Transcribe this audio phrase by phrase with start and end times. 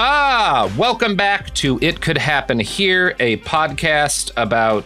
[0.00, 4.84] Ah, welcome back to It Could Happen Here, a podcast about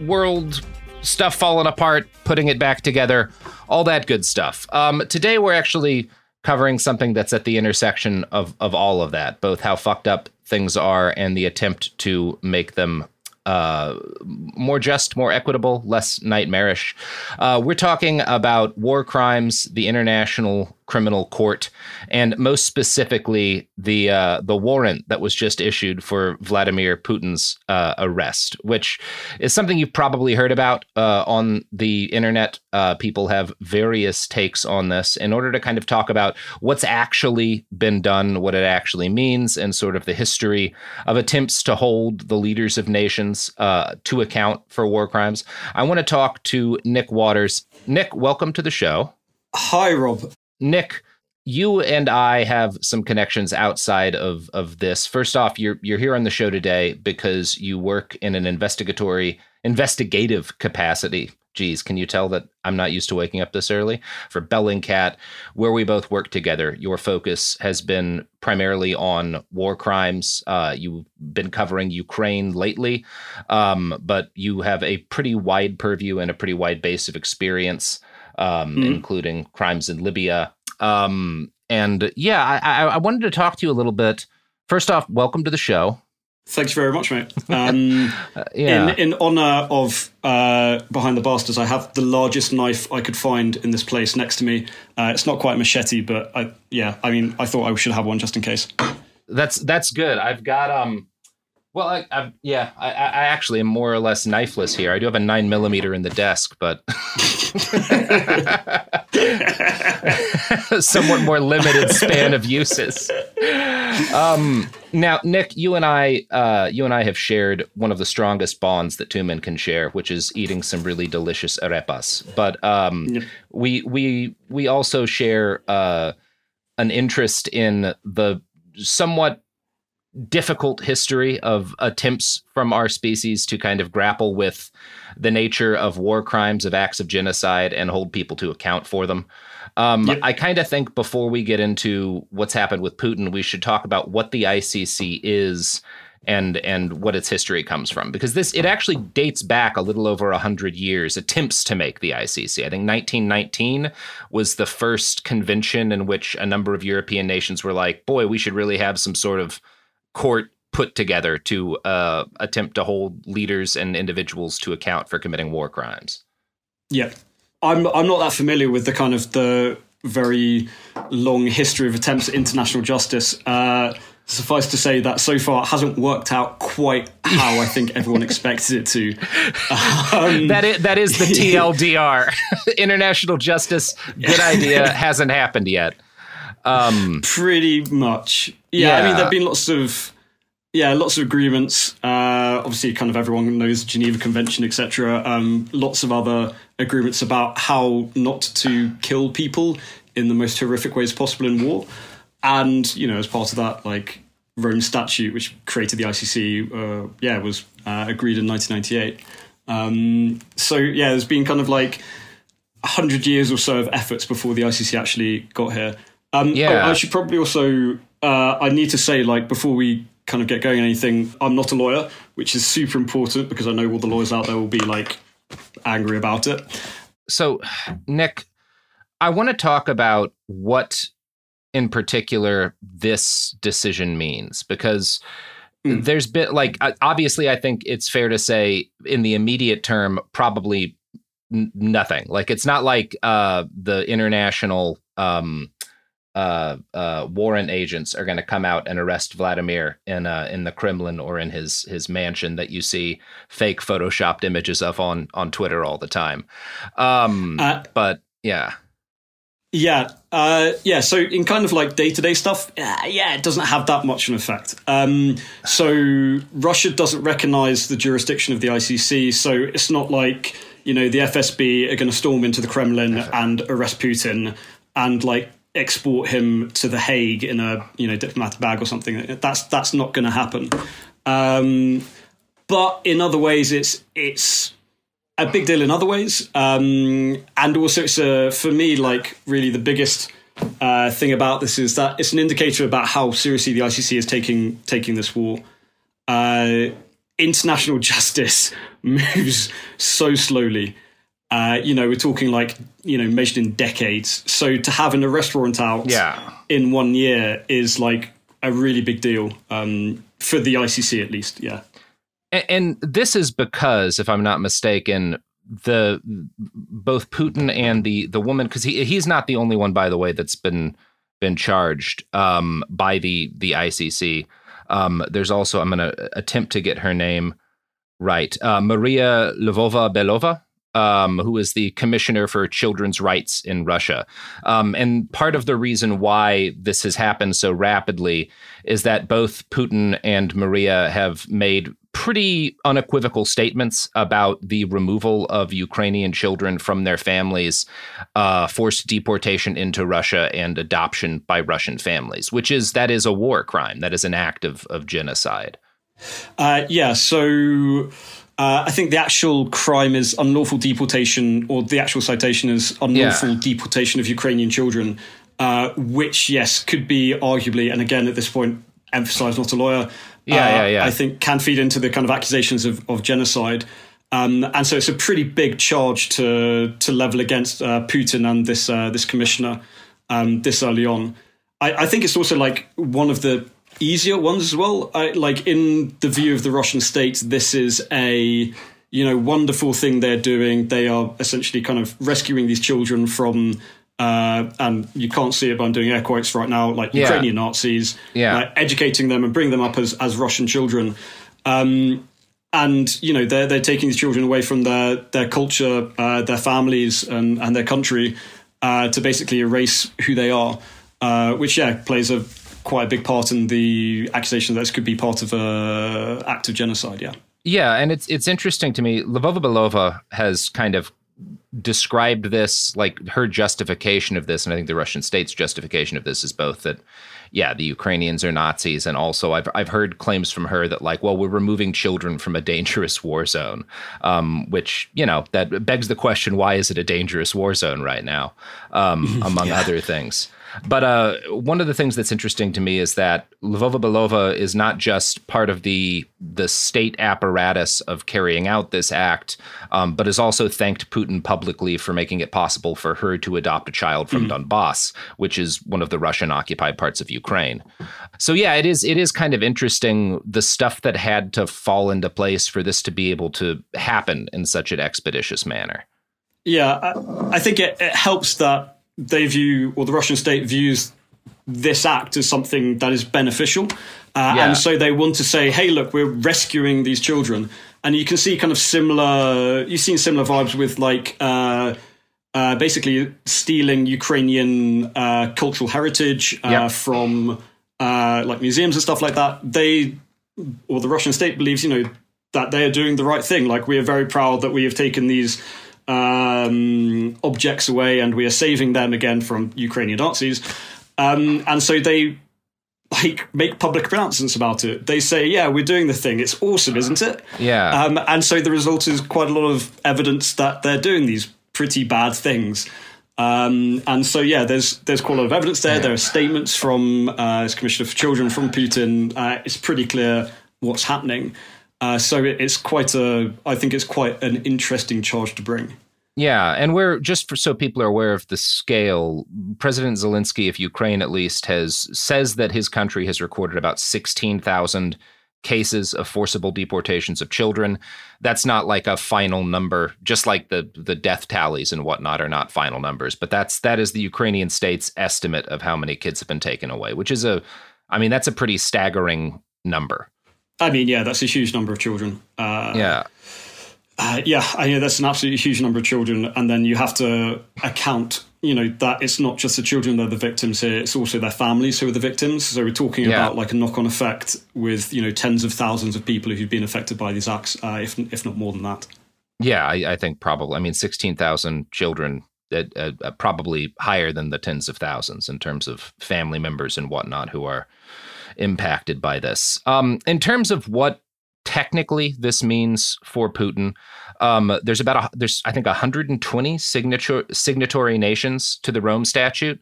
[0.00, 0.64] world
[1.00, 3.32] stuff falling apart, putting it back together,
[3.68, 4.68] all that good stuff.
[4.72, 6.08] Um, today we're actually
[6.44, 10.28] covering something that's at the intersection of of all of that, both how fucked up
[10.44, 13.08] things are and the attempt to make them
[13.46, 16.94] uh, more just, more equitable, less nightmarish.
[17.40, 21.70] Uh, we're talking about war crimes, the International Criminal Court,
[22.08, 27.94] and most specifically the uh, the warrant that was just issued for Vladimir Putin's uh,
[27.98, 28.98] arrest, which
[29.40, 32.58] is something you've probably heard about uh, on the internet.
[32.72, 35.16] Uh, people have various takes on this.
[35.16, 39.56] In order to kind of talk about what's actually been done, what it actually means,
[39.56, 40.74] and sort of the history
[41.06, 45.44] of attempts to hold the leaders of nations uh, to account for war crimes,
[45.74, 47.66] I want to talk to Nick Waters.
[47.86, 49.14] Nick, welcome to the show.
[49.54, 50.32] Hi, Rob.
[50.62, 51.02] Nick,
[51.44, 55.06] you and I have some connections outside of of this.
[55.06, 59.40] First off, you're you're here on the show today because you work in an investigatory
[59.64, 61.32] investigative capacity.
[61.54, 64.00] Geez, can you tell that I'm not used to waking up this early?
[64.30, 65.16] For Bellingcat,
[65.52, 70.42] where we both work together, your focus has been primarily on war crimes.
[70.46, 73.04] Uh, you've been covering Ukraine lately,
[73.50, 78.00] um, but you have a pretty wide purview and a pretty wide base of experience
[78.38, 78.86] um, Mhm.
[78.86, 80.52] including crimes in Libya.
[80.80, 84.26] Um, and yeah, I, I, I wanted to talk to you a little bit.
[84.68, 86.00] First off, welcome to the show.
[86.48, 87.32] Thanks very much, mate.
[87.48, 92.52] Um, Uh, yeah, In in honor of uh, Behind the Bastards, I have the largest
[92.52, 94.66] knife I could find in this place next to me.
[94.98, 97.92] Uh, it's not quite a machete, but I, yeah, I mean, I thought I should
[97.92, 98.66] have one just in case.
[99.28, 100.18] that's that's good.
[100.18, 101.06] I've got um,
[101.74, 104.92] well, I, I've yeah, I, I I actually am more or less knifeless here.
[104.92, 106.82] I do have a nine millimeter in the desk, but
[110.82, 113.10] somewhat more limited span of uses.
[114.14, 118.04] Um, now, Nick, you and I, uh, you and I have shared one of the
[118.04, 122.34] strongest bonds that two men can share, which is eating some really delicious arepas.
[122.34, 123.08] But um,
[123.50, 126.12] we we we also share uh,
[126.76, 128.42] an interest in the
[128.76, 129.41] somewhat
[130.28, 134.70] difficult history of attempts from our species to kind of grapple with
[135.16, 139.06] the nature of war crimes, of acts of genocide, and hold people to account for
[139.06, 139.26] them.
[139.76, 140.18] Um, Yep.
[140.22, 143.84] I kind of think before we get into what's happened with Putin, we should talk
[143.84, 145.80] about what the ICC is
[146.24, 150.06] and and what its history comes from because this it actually dates back a little
[150.06, 153.90] over 100 years attempts to make the ICC i think 1919
[154.30, 158.38] was the first convention in which a number of european nations were like boy we
[158.38, 159.60] should really have some sort of
[160.12, 165.52] court put together to uh, attempt to hold leaders and individuals to account for committing
[165.52, 166.24] war crimes
[166.90, 167.12] yeah
[167.62, 170.68] i'm i'm not that familiar with the kind of the very
[171.10, 173.94] long history of attempts at international justice uh,
[174.26, 178.22] suffice to say that so far it hasn't worked out quite how I think everyone
[178.22, 179.14] expected it to.
[180.12, 182.32] Um, that is that is the TLDR.
[182.78, 185.94] International justice, good idea, hasn't happened yet.
[186.64, 188.54] Um, Pretty much.
[188.70, 190.12] Yeah, yeah, I mean, there've been lots of
[190.72, 191.94] yeah, lots of agreements.
[192.02, 195.22] Uh, obviously, kind of everyone knows the Geneva Convention, etc.
[195.24, 199.76] Um, lots of other agreements about how not to kill people
[200.16, 201.86] in the most horrific ways possible in war.
[202.42, 204.20] And you know, as part of that, like
[204.56, 209.20] Rome Statute, which created the ICC, uh, yeah, was uh, agreed in 1998.
[209.68, 212.00] Um, so yeah, there's been kind of like
[212.84, 215.96] hundred years or so of efforts before the ICC actually got here.
[216.32, 220.06] Um, yeah, oh, I should probably also uh, I need to say like before we
[220.26, 223.72] kind of get going anything, I'm not a lawyer, which is super important because I
[223.72, 225.18] know all the lawyers out there will be like
[225.84, 226.62] angry about it.
[227.28, 227.60] So,
[228.06, 228.44] Nick,
[229.20, 231.06] I want to talk about what
[231.72, 235.20] in particular this decision means because
[235.86, 236.04] mm.
[236.04, 240.96] there's been like obviously I think it's fair to say in the immediate term probably
[241.52, 242.26] n- nothing.
[242.28, 245.70] Like it's not like uh, the international um,
[246.34, 250.64] uh, uh, warrant agents are going to come out and arrest Vladimir in uh, in
[250.64, 255.28] the Kremlin or in his his mansion that you see fake photoshopped images of on
[255.34, 256.46] on Twitter all the time.
[256.96, 258.72] Um, uh, but yeah.
[259.74, 261.00] Yeah, uh, yeah.
[261.00, 264.04] So in kind of like day to day stuff, uh, yeah, it doesn't have that
[264.04, 264.74] much of an effect.
[264.86, 270.92] Um, so Russia doesn't recognize the jurisdiction of the ICC, so it's not like you
[270.92, 274.54] know the FSB are going to storm into the Kremlin and arrest Putin
[274.94, 279.38] and like export him to the Hague in a you know diplomatic bag or something.
[279.40, 280.70] That's that's not going to happen.
[281.26, 282.04] Um,
[282.66, 284.74] but in other ways, it's it's
[285.38, 289.70] a big deal in other ways, um, and also it's a, for me like really
[289.70, 290.30] the biggest
[290.80, 294.26] uh, thing about this is that it's an indicator about how seriously the ICC is
[294.26, 295.58] taking taking this war.
[296.28, 296.88] Uh,
[297.38, 300.96] international justice moves so slowly.
[301.52, 304.42] Uh, you know, we're talking like you know measured in decades.
[304.50, 306.50] So to have an arrest warrant out yeah.
[306.70, 308.30] in one year is like
[308.62, 311.60] a really big deal um, for the ICC at least.
[311.60, 311.82] Yeah.
[312.52, 318.40] And, and this is because, if I'm not mistaken, the both Putin and the the
[318.40, 320.96] woman because he he's not the only one by the way that's been
[321.38, 324.46] been charged um, by the the ICC.
[324.88, 327.54] Um, there's also I'm going to attempt to get her name
[328.18, 330.62] right, uh, Maria Lvova Belova.
[330.94, 334.26] Um, who is the commissioner for children's rights in Russia.
[334.64, 338.50] Um, and part of the reason why this has happened so rapidly
[338.84, 345.72] is that both Putin and Maria have made pretty unequivocal statements about the removal of
[345.72, 347.86] Ukrainian children from their families,
[348.36, 353.32] uh, forced deportation into Russia, and adoption by Russian families, which is that is a
[353.32, 354.00] war crime.
[354.00, 355.78] That is an act of, of genocide.
[356.58, 357.14] Uh, yeah.
[357.14, 358.10] So.
[358.58, 363.50] Uh, I think the actual crime is unlawful deportation, or the actual citation is unlawful
[363.50, 363.60] yeah.
[363.60, 365.18] deportation of Ukrainian children,
[365.58, 370.10] uh, which, yes, could be arguably, and again at this point, emphasize not a lawyer,
[370.44, 371.04] yeah, uh, yeah, yeah.
[371.04, 373.84] I think can feed into the kind of accusations of, of genocide.
[374.32, 378.66] Um, and so it's a pretty big charge to to level against uh, Putin and
[378.66, 379.80] this uh, this commissioner
[380.30, 381.36] um, this early on.
[381.80, 383.68] I, I, think it's also like one of the
[384.00, 385.10] easier ones as well.
[385.14, 388.72] I, like in the view of the Russian state, this is a
[389.10, 390.88] you know wonderful thing they're doing.
[390.88, 393.80] They are essentially kind of rescuing these children from
[394.18, 397.22] uh, and you can't see it, but I'm doing air quotes right now, like yeah.
[397.22, 398.54] Ukrainian Nazis, yeah.
[398.54, 401.16] like educating them and bring them up as, as Russian children.
[401.64, 402.28] Um,
[402.72, 406.56] and you know they're they're taking these children away from their their culture, uh, their
[406.56, 408.36] families, and and their country
[408.80, 410.78] uh, to basically erase who they are,
[411.20, 412.40] uh, which yeah plays a
[412.84, 416.68] quite a big part in the accusation that this could be part of a act
[416.68, 417.20] of genocide.
[417.20, 417.34] Yeah.
[417.64, 419.22] Yeah, and it's it's interesting to me.
[419.22, 421.12] Lvova Belova has kind of
[421.80, 426.24] described this like her justification of this and i think the russian state's justification of
[426.24, 426.98] this is both that
[427.50, 431.22] yeah the ukrainians are nazis and also i've, I've heard claims from her that like
[431.22, 433.86] well we're removing children from a dangerous war zone
[434.20, 438.02] um, which you know that begs the question why is it a dangerous war zone
[438.02, 438.52] right now
[438.92, 439.80] um, among yeah.
[439.80, 440.48] other things
[440.86, 444.74] But uh, one of the things that's interesting to me is that Lvova Belova is
[444.74, 449.56] not just part of the the state apparatus of carrying out this act,
[449.92, 453.88] um, but has also thanked Putin publicly for making it possible for her to adopt
[453.88, 454.50] a child from mm.
[454.50, 457.82] Donbass, which is one of the Russian occupied parts of Ukraine.
[458.38, 462.10] So yeah, it is it is kind of interesting the stuff that had to fall
[462.10, 466.04] into place for this to be able to happen in such an expeditious manner.
[466.64, 471.12] Yeah, I, I think it, it helps that they view, or the Russian state views
[471.66, 473.84] this act as something that is beneficial.
[474.34, 474.66] Uh, yeah.
[474.66, 477.70] And so they want to say, hey, look, we're rescuing these children.
[478.02, 481.94] And you can see kind of similar, you've seen similar vibes with like, uh,
[482.54, 486.90] uh, basically stealing Ukrainian uh, cultural heritage uh, yep.
[486.90, 487.62] from
[488.00, 489.60] uh, like museums and stuff like that.
[489.62, 490.16] They,
[490.88, 492.10] or the Russian state believes, you know,
[492.52, 493.66] that they are doing the right thing.
[493.66, 495.62] Like we are very proud that we have taken these
[496.08, 500.62] um, objects away and we are saving them again from Ukrainian Nazis.
[501.18, 502.38] Um, and so they
[503.12, 505.06] like make public pronouncements about it.
[505.06, 506.40] They say, "Yeah, we're doing the thing.
[506.40, 508.04] It's awesome, isn't it?" Yeah.
[508.04, 511.46] Um, and so the result is quite a lot of evidence that they're doing these
[511.72, 512.88] pretty bad things.
[513.38, 515.98] Um, and so, yeah, there's there's quite a lot of evidence there.
[516.00, 519.32] There are statements from uh, as Commissioner for Children from Putin.
[519.36, 521.54] Uh, it's pretty clear what's happening.
[522.02, 525.96] Uh, so it, it's quite a, I think it's quite an interesting charge to bring.
[526.34, 529.46] Yeah, and we're just for, so people are aware of the scale.
[529.78, 534.58] President Zelensky of Ukraine, at least, has says that his country has recorded about sixteen
[534.58, 535.16] thousand
[535.62, 537.96] cases of forcible deportations of children.
[538.40, 542.48] That's not like a final number, just like the the death tallies and whatnot are
[542.48, 543.36] not final numbers.
[543.36, 546.90] But that's that is the Ukrainian state's estimate of how many kids have been taken
[546.90, 547.62] away, which is a,
[548.08, 550.31] I mean, that's a pretty staggering number.
[550.82, 552.42] I mean, yeah, that's a huge number of children.
[552.58, 553.22] Uh, yeah.
[554.18, 557.14] Uh, yeah, I know that's an absolutely huge number of children, and then you have
[557.14, 560.98] to account, you know, that it's not just the children that are the victims here;
[560.98, 562.66] it's also their families who are the victims.
[562.66, 563.36] So we're talking yeah.
[563.36, 566.84] about like a knock-on effect with you know tens of thousands of people who've been
[566.84, 569.06] affected by these acts, uh, if if not more than that.
[569.60, 570.76] Yeah, I, I think probably.
[570.76, 575.58] I mean, sixteen thousand children, uh, uh, probably higher than the tens of thousands in
[575.58, 577.88] terms of family members and whatnot who are
[578.56, 579.80] impacted by this.
[579.86, 581.20] Um, in terms of what
[581.64, 583.94] technically this means for Putin,
[584.40, 589.80] um, there's about a, there's I think 120 signature signatory nations to the Rome Statute.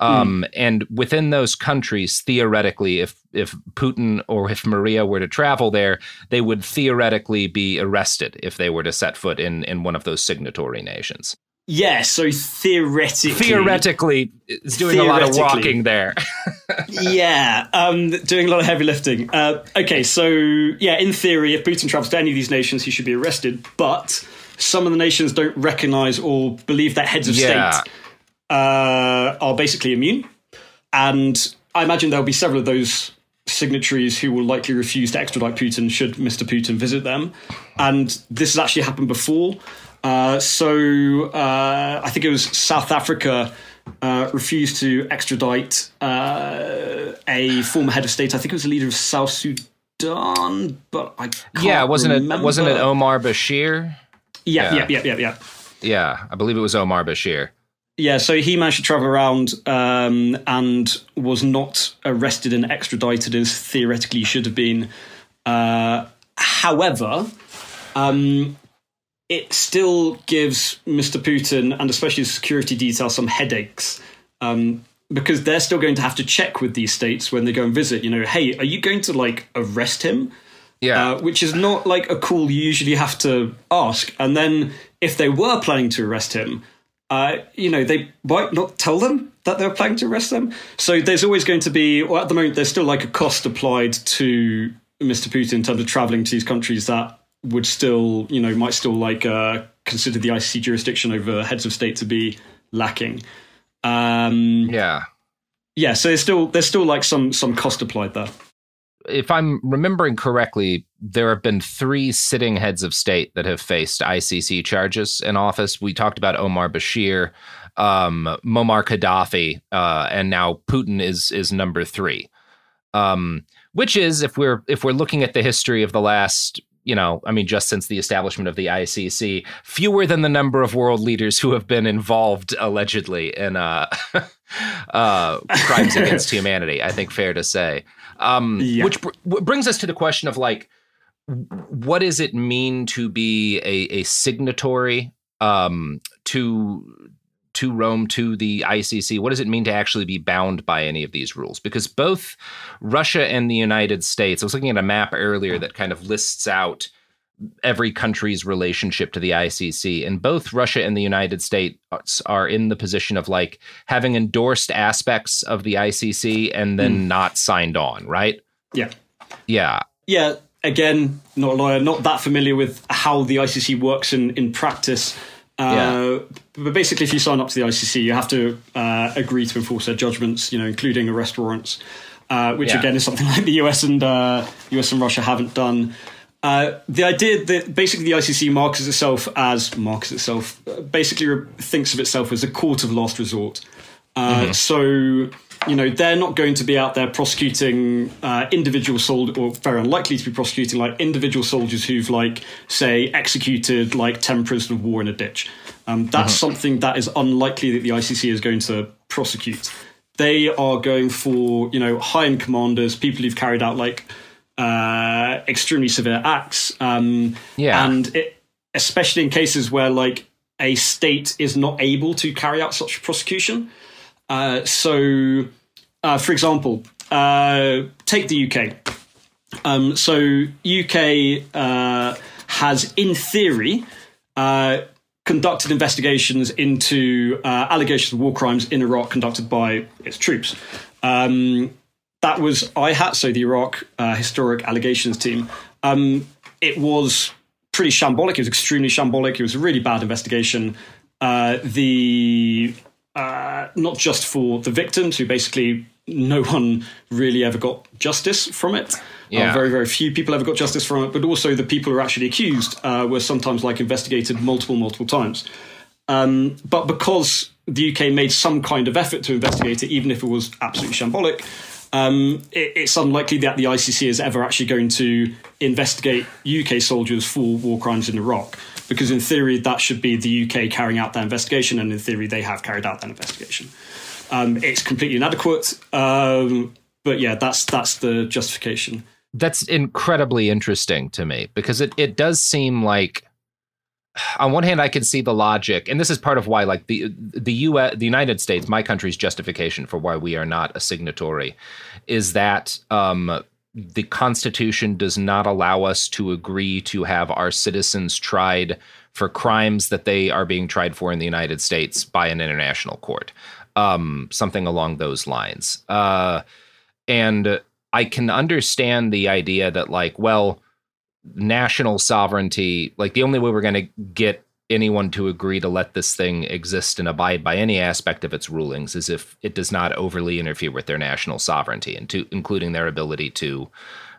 [0.00, 0.50] Um, mm.
[0.56, 5.98] And within those countries, theoretically, if if Putin or if Maria were to travel there,
[6.30, 10.04] they would theoretically be arrested if they were to set foot in in one of
[10.04, 11.36] those signatory nations.
[11.68, 16.12] Yeah, so theoretically, theoretically, it's doing a lot of walking there.
[16.88, 19.30] yeah, um, doing a lot of heavy lifting.
[19.32, 22.90] Uh, okay, so yeah, in theory, if Putin travels to any of these nations, he
[22.90, 23.64] should be arrested.
[23.76, 24.26] But
[24.58, 27.70] some of the nations don't recognise or believe that heads of yeah.
[27.70, 27.92] state
[28.50, 30.28] uh, are basically immune,
[30.92, 33.12] and I imagine there'll be several of those
[33.46, 36.44] signatories who will likely refuse to extradite Putin should Mr.
[36.44, 37.32] Putin visit them.
[37.76, 39.56] And this has actually happened before.
[40.02, 43.52] Uh, so uh, I think it was South Africa
[44.00, 48.34] uh, refused to extradite uh, a former head of state.
[48.34, 51.30] I think it was the leader of South Sudan, but I
[51.60, 52.42] yeah, wasn't remember.
[52.42, 53.96] it wasn't it Omar Bashir?
[54.44, 55.36] Yeah, yeah, yeah, yeah, yeah.
[55.80, 57.50] Yeah, I believe it was Omar Bashir.
[57.98, 63.56] Yeah, so he managed to travel around um, and was not arrested and extradited as
[63.56, 64.88] theoretically should have been.
[65.44, 66.06] Uh,
[66.36, 67.26] however,
[67.94, 68.56] um,
[69.32, 71.18] it still gives Mr.
[71.18, 73.98] Putin and especially the security detail some headaches.
[74.42, 77.64] Um, because they're still going to have to check with these states when they go
[77.64, 78.04] and visit.
[78.04, 80.32] You know, hey, are you going to like arrest him?
[80.80, 84.14] Yeah, uh, which is not like a call you usually have to ask.
[84.18, 86.62] And then if they were planning to arrest him,
[87.08, 90.52] uh, you know, they might not tell them that they're planning to arrest them.
[90.78, 93.46] So there's always going to be, or at the moment, there's still like a cost
[93.46, 95.28] applied to Mr.
[95.28, 98.94] Putin in terms of traveling to these countries that would still, you know, might still
[98.94, 102.38] like uh, consider the ICC jurisdiction over heads of state to be
[102.72, 103.22] lacking.
[103.84, 105.02] Um, yeah,
[105.76, 105.94] yeah.
[105.94, 108.28] So there's still there's still like some some cost applied there.
[109.08, 114.00] If I'm remembering correctly, there have been three sitting heads of state that have faced
[114.00, 115.80] ICC charges in office.
[115.80, 117.32] We talked about Omar Bashir,
[117.76, 122.28] um, Muammar Gaddafi, uh, and now Putin is is number three.
[122.94, 126.94] Um, which is, if we're if we're looking at the history of the last you
[126.94, 130.74] know, I mean, just since the establishment of the ICC, fewer than the number of
[130.74, 133.86] world leaders who have been involved allegedly in uh,
[134.92, 136.82] uh, crimes against humanity.
[136.82, 137.84] I think fair to say.
[138.18, 138.84] Um, yeah.
[138.84, 140.68] Which br- brings us to the question of like,
[141.26, 147.01] what does it mean to be a, a signatory um, to
[147.54, 149.18] to Rome to the ICC?
[149.18, 151.60] What does it mean to actually be bound by any of these rules?
[151.60, 152.36] Because both
[152.80, 156.06] Russia and the United States, I was looking at a map earlier that kind of
[156.06, 156.88] lists out
[157.62, 160.06] every country's relationship to the ICC.
[160.06, 164.70] And both Russia and the United States are in the position of like having endorsed
[164.70, 167.06] aspects of the ICC and then mm.
[167.06, 168.40] not signed on, right?
[168.74, 168.90] Yeah.
[169.46, 169.80] Yeah.
[170.06, 170.36] Yeah.
[170.64, 175.18] Again, not a lawyer, not that familiar with how the ICC works in, in practice.
[175.62, 176.18] Uh, yeah.
[176.54, 179.58] But basically, if you sign up to the ICC, you have to uh, agree to
[179.58, 181.78] enforce their judgments, you know, including arrest warrants,
[182.30, 182.80] uh, which yeah.
[182.80, 185.94] again is something like the US and US uh, and Russia haven't done.
[186.42, 191.46] Uh, the idea that basically the ICC marks itself as marks itself uh, basically re-
[191.58, 193.60] thinks of itself as a court of last resort.
[194.16, 194.52] Uh, mm-hmm.
[194.52, 195.30] So
[195.68, 199.80] you know they're not going to be out there prosecuting uh, individual soldiers, or very
[199.80, 204.84] unlikely to be prosecuting like individual soldiers who've like say executed like ten prisoners of
[204.84, 205.50] war in a ditch.
[205.86, 206.46] Um, that's mm-hmm.
[206.46, 209.72] something that is unlikely that the ICC is going to prosecute.
[210.16, 214.04] They are going for you know high end commanders, people who've carried out like
[214.58, 216.72] uh, extremely severe acts.
[216.80, 218.42] Um, yeah, and it,
[218.74, 220.26] especially in cases where like
[220.60, 223.70] a state is not able to carry out such prosecution.
[224.32, 225.44] Uh, so,
[226.02, 228.74] uh, for example, uh, take the UK.
[229.62, 232.14] Um, so, UK uh,
[232.46, 233.84] has, in theory,
[234.34, 234.78] uh,
[235.26, 240.56] conducted investigations into allegations of war crimes in Iraq conducted by its troops.
[241.02, 241.74] Um,
[242.22, 245.50] that was IHAT, so the Iraq Historic Allegations Team.
[245.82, 246.26] Um,
[246.62, 247.32] it was
[247.70, 248.30] pretty shambolic.
[248.30, 249.38] It was extremely shambolic.
[249.38, 250.74] It was a really bad investigation.
[251.20, 252.74] The
[253.14, 258.74] uh, not just for the victims, who basically no one really ever got justice from
[258.74, 258.94] it.
[259.50, 261.98] Uh, very, very few people ever got justice from it, but also the people who
[261.98, 265.48] are actually accused uh, were sometimes like investigated multiple, multiple times.
[266.08, 270.22] Um, but because the UK made some kind of effort to investigate it, even if
[270.22, 271.42] it was absolutely shambolic,
[271.92, 277.24] um, it, it's unlikely that the ICC is ever actually going to investigate UK soldiers
[277.24, 278.58] for war crimes in Iraq,
[278.92, 282.26] because in theory that should be the UK carrying out that investigation, and in theory
[282.26, 283.68] they have carried out that investigation.
[284.30, 286.74] Um, it's completely inadequate, um,
[287.04, 289.04] but yeah, that's that's the justification.
[289.34, 293.24] That's incredibly interesting to me because it, it does seem like
[294.38, 296.86] on one hand, I can see the logic, and this is part of why, like
[296.86, 300.80] the the U.S., the United States, my country's justification for why we are not a
[300.80, 301.56] signatory,
[302.06, 303.42] is that um,
[303.74, 308.78] the Constitution does not allow us to agree to have our citizens tried
[309.12, 312.98] for crimes that they are being tried for in the United States by an international
[312.98, 313.32] court,
[313.76, 315.82] um, something along those lines.
[315.88, 316.42] Uh,
[317.08, 317.60] and
[317.92, 320.60] I can understand the idea that, like, well
[321.34, 325.94] national sovereignty, like the only way we're going to get anyone to agree to let
[325.94, 329.72] this thing exist and abide by any aspect of its rulings is if it does
[329.72, 333.68] not overly interfere with their national sovereignty and to including their ability to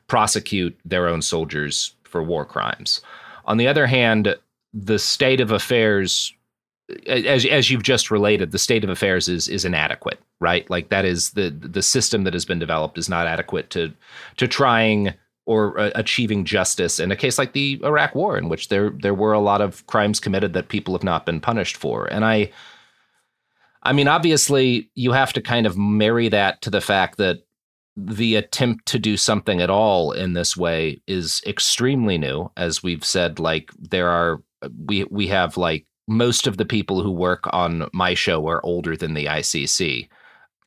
[0.08, 3.02] prosecute their own soldiers for war crimes.
[3.46, 4.36] On the other hand,
[4.74, 6.34] the state of affairs
[7.08, 10.70] as as you've just related, the state of affairs is is inadequate, right?
[10.70, 13.94] Like that is the the system that has been developed is not adequate to
[14.38, 15.14] to trying
[15.46, 19.14] or uh, achieving justice in a case like the Iraq War, in which there there
[19.14, 22.06] were a lot of crimes committed that people have not been punished for.
[22.06, 22.52] And I,
[23.84, 27.46] I mean, obviously, you have to kind of marry that to the fact that
[27.96, 32.50] the attempt to do something at all in this way is extremely new.
[32.58, 34.42] As we've said, like there are
[34.86, 38.96] we we have like most of the people who work on my show are older
[38.96, 40.10] than the ICC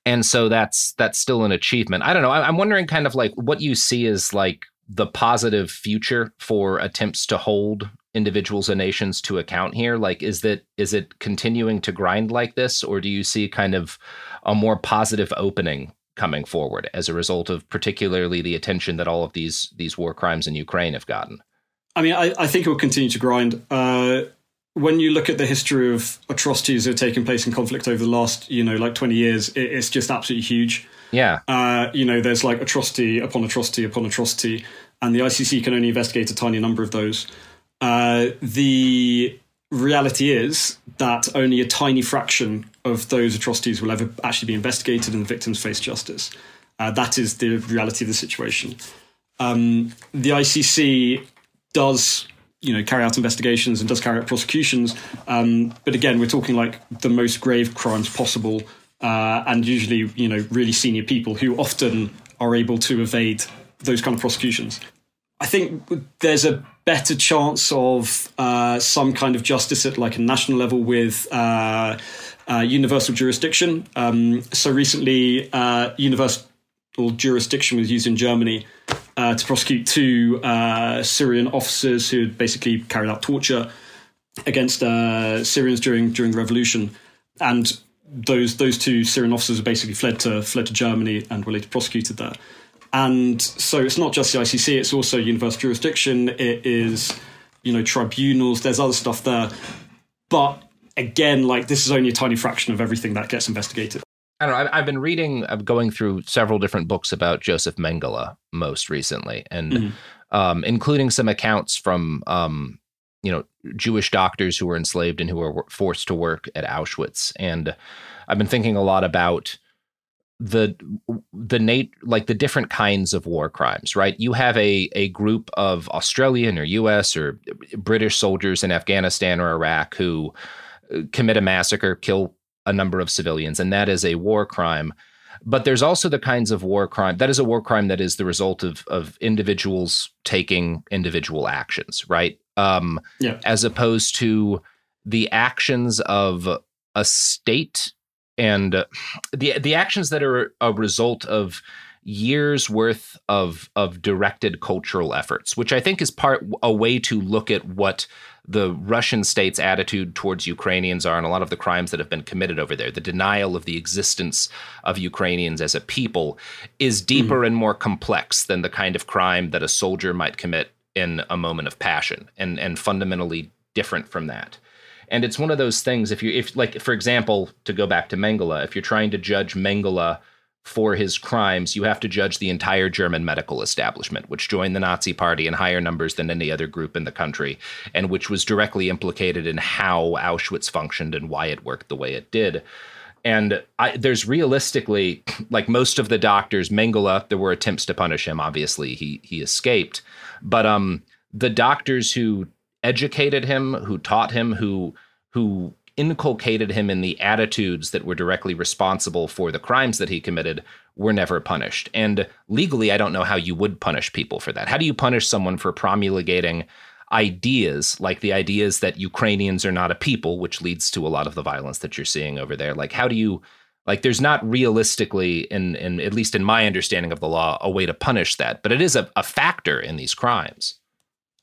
[0.07, 2.05] and so that's that's still an achievement.
[2.05, 2.31] I don't know.
[2.31, 7.27] I'm wondering kind of like what you see as like the positive future for attempts
[7.27, 9.97] to hold individuals and nations to account here.
[9.97, 13.75] Like, is that is it continuing to grind like this, or do you see kind
[13.75, 13.99] of
[14.45, 19.25] a more positive opening coming forward as a result of particularly the attention that all
[19.25, 21.41] of these these war crimes in Ukraine have gotten?
[21.97, 23.67] I mean, I, I think it will continue to grind.
[23.71, 24.23] Uh,
[24.77, 28.05] when you look at the history of atrocities that have taken place in conflict over
[28.05, 30.87] the last, you know, like 20 years, it, it's just absolutely huge.
[31.13, 31.41] Yeah.
[31.49, 34.67] Uh, you know, there's like atrocity upon atrocity upon atrocity,
[35.01, 37.27] and the ICC can only investigate a tiny number of those.
[37.81, 39.39] Uh, the
[39.71, 45.15] reality is that only a tiny fraction of those atrocities will ever actually be investigated
[45.15, 46.31] and the victims face justice.
[46.79, 48.77] Uh, that is the reality of the situation.
[49.41, 51.27] Um, the ICC
[51.73, 52.29] does
[52.61, 54.95] you know carry out investigations and does carry out prosecutions.
[55.27, 58.63] Um, but again, we're talking like the most grave crimes possible,
[59.01, 63.45] uh, and usually you know really senior people who often are able to evade
[63.81, 64.81] those kind of prosecutions.
[65.39, 65.83] I think
[66.21, 70.79] there's a better chance of uh, some kind of justice at like a national level
[70.79, 71.99] with uh,
[72.49, 73.87] uh, universal jurisdiction.
[73.97, 75.91] Um, so recently, uh,
[76.97, 78.67] universal jurisdiction was used in Germany
[79.17, 83.71] uh, to prosecute two uh, Syrian officers who had basically carried out torture
[84.47, 86.91] against uh, Syrians during during the revolution,
[87.41, 87.79] and
[88.09, 92.17] those those two Syrian officers basically fled to fled to Germany and were later prosecuted
[92.17, 92.33] there.
[92.93, 96.29] And so it's not just the ICC; it's also universal jurisdiction.
[96.29, 97.13] It is
[97.63, 98.63] you know tribunals.
[98.63, 99.51] There's other stuff there,
[100.29, 100.63] but
[100.97, 104.03] again, like this is only a tiny fraction of everything that gets investigated.
[104.41, 104.71] I don't know.
[104.73, 109.73] I've been reading, I'm going through several different books about Joseph Mengele most recently, and
[109.73, 110.37] mm-hmm.
[110.37, 112.79] um, including some accounts from, um,
[113.23, 113.45] you know,
[113.77, 117.33] Jewish doctors who were enslaved and who were forced to work at Auschwitz.
[117.37, 117.75] And
[118.29, 119.57] I've been thinking a lot about
[120.39, 120.77] the
[121.33, 125.51] the nat- like the different kinds of war crimes right you have a a group
[125.55, 127.41] of australian or us or
[127.79, 130.35] british soldiers in afghanistan or iraq who
[130.95, 132.35] uh, commit a massacre kill
[132.67, 134.93] a number of civilians, and that is a war crime.
[135.45, 138.17] But there's also the kinds of war crime that is a war crime that is
[138.17, 142.39] the result of of individuals taking individual actions, right?
[142.57, 143.41] Um, yeah.
[143.45, 144.63] As opposed to
[145.05, 146.49] the actions of
[146.95, 147.93] a state
[148.39, 148.85] and uh,
[149.33, 151.63] the the actions that are a result of
[152.03, 157.21] years worth of of directed cultural efforts, which I think is part a way to
[157.21, 158.07] look at what
[158.49, 162.09] the Russian state's attitude towards Ukrainians are and a lot of the crimes that have
[162.09, 162.91] been committed over there.
[162.91, 164.49] The denial of the existence
[164.85, 166.39] of Ukrainians as a people
[166.79, 167.49] is deeper mm.
[167.49, 171.37] and more complex than the kind of crime that a soldier might commit in a
[171.37, 174.59] moment of passion and and fundamentally different from that.
[175.09, 178.09] And it's one of those things if you if like for example to go back
[178.09, 180.19] to Mengele, if you're trying to judge Mengele
[180.67, 184.81] for his crimes, you have to judge the entire German medical establishment, which joined the
[184.81, 187.57] Nazi Party in higher numbers than any other group in the country,
[187.95, 192.15] and which was directly implicated in how Auschwitz functioned and why it worked the way
[192.15, 192.65] it did.
[193.25, 198.27] And I, there's realistically, like most of the doctors, Mengele, there were attempts to punish
[198.27, 198.41] him.
[198.41, 200.03] Obviously, he he escaped,
[200.43, 202.49] but um, the doctors who
[202.83, 204.95] educated him, who taught him, who
[205.31, 210.21] who inculcated him in the attitudes that were directly responsible for the crimes that he
[210.21, 210.63] committed
[210.97, 211.89] were never punished.
[211.95, 214.69] And legally, I don't know how you would punish people for that.
[214.69, 216.65] How do you punish someone for promulgating
[217.13, 221.27] ideas like the ideas that Ukrainians are not a people, which leads to a lot
[221.27, 222.75] of the violence that you're seeing over there?
[222.75, 223.43] Like, how do you
[223.87, 227.71] like there's not realistically in in at least in my understanding of the law a
[227.71, 230.75] way to punish that but it is a, a factor in these crimes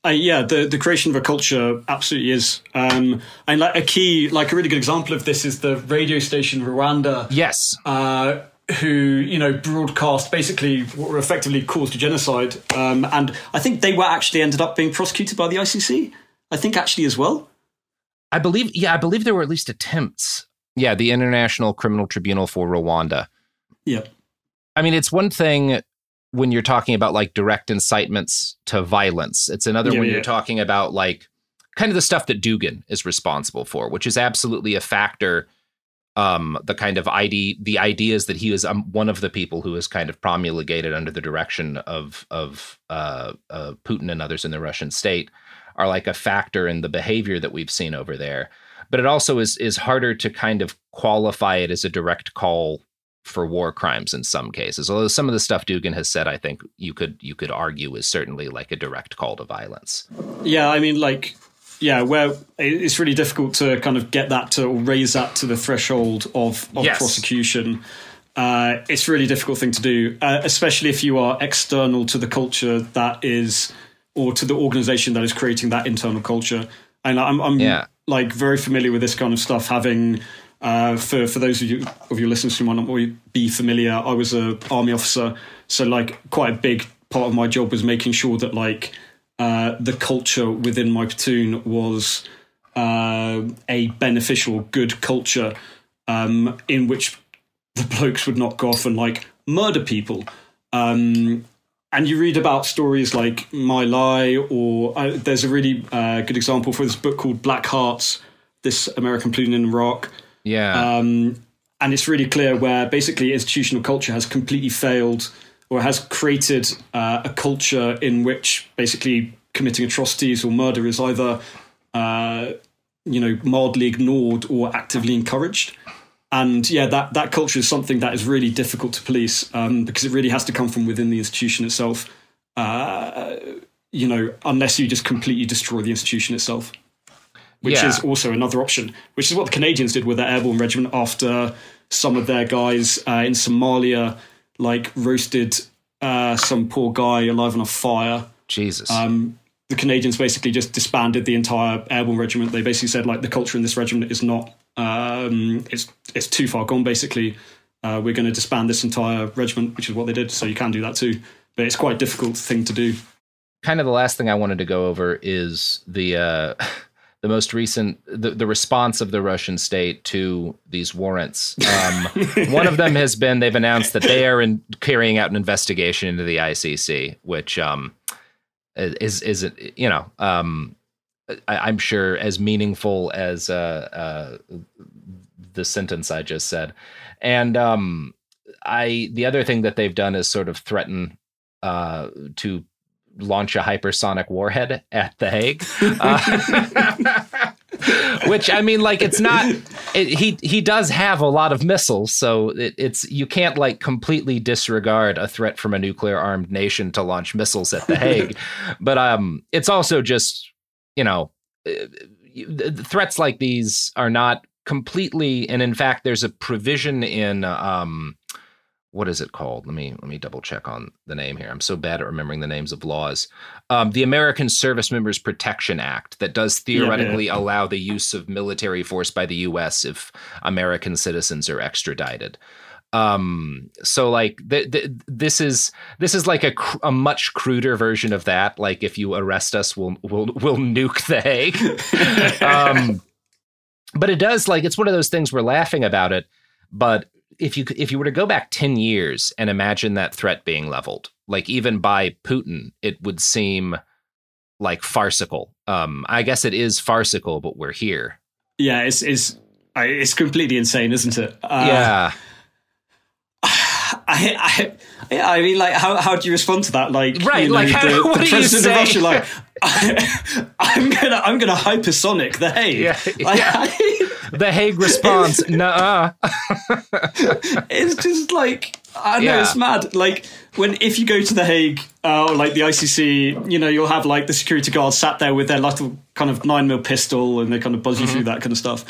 [0.04, 2.60] uh, yeah, the, the creation of a culture absolutely is.
[2.74, 6.18] Um, and like a key, like a really good example of this is the radio
[6.18, 7.26] station Rwanda.
[7.30, 7.76] Yes.
[7.84, 8.40] Uh,
[8.80, 13.82] who you know broadcast basically what were effectively calls to genocide, um, and I think
[13.82, 16.12] they were actually ended up being prosecuted by the ICC.
[16.50, 17.50] I think actually as well.
[18.32, 20.46] I believe, yeah, I believe there were at least attempts.
[20.76, 23.26] Yeah, the International Criminal Tribunal for Rwanda.
[23.84, 24.04] Yeah.
[24.74, 25.82] I mean, it's one thing
[26.34, 29.48] when you're talking about like direct incitements to violence.
[29.48, 30.14] It's another yeah, when yeah.
[30.14, 31.28] you're talking about like
[31.76, 35.46] kind of the stuff that Dugin is responsible for, which is absolutely a factor.
[36.16, 39.62] Um, the kind of ID, the ideas that he was um, one of the people
[39.62, 44.44] who was kind of promulgated under the direction of of uh, uh, Putin and others
[44.44, 45.30] in the Russian state
[45.76, 48.50] are like a factor in the behavior that we've seen over there.
[48.90, 52.82] But it also is is harder to kind of qualify it as a direct call
[53.24, 54.88] for war crimes in some cases.
[54.88, 57.94] Although some of the stuff Dugin has said, I think you could you could argue
[57.96, 60.06] is certainly like a direct call to violence.
[60.42, 61.34] Yeah, I mean, like,
[61.80, 65.56] yeah, where it's really difficult to kind of get that to raise that to the
[65.56, 66.98] threshold of, of yes.
[66.98, 67.82] prosecution.
[68.36, 72.18] Uh, it's a really difficult thing to do, uh, especially if you are external to
[72.18, 73.72] the culture that is,
[74.14, 76.68] or to the organization that is creating that internal culture.
[77.04, 77.86] And I'm, I'm yeah.
[78.06, 80.20] like very familiar with this kind of stuff, having
[80.64, 84.12] uh, for for those of you of your listeners who might not be familiar, I
[84.14, 85.34] was a army officer,
[85.68, 88.92] so like quite a big part of my job was making sure that like
[89.38, 92.26] uh, the culture within my platoon was
[92.76, 95.54] uh, a beneficial, good culture
[96.08, 97.18] um, in which
[97.74, 100.24] the blokes would not go off and like murder people.
[100.72, 101.44] Um,
[101.92, 106.36] and you read about stories like My Lai, or uh, there's a really uh, good
[106.36, 108.20] example for this book called Black Hearts,
[108.62, 110.10] this American platoon in Iraq,
[110.44, 110.96] yeah.
[110.96, 111.42] Um,
[111.80, 115.30] and it's really clear where basically institutional culture has completely failed
[115.70, 121.40] or has created uh, a culture in which basically committing atrocities or murder is either
[121.94, 122.52] uh,
[123.04, 125.76] you know mildly ignored or actively encouraged
[126.32, 130.04] and yeah that that culture is something that is really difficult to police um, because
[130.04, 132.08] it really has to come from within the institution itself
[132.56, 133.36] uh,
[133.92, 136.72] you know unless you just completely destroy the institution itself
[137.64, 137.88] which Yeah.
[137.88, 141.54] is also another option, which is what the Canadians did with their airborne regiment after
[141.90, 144.16] some of their guys uh, in Somalia
[144.58, 145.60] like roasted
[146.00, 148.26] uh, some poor guy alive on a fire.
[148.48, 148.90] Jesus.
[148.90, 149.38] Um,
[149.70, 152.52] the Canadians basically just disbanded the entire airborne regiment.
[152.52, 156.46] They basically said like the culture in this regiment is not um, it's it's too
[156.48, 156.84] far gone.
[156.84, 157.36] Basically,
[157.82, 160.30] uh, we're going to disband this entire regiment, which is what they did.
[160.30, 161.20] So you can do that too,
[161.56, 162.94] but it's quite a difficult thing to do.
[163.62, 166.54] kind of the last thing I wanted to go over is the uh,
[167.24, 171.56] the most recent the, the response of the Russian state to these warrants.
[171.66, 172.04] Um,
[172.52, 176.10] one of them has been they've announced that they are in, carrying out an investigation
[176.10, 177.94] into the ICC, which um,
[178.76, 180.76] is is you know um,
[181.48, 183.88] I, I'm sure as meaningful as uh,
[184.50, 184.58] uh,
[185.54, 186.74] the sentence I just said,
[187.22, 188.12] and um,
[188.66, 191.16] I the other thing that they've done is sort of threaten
[191.62, 192.64] uh, to
[193.18, 195.64] launch a hypersonic warhead at the Hague.
[196.00, 197.52] Uh,
[198.26, 199.44] which I mean, like, it's not.
[199.94, 203.80] It, he he does have a lot of missiles, so it, it's you can't like
[203.80, 208.36] completely disregard a threat from a nuclear armed nation to launch missiles at the Hague.
[208.80, 210.50] but um, it's also just
[210.96, 211.30] you know,
[211.66, 211.70] uh,
[212.22, 215.48] you- the- the threats like these are not completely.
[215.48, 218.16] And in fact, there's a provision in um,
[218.94, 219.66] what is it called?
[219.66, 221.48] Let me let me double check on the name here.
[221.50, 223.26] I'm so bad at remembering the names of laws.
[223.68, 228.84] Um, the American Service Members Protection Act that does theoretically allow the use of military
[228.84, 229.84] force by the U.S.
[229.84, 232.38] if American citizens are extradited.
[232.92, 237.76] Um, so like th- th- this is this is like a, cr- a much cruder
[237.76, 238.60] version of that.
[238.60, 241.56] Like if you arrest us, we'll we'll we'll nuke the Hague.
[242.42, 243.02] um,
[243.92, 246.26] but it does like it's one of those things we're laughing about it,
[246.70, 247.06] but
[247.38, 250.68] if you if you were to go back 10 years and imagine that threat being
[250.68, 253.76] leveled like even by putin it would seem
[254.60, 258.20] like farcical um i guess it is farcical but we're here
[258.58, 259.38] Yeah, it's it's
[259.76, 261.36] I- it's completely insane, isn't it?
[261.42, 262.12] Uh, yeah
[264.06, 264.72] I,
[265.10, 266.92] I, I mean, like, how, how do you respond to that?
[266.92, 269.24] Like, Right, you know, like, how- the, what the do you president of Russia, like,
[270.58, 272.78] I, am gonna, I'm gonna hypersonic the Hague.
[272.78, 273.66] Yeah, Like, yeah.
[274.38, 276.12] The hague response nah
[277.70, 279.40] it's just like I know Yeah.
[279.42, 279.94] it's mad.
[279.94, 283.66] Like when if you go to the Hague uh, or like the ICC, you know,
[283.66, 286.78] you'll have like the security guards sat there with their little kind of nine mil
[286.78, 288.14] pistol and they kind of buzz you Mm-hmm.
[288.14, 288.84] through that kind of stuff,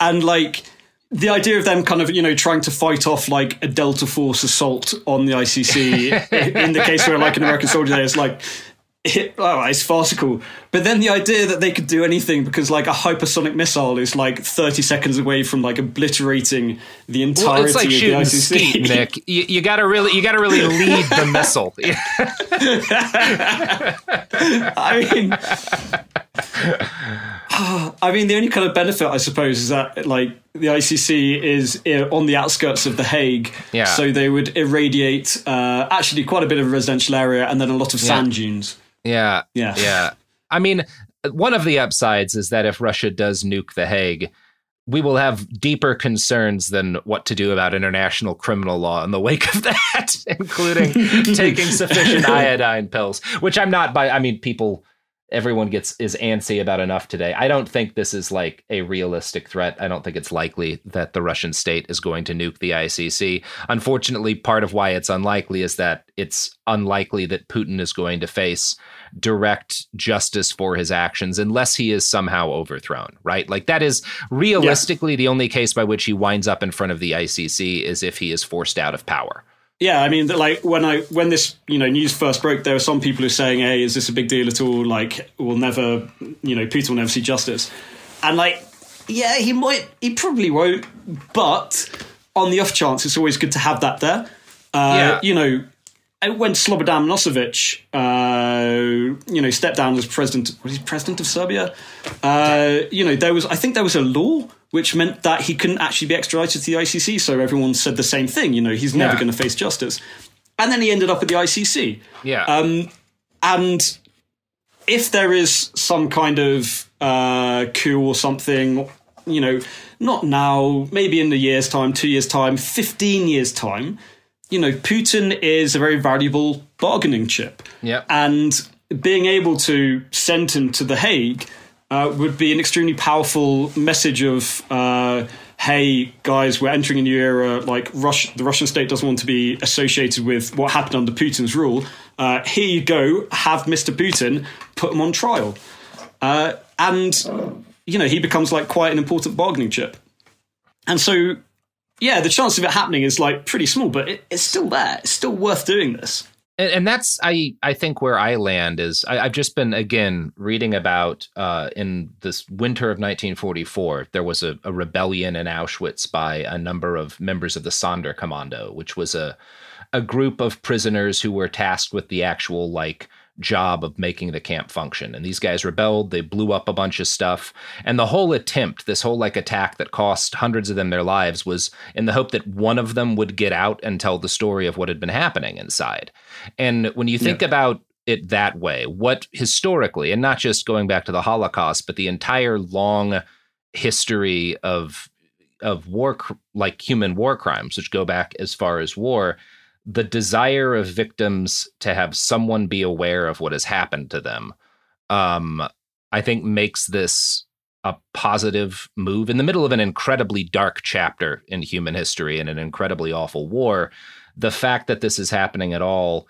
[0.00, 0.62] and like.
[1.10, 4.04] The idea of them kind of, you know, trying to fight off like a Delta
[4.04, 8.16] Force assault on the ICC in the case where like an American soldier there is
[8.16, 8.40] like,
[9.06, 10.40] it, it's farcical.
[10.70, 14.16] But then the idea that they could do anything because like a hypersonic missile is
[14.16, 18.20] like 30 seconds away from like obliterating the entirety well, it's like of the shooting
[18.20, 18.70] ICC.
[18.72, 21.74] skeet nick you, you gotta really you gotta really lead the missile
[24.76, 25.32] I mean,
[28.02, 31.80] I mean, the only kind of benefit, I suppose, is that like the ICC is
[31.86, 33.84] uh, on the outskirts of the Hague, Yeah.
[33.84, 37.76] so they would irradiate uh, actually quite a bit of residential area and then a
[37.76, 38.46] lot of sand Yeah.
[38.46, 38.76] dunes.
[39.04, 39.42] Yeah.
[39.54, 39.74] Yeah.
[39.76, 40.14] Yeah.
[40.50, 40.84] I mean,
[41.30, 44.30] one of the upsides is that if Russia does nuke The Hague,
[44.86, 49.20] we will have deeper concerns than what to do about international criminal law in the
[49.20, 50.92] wake of that, including
[51.34, 54.84] taking sufficient iodine pills, which I'm not by, I mean, people,
[55.34, 57.34] everyone gets, is antsy about enough today.
[57.34, 59.76] I don't think this is like a realistic threat.
[59.80, 63.44] I don't think it's likely that the Russian state is going to nuke the ICC.
[63.68, 68.26] Unfortunately, part of why it's unlikely is that it's unlikely that Putin is going to
[68.26, 68.76] face
[69.18, 73.48] direct justice for his actions unless he is somehow overthrown, right?
[73.48, 77.00] Like that is realistically the only case by which he winds up in front of
[77.00, 79.44] the ICC is if he is forced out of power.
[79.80, 82.80] Yeah, I mean, like when I when this you know news first broke, there were
[82.80, 84.84] some people who were saying, "Hey, is this a big deal at all?
[84.86, 86.08] Like, we'll never,
[86.42, 87.70] you know, Putin will never see justice."
[88.22, 88.62] And like,
[89.08, 90.86] yeah, he might, he probably won't,
[91.32, 91.90] but
[92.34, 94.26] on the off chance, it's always good to have that there.
[94.72, 95.20] Uh, Yeah.
[95.22, 95.64] You know,
[96.36, 101.74] when Slobodan Milosevic, uh, you know, stepped down as president, was he president of Serbia?
[102.22, 105.54] Uh, you know, there was, I think there was a law which meant that he
[105.54, 107.20] couldn't actually be extradited to the ICC.
[107.20, 108.52] So everyone said the same thing.
[108.54, 109.20] You know, he's never Yeah.
[109.20, 110.00] going to face justice.
[110.58, 112.00] And then he ended up at the ICC.
[112.24, 112.44] Yeah.
[112.46, 112.88] Um,
[113.40, 113.80] and
[114.88, 118.88] if there is some kind of uh, coup or something,
[119.26, 119.60] you know,
[120.00, 123.96] not now, maybe in a year's time, two years' time, 15 years' time,
[124.50, 127.62] you know, Putin is a very valuable bargaining chip.
[127.82, 128.06] Yep.
[128.08, 128.68] And
[129.00, 131.46] being able to send him to The Hague
[131.94, 135.26] uh, would be an extremely powerful message of, uh,
[135.60, 137.60] hey, guys, we're entering a new era.
[137.60, 141.54] Like, Rush, the Russian state doesn't want to be associated with what happened under Putin's
[141.54, 141.84] rule.
[142.18, 143.94] Uh, here you go, have Mr.
[143.94, 145.56] Putin, put him on trial.
[146.20, 147.14] Uh, and
[147.86, 149.96] you know, he becomes like quite an important bargaining chip.
[150.88, 151.36] And so,
[152.00, 154.98] yeah, the chance of it happening is like pretty small, but it, it's still there.
[154.98, 156.26] It's still worth doing this.
[156.56, 160.32] And, and that's I I think where I land is I, have just been again
[160.36, 166.10] reading about uh, in this winter of 1944 there was a, a rebellion in Auschwitz
[166.10, 169.36] by a number of members of the Sonderkommando, which was a
[169.92, 173.08] a group of prisoners who were tasked with the actual like
[173.40, 175.14] job of making the camp function.
[175.14, 177.52] And these guys rebelled, they blew up a bunch of stuff.
[177.84, 181.44] And the whole attempt, this whole like attack that cost hundreds of them their lives,
[181.44, 184.66] was in the hope that one of them would get out and tell the story
[184.66, 186.12] of what had been happening inside.
[186.58, 187.48] And when you think yeah.
[187.48, 191.96] about it that way, what historically, and not just going back to the Holocaust, but
[191.96, 193.20] the entire long
[193.72, 195.08] history of
[195.60, 196.16] of war
[196.54, 199.36] like human war crimes which go back as far as war
[199.86, 204.54] the desire of victims to have someone be aware of what has happened to them,
[205.10, 205.66] um,
[206.12, 207.44] I think makes this
[207.84, 212.48] a positive move in the middle of an incredibly dark chapter in human history and
[212.48, 213.92] an incredibly awful war.
[214.36, 216.26] The fact that this is happening at all,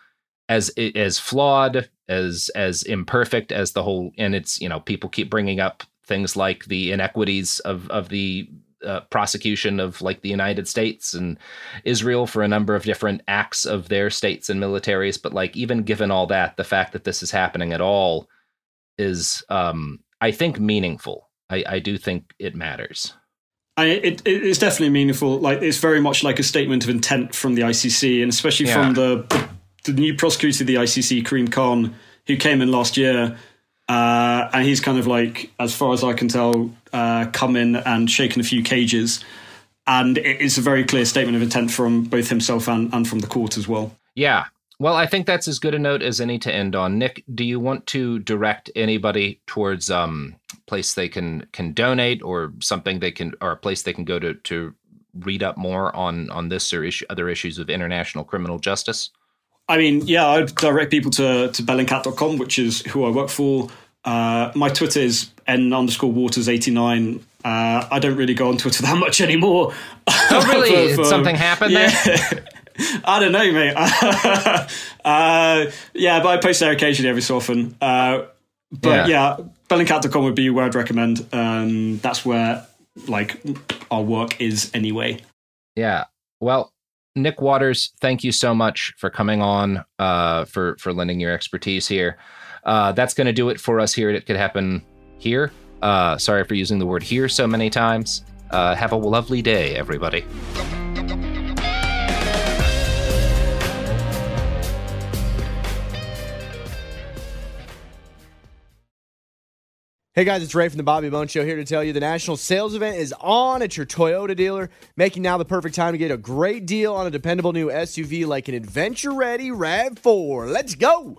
[0.49, 5.31] as as flawed, as as imperfect as the whole, and it's you know people keep
[5.31, 8.49] bringing up things like the inequities of of the
[8.85, 11.39] uh, prosecution of like the United States and
[11.85, 15.21] Israel for a number of different acts of their states and militaries.
[15.21, 18.29] But like even given all that, the fact that this is happening at all
[18.99, 21.29] is, um, I think, meaningful.
[21.51, 23.15] I, I do think it matters.
[23.77, 25.41] I, it, it is definitely meaningful.
[25.41, 28.75] Like it's very much like a statement of intent from the ICC, and especially yeah.
[28.75, 29.49] from the,
[29.85, 31.95] the, new prosecutor of the ICC, Karim Khan,
[32.27, 33.37] who came in last year
[33.89, 37.77] uh, and he's kind of like, as far as I can tell, uh, come in
[37.77, 39.23] and shaken a few cages.
[39.87, 43.27] And it's a very clear statement of intent from both himself and, and from the
[43.27, 43.95] court as well.
[44.15, 44.47] Yeah.
[44.79, 46.99] Well, I think that's as good a note as any to end on.
[46.99, 52.53] Nick, do you want to direct anybody towards um place they can can donate or
[52.61, 54.75] something they can or a place they can go to to
[55.21, 59.11] read up more on on this or issue, other issues of international criminal justice?
[59.69, 63.69] I mean, yeah, I'd direct people to, to bellingcat.com, which is who I work for.
[64.05, 67.25] Uh, my Twitter is n underscore waters 89.
[67.45, 69.73] Uh, I don't really go on Twitter that much anymore.
[70.07, 70.91] Oh, really?
[70.95, 72.05] for, for, something happened yeah.
[72.05, 72.47] there?
[73.05, 73.75] I don't know, mate.
[75.05, 77.77] uh, yeah, but I post there occasionally every so often.
[77.81, 78.25] Uh,
[78.73, 81.27] but yeah, yeah bellingcat.com would be where I'd recommend.
[81.33, 82.67] Um, that's where
[83.09, 83.41] like
[83.91, 85.21] our work is anyway.
[85.77, 86.05] Yeah.
[86.41, 86.73] Well,
[87.17, 91.87] Nick Waters, thank you so much for coming on, uh, for for lending your expertise
[91.87, 92.19] here.
[92.65, 94.11] Uh, that's going to do it for us here.
[94.11, 94.83] It could happen
[95.19, 95.53] here.
[95.83, 98.25] Uh, sorry for using the word here so many times.
[98.51, 100.25] Uh, have a lovely day, everybody.
[110.17, 112.37] Hey guys, it's Ray from the Bobby Bones Show here to tell you the national
[112.37, 116.13] sales event is on at your Toyota dealer, making now the perfect time to get
[116.13, 120.53] a great deal on a dependable new SUV like an adventure ready RAV4.
[120.53, 121.19] Let's go!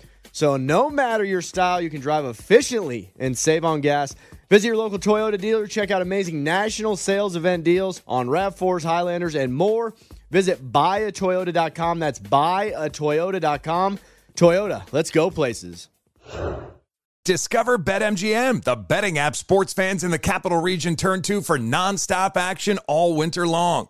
[0.31, 4.15] So, no matter your style, you can drive efficiently and save on gas.
[4.49, 9.35] Visit your local Toyota dealer, check out amazing national sales event deals on RAV4s, Highlanders,
[9.35, 9.93] and more.
[10.29, 11.99] Visit buyatoyota.com.
[11.99, 13.99] That's buyatoyota.com.
[14.35, 15.89] Toyota, let's go places.
[17.23, 22.35] Discover BetMGM, the betting app sports fans in the capital region turn to for nonstop
[22.35, 23.89] action all winter long.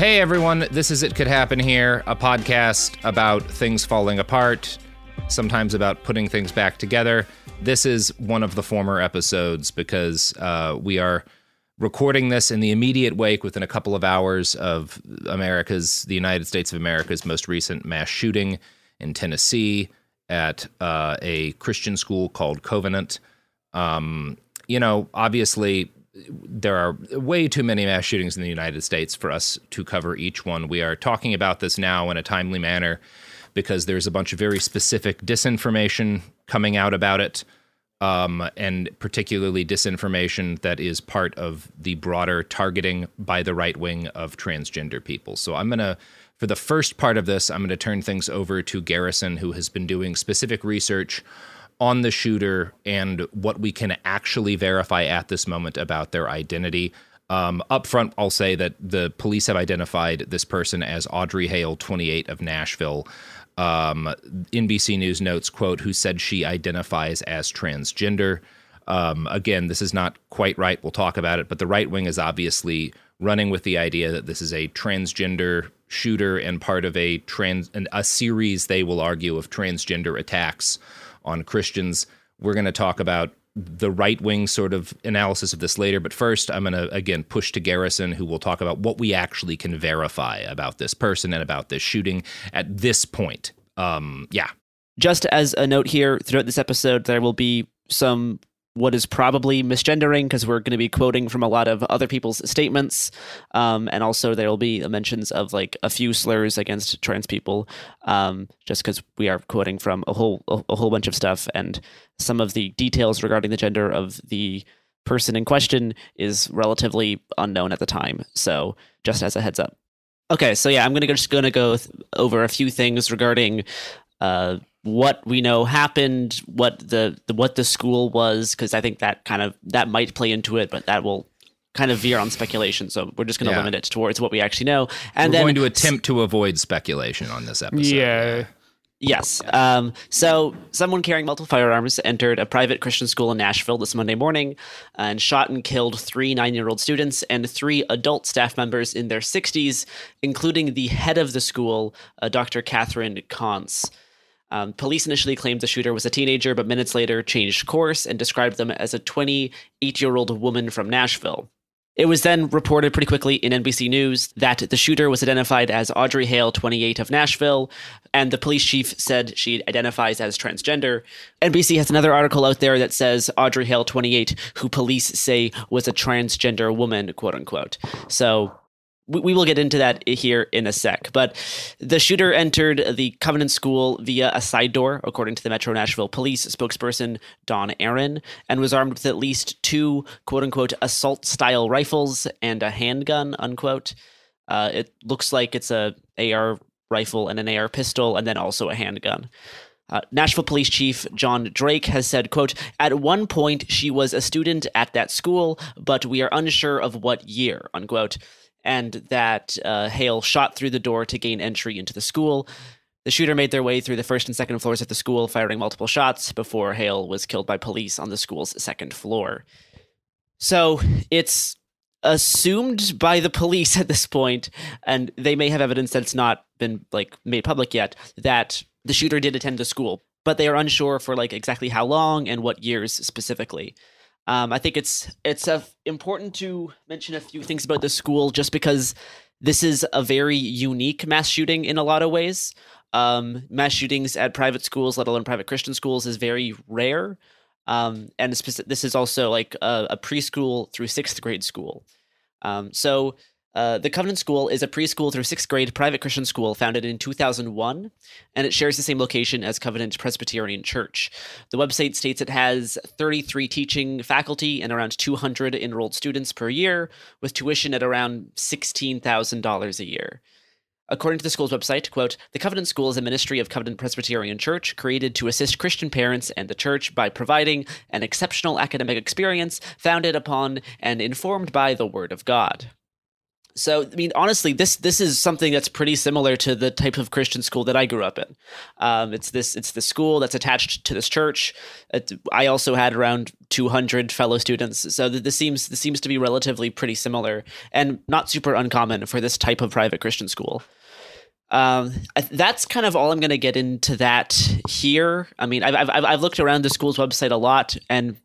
[0.00, 4.78] Hey everyone, this is It Could Happen Here, a podcast about things falling apart,
[5.28, 7.26] sometimes about putting things back together.
[7.60, 11.22] This is one of the former episodes because uh, we are
[11.78, 16.46] recording this in the immediate wake within a couple of hours of America's, the United
[16.46, 18.58] States of America's most recent mass shooting
[19.00, 19.90] in Tennessee
[20.30, 23.20] at uh, a Christian school called Covenant.
[23.74, 25.92] Um, you know, obviously,
[26.28, 30.16] there are way too many mass shootings in the United States for us to cover
[30.16, 30.68] each one.
[30.68, 33.00] We are talking about this now in a timely manner
[33.54, 37.44] because there's a bunch of very specific disinformation coming out about it,
[38.00, 44.06] um, and particularly disinformation that is part of the broader targeting by the right wing
[44.08, 45.36] of transgender people.
[45.36, 45.96] So I'm going to.
[46.36, 49.52] For the first part of this, I'm going to turn things over to Garrison, who
[49.52, 51.22] has been doing specific research
[51.80, 56.92] on the shooter and what we can actually verify at this moment about their identity.
[57.30, 61.76] Um, up front, I'll say that the police have identified this person as Audrey Hale,
[61.76, 63.06] 28 of Nashville.
[63.56, 64.14] Um,
[64.52, 68.40] NBC News notes, quote, who said she identifies as transgender.
[68.88, 70.82] Um, again, this is not quite right.
[70.82, 74.26] We'll talk about it, but the right wing is obviously running with the idea that
[74.26, 79.36] this is a transgender shooter and part of a trans a series they will argue
[79.36, 80.78] of transgender attacks
[81.24, 82.06] on Christians.
[82.40, 86.00] We're going to talk about the right wing sort of analysis of this later.
[86.00, 89.12] But first, I'm going to again push to Garrison, who will talk about what we
[89.12, 93.52] actually can verify about this person and about this shooting at this point.
[93.76, 94.50] Um, yeah.
[94.98, 98.38] Just as a note here, throughout this episode, there will be some
[98.74, 102.06] what is probably misgendering because we're going to be quoting from a lot of other
[102.06, 103.10] people's statements.
[103.52, 107.68] Um, and also there will be mentions of like a few slurs against trans people
[108.04, 111.48] um, just because we are quoting from a whole a, whole bunch of stuff.
[111.54, 111.80] And
[112.18, 114.64] some of the details regarding the gender of the
[115.04, 118.24] person in question is relatively unknown at the time.
[118.34, 119.76] So just as a heads up.
[120.30, 123.64] Okay so yeah i'm gonna go, just gonna go th- over a few things regarding
[124.20, 129.00] uh, what we know happened, what the, the what the school was, because I think
[129.00, 131.28] that kind of that might play into it, but that will
[131.74, 132.90] kind of veer on speculation.
[132.90, 133.58] So we're just going to yeah.
[133.58, 134.88] limit it towards what we actually know.
[135.14, 137.84] And we're then, going to attempt to avoid speculation on this episode.
[137.84, 138.46] Yeah.
[139.02, 139.40] Yes.
[139.54, 144.14] Um, so, someone carrying multiple firearms entered a private Christian school in Nashville this Monday
[144.14, 144.56] morning
[144.96, 149.08] and shot and killed three nine year old students and three adult staff members in
[149.08, 149.86] their 60s,
[150.22, 152.60] including the head of the school, uh, Dr.
[152.60, 153.90] Katherine Koonce.
[154.50, 158.18] Um, police initially claimed the shooter was a teenager, but minutes later changed course and
[158.18, 161.48] described them as a 28 year old woman from Nashville.
[161.96, 165.90] It was then reported pretty quickly in NBC News that the shooter was identified as
[165.94, 167.70] Audrey Hale, 28 of Nashville,
[168.14, 171.02] and the police chief said she identifies as transgender.
[171.42, 175.88] NBC has another article out there that says Audrey Hale, 28, who police say was
[175.88, 177.76] a transgender woman, quote unquote.
[178.08, 178.52] So
[179.10, 181.10] we will get into that here in a sec.
[181.12, 181.36] But
[181.80, 186.08] the shooter entered the Covenant School via a side door, according to the Metro Nashville
[186.08, 191.68] police spokesperson, Don Aaron, and was armed with at least two quote unquote assault style
[191.68, 193.94] rifles and a handgun, unquote.
[194.46, 196.58] Uh, it looks like it's a AR
[196.90, 199.28] rifle and an AR pistol, and then also a handgun.
[199.88, 204.20] Uh, Nashville Police Chief John Drake has said, quote, at one point she was a
[204.20, 208.16] student at that school, but we are unsure of what year, unquote
[208.64, 212.48] and that uh, Hale shot through the door to gain entry into the school.
[213.04, 215.58] The shooter made their way through the first and second floors of the school, firing
[215.58, 219.44] multiple shots before Hale was killed by police on the school's second floor.
[220.38, 220.80] So
[221.10, 221.56] it's
[222.02, 224.50] assumed by the police at this point,
[224.84, 229.20] and they may have evidence that's not been like made public yet, that the shooter
[229.20, 232.62] did attend the school, but they are unsure for like exactly how long and what
[232.62, 233.74] years specifically.
[234.30, 235.48] Um, I think it's it's
[235.84, 238.94] important to mention a few things about the school, just because
[239.40, 242.54] this is a very unique mass shooting in a lot of ways.
[242.92, 247.18] Um, mass shootings at private schools, let alone private Christian schools, is very rare.
[247.66, 251.84] Um, and this is also like a, a, preschool through sixth grade school.
[252.42, 253.16] Um, so
[253.52, 256.98] Uh, the Covenant School is a preschool through sixth grade private Christian school founded in
[256.98, 257.90] 2001,
[258.36, 261.10] and it shares the same location as Covenant Presbyterian Church.
[261.50, 266.90] The website states it has 33 teaching faculty and around 200 enrolled students per year,
[267.20, 270.20] with tuition at around $16,000 a year.
[270.88, 274.38] According to the school's website, quote, the Covenant School is a ministry of Covenant Presbyterian
[274.38, 279.60] Church created to assist Christian parents and the church by providing an exceptional academic experience
[279.78, 282.70] founded upon and informed by the Word of God.
[283.54, 287.10] So, I mean, honestly, this this is something that's pretty similar to the type of
[287.10, 288.36] Christian school that I grew up in.
[288.78, 291.54] Um, it's this it's the school that's attached to this church.
[291.92, 296.18] It, I also had around 200 fellow students, so this seems this seems to be
[296.18, 300.62] relatively pretty similar and not super uncommon for this type of private Christian school.
[301.50, 301.92] Um,
[302.30, 304.32] that's kind of all I'm going to get into that
[304.68, 305.26] here.
[305.38, 308.16] I mean, I've, I've I've looked around the school's website a lot, and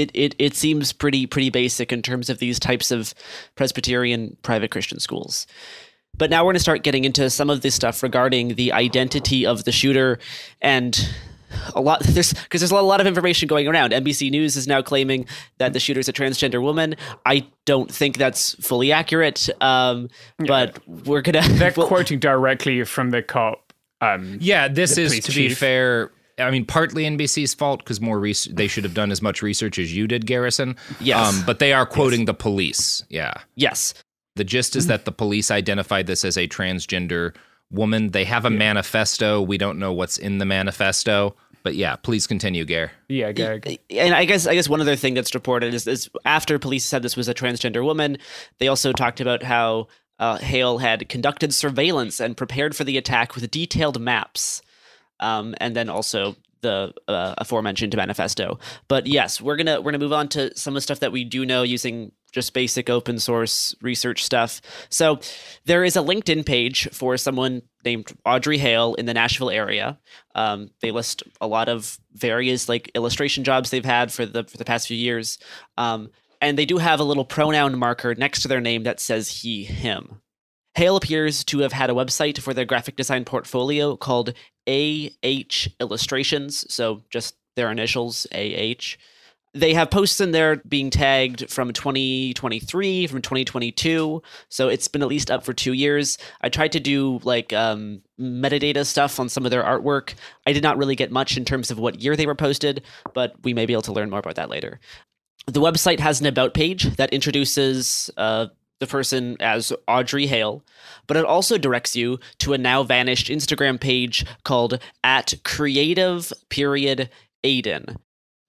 [0.00, 3.14] it, it it seems pretty pretty basic in terms of these types of
[3.54, 5.46] Presbyterian private Christian schools.
[6.16, 9.46] But now we're going to start getting into some of this stuff regarding the identity
[9.46, 10.18] of the shooter
[10.60, 11.08] and
[11.74, 13.92] a lot there's because there's a lot of information going around.
[13.92, 15.26] NBC News is now claiming
[15.58, 16.96] that the shooter is a transgender woman.
[17.26, 21.42] I don't think that's fully accurate, um, but we're gonna.
[21.42, 23.72] They're quoting directly from the cop.
[24.00, 25.50] Um, yeah, this is to chief.
[25.50, 26.10] be fair.
[26.40, 29.78] I mean, partly NBC's fault because more res- they should have done as much research
[29.78, 30.76] as you did, Garrison.
[31.00, 31.34] Yes.
[31.34, 32.26] Um, but they are quoting yes.
[32.26, 33.04] the police.
[33.08, 33.34] Yeah.
[33.54, 33.94] Yes.
[34.36, 37.34] The gist is that the police identified this as a transgender
[37.70, 38.10] woman.
[38.10, 38.58] They have a yeah.
[38.58, 39.42] manifesto.
[39.42, 41.34] We don't know what's in the manifesto.
[41.62, 42.92] But yeah, please continue, Gare.
[43.08, 43.60] Yeah, Gare.
[43.90, 47.02] And I guess I guess one other thing that's reported is, is after police said
[47.02, 48.16] this was a transgender woman,
[48.58, 49.88] they also talked about how
[50.18, 54.62] uh, Hale had conducted surveillance and prepared for the attack with detailed maps
[55.20, 58.58] um, and then also the uh, aforementioned manifesto.
[58.88, 61.24] But yes, we're gonna we're gonna move on to some of the stuff that we
[61.24, 64.60] do know using just basic open source research stuff.
[64.88, 65.18] So
[65.64, 69.98] there is a LinkedIn page for someone named Audrey Hale in the Nashville area.
[70.34, 74.56] Um, they list a lot of various like illustration jobs they've had for the for
[74.56, 75.38] the past few years.
[75.76, 76.10] Um,
[76.40, 79.64] and they do have a little pronoun marker next to their name that says he
[79.64, 80.20] him.
[80.74, 84.34] Hale appears to have had a website for their graphic design portfolio called
[84.68, 88.96] AH Illustrations, so just their initials, AH.
[89.52, 95.08] They have posts in there being tagged from 2023, from 2022, so it's been at
[95.08, 96.18] least up for two years.
[96.40, 100.14] I tried to do like um, metadata stuff on some of their artwork.
[100.46, 103.34] I did not really get much in terms of what year they were posted, but
[103.42, 104.78] we may be able to learn more about that later.
[105.46, 108.46] The website has an about page that introduces uh,
[108.80, 110.64] the person as Audrey Hale,
[111.06, 117.08] but it also directs you to a now vanished Instagram page called at creative period
[117.44, 117.96] Aiden.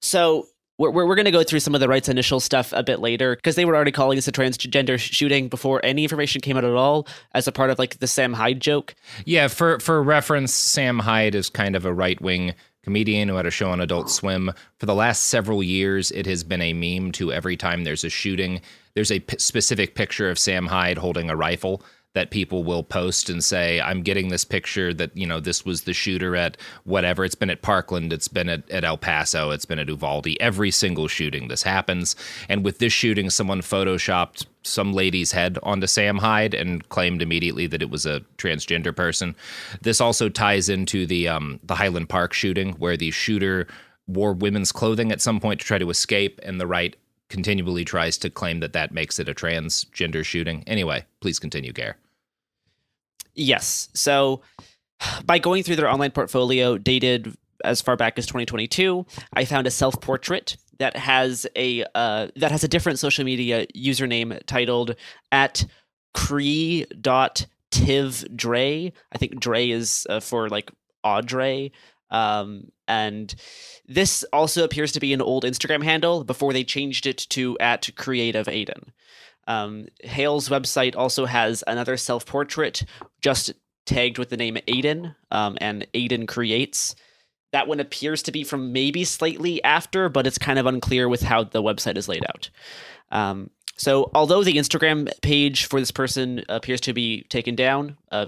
[0.01, 2.99] So we're, we're going to go through some of the rights initial stuff a bit
[2.99, 6.63] later because they were already calling this a transgender shooting before any information came out
[6.63, 8.95] at all as a part of like the Sam Hyde joke.
[9.25, 13.45] Yeah, for for reference, Sam Hyde is kind of a right wing comedian who had
[13.45, 14.51] a show on Adult Swim.
[14.79, 18.09] For the last several years, it has been a meme to every time there's a
[18.09, 18.61] shooting
[18.94, 21.84] there's a p- specific picture of Sam Hyde holding a rifle
[22.14, 25.84] that people will post and say, I'm getting this picture that, you know, this was
[25.84, 27.24] the shooter at whatever.
[27.24, 30.28] It's been at Parkland, it's been at, at El Paso, it's been at Uvalde.
[30.42, 32.16] Every single shooting this happens.
[32.50, 37.66] And with this shooting, someone photoshopped some lady's head onto Sam Hyde and claimed immediately
[37.68, 39.34] that it was a transgender person.
[39.82, 43.68] This also ties into the um, the Highland Park shooting where the shooter
[44.06, 46.96] wore women's clothing at some point to try to escape, and the right
[47.32, 50.63] continually tries to claim that that makes it a transgender shooting.
[50.67, 51.97] Anyway, please continue, Gare.
[53.34, 53.89] Yes.
[53.93, 54.41] So
[55.25, 59.71] by going through their online portfolio dated as far back as 2022, I found a
[59.71, 64.95] self-portrait that has a uh, that has a different social media username titled
[65.32, 65.65] at
[66.13, 67.47] cree.tivdre.
[69.11, 70.71] I think Dre is uh, for like
[71.03, 71.71] Audrey.
[72.12, 73.34] Um, and
[73.88, 77.89] this also appears to be an old Instagram handle before they changed it to at
[77.95, 78.89] Creative Aiden.
[79.47, 82.84] Um, Hale's website also has another self portrait
[83.22, 83.53] just
[83.86, 86.95] tagged with the name Aiden um, and Aiden Creates.
[87.51, 91.22] That one appears to be from maybe slightly after, but it's kind of unclear with
[91.22, 92.49] how the website is laid out.
[93.12, 98.28] Um, so, although the Instagram page for this person appears to be taken down, uh,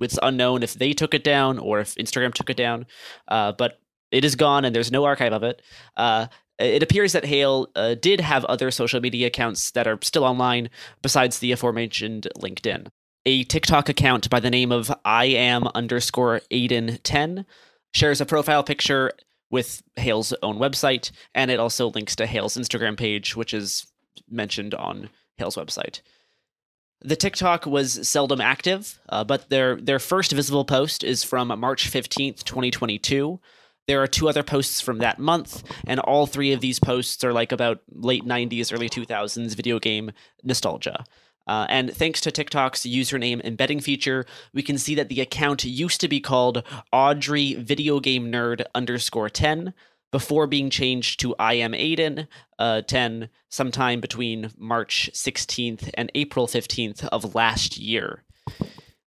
[0.00, 2.86] it's unknown if they took it down or if Instagram took it down.
[3.26, 3.80] Uh, but
[4.10, 5.62] it is gone and there's no archive of it.
[5.96, 6.26] Uh,
[6.58, 10.70] it appears that Hale uh, did have other social media accounts that are still online
[11.02, 12.88] besides the aforementioned LinkedIn.
[13.26, 17.44] A TikTok account by the name of I am underscore Aiden 10
[17.94, 19.12] shares a profile picture
[19.50, 23.86] with Hale's own website, and it also links to Hale's Instagram page, which is
[24.28, 26.00] mentioned on Hale's website.
[27.00, 31.90] The TikTok was seldom active, uh, but their their first visible post is from March
[31.90, 33.38] 15th, 2022.
[33.86, 37.32] There are two other posts from that month, and all three of these posts are
[37.32, 40.10] like about late 90s, early 2000s video game
[40.42, 41.04] nostalgia.
[41.46, 46.00] Uh, and thanks to TikTok's username embedding feature, we can see that the account used
[46.02, 49.72] to be called Audrey Video Game Nerd underscore 10
[50.10, 52.26] before being changed to I am Aiden
[52.58, 58.24] uh, 10 sometime between March 16th and April 15th of last year.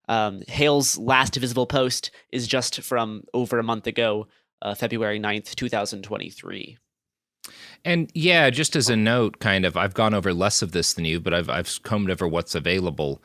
[0.08, 4.26] Um, Hale's last visible post is just from over a month ago,
[4.60, 6.78] uh, February 9th, 2023.
[7.84, 11.04] And yeah, just as a note, kind of, I've gone over less of this than
[11.04, 13.22] you, but I've I've combed over what's available.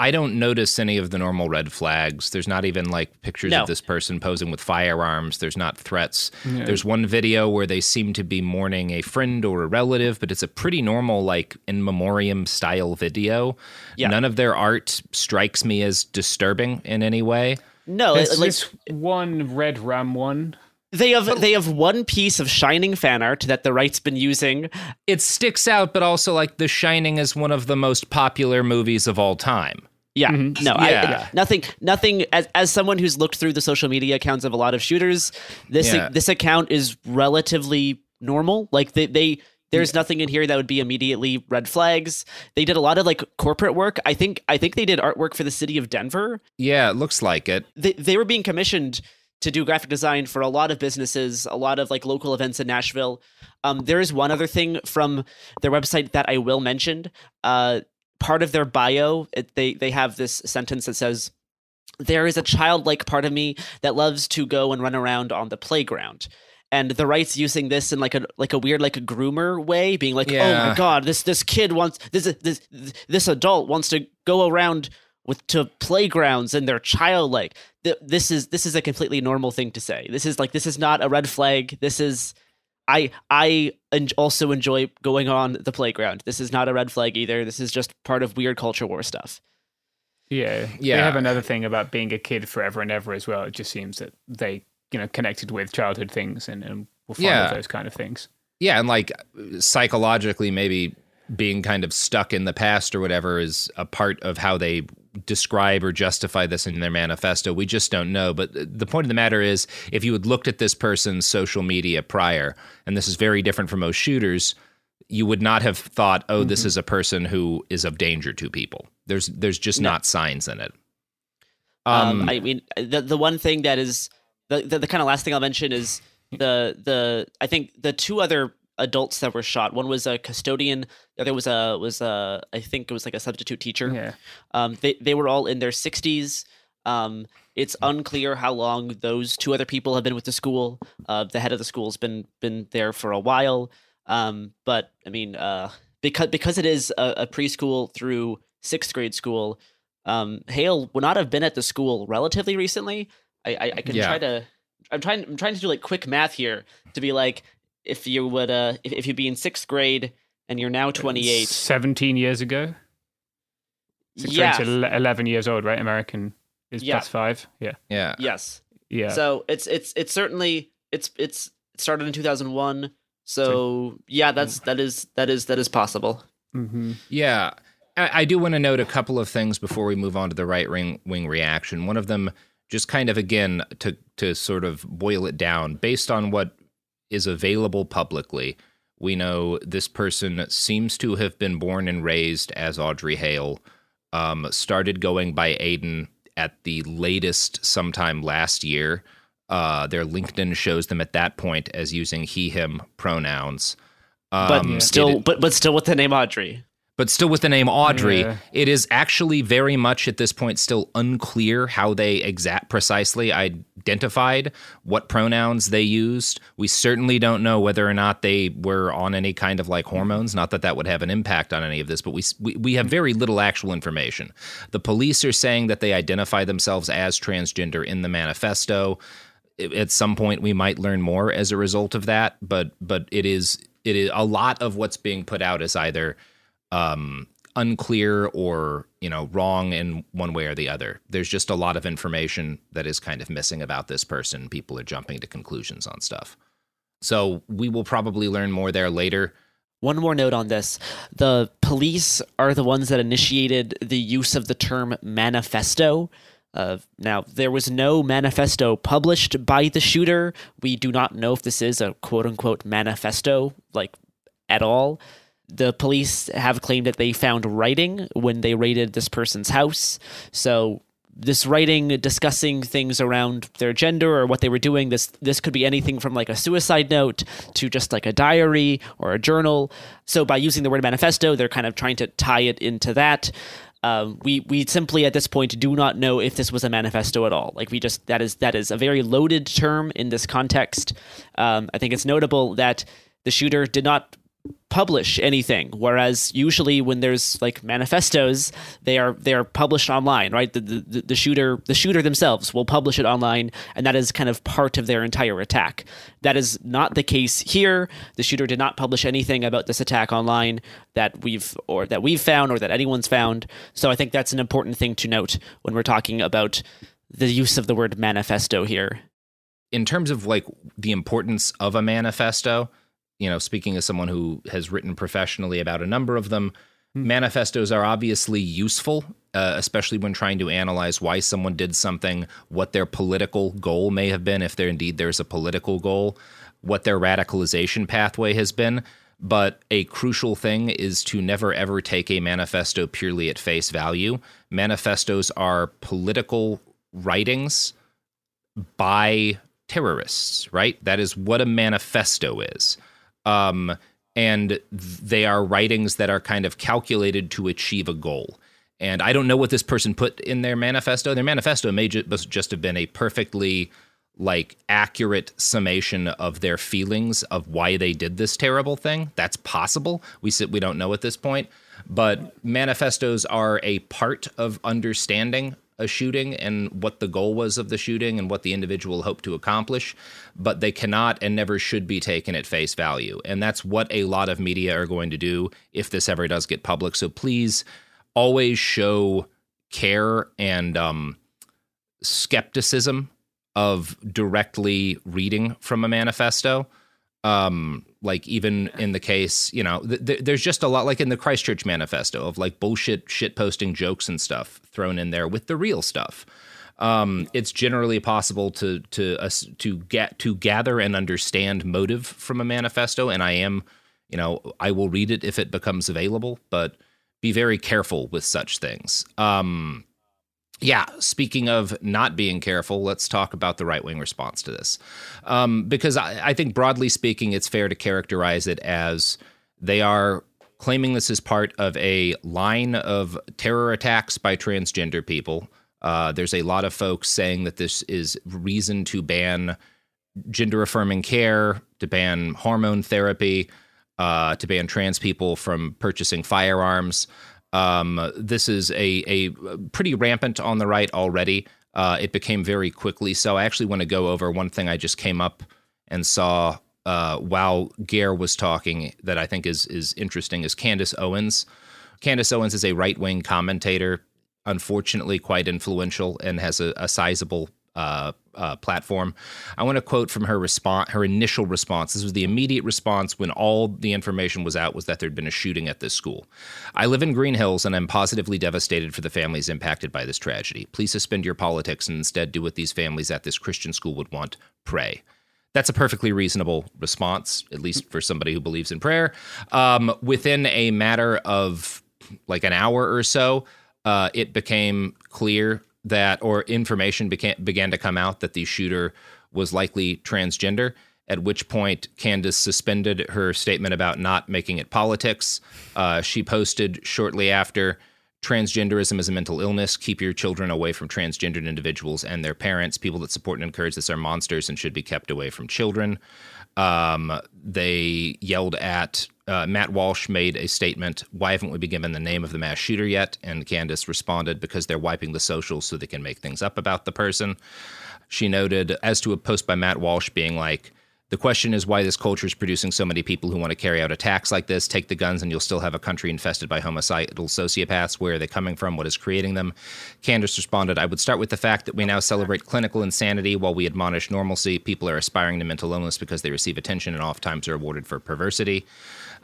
[0.00, 2.30] I don't notice any of the normal red flags.
[2.30, 3.60] There's not even like pictures No.
[3.62, 5.38] of this person posing with firearms.
[5.38, 6.30] There's not threats.
[6.44, 6.64] Yeah.
[6.64, 10.32] There's one video where they seem to be mourning a friend or a relative, but
[10.32, 13.56] it's a pretty normal, like in memoriam style video.
[13.96, 14.08] Yeah.
[14.08, 17.58] None of their art strikes me as disturbing in any way.
[17.86, 20.56] No, There's like this one red ram one.
[20.92, 24.70] they have they have one piece of shining fan art that the right's been using.
[25.06, 29.06] It sticks out, but also like The Shining is one of the most popular movies
[29.06, 29.86] of all time.
[30.14, 30.64] Yeah, Mm-hmm.
[30.64, 31.26] no, Yeah.
[31.26, 32.24] I, nothing, nothing.
[32.32, 35.30] As as someone who's looked through the social media accounts of a lot of shooters,
[35.68, 36.08] this Yeah.
[36.08, 38.68] this account is relatively normal.
[38.72, 39.38] Like they they.
[39.72, 42.24] There's nothing in here that would be immediately red flags.
[42.56, 44.00] They did a lot of like corporate work.
[44.04, 46.40] I think I think they did artwork for the city of Denver.
[46.58, 47.64] Yeah, it looks like it.
[47.76, 49.00] They they were being commissioned
[49.42, 52.58] to do graphic design for a lot of businesses, a lot of like local events
[52.58, 53.22] in Nashville.
[53.62, 55.24] Um, there is one other thing from
[55.62, 57.04] their website that I will mention.
[57.44, 57.82] Uh,
[58.20, 61.32] part of their bio, it, they they have this sentence that says,
[61.98, 65.48] "There is a childlike part of me that loves to go and run around on
[65.48, 66.28] the playground."
[66.72, 69.96] And the right's using this in like a like a weird like a groomer way,
[69.96, 72.60] being like, "Oh my god, this this kid wants this this
[73.08, 74.88] this adult wants to go around
[75.26, 79.72] with to playgrounds and they're childlike." Th- This is this is a completely normal thing
[79.72, 80.06] to say.
[80.10, 81.76] This is like this is not a red flag.
[81.80, 82.34] This is
[82.88, 86.22] I I en- also enjoy going on the playground.
[86.26, 87.44] This is not a red flag either.
[87.44, 89.40] This is just part of weird culture war stuff.
[90.28, 90.66] Yeah.
[90.78, 90.96] Yeah.
[90.96, 93.42] They have another thing about being a kid forever and ever as well.
[93.42, 97.28] It just seems that they, you know, connected with childhood things and, and will follow
[97.28, 97.52] Yeah.
[97.52, 98.28] those kind of things.
[98.60, 99.10] Yeah, and like
[99.58, 100.94] psychologically, maybe
[101.34, 104.82] being kind of stuck in the past or whatever is a part of how they
[105.26, 107.52] describe or justify this in their manifesto.
[107.52, 108.32] We just don't know.
[108.32, 111.62] But the point of the matter is, if you had looked at this person's social
[111.62, 112.56] media prior,
[112.86, 114.54] and this is very different from most shooters,
[115.08, 118.48] you would not have thought, "Oh, this is a person who is of danger to
[118.48, 120.72] people." There's there's just not signs in it.
[121.86, 124.10] Um, I mean, the the one thing that is
[124.48, 126.00] the, the the kind of last thing I'll mention is
[126.30, 129.72] the the I think the two other adults that were shot.
[129.74, 130.86] One was a custodian.
[131.16, 133.88] The other was a was a I think it was like a substitute teacher.
[133.92, 134.12] Yeah.
[134.52, 136.44] Um, they they were all in their sixties.
[136.86, 140.80] Um, it's unclear how long those two other people have been with the school.
[141.08, 143.70] Uh, the head of the school's been been there for a while.
[144.06, 145.70] Um, but I mean, uh,
[146.02, 149.60] because because it is a, a preschool through sixth grade school,
[150.06, 153.08] um, Hale would not have been at the school relatively recently.
[153.44, 154.06] I I, I can Yeah.
[154.06, 154.44] try to.
[154.90, 155.24] I'm trying.
[155.24, 156.64] I'm trying to do like quick math here
[156.94, 157.42] to be like,
[157.84, 160.12] if you would, uh, if, if you'd be in sixth grade
[160.48, 162.74] and you're now 28, 17 years ago.
[164.16, 165.78] Six yeah, grade to 11 years old, right?
[165.80, 166.34] American
[166.70, 166.96] is Yeah.
[166.96, 167.46] plus five.
[167.60, 167.72] Yeah.
[167.88, 168.14] Yeah.
[168.18, 168.60] yes.
[168.88, 169.08] Yeah.
[169.10, 172.90] So it's it's it's certainly it's it's it started in 2001.
[173.24, 176.24] So yeah, that's that is that is that is possible.
[176.54, 176.92] mm-hmm.
[177.08, 177.52] Yeah.
[177.96, 180.34] I, I do want to note a couple of things before we move on to
[180.34, 181.86] the right wing, wing reaction.
[181.86, 182.30] One of them,
[182.68, 186.56] just kind of again, to, to sort of boil it down, based on what
[187.10, 188.56] is available publicly,
[188.98, 193.58] we know this person seems to have been born and raised as Audrey Hale,
[194.12, 199.02] um, started going by Aiden at the latest sometime last year.
[199.48, 203.76] Uh, their LinkedIn shows them at that point as using he, him pronouns.
[204.30, 206.64] But Um, still it- but but still with the name Audrey.
[207.00, 208.36] But still with the name Audrey, Yeah.
[208.52, 214.52] it is actually very much at this point still unclear how they exact precisely identified
[214.82, 216.40] what pronouns they used.
[216.58, 220.34] We certainly don't know whether or not they were on any kind of like hormones.
[220.34, 222.74] Not that that would have an impact on any of this, but we we, we
[222.74, 224.30] have very little actual information.
[224.70, 228.98] The police are saying that they identify themselves as transgender in the manifesto.
[229.58, 233.24] At some point, we might learn more as a result of that, but but it
[233.24, 236.18] is it is a lot of what's being put out is either
[236.72, 241.00] um, unclear or you know wrong in one way or the other.
[241.08, 244.48] There's just a lot of information that is kind of missing about this person.
[244.48, 246.36] People are jumping to conclusions on stuff.
[247.02, 249.34] So we will probably learn more there later.
[249.80, 250.78] One more note on this.
[251.16, 256.10] The police are the ones that initiated the use of the term manifesto.
[256.52, 260.34] Uh, now, there was no manifesto published by the shooter.
[260.62, 263.96] We do not know if this is a quote unquote manifesto, like
[264.50, 265.00] at all.
[265.52, 269.98] The police have claimed that they found writing when they raided this person's house.
[270.32, 270.82] So
[271.14, 275.52] this writing discussing things around their gender or what they were doing this this could
[275.52, 277.24] be anything from like a suicide note
[277.54, 279.70] to just like a diary or a journal
[280.06, 283.30] so by using the word manifesto they're kind of trying to tie it into that
[283.82, 287.24] um, we we simply at this point do not know if this was a manifesto
[287.24, 287.52] at all.
[287.54, 290.92] Like we just that is that is a very loaded term in this context.
[291.38, 292.84] Um, I think it's notable that
[293.24, 294.16] the shooter did not
[294.70, 298.52] publish anything whereas usually when there's like manifestos
[298.84, 300.52] they are they are published online right?
[300.52, 304.28] The, the the shooter the shooter themselves will publish it online and that is kind
[304.28, 305.84] of part of their entire attack.
[306.22, 307.88] That is not the case here.
[308.16, 310.60] The shooter did not publish anything about this attack online
[310.94, 313.46] that we've or that we've found or that anyone's found.
[313.74, 316.62] So i think that's an important thing to note when we're talking about
[317.10, 319.00] the use of the word manifesto here.
[319.72, 320.46] In terms of like
[320.78, 322.70] the importance of a manifesto
[323.20, 326.52] you know, speaking as someone who has written professionally about a number of them,
[326.96, 327.04] mm.
[327.04, 329.04] manifestos are obviously useful,
[329.34, 334.08] uh, especially when trying to analyze why someone did something, what their political goal may
[334.08, 336.16] have been, if there indeed there's a political goal,
[336.62, 338.82] what their radicalization pathway has been.
[339.22, 344.18] But a crucial thing is to never ever take a manifesto purely at face value.
[344.50, 346.58] Manifestos are political
[346.94, 347.74] writings
[348.78, 350.82] by terrorists, right?
[350.82, 352.78] That is what a manifesto is.
[353.24, 353.76] Um,
[354.16, 358.38] and they are writings that are kind of calculated to achieve a goal.
[358.80, 361.14] And I don't know what this person put in their manifesto.
[361.14, 363.70] Their manifesto may ju- just have been a perfectly
[364.18, 369.10] like accurate summation of their feelings of why they did this terrible thing.
[369.16, 370.02] That's possible.
[370.20, 371.48] We sit, we don't know at this point,
[371.88, 377.68] but manifestos are a part of understanding a shooting and what the goal was of
[377.68, 379.96] the shooting and what the individual hoped to accomplish,
[380.36, 383.20] but they cannot and never should be taken at face value.
[383.24, 386.46] And that's what a lot of media are going to do if this ever does
[386.46, 386.94] get public.
[386.94, 387.64] So please
[388.14, 389.26] always show
[389.70, 391.16] care and um,
[392.02, 393.10] skepticism
[393.56, 396.66] of directly reading from a manifesto
[397.22, 401.00] um like even in the case you know th- th- there's just a lot like
[401.00, 405.28] in the christchurch manifesto of like bullshit shit posting jokes and stuff thrown in there
[405.28, 406.24] with the real stuff.
[406.78, 412.40] Um it's generally possible to to uh, to get to gather and understand motive from
[412.40, 413.64] a manifesto and i am
[414.08, 416.76] you know i will read it if it becomes available but
[417.20, 419.04] be very careful with such things.
[419.18, 419.84] Um
[420.60, 424.78] yeah, speaking of not being careful, let's talk about the right wing response to this.
[425.24, 429.16] Um, because I, I think, broadly speaking, it's fair to characterize it as
[429.60, 430.24] they are
[430.58, 435.48] claiming this is part of a line of terror attacks by transgender people.
[435.82, 439.56] Uh, there's a lot of folks saying that this is reason to ban
[440.28, 443.48] gender affirming care, to ban hormone therapy,
[443.98, 447.06] uh, to ban trans people from purchasing firearms.
[447.52, 449.30] Um, this is a, a
[449.72, 451.46] pretty rampant on the right already.
[451.74, 453.36] Uh, it became very quickly so.
[453.36, 455.42] I actually want to go over one thing I just came up
[455.88, 460.94] and saw uh, while Gare was talking that I think is is interesting is Candace
[460.98, 461.46] Owens.
[462.00, 464.02] Candace Owens is a right wing commentator,
[464.46, 469.14] unfortunately quite influential and has a, a sizable uh, uh, platform.
[469.58, 471.92] I want to quote from her response, her initial response.
[471.92, 475.26] This was the immediate response when all the information was out was that there'd been
[475.26, 476.26] a shooting at this school.
[476.74, 480.18] I live in Green Hills and I'm positively devastated for the families impacted by this
[480.18, 480.66] tragedy.
[480.72, 484.10] Please suspend your politics and instead do what these families at this Christian school would
[484.12, 485.02] want: pray.
[485.52, 489.12] That's a perfectly reasonable response, at least for somebody who believes in prayer.
[489.50, 491.82] Um, within a matter of
[492.28, 493.44] like an hour or so,
[493.84, 498.92] uh, it became clear that or information began, began to come out that the shooter
[499.32, 500.74] was likely transgender
[501.10, 505.40] at which point Candace suspended her statement about not making it politics.
[505.74, 507.80] Uh, she posted shortly after
[508.22, 509.76] transgenderism is a mental illness.
[509.76, 512.78] Keep your children away from transgendered individuals and their parents.
[512.78, 515.98] People that support and encourage this are monsters and should be kept away from children.
[516.56, 521.04] Um, they yelled at uh, Matt Walsh made a statement.
[521.12, 523.16] Why haven't we been given the name of the mass shooter yet?
[523.22, 526.84] And Candace responded because they're wiping the socials so they can make things up about
[526.84, 527.36] the person.
[528.08, 530.72] She noted, as to a post by Matt Walsh being like,
[531.10, 533.80] The question is why this culture is producing so many people who want to carry
[533.80, 534.66] out attacks like this.
[534.66, 538.00] Take the guns, and you'll still have a country infested by homicidal sociopaths.
[538.00, 538.76] Where are they coming from?
[538.76, 539.52] What is creating them?
[540.02, 543.54] Candace responded, I would start with the fact that we now celebrate clinical insanity while
[543.54, 544.58] we admonish normalcy.
[544.58, 548.00] People are aspiring to mental illness because they receive attention and oftentimes are awarded for
[548.00, 548.66] perversity.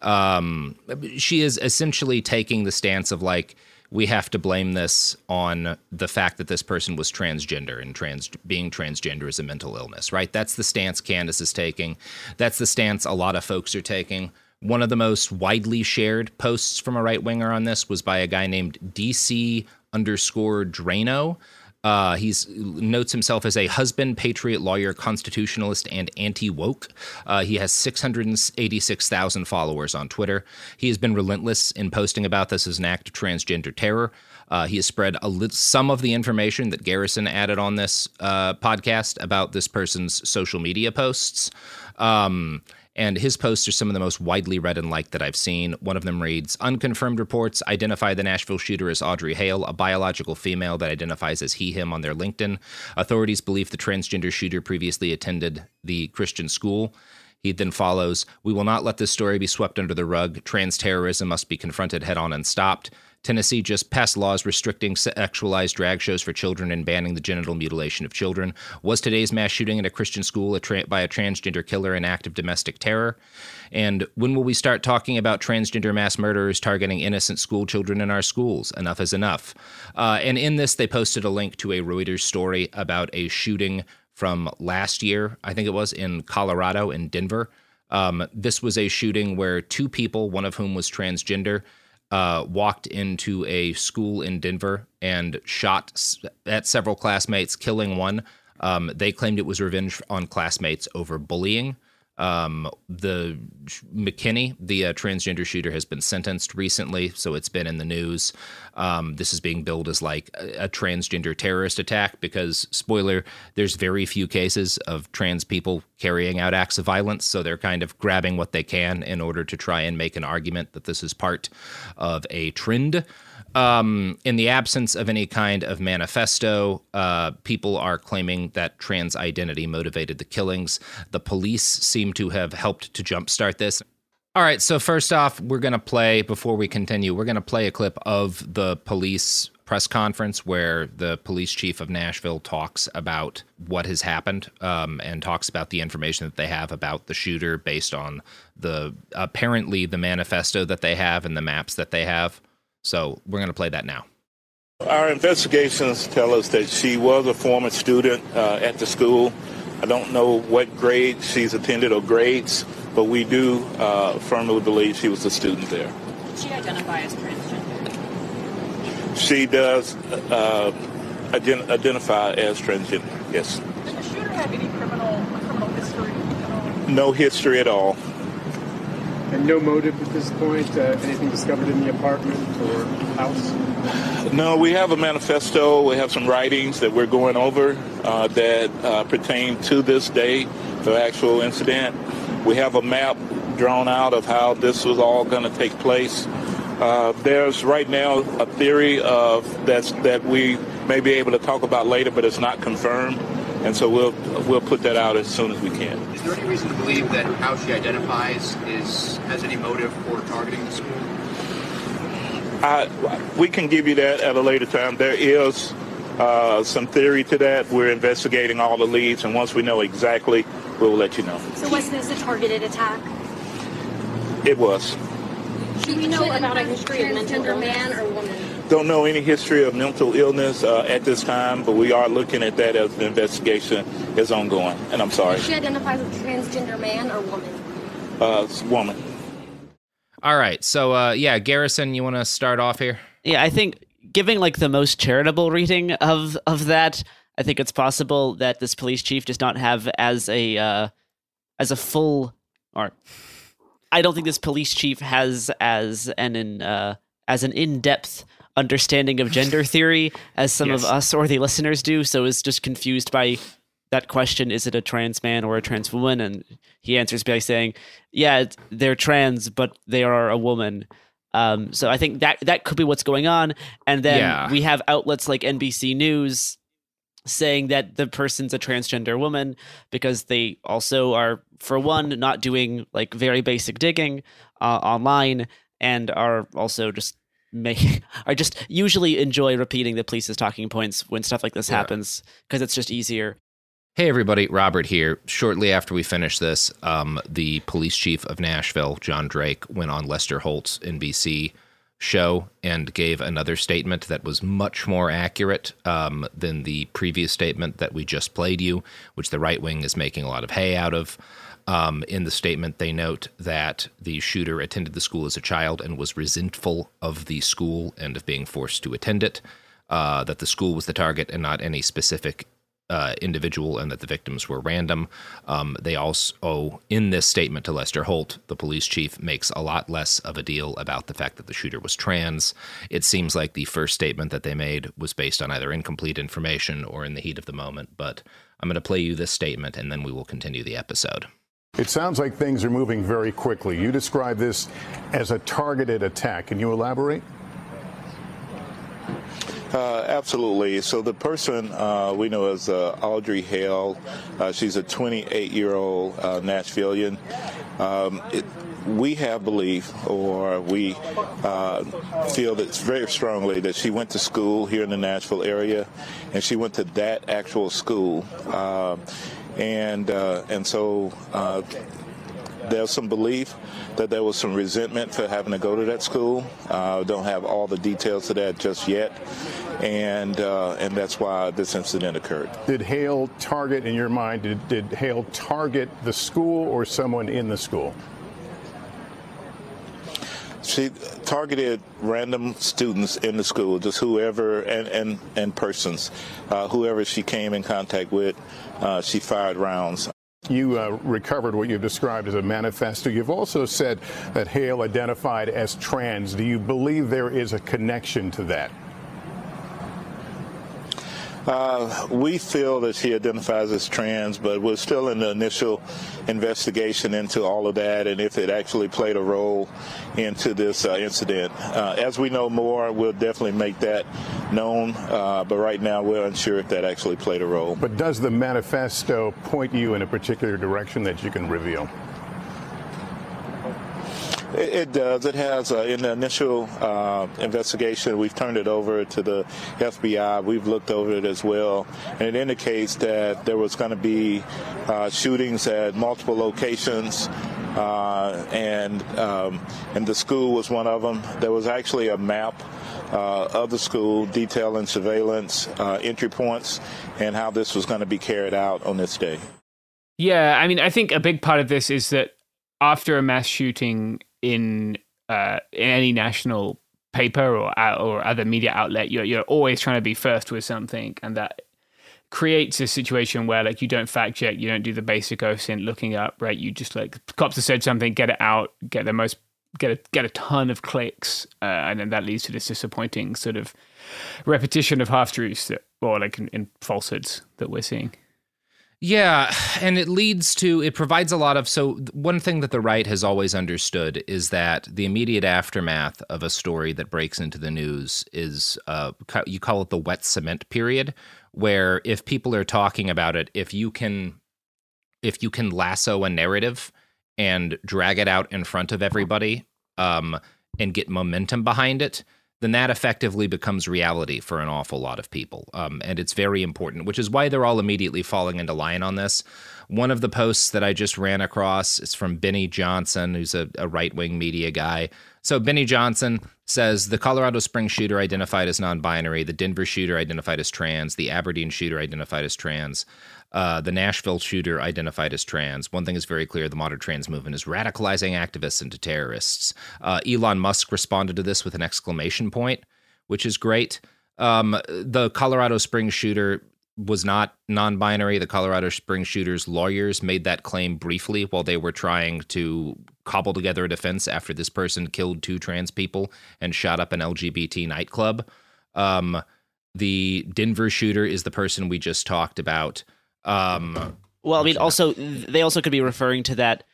[0.02, 0.76] Um,
[1.16, 3.56] she is essentially taking the stance of like,
[3.90, 8.28] we have to blame this on the fact that this person was transgender and trans
[8.46, 10.32] being transgender is a mental illness, right?
[10.32, 11.96] That's the stance Candace is taking.
[12.36, 14.32] That's the stance a lot of folks are taking.
[14.60, 18.18] One of the most widely shared posts from a right winger on this was by
[18.18, 21.36] a guy named DC underscore Draino.
[21.86, 26.88] Uh, he notes himself as a husband, patriot, lawyer, constitutionalist, and anti woke.
[27.28, 30.44] Uh, he has 686,000 followers on Twitter.
[30.76, 34.10] He has been relentless in posting about this as an act of transgender terror.
[34.48, 38.54] Uh, he has spread li- some of the information that Garrison added on this uh,
[38.54, 41.52] podcast about this person's social media posts.
[41.98, 42.62] Um,
[42.96, 45.74] and his posts are some of the most widely read and liked that I've seen.
[45.80, 50.34] One of them reads Unconfirmed reports identify the Nashville shooter as Audrey Hale, a biological
[50.34, 52.58] female that identifies as he, him on their LinkedIn.
[52.96, 56.94] Authorities believe the transgender shooter previously attended the Christian school.
[57.42, 60.42] He then follows We will not let this story be swept under the rug.
[60.44, 62.90] Trans terrorism must be confronted head on and stopped.
[63.22, 68.06] Tennessee just passed laws restricting sexualized drag shows for children and banning the genital mutilation
[68.06, 68.54] of children.
[68.82, 72.04] Was today's mass shooting at a Christian school a tra- by a transgender killer an
[72.04, 73.16] act of domestic terror?
[73.72, 78.10] And when will we start talking about transgender mass murderers targeting innocent school children in
[78.10, 78.72] our schools?
[78.76, 79.54] Enough is enough.
[79.96, 83.84] Uh, and in this, they posted a link to a Reuters story about a shooting
[84.16, 87.50] from last year, I think it was in Colorado, in Denver.
[87.90, 91.62] Um, this was a shooting where two people, one of whom was transgender,
[92.10, 98.22] uh, walked into a school in Denver and shot at several classmates, killing one.
[98.60, 101.76] Um, they claimed it was revenge on classmates over bullying.
[102.18, 103.38] Um, the
[103.94, 108.32] McKinney, the uh, transgender shooter, has been sentenced recently, so it's been in the news.
[108.74, 113.76] Um, this is being billed as like a, a, transgender terrorist attack because, spoiler, there's
[113.76, 117.98] very few cases of trans people carrying out acts of violence, so they're kind of
[117.98, 121.12] grabbing what they can in order to try and make an argument that this is
[121.12, 121.48] part
[121.96, 123.04] of a trend.
[123.56, 129.16] Um, in the absence of any kind of manifesto, uh, people are claiming that trans
[129.16, 130.78] identity motivated the killings.
[131.12, 133.82] The police seem to have helped to jumpstart this.
[134.34, 137.40] All right, so first off, we're going to play, before we continue, we're going to
[137.40, 142.90] play a clip of the police press conference where the police chief of Nashville talks
[142.94, 147.14] about what has happened um, and talks about the information that they have about the
[147.14, 148.20] shooter based on
[148.54, 152.42] the apparently the manifesto that they have and the maps that they have.
[152.86, 154.06] So we're going to play that now.
[154.80, 159.32] Our investigations tell us that she was a former student uh, at the school.
[159.82, 162.64] I don't know what grade she's attended or grades,
[162.94, 165.92] but we do uh, firmly believe she was a student there.
[166.28, 167.96] Did she identify as transgender?
[169.16, 169.96] She does
[170.30, 170.70] uh,
[171.32, 173.58] ident- identify as transgender, yes.
[173.58, 176.12] Did the shooter have any criminal, criminal history?
[176.92, 177.96] No history at all.
[179.32, 180.70] And no motive at this point?
[180.76, 182.84] Uh, anything discovered in the apartment or
[183.16, 184.32] house?
[184.32, 185.82] No, we have a manifesto.
[185.82, 190.48] We have some writings that we're going over uh, that uh, pertain to this date,
[190.82, 191.96] the actual incident.
[192.44, 193.16] We have a map
[193.56, 196.26] drawn out of how this was all going to take place.
[196.78, 200.56] Uh, there's right now a theory of that's that we
[200.86, 203.18] may be able to talk about later, but it's not confirmed
[203.66, 204.12] and so we'll
[204.46, 205.98] we'll put that out as soon as we can.
[206.14, 210.20] Is there any reason to believe that how she identifies is has any motive for
[210.28, 210.92] targeting the school?
[212.62, 212.88] I,
[213.36, 214.96] we can give you that at a later time.
[214.96, 215.72] There is
[216.18, 217.68] uh, some theory to that.
[217.68, 220.46] We're investigating all the leads, and once we know exactly,
[220.80, 221.38] we'll let you know.
[221.56, 223.00] So was this a targeted attack?
[224.46, 224.96] It was.
[225.82, 228.55] Do we know about a history of mental man or woman?
[228.68, 232.42] Don't know any history of mental illness uh, at this time, but we are looking
[232.42, 233.86] at that as the investigation
[234.18, 234.76] is ongoing.
[234.90, 235.38] And I'm sorry.
[235.38, 237.48] She identifies as a transgender man or woman?
[238.20, 239.02] Uh, woman.
[240.22, 240.64] All right.
[240.64, 242.98] So, uh, yeah, Garrison, you want to start off here?
[243.22, 247.04] Yeah, I think giving like the most charitable reading of of that,
[247.38, 250.88] I think it's possible that this police chief does not have as a uh,
[251.58, 252.34] as a full
[252.74, 252.92] or
[253.92, 256.96] I don't think this police chief has as an uh,
[257.28, 258.24] as an in depth
[258.56, 260.82] understanding of gender theory as some yes.
[260.82, 262.04] of us or the listeners do.
[262.04, 263.38] So is just confused by
[263.90, 266.20] that question: Is it a trans man or a trans woman?
[266.20, 266.44] And
[266.80, 267.74] he answers by saying,
[268.12, 270.86] "Yeah, they're trans, but they are a woman."
[271.34, 273.54] Um, so I think that that could be what's going on.
[273.86, 274.50] And then yeah.
[274.50, 276.56] we have outlets like NBC News
[277.26, 279.56] saying that the person's a transgender woman
[279.90, 284.22] because they also are, for one, not doing like very basic digging
[284.60, 285.48] uh, online
[285.80, 287.16] and are also just
[287.62, 291.76] make are just usually enjoy repeating the police's talking points when stuff like this Yeah.
[291.78, 293.36] happens because it's just easier.
[293.94, 295.20] Hey, everybody, Robert here.
[295.24, 300.04] Shortly after we finish this, um, the police chief of Nashville, John Drake, went on
[300.04, 301.52] Lester Holt's NBC
[301.98, 307.78] show and gave another statement that was much more accurate um, than the previous statement
[307.78, 308.84] that we just played you,
[309.14, 311.16] which the right wing is making a lot of hay out of.
[311.66, 315.80] Um, in the statement, they note that the shooter attended the school as a child
[315.80, 319.40] and was resentful of the school and of being forced to attend it.
[319.88, 322.46] Uh, that the school was the target and not any specific
[322.88, 325.08] uh, individual, and that the victims were random.
[325.46, 329.90] Um, they also, in this statement to Lester Holt, the police chief makes a lot
[329.90, 332.54] less of a deal about the fact that the shooter was trans.
[332.90, 336.84] It seems like the first statement that they made was based on either incomplete information
[336.84, 337.90] or in the heat of the moment.
[337.96, 338.22] But
[338.60, 341.26] I'm going to play you this statement, and then we will continue the episode.
[341.78, 343.78] It sounds like things are moving very quickly.
[343.78, 344.68] You describe this
[345.12, 346.46] as a targeted attack.
[346.46, 347.22] Can you elaborate?
[349.74, 350.80] Uh, absolutely.
[350.80, 353.98] So the person uh, we know as uh, Audrey Hale,
[354.38, 357.18] uh, she's a 28-year-old uh, Nashvilleian.
[357.78, 358.44] Um, it,
[358.86, 360.94] we have belief, or we
[361.42, 361.84] uh,
[362.30, 365.86] feel that very strongly that she went to school here in the Nashville area,
[366.32, 368.22] and she went to that actual school,
[369.56, 371.62] and uh, and so uh,
[372.68, 373.54] there's some belief
[373.96, 376.44] that there was some resentment for having to go to that school.
[376.68, 379.12] Uh, don't have all the details of that just yet,
[379.80, 382.50] and uh, and that's why this incident occurred.
[382.66, 387.48] Did Hale target, in your mind, did, did Hale target the school or someone in
[387.48, 387.94] the school?
[390.62, 390.90] She
[391.24, 396.10] targeted random students in the school, just whoever and and, and persons,
[396.50, 398.36] uh, whoever she came in contact with.
[398.80, 400.10] Uh, she fired rounds.
[400.48, 403.10] You uh, recovered what you've described as a manifesto.
[403.10, 403.98] You've also said
[404.32, 406.34] that Hale identified as trans.
[406.34, 408.70] Do you believe there is a connection to that?
[411.46, 415.80] Uh, we feel that she identifies as trans, but we're still in the initial
[416.26, 419.68] investigation into all of that and if it actually played a role
[420.16, 421.52] into this uh, incident.
[421.60, 424.04] Uh, as we know more, we'll definitely make that
[424.52, 427.76] known, uh, but right now we're unsure if that actually played a role.
[427.76, 431.88] But does the manifesto point you in a particular direction that you can reveal?
[434.54, 435.24] It, it does.
[435.24, 435.72] It has.
[435.72, 439.44] Uh, in the initial uh, investigation, we've turned it over to the
[439.78, 440.44] FBI.
[440.44, 444.42] We've looked over it as well, and it indicates that there was going to be
[444.86, 447.28] uh, shootings at multiple locations.
[447.76, 449.60] Uh, and um,
[449.94, 451.22] and the school was one of them.
[451.40, 452.62] There was actually a map
[453.12, 456.80] uh, of the school detailing surveillance, uh, entry points,
[457.18, 459.38] and how this was going to be carried out on this day.
[460.18, 462.30] Yeah, I mean, I think a big part of this is that
[462.80, 464.20] after a mass shooting
[464.54, 466.80] in uh, in any national
[467.12, 471.16] paper or or other media outlet, you're you're always trying to be first with something,
[471.22, 471.62] and that
[472.30, 475.84] creates a situation where like you don't fact check, you don't do the basic OSINT
[475.84, 476.56] looking up, right?
[476.56, 479.36] You just like cops have said something, get it out, get the most
[479.78, 483.34] get a get a ton of clicks, uh, and then that leads to this disappointing
[483.34, 483.74] sort of
[484.44, 485.70] repetition of half truths
[486.00, 488.12] or like in, in falsehoods that we're seeing.
[489.00, 492.80] Yeah, and it leads to it provides a lot of so one thing that the
[492.80, 497.58] right has always understood is that the immediate aftermath of a story that breaks into
[497.58, 499.12] the news is uh
[499.46, 501.14] you call it the wet cement period
[501.52, 504.34] where if people are talking about it if you can
[505.22, 506.92] if you can lasso a narrative
[507.38, 509.64] and drag it out in front of everybody
[509.98, 510.38] um
[510.78, 512.24] and get momentum behind it
[512.60, 515.68] then that effectively becomes reality for an awful lot of people.
[515.74, 519.16] Um, and it's very important, which is why they're all immediately falling into line on
[519.16, 519.42] this.
[519.88, 523.68] One of the posts that I just ran across is from Benny Johnson, who's a,
[523.78, 525.10] a right wing media guy.
[525.42, 530.18] So Benny Johnson says the Colorado Springs shooter identified as non binary, the Denver shooter
[530.18, 533.06] identified as trans, the Aberdeen shooter identified as trans.
[533.52, 535.92] Uh, the Nashville shooter identified as trans.
[535.92, 539.72] One thing is very clear the modern trans movement is radicalizing activists into terrorists.
[540.00, 542.82] Uh, Elon Musk responded to this with an exclamation point,
[543.28, 544.00] which is great.
[544.38, 546.62] Um, the Colorado Springs shooter
[546.96, 548.38] was not non binary.
[548.38, 553.52] The Colorado Springs shooter's lawyers made that claim briefly while they were trying to cobble
[553.52, 557.86] together a defense after this person killed two trans people and shot up an LGBT
[557.88, 558.48] nightclub.
[558.94, 559.42] Um,
[559.94, 563.04] the Denver shooter is the person we just talked about.
[563.44, 566.84] Um, Well, I mean, also they also could be referring to that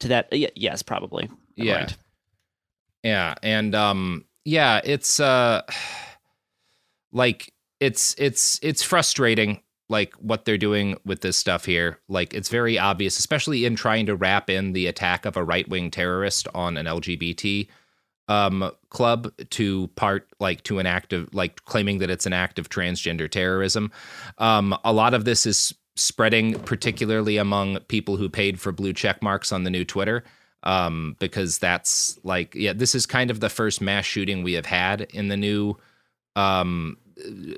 [0.00, 0.28] to that.
[0.32, 1.28] y- Yes, probably.
[1.56, 1.88] Never yeah
[3.04, 5.62] yeah and um yeah it's uh
[7.12, 7.52] like
[7.82, 11.98] it's it's it's frustrating like what they're doing with this stuff here.
[12.08, 15.68] Like it's very obvious, especially in trying to wrap in the attack of a right
[15.68, 17.68] wing terrorist on an LGBT
[18.28, 22.60] um, club to part like to an act of like claiming that it's an act
[22.60, 23.90] of transgender terrorism.
[24.38, 29.20] Um, a lot of this is spreading, particularly among people who paid for blue check
[29.22, 30.22] marks on the new Twitter.
[30.62, 34.66] Um, because that's like, yeah, this is kind of the first mass shooting we have
[34.66, 35.76] had in the new
[36.36, 36.96] um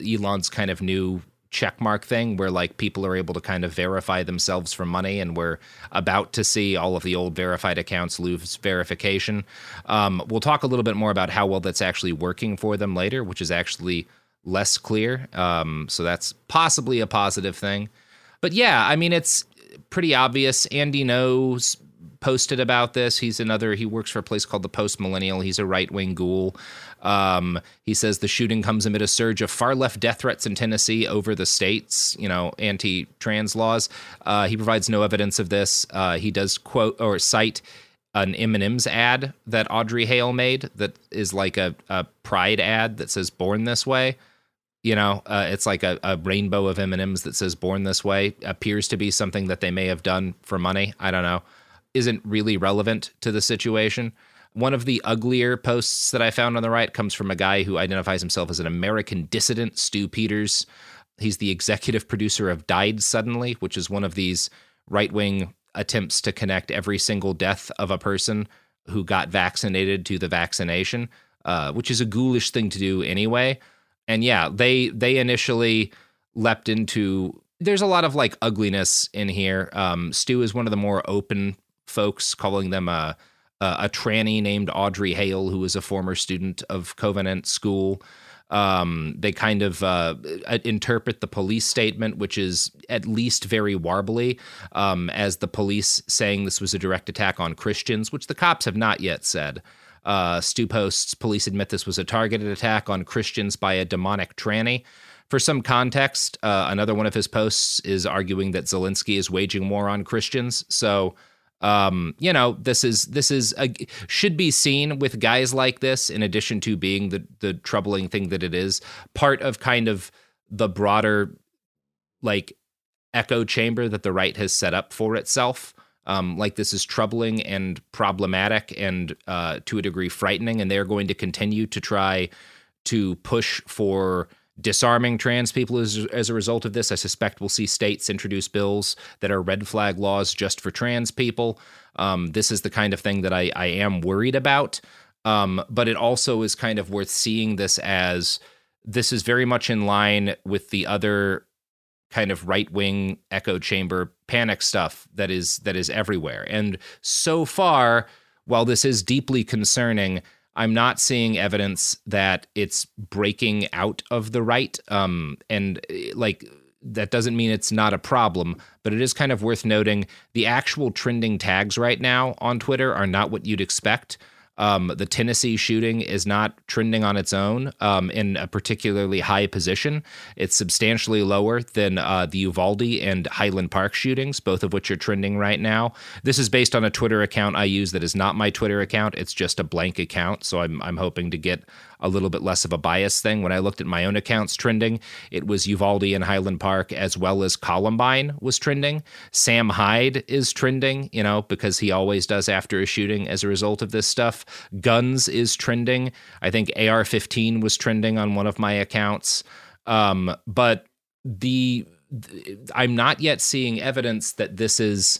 [0.05, 4.25] Elon's kind of new checkmark thing where like people are able to kind of verify
[4.25, 5.59] themselves for money and we're
[5.93, 9.45] about to see all of the old verified accounts lose verification
[9.87, 12.97] um, we'll talk a little bit more about how well that's actually working for them
[12.97, 14.05] later which is actually
[14.45, 17.89] less clear um, so that's possibly a positive thing
[18.41, 19.45] but yeah i mean it's
[19.91, 21.77] pretty obvious Andy Ngo
[22.21, 23.19] posted about this.
[23.19, 23.75] He's another.
[23.75, 25.41] He works for a place called the Post Millennial.
[25.41, 26.57] He's a right wing ghoul.
[27.05, 30.55] Um, he says the shooting comes amid a surge of far left death threats in
[30.55, 33.89] Tennessee over the state's, you know, anti trans laws.
[34.25, 35.87] Uh, he provides no evidence of this.
[35.91, 37.63] Uh, he does quote or cite
[38.15, 43.11] an M&M's ad that Audrey Hale made that is like a, a pride ad that
[43.11, 44.17] says "Born This Way."
[44.83, 48.35] You know, uh, it's like a, a rainbow of M&M's that says "Born This Way."
[48.45, 50.95] Appears to be something that they may have done for money.
[50.99, 51.43] I don't know
[51.95, 54.13] isn't really relevant to the situation.
[54.55, 57.65] One of the uglier posts that I found on the right comes from a guy
[57.65, 60.65] who identifies himself as an American dissident, Stu Peters.
[61.19, 64.51] He's the executive producer of Died Suddenly, which is one of these
[64.89, 68.47] right wing attempts to connect every single death of a person
[68.87, 71.09] who got vaccinated to the vaccination,
[71.45, 73.59] uh, which is a ghoulish thing to do anyway.
[74.07, 75.93] And yeah, they they initially
[76.35, 77.41] leapt into.
[77.59, 79.71] There's a lot of like ugliness in here.
[79.73, 83.17] Um, Stu is one of the more open folks, calling them a,
[83.65, 88.03] a, a tranny named Audrey Hale, who was a former student of Covenant School.
[88.51, 90.15] Um, they kind of uh,
[90.65, 94.39] interpret the police statement, which is at least very warbly,
[94.73, 98.67] um, as the police saying this was a direct attack on Christians, which the cops
[98.67, 99.63] have not yet said.
[100.05, 104.37] Uh, Stu posts police admit this was a targeted attack on Christians by a demonic
[104.37, 104.85] tranny.
[105.31, 109.71] For some context, uh, another one of his posts is arguing that Zelensky is waging
[109.71, 110.65] war on Christians.
[110.69, 111.15] So
[111.65, 113.73] um, you know, this is this is a,
[114.07, 118.29] should be seen with guys like this, in addition to being the the troubling thing
[118.29, 118.83] that it is,
[119.15, 120.13] part of kind of
[120.51, 121.35] the broader
[122.21, 122.53] like
[123.15, 125.73] echo chamber that the right has set up for itself.
[126.07, 130.85] Um, like this is troubling and problematic and uh, to a degree frightening, and they're
[130.85, 132.29] going to continue to try
[132.85, 134.29] to push for
[134.61, 136.93] disarming trans people as, as a result of this.
[136.93, 141.11] I suspect we'll see states introduce bills that are red flag laws just for trans
[141.11, 141.59] people.
[141.97, 144.81] Um, this is the kind of thing that I, I am worried about.
[145.25, 148.39] Um, but it also is kind of worth seeing this as
[148.85, 151.47] this is very much in line with the other
[152.11, 156.47] kind of right wing echo chamber panic stuff that is that is everywhere.
[156.49, 158.07] And so far,
[158.45, 160.23] while this is deeply concerning,
[160.57, 164.79] I'm not seeing evidence that it's breaking out of the right.
[164.89, 166.45] Um, and eh, like,
[166.87, 170.47] that doesn't mean it's not a problem, but it is kind of worth noting the
[170.47, 174.19] actual trending tags right now on Twitter are not what you'd expect.
[174.57, 179.47] Um, the Tennessee shooting is not trending on its own um, in a particularly high
[179.47, 180.03] position.
[180.37, 184.97] It's substantially lower than uh, the Uvalde and Highland Park shootings, both of which are
[184.97, 185.95] trending right now.
[186.23, 189.15] This is based on a Twitter account I use that is not my Twitter account.
[189.17, 191.65] It's just a blank account, so I'm I'm hoping to get
[192.05, 193.43] a little bit less of a bias thing.
[193.43, 195.01] When I looked at my own accounts trending,
[195.31, 199.03] it was Uvalde and Highland Park as well as Columbine was trending.
[199.33, 203.49] Sam Hyde is trending, you know, because he always does after a shooting as a
[203.49, 204.45] result of this stuff.
[204.81, 206.13] Guns is trending.
[206.43, 209.43] I think AR 15 was trending on one of my accounts.
[209.87, 210.87] Um, but
[211.25, 211.87] the
[212.75, 215.19] I'm not yet seeing evidence that this is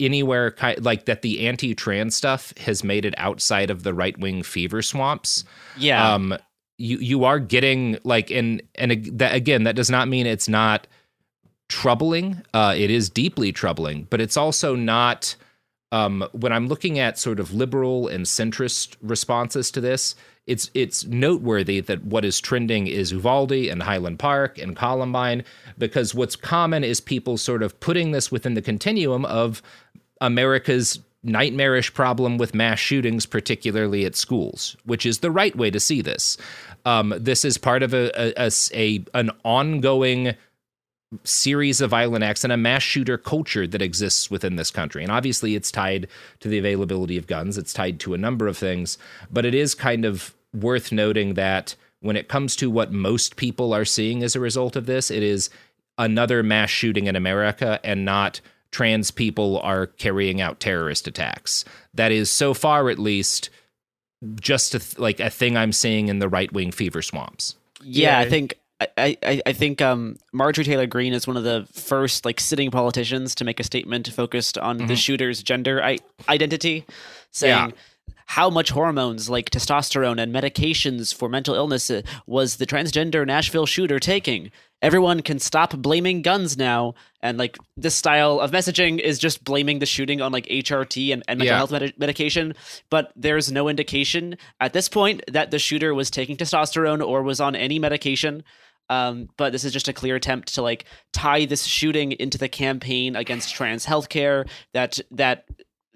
[0.00, 5.44] anywhere like that the anti-trans stuff has made it outside of the right-wing fever swamps.
[5.76, 6.14] Yeah.
[6.14, 6.36] Um
[6.78, 10.86] you you are getting like and and that again that does not mean it's not
[11.68, 12.42] troubling.
[12.52, 15.36] Uh it is deeply troubling but it's also not
[15.92, 20.14] um when i'm looking at sort of liberal and centrist responses to this
[20.46, 25.44] it's it's noteworthy that what is trending is Uvalde and Highland Park and Columbine
[25.78, 29.62] because what's common is people sort of putting this within the continuum of
[30.20, 35.80] America's nightmarish problem with mass shootings, particularly at schools, which is the right way to
[35.80, 36.36] see this.
[36.84, 40.34] Um, this is part of a, a, a, a an ongoing
[41.22, 45.02] series of violent acts and a mass shooter culture that exists within this country.
[45.02, 46.08] And obviously, it's tied
[46.40, 48.98] to the availability of guns, it's tied to a number of things,
[49.30, 53.72] but it is kind of worth noting that when it comes to what most people
[53.72, 55.50] are seeing as a result of this, it is
[55.96, 58.40] another mass shooting in America and not
[58.70, 61.64] trans people are carrying out terrorist attacks.
[61.94, 63.50] That is so far at least
[64.40, 67.56] just a th- like a thing I'm seeing in the right wing fever swamps.
[67.82, 68.54] Yeah, I think
[68.96, 72.70] I, I, I think um, Marjorie Taylor Greene is one of the first like sitting
[72.70, 74.96] politicians to make a statement focused on the Mhm.
[74.96, 75.98] shooter's gender I-
[76.28, 76.84] identity,
[77.30, 77.72] saying
[78.26, 83.66] how much hormones like testosterone and medications for mental illness uh, was the transgender Nashville
[83.66, 84.50] shooter taking.
[84.80, 89.78] Everyone can stop blaming guns now, and like this style of messaging is just blaming
[89.78, 91.56] the shooting on like HRT and, and mental Yeah.
[91.58, 92.54] health medi- medication.
[92.90, 97.40] But there's no indication at this point that the shooter was taking testosterone or was
[97.40, 98.42] on any medication.
[98.90, 102.48] Um, but this is just a clear attempt to like tie this shooting into the
[102.48, 105.46] campaign against trans healthcare that that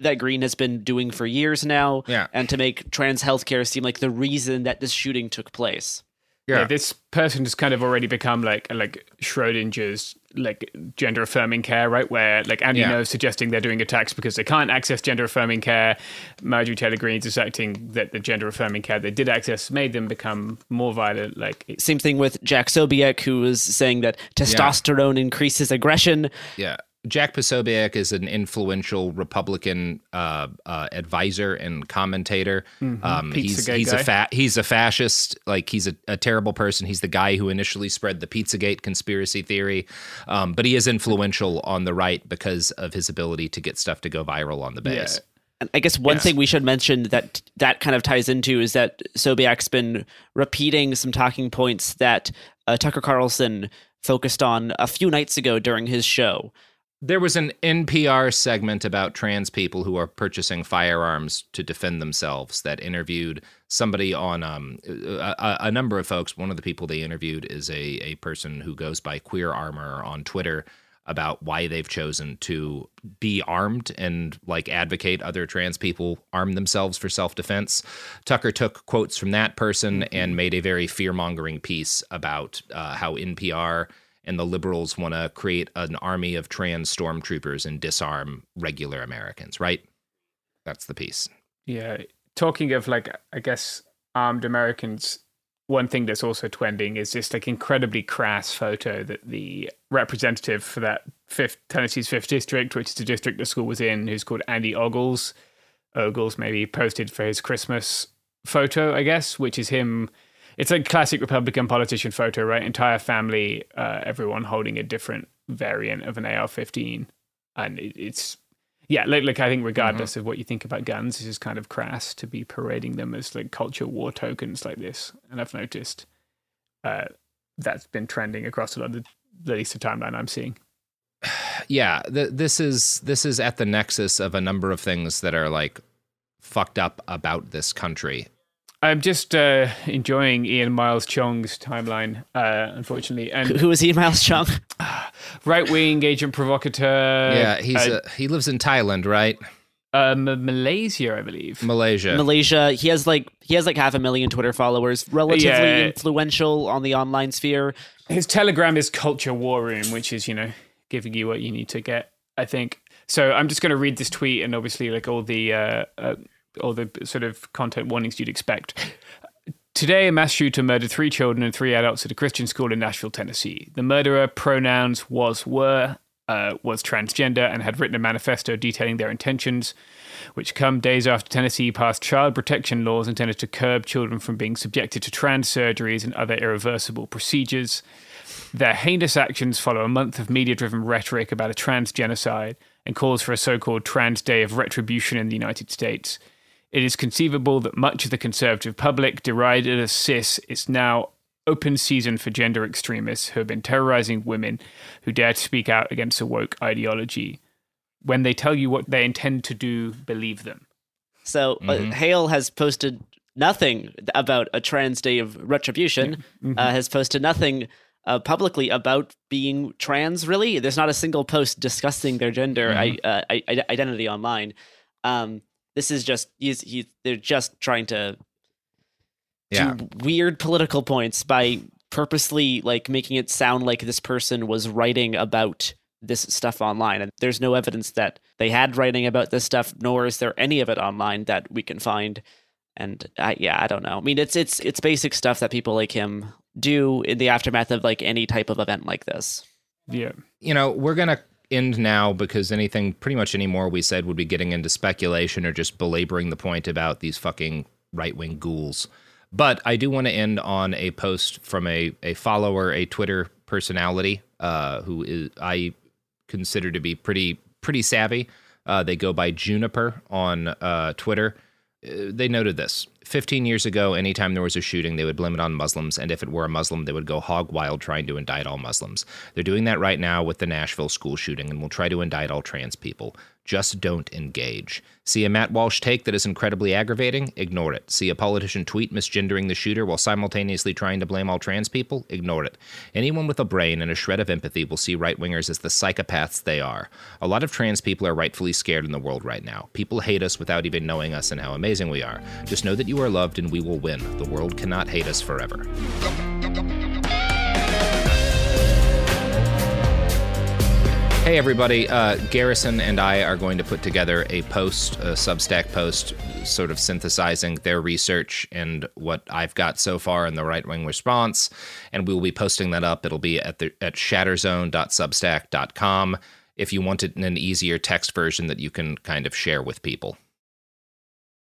[0.00, 2.28] that Greene has been doing for years now, Yeah.
[2.32, 6.04] and to make trans healthcare seem like the reason that this shooting took place.
[6.48, 6.64] Yeah.
[6.66, 12.10] this person has kind of already become like like Schrodinger's like gender affirming care, right?
[12.10, 12.90] Where like Andy Yeah.
[12.90, 15.96] Ngo's suggesting they're doing attacks because they can't access gender affirming care.
[16.42, 20.58] Marjorie Taylor Greene's asserting that the gender affirming care they did access made them become
[20.68, 21.36] more violent.
[21.36, 26.30] Like Same thing with Jack Sobiek, who was saying that testosterone increases aggression.
[26.56, 26.76] Yeah.
[27.08, 32.64] Jack Posobiec is an influential Republican uh, uh, advisor and commentator.
[32.80, 33.02] Mhm.
[33.04, 34.00] Um, he's Pizzagate he's guy.
[34.00, 35.38] a fa- he's a fascist.
[35.46, 36.86] Like he's a, a terrible person.
[36.86, 39.86] He's the guy who initially spread the Pizzagate conspiracy theory.
[40.26, 44.00] Um, but he is influential on the right because of his ability to get stuff
[44.02, 45.20] to go viral on the base.
[45.60, 46.22] And I guess one Yes.
[46.22, 50.94] thing we should mention that that kind of ties into is that Sobiak's been repeating
[50.94, 52.30] some talking points that
[52.68, 53.68] uh, Tucker Carlson
[54.02, 56.52] focused on a few nights ago during his show.
[57.00, 62.62] There was an NPR segment about trans people who are purchasing firearms to defend themselves
[62.62, 66.36] that interviewed somebody on um, a, a- number of folks.
[66.36, 70.02] One of the people they interviewed is a, a person who goes by Queer Armor
[70.02, 70.64] on Twitter
[71.06, 72.88] about why they've chosen to
[73.20, 77.82] be armed and like advocate other trans people arm themselves for self-defense.
[78.24, 83.14] Tucker took quotes from that person and made a very fear-mongering piece about uh, how
[83.14, 83.86] NPR
[84.28, 89.58] and the liberals want to create an army of trans stormtroopers and disarm regular Americans,
[89.58, 89.80] right?
[90.66, 91.30] That's the piece.
[91.64, 92.02] Yeah.
[92.36, 93.82] Talking of like, I guess,
[94.14, 95.20] armed Americans,
[95.66, 100.80] one thing that's also trending is this like incredibly crass photo that the representative for
[100.80, 104.42] that fifth Tennessee's fifth district, which is the district the school was in, who's called
[104.46, 105.32] Andy Ogles.
[105.96, 108.08] Ogles maybe posted for his Christmas
[108.44, 110.10] photo, I guess, which is him.
[110.58, 112.62] It's a classic Republican politician photo, right?
[112.62, 117.06] Entire family, uh, everyone holding a different variant of an AR-15,
[117.56, 118.36] and it, it's
[118.88, 121.58] yeah, like, like I think regardless of what you think about guns, this is kind
[121.58, 125.12] of crass to be parading them as like culture war tokens like this.
[125.30, 126.06] And I've noticed
[126.82, 127.04] uh,
[127.58, 130.58] that's been trending across a lot of the, at least the timeline I'm seeing.
[131.66, 135.34] Yeah, th- this is this is at the nexus of a number of things that
[135.34, 135.80] are like
[136.40, 138.28] fucked up about this country.
[138.80, 143.32] I'm just uh, enjoying Ian Miles Cheong's timeline, uh, unfortunately.
[143.32, 144.46] And Who is Ian Miles Chong?
[145.44, 147.32] right wing agent provocateur.
[147.34, 149.36] yeah, he's uh, uh, he lives in Thailand, right?
[149.94, 151.62] um, Malaysia, I believe.
[151.62, 152.14] Malaysia.
[152.16, 152.72] Malaysia.
[152.72, 155.86] He has like he has like half a million Twitter followers, relatively Yeah.
[155.86, 157.74] influential on the online sphere.
[158.08, 160.52] His Telegram is Culture War Room, which is, you know,
[160.88, 162.80] giving you what you need to get, I think.
[163.08, 165.52] So I'm just going to read this tweet and obviously, like, all the,
[166.60, 168.94] uh, the sort of content warnings you'd expect.
[169.74, 172.80] Today, a mass shooter murdered three children and three adults at a Christian school in
[172.80, 173.70] Nashville, Tennessee.
[173.76, 179.10] The murderer pronouns was, were, uh, was transgender and had written a manifesto detailing their
[179.10, 179.74] intentions,
[180.34, 184.56] which come days after Tennessee passed child protection laws intended to curb children from being
[184.56, 187.82] subjected to trans surgeries and other irreversible procedures.
[188.52, 192.96] Their heinous actions follow a month of media driven rhetoric about a trans genocide and
[192.96, 196.18] calls for a so called Trans Day of Retribution in the United States.
[196.72, 201.10] It is conceivable that much of the conservative public, derided as cis, is now
[201.46, 204.60] open season for gender extremists who have been terrorizing women
[205.02, 207.40] who dare to speak out against a woke ideology.
[208.02, 210.66] When they tell you what they intend to do, believe them.
[211.24, 213.02] So uh, Hale has posted
[213.34, 216.22] nothing about a trans day of retribution.
[216.44, 216.58] Mhm.
[216.58, 217.68] Uh, has posted nothing
[218.06, 220.26] uh, publicly about being trans.
[220.28, 222.76] Really, there's not a single post discussing their gender Mhm.
[223.04, 224.52] I, uh, I, I- identity online.
[225.04, 225.42] Um,
[225.78, 228.16] this is just he's, he, they're just trying to
[229.52, 229.74] Yeah.
[229.74, 231.60] do weird political points by
[231.90, 235.72] purposely like making it sound like this person was writing about
[236.02, 240.04] this stuff online and there's no evidence that they had writing about this stuff nor
[240.06, 242.20] is there any of it online that we can find
[242.76, 245.74] and I, yeah i don't know i mean it's it's it's basic stuff that people
[245.74, 246.26] like him
[246.58, 249.44] do in the aftermath of like any type of event like this
[249.88, 250.12] Yeah.
[250.40, 251.18] You know, we're going to
[251.50, 255.46] end now because anything, pretty much any more we said would be getting into speculation
[255.46, 258.88] or just belaboring the point about these fucking right wing ghouls.
[259.32, 263.28] But I do want to end on a post from a, a follower, a Twitter
[263.46, 265.74] personality, uh, who is I
[266.28, 268.28] consider to be pretty pretty savvy.
[268.64, 271.34] Uh, they go by Juniper on uh, Twitter.
[271.86, 275.34] Uh, they noted this 15 years ago, anytime there was a shooting, they would blame
[275.34, 275.98] it on Muslims.
[275.98, 278.58] And if it were a Muslim, they would go hog wild trying to indict all
[278.58, 279.06] Muslims.
[279.34, 282.30] They're doing that right now with the Nashville school shooting and will try to indict
[282.30, 283.16] all trans people.
[283.48, 284.82] Just don't engage.
[285.04, 287.32] See a Matt Walsh take that is incredibly aggravating?
[287.34, 287.90] Ignore it.
[287.90, 292.04] See a politician tweet misgendering the shooter while simultaneously trying to blame all trans people?
[292.10, 292.58] Ignore it.
[292.94, 295.70] Anyone with a brain and a shred of empathy will see right wingers as the
[295.70, 296.90] psychopaths they are.
[297.22, 299.70] A lot of trans people are rightfully scared in the world right now.
[299.72, 302.20] People hate us without even knowing us and how amazing we are.
[302.44, 304.18] Just know that you are loved and we will win.
[304.18, 305.64] The world cannot hate us forever.
[311.28, 311.86] Hey, everybody.
[311.86, 316.14] Uh, Garrison and I are going to put together a post, a Substack post,
[316.46, 320.86] sort of synthesizing their research and what I've got so far in the right wing
[320.86, 321.50] response.
[321.92, 323.04] And we will be posting that up.
[323.04, 326.16] It'll be at, the, at shatterzone.substack.com
[326.56, 329.62] if you want it in an easier text version that you can kind of share
[329.62, 330.16] with people.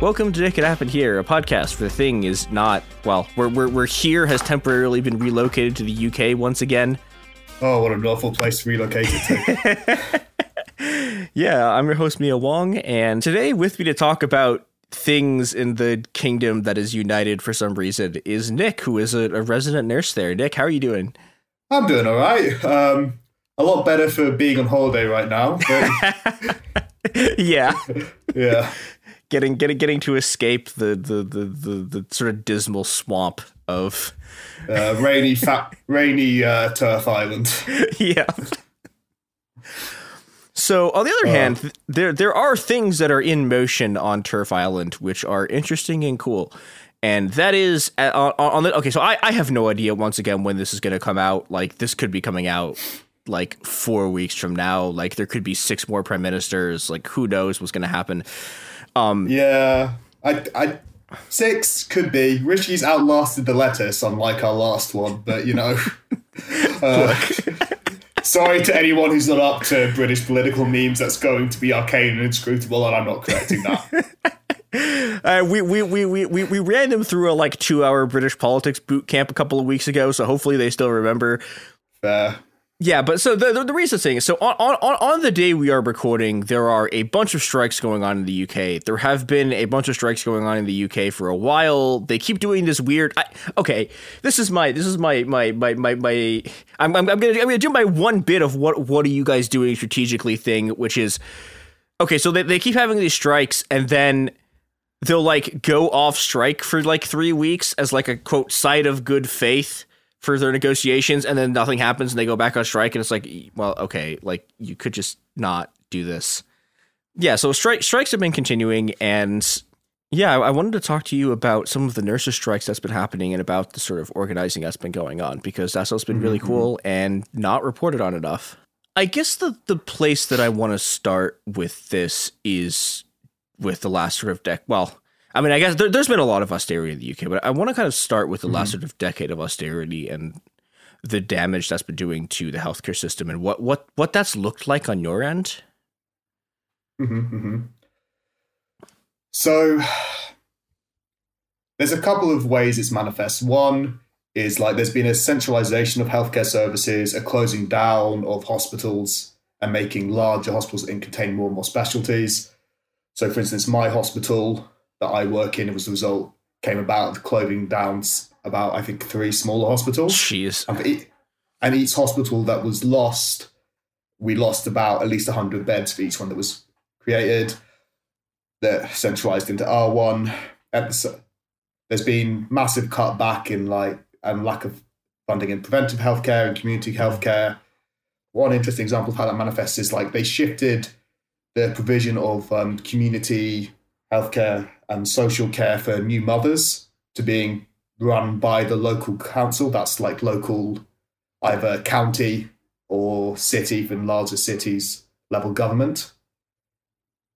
[0.00, 3.28] Welcome to Nick It Could Happen Here, a podcast where the thing is not, well,
[3.36, 6.98] we're, we're, we're here has temporarily been relocated to the UK once again.
[7.60, 10.22] Oh, what an awful place to relocate it
[10.78, 11.28] to.
[11.34, 15.74] yeah, I'm your host, Mia Wong, and today with me to talk about things in
[15.74, 19.86] the kingdom that is united for some reason is Nick, who is a, a resident
[19.86, 20.34] nurse there.
[20.34, 21.14] Nick, how are you doing?
[21.70, 22.64] I'm doing all right.
[22.64, 23.18] Um,
[23.58, 25.58] a lot better for being on holiday right now.
[27.38, 27.72] Yeah.
[28.34, 28.72] yeah
[29.30, 34.12] getting getting getting to escape the the the the, the sort of dismal swamp of
[34.68, 37.52] uh, rainy fat rainy uh, turf island.
[37.98, 38.26] yeah.
[40.52, 44.22] So on the other uh, hand, there there are things that are in motion on
[44.22, 46.52] Turf Island which are interesting and cool.
[47.02, 48.90] And that is uh, on, on the okay.
[48.90, 51.50] So I, I have no idea once again when this is going to come out.
[51.50, 52.78] Like this could be coming out
[53.26, 54.84] like four weeks from now.
[54.84, 56.90] Like there could be six more prime ministers.
[56.90, 58.22] Like who knows what's going to happen.
[59.00, 59.94] Um, yeah,
[60.24, 60.78] I, I
[61.28, 62.38] six could be.
[62.38, 65.76] Rishi's outlasted the lettuce, unlike our last one, but you know.
[66.82, 67.14] Uh,
[68.22, 70.98] sorry to anyone who's not up to British political memes.
[70.98, 74.16] That's going to be arcane and inscrutable, and I'm not correcting that.
[74.72, 78.38] Uh, we, we, we, we, we we ran them through a like two hour British
[78.38, 81.40] politics boot camp a couple of weeks ago, so hopefully they still remember.
[82.00, 82.38] Fair.
[82.82, 85.52] Yeah, but so the, the, the reason thing is so on, on on the day
[85.52, 88.82] we are recording, there are a bunch of strikes going on in the UK.
[88.82, 92.00] There have been a bunch of strikes going on in the UK for a while.
[92.00, 93.12] They keep doing this weird.
[93.18, 93.24] I,
[93.58, 93.90] okay,
[94.22, 96.42] this is my this is my my my my, my
[96.78, 99.24] I'm, I'm I'm gonna I'm gonna do my one bit of what what are you
[99.24, 101.18] guys doing strategically thing, which is
[102.00, 102.16] okay.
[102.16, 104.30] So they they keep having these strikes, and then
[105.02, 109.04] they'll like go off strike for like three weeks as like a quote side of
[109.04, 109.84] good faith
[110.20, 113.10] for their negotiations and then nothing happens and they go back on strike and it's
[113.10, 113.26] like
[113.56, 116.42] well okay like you could just not do this
[117.16, 119.62] yeah so strike strikes have been continuing and
[120.10, 122.80] yeah I, I wanted to talk to you about some of the nurses strikes that's
[122.80, 126.04] been happening and about the sort of organizing that's been going on because that's what's
[126.04, 126.46] been really Mhm.
[126.46, 128.56] cool and not reported on enough
[128.96, 133.04] i guess the the place that i want to start with this is
[133.58, 134.62] with the last sort of deck.
[134.66, 134.98] Well,
[135.34, 137.44] I mean, I guess there, there's been a lot of austerity in the UK, but
[137.44, 138.72] I want to kind of start with the last Mhm.
[138.72, 140.40] sort of decade of austerity and
[141.02, 144.66] the damage that's been doing to the healthcare system and what what what that's looked
[144.68, 145.62] like on your end.
[146.98, 147.58] hmm hmm
[149.32, 149.80] So
[151.78, 153.42] there's a couple of ways it's manifest.
[153.42, 154.00] One
[154.34, 159.72] is like there's been a centralization of healthcare services, a closing down of hospitals, and
[159.72, 162.50] making larger hospitals and contain more and more specialties.
[163.14, 164.68] So, for instance, my hospital
[165.00, 168.02] that I work in was the result came about of closing down
[168.44, 170.14] about I think three smaller hospitals.
[170.14, 170.68] Jeez.
[170.68, 171.06] And,
[171.62, 173.48] and each hospital that was lost,
[174.18, 176.64] we lost about at least hundred beds for each one that was
[177.00, 177.54] created.
[178.62, 180.32] That centralized into R one.
[180.72, 181.20] At the, s-
[181.88, 184.82] there's been massive cutback in like and lack of
[185.26, 187.56] funding in preventive healthcare and community healthcare.
[188.32, 190.88] One interesting example of how that manifests is like they shifted
[191.54, 193.70] the provision of um, community
[194.12, 197.66] healthcare and social care for new mothers to being
[198.00, 199.70] run by the local council.
[199.70, 200.84] That's like local,
[201.42, 202.50] either county
[202.88, 206.12] or city even larger cities level government.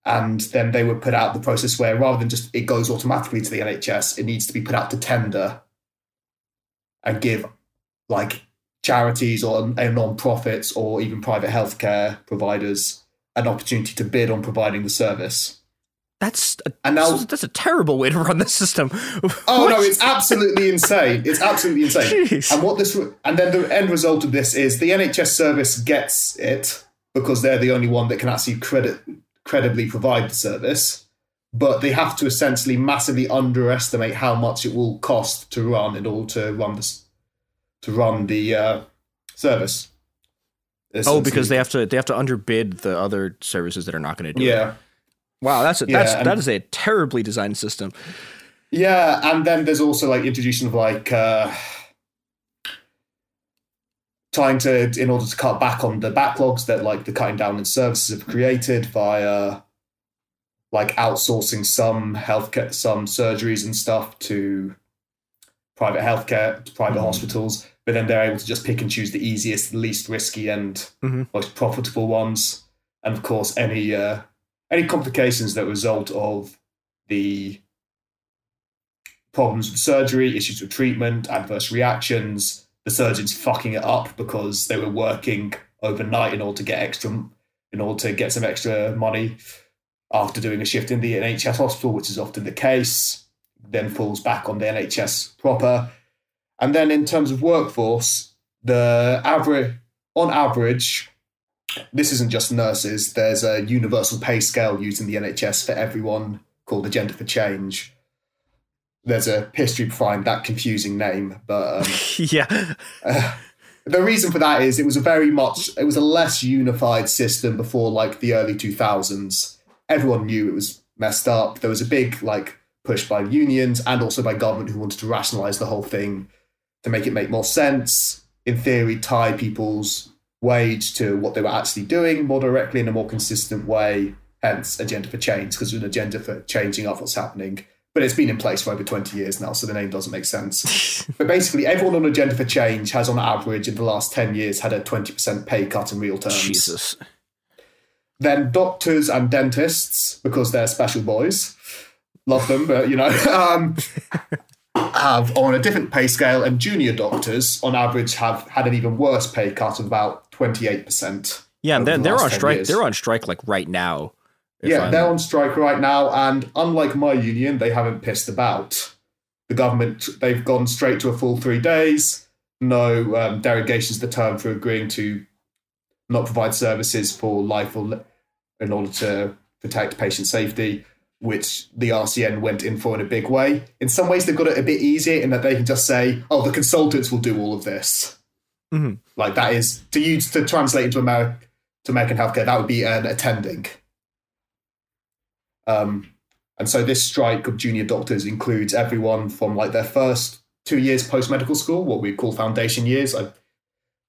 [0.03, 3.41] And then they would put out the process where rather than just it goes automatically
[3.41, 5.61] to the NHS, it needs to be put out to tender
[7.03, 7.45] and give
[8.09, 8.43] like
[8.83, 13.03] charities or non profits or even private healthcare providers
[13.35, 15.61] an opportunity to bid on providing the service.
[16.25, 18.89] That's a, and now that's a terrible way to run the system.
[19.47, 21.21] Oh no, it's absolutely insane.
[21.23, 22.25] It's absolutely insane.
[22.25, 22.51] Jeez.
[22.51, 26.35] And what this and then the end result of this is the NHS service gets
[26.37, 26.83] it
[27.13, 29.01] because they're the only one that can actually credit
[29.43, 31.05] credibly provide the service,
[31.53, 36.07] but they have to essentially massively underestimate how much it will cost to run in
[36.07, 37.05] order to run this
[37.83, 38.81] to run the uh,
[39.35, 39.89] service.
[41.05, 44.17] Oh, because they have to they have to underbid the other services that are not
[44.17, 44.47] going to do it.
[44.47, 44.73] Yeah.
[45.41, 47.91] Wow, that's a, Yeah, that's and- that is a terribly designed system.
[48.71, 51.53] Yeah, and then there's also like introduction of like uh
[54.33, 57.57] trying to in order to cut back on the backlogs that like the cutting down
[57.57, 59.61] in services have created via
[60.73, 64.75] like outsourcing some healthcare some surgeries and stuff to
[65.77, 69.25] private healthcare to private hospitals but then they're able to just pick and choose the
[69.25, 71.27] easiest least risky and Mhm.
[71.33, 72.63] most profitable ones
[73.03, 74.21] and of course any uh
[74.75, 76.59] any complications that result of
[77.07, 77.61] the
[79.31, 84.77] problems with surgery, issues with treatment, adverse reactions, the surgeons fucking it up because they
[84.77, 87.23] were working overnight in order to get extra,
[87.71, 89.37] in order to get some extra money
[90.13, 93.25] after doing a shift in the NHS hospital, which is often the case,
[93.67, 95.89] then falls back on the NHS proper.
[96.59, 98.33] And then in terms of workforce,
[98.63, 99.75] the average,
[100.15, 101.09] on average,
[101.93, 103.13] this isn't just nurses.
[103.13, 107.93] There's a universal pay scale used in the NHS for everyone called Agenda for Change.
[109.03, 112.73] There's a history behind that confusing name, but um, yeah.
[113.03, 113.37] uh,
[113.85, 117.07] the reason for that is it was a very much it was a less unified
[117.07, 119.57] system before like the early 2000s.
[119.87, 121.59] Everyone knew it was messed up.
[121.59, 125.07] There was a big like push by unions and also by government who wanted to
[125.07, 126.29] rationalize the whole thing
[126.83, 128.23] to make it make more sense.
[128.45, 130.09] In theory, tie people's
[130.45, 134.15] wage to what they were actually doing more directly in a more consistent way.
[134.41, 137.65] Hence, agenda for change, because there's an agenda for changing up what's happening.
[137.95, 140.25] But it's been in place for over 20 years now, so the name doesn't make
[140.25, 141.05] sense.
[141.17, 144.59] but basically, everyone on Agenda for Change has, on average, in the last 10 years,
[144.59, 146.41] had a 20% pay cut in real terms.
[146.41, 146.97] Jesus.
[148.19, 151.55] Then doctors and dentists, because they're special boys.
[152.27, 153.09] Love them, but you know.
[153.27, 153.75] Um,
[154.75, 158.97] have on a different pay scale, and junior doctors, on average, have had an even
[158.97, 161.43] worse pay cut of about twenty eight percent.
[161.63, 162.55] Yeah, and over they're, the they're on strike.
[162.57, 162.67] years.
[162.67, 164.11] They're on strike like right now.
[164.61, 168.93] Yeah, I'm- they're on strike right now, and unlike my union, they haven't pissed about.
[169.49, 172.27] The government, they've gone straight to a full three days.
[172.61, 175.25] No um, derogations the term for agreeing to
[176.09, 177.99] not provide services for life or li-
[178.59, 180.83] in order to protect patient safety,
[181.19, 183.65] which the RCN went in for in a big way.
[183.79, 186.23] In some ways, they've got it a bit easier in that they can just say,
[186.31, 188.17] "Oh, the consultants will do all of this."
[188.73, 188.99] Mhm.
[189.15, 191.39] Like that is to use to translate into America
[191.85, 192.45] to American healthcare.
[192.45, 193.65] That would be an attending.
[195.67, 196.11] Um,
[196.57, 201.07] and so this strike of junior doctors includes everyone from like their first two years
[201.07, 203.13] post medical school, what we call foundation years.
[203.15, 203.31] I,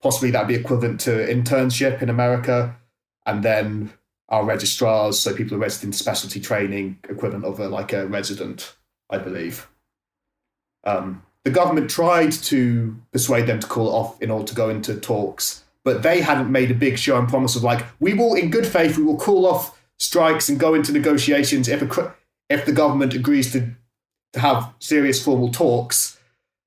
[0.03, 2.77] possibly that'd be equivalent to internship in America,
[3.25, 3.93] and then
[4.29, 8.07] our registrars, so people who are registered in specialty training, equivalent of a, like a
[8.07, 8.77] resident,
[9.11, 9.69] I believe.
[10.85, 14.69] Um, the government tried to persuade them to call it off in order to go
[14.69, 18.35] into talks, but they hadn't made a big show and promise of like, we will,
[18.35, 22.15] in good faith, we will call off strikes and go into negotiations if a,
[22.51, 23.71] if the government agrees to
[24.33, 26.19] to have serious formal talks.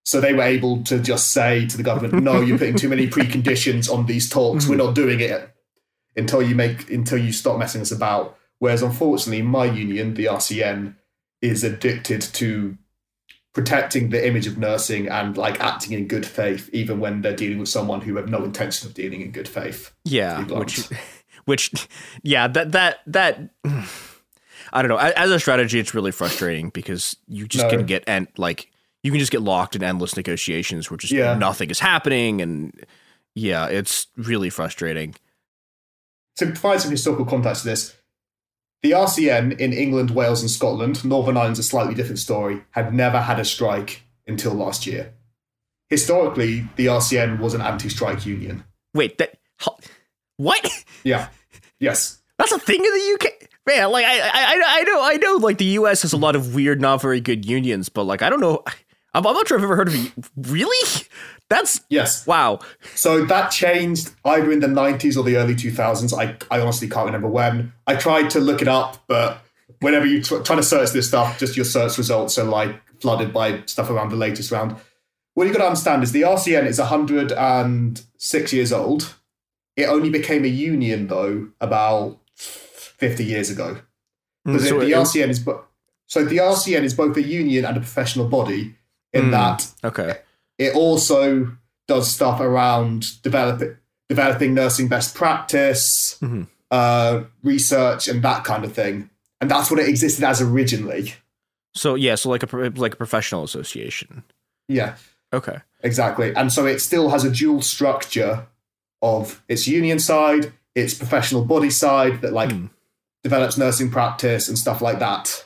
[0.05, 3.07] So they were able to just say to the government, "No, you're putting too many
[3.15, 4.65] preconditions on these talks.
[4.65, 5.03] We're not hmm.
[5.03, 5.53] doing it
[6.15, 10.95] until you make until you stop messing us about." Whereas, unfortunately, my union, the RCN,
[11.41, 12.77] is addicted to
[13.59, 17.59] protecting the image of nursing and like acting in good faith, even when they're dealing
[17.59, 19.91] with someone who have no intention of dealing in good faith.
[20.05, 20.65] Yeah, to be blunt.
[20.89, 20.99] which,
[21.73, 21.87] which,
[22.23, 23.49] yeah, that that that.
[24.71, 24.97] I don't know.
[24.97, 27.69] As a strategy, it's really frustrating because you just No.
[27.71, 28.69] can get and like
[29.01, 31.33] you can just get locked in endless negotiations where just Yeah.
[31.35, 32.85] nothing is happening, and
[33.35, 35.15] yeah, it's really frustrating.
[36.37, 37.95] to provide some historical context to this,
[38.81, 43.19] the RCN in England, Wales, and Scotland, Northern Ireland's a slightly different story, had never
[43.19, 45.13] had a strike until last year.
[45.89, 48.63] Historically, the RCN was an anti strike union.
[48.93, 49.35] Wait, that
[50.37, 50.69] what?
[51.03, 51.29] Yeah.
[51.79, 52.19] Yes.
[52.37, 53.49] That's a thing in the UK.
[53.65, 56.35] Man, like I, I, I- I know, I know, like the US has a lot
[56.35, 58.63] of weird, not very good unions, but like I don't know,
[59.13, 60.11] I'm, I'm not sure I've ever heard of it.
[60.37, 60.87] Really?
[61.49, 62.27] That's yes.
[62.27, 62.59] Wow.
[62.95, 66.13] So that changed either in the 90s or the early 2000s.
[66.17, 67.73] I, I honestly can't remember when.
[67.87, 69.41] I tried to look it up, but
[69.79, 73.33] whenever you tr- try to search this stuff, just your search results are like flooded
[73.33, 74.75] by stuff around the latest round.
[75.33, 79.15] What you got to understand is the RCN is 106 years old.
[79.75, 83.77] It only became a union though about 50 years ago.
[84.45, 85.63] Because Mm, so the RCN is bo-
[86.05, 88.75] so the RCN is both a union and a professional body
[89.13, 90.17] in Mm, that okay.
[90.59, 91.51] It also
[91.87, 93.75] does stuff around developing
[94.09, 96.43] developing nursing best practice, Mm-hmm.
[96.71, 99.09] uh, research, and that kind of thing.
[99.41, 101.13] And that's what it existed as originally.
[101.73, 104.23] So yeah, so like a like a professional association.
[104.67, 104.95] Yeah,
[105.33, 105.57] Okay.
[105.81, 106.35] exactly.
[106.35, 108.45] And so it still has a dual structure
[109.01, 112.51] of its union side, its professional body side that like
[113.23, 115.45] develops nursing practice and stuff like that.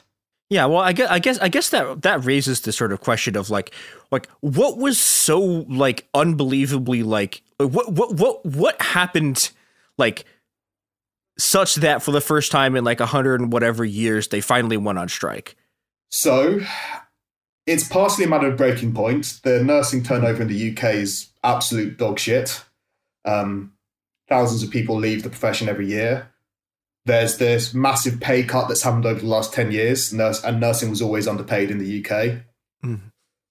[0.53, 3.35] Yeah, well, I guess, I guess, I guess that that raises the sort of question
[3.35, 3.73] of like,
[4.11, 9.49] like what was so like unbelievably like what what what what happened
[9.97, 10.25] like
[11.39, 14.77] such that for the first time in like a hundred and whatever years they finally
[14.77, 15.55] went on strike.
[16.11, 16.59] So
[17.65, 19.39] it's partially a matter of breaking point.
[19.43, 22.63] The nursing turnover in the UK is absolute dog shit.
[23.25, 23.73] Um,
[24.30, 26.31] thousands of people leave the profession every year.
[27.05, 30.89] There's this massive pay cut that's happened over the last 10 years, nurse, and nursing
[30.89, 32.43] was always underpaid in the UK,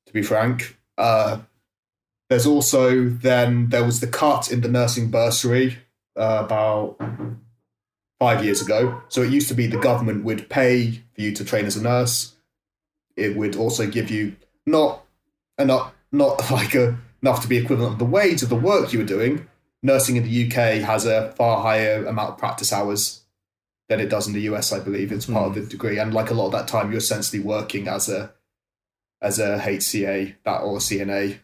[0.06, 0.78] to be frank.
[0.96, 1.38] Uh,
[2.30, 5.78] there's also then there was the cut in the nursing bursary
[6.16, 6.96] uh, about
[8.18, 9.02] five years ago.
[9.08, 11.82] So it used to be the government would pay for you to train as a
[11.82, 12.34] nurse.
[13.16, 15.04] It would also give you not
[15.58, 19.00] enough, not like a, enough to be equivalent of the wage of the work you
[19.00, 19.46] were doing.
[19.82, 23.21] Nursing in the UK has a far higher amount of practice hours
[23.92, 25.12] than it does in the US, I believe.
[25.12, 27.88] It's part of the degree, and like a lot of that time, you're essentially working
[27.88, 28.32] as a
[29.20, 31.38] as a HCA that or CNA,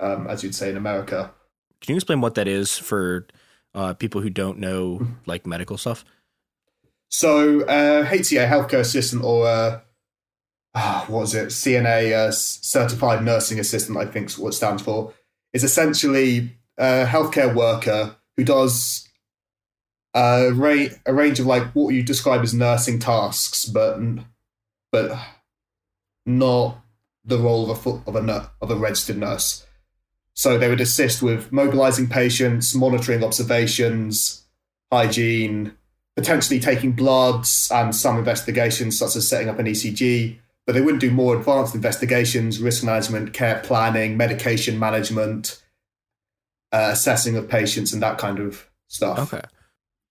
[0.00, 1.32] um, as you'd say in America.
[1.80, 3.26] Can you explain what that is for
[3.74, 6.04] uh, people who don't know like medical stuff?
[7.10, 9.80] So, uh, HCA, healthcare assistant, or uh,
[10.74, 11.48] ah, what was it?
[11.48, 15.12] CNA, uh, certified nursing assistant, I think is what it stands for,
[15.52, 19.08] is essentially a healthcare worker who does
[20.14, 23.98] a, ra- a range of like what you describe as nursing tasks, but
[24.92, 25.18] but
[26.24, 26.78] not
[27.24, 29.66] the role of a of a of a registered nurse.
[30.34, 34.44] So they would assist with mobilizing patients, monitoring observations,
[34.90, 35.74] hygiene,
[36.16, 41.00] potentially taking bloods and some investigations, such as setting up an ECG, but they wouldn't
[41.00, 45.62] do more advanced investigations, risk management, care planning, medication management,
[46.72, 49.32] uh, assessing of patients, and that kind of stuff.
[49.32, 49.42] Okay.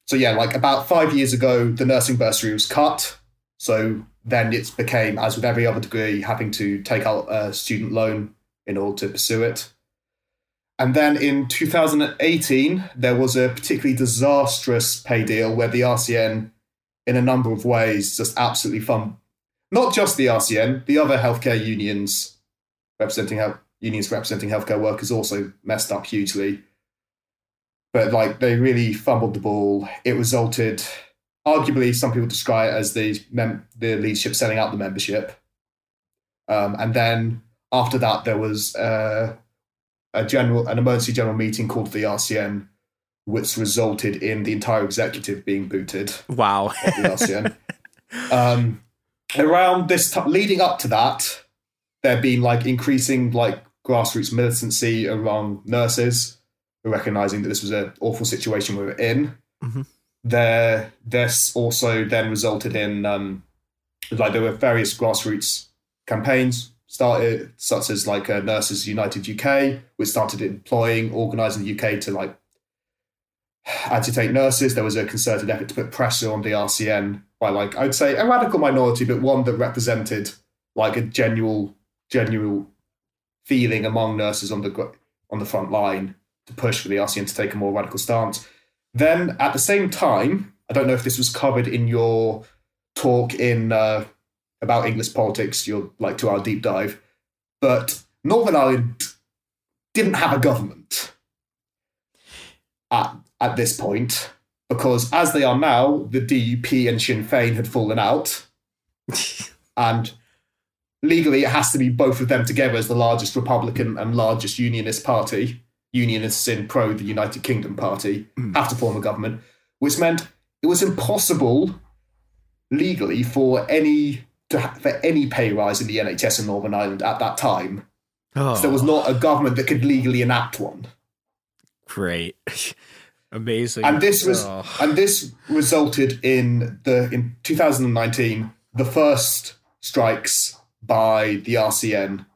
[0.08, 3.18] So yeah, like about five years ago, the nursing bursary was cut.
[3.58, 7.92] So then it became, as with every other degree, having to take out a student
[7.92, 8.36] loan
[8.66, 9.72] in order to pursue it.
[10.80, 16.52] And then in 2018, there was a particularly disastrous pay deal where the RCN,
[17.06, 19.18] in a number of ways, just absolutely fun.
[19.72, 22.38] Not just the RCN, the other healthcare unions
[23.00, 26.62] representing health, unions representing healthcare workers also messed up hugely.
[27.94, 29.88] But like they really fumbled the ball.
[30.03, 30.84] It resulted,
[31.48, 35.40] arguably, some people describe it as the mem- the leadership selling out the membership.
[36.48, 39.36] Um, and then after that, there was uh,
[40.14, 42.68] a general an emergency general meeting called the RCN,
[43.26, 46.14] which resulted in the entire executive being booted.
[46.28, 46.74] Wow.
[46.84, 48.32] the RCN.
[48.32, 48.84] um,
[49.38, 51.44] around this time, leading up to that,
[52.02, 56.38] there had been like increasing like grassroots militancy around nurses,
[56.91, 59.38] recognizing that this was an awful situation we were in.
[59.64, 59.85] Mhm.
[60.23, 63.43] There, this also then resulted in um,
[64.11, 65.68] like there were various grassroots
[66.05, 71.99] campaigns started, such as like uh, Nurses United UK, which started employing, organising the UK
[72.01, 72.38] to like
[73.85, 74.76] agitate nurses.
[74.76, 78.15] There was a concerted effort to put pressure on the RCN by like I'd say
[78.15, 80.31] a radical minority, but one that represented
[80.76, 81.76] like a genuine,
[82.10, 82.68] genuine
[83.45, 84.91] feeling among nurses on the
[85.30, 86.15] on the front line
[86.48, 88.48] to push for the RCN to take a more radical stance.
[88.94, 92.44] Then at the same time, I don't know if this was covered in your
[92.95, 94.06] talk in uh,
[94.61, 97.02] about English politics, your like two hour deep dive,
[97.61, 99.03] but Northern Ireland
[99.94, 101.14] didn't have a government
[102.91, 104.32] at at this point
[104.70, 108.48] because as they are now, the DUP and Sinn Féin had fallen out,
[109.78, 110.11] and
[111.02, 114.57] legally it has to be both of them together as the largest Republican and largest
[114.57, 115.62] Unionist party.
[115.94, 118.53] Unionists in pro the United Kingdom party hmm.
[118.53, 119.41] have to form a government,
[119.80, 120.28] which meant
[120.61, 121.80] it was impossible
[122.72, 127.03] legally for any to ha- for any pay rise in the NHS in Northern Ireland
[127.03, 127.88] at that time.
[128.36, 128.86] Oh, So there was oh.
[128.86, 130.88] not a government that could legally enact one.
[131.86, 132.36] great.
[133.32, 133.84] Amazing.
[133.84, 134.64] and this was Oh.
[134.80, 142.28] and this resulted in the in 2019 the first strikes by the RCN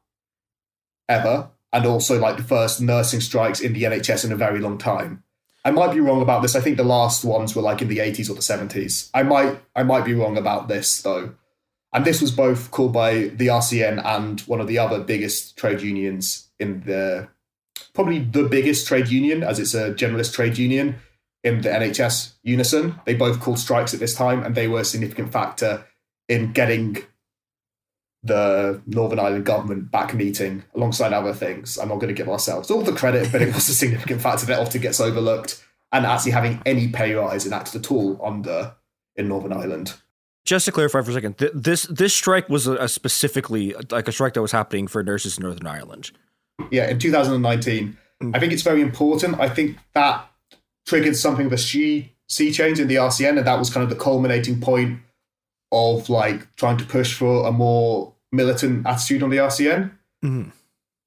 [1.07, 4.77] ever and also like the first nursing strikes in the NHS in a very long
[4.77, 5.23] time.
[5.65, 6.55] I might be wrong about this.
[6.55, 9.09] I think the last ones were like in the 80s or the 70s.
[9.13, 11.35] I might I might be wrong about this though.
[11.93, 15.81] And this was both called by the RCN and one of the other biggest trade
[15.81, 17.27] unions in the
[17.93, 20.95] probably the biggest trade union, as it's a generalist trade union
[21.43, 22.99] in the NHS Unison.
[23.05, 25.85] They both called strikes at this time, and they were a significant factor
[26.29, 26.97] in getting
[28.27, 31.77] the Northern Ireland government back meeting alongside other things.
[31.77, 34.45] I'm not going to give ourselves all the credit, but it was a significant factor
[34.47, 35.63] that often gets overlooked.
[35.91, 38.75] And actually having any pay rise enacted at all under
[39.15, 39.93] in Northern Ireland.
[40.45, 44.07] Just to clarify for a second, th- this this strike was a, a specifically like
[44.07, 46.11] a strike that was happening for nurses in Northern Ireland.
[46.71, 47.97] yeah, in 2019.
[48.21, 48.35] Mm.
[48.35, 49.39] I think it's very important.
[49.39, 50.29] I think that
[50.85, 53.89] triggered something of a she sea change in the RCN, and that was kind of
[53.89, 54.99] the culminating point
[55.71, 59.91] of like trying to push for a more militant attitude on the RCN.
[60.23, 60.51] Mhm.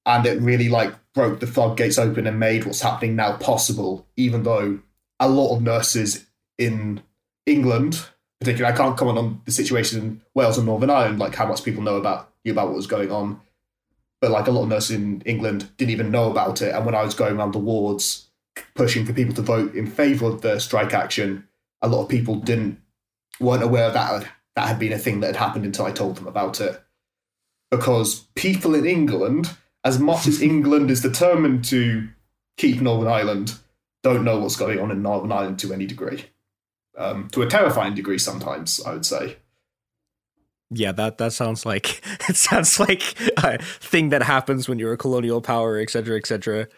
[0.06, 4.42] And it really like broke the floodgates open and made what's happening now possible, even
[4.42, 4.80] though
[5.18, 6.26] a lot of nurses
[6.58, 7.02] in
[7.46, 8.06] England,
[8.40, 11.64] particularly, I can't comment on the situation in Wales and Northern Ireland, like how much
[11.64, 13.40] people know about you about what was going on
[14.20, 16.74] but like a lot of nurses in England didn't even know about it.
[16.74, 18.28] And when I was going around the wards
[18.74, 21.48] pushing for people to vote in favour of the strike action,
[21.80, 22.80] a lot of people didn't
[23.40, 26.26] weren't aware that that had been a thing that had happened until I told them
[26.26, 26.82] about it.
[27.70, 29.50] Because people in England,
[29.84, 32.08] as much as England is determined to
[32.56, 33.54] keep Northern Ireland,
[34.02, 36.24] don't know what's going on in Northern Ireland to any degree.
[36.98, 39.36] Um, to a terrifying degree, sometimes I would say.
[40.70, 44.96] Yeah, that that sounds like it sounds like a thing that happens when you're a
[44.98, 46.68] colonial power, etc., cetera, et cetera.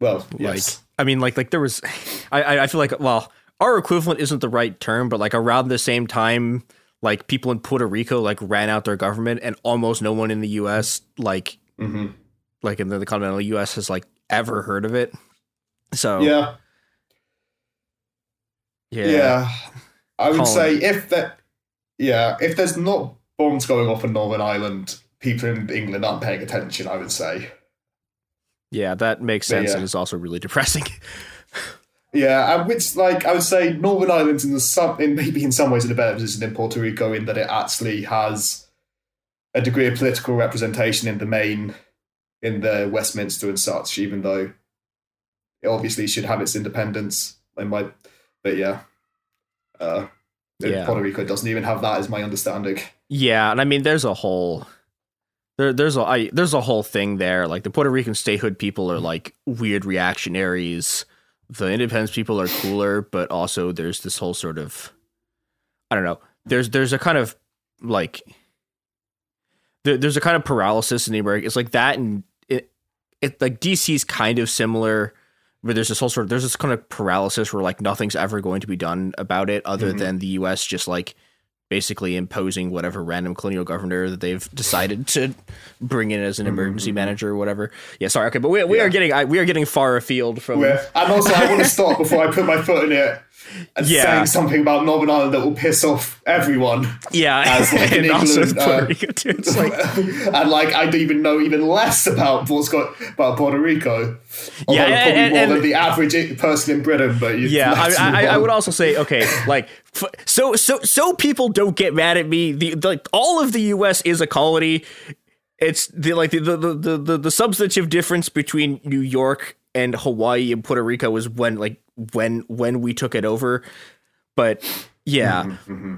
[0.00, 0.82] Well, like yes.
[0.98, 1.80] I mean, like like there was,
[2.32, 5.68] I I- I feel like well, our equivalent isn't the right term, but like around
[5.68, 6.64] the same time,
[7.02, 10.40] like people in Puerto Rico like ran out their government, and almost no one in
[10.40, 11.00] the U.S.
[11.18, 12.14] like Mhm.
[12.62, 13.76] like in the, continental U.S.
[13.76, 15.14] has like ever heard of it.
[15.94, 16.56] So Yeah.
[18.90, 19.48] yeah, Yeah.
[20.18, 20.52] I would Colin.
[20.52, 21.38] say if that,
[21.98, 26.42] yeah, if there's not bombs going off in Northern Ireland, people in England aren't paying
[26.42, 26.88] attention.
[26.88, 27.52] I would say.
[28.70, 29.76] yeah, that makes sense, yeah.
[29.76, 30.84] and is also really depressing.
[32.12, 35.52] Yeah, and which like I would say Northern Ireland's in the some in maybe in
[35.52, 38.66] some ways in a better position than Puerto Rico in that it actually has
[39.54, 41.74] a degree of political representation in the main
[42.40, 44.52] in the Westminster and such, even though
[45.62, 47.36] it obviously should have its independence.
[47.56, 47.92] They might,
[48.42, 48.80] but yeah,
[49.80, 50.06] uh,
[50.60, 50.86] Yeah.
[50.86, 52.78] Puerto Rico doesn't even have that, is my understanding.
[53.08, 54.66] Yeah, and I mean, there's a whole
[55.58, 57.46] there, there's a I, there's a whole thing there.
[57.48, 61.04] Like the Puerto Rican statehood people are like weird reactionaries.
[61.50, 64.92] The independence people are cooler, but also there's this whole sort of
[65.90, 66.20] I don't know.
[66.44, 67.34] There's there's a kind of
[67.80, 68.22] like
[69.84, 71.46] there, there's a kind of paralysis in the American.
[71.46, 72.70] It's like that, and it
[73.22, 75.14] it like DC's kind of similar.
[75.62, 78.40] But there's this whole sort of there's this kind of paralysis where like nothing's ever
[78.40, 79.98] going to be done about it other Mhm.
[79.98, 80.64] than the U.S.
[80.64, 81.14] just like
[81.68, 85.34] basically imposing whatever random colonial governor that they've decided to
[85.80, 86.94] bring in as an emergency mm-hmm.
[86.94, 87.70] manager or whatever.
[88.00, 88.28] Yeah, sorry.
[88.28, 90.60] Okay, but we, we are getting I, we are getting far afield from.
[90.60, 93.20] Where- and also, I want to stop before I put my foot in it
[93.76, 94.02] and Yeah.
[94.02, 96.88] saying something about Northern Ireland that will piss off everyone.
[97.10, 99.30] Yeah, As like in England, uh, Rico too.
[99.30, 99.72] It's like
[100.34, 104.18] and like I don't even know even less about what's got about Puerto Rico.
[104.66, 107.16] Although Yeah, probably and- more and- than the average person in Britain.
[107.18, 109.68] But you, yeah, I, I, I, would also say okay, like
[110.26, 112.52] so so so people don't get mad at me.
[112.52, 114.02] The, the like all of the U.S.
[114.02, 114.84] is a colony.
[115.58, 120.52] It's the like the the, the the the substantive difference between New York and Hawaii
[120.52, 121.80] and Puerto Rico is when like
[122.12, 123.62] when when we took it over.
[124.36, 124.62] But
[125.04, 125.96] yeah, Mm-hmm,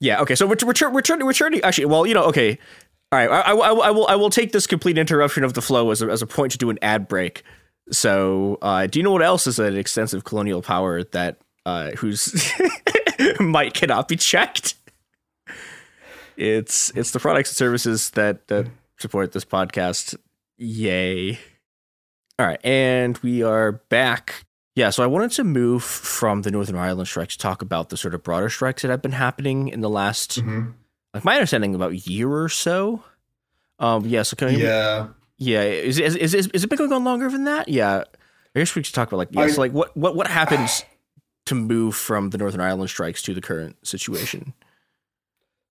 [0.00, 0.20] yeah.
[0.20, 1.62] Okay, so return return returning returning.
[1.62, 2.58] Actually, well, you know, okay.
[3.10, 5.90] All right, I, I, I will I will take this complete interruption of the flow
[5.90, 7.42] as a, as a point to do an ad break.
[7.90, 12.50] So, uh, do you know what else is an extensive colonial power that uh, whose
[13.40, 14.76] might cannot be checked?
[16.36, 20.16] It's it's the products and services that that support this podcast.
[20.56, 21.38] Yay!
[22.38, 24.44] All right, and we are back.
[24.74, 27.96] Yeah, so I wanted to move from the Northern Ireland strike to talk about the
[27.96, 30.38] sort of broader strikes that have been happening in the last,
[31.12, 33.04] like my understanding, about year or so.
[33.78, 35.08] Um, yeah, so can I, Yeah.
[35.36, 37.68] yeah, is, is is is is it been going on longer than that?
[37.68, 38.04] Yeah,
[38.54, 40.84] I guess we should talk about like yeah, I- so like what what what happens
[41.46, 44.54] to move from the Northern Ireland strikes to the current situation?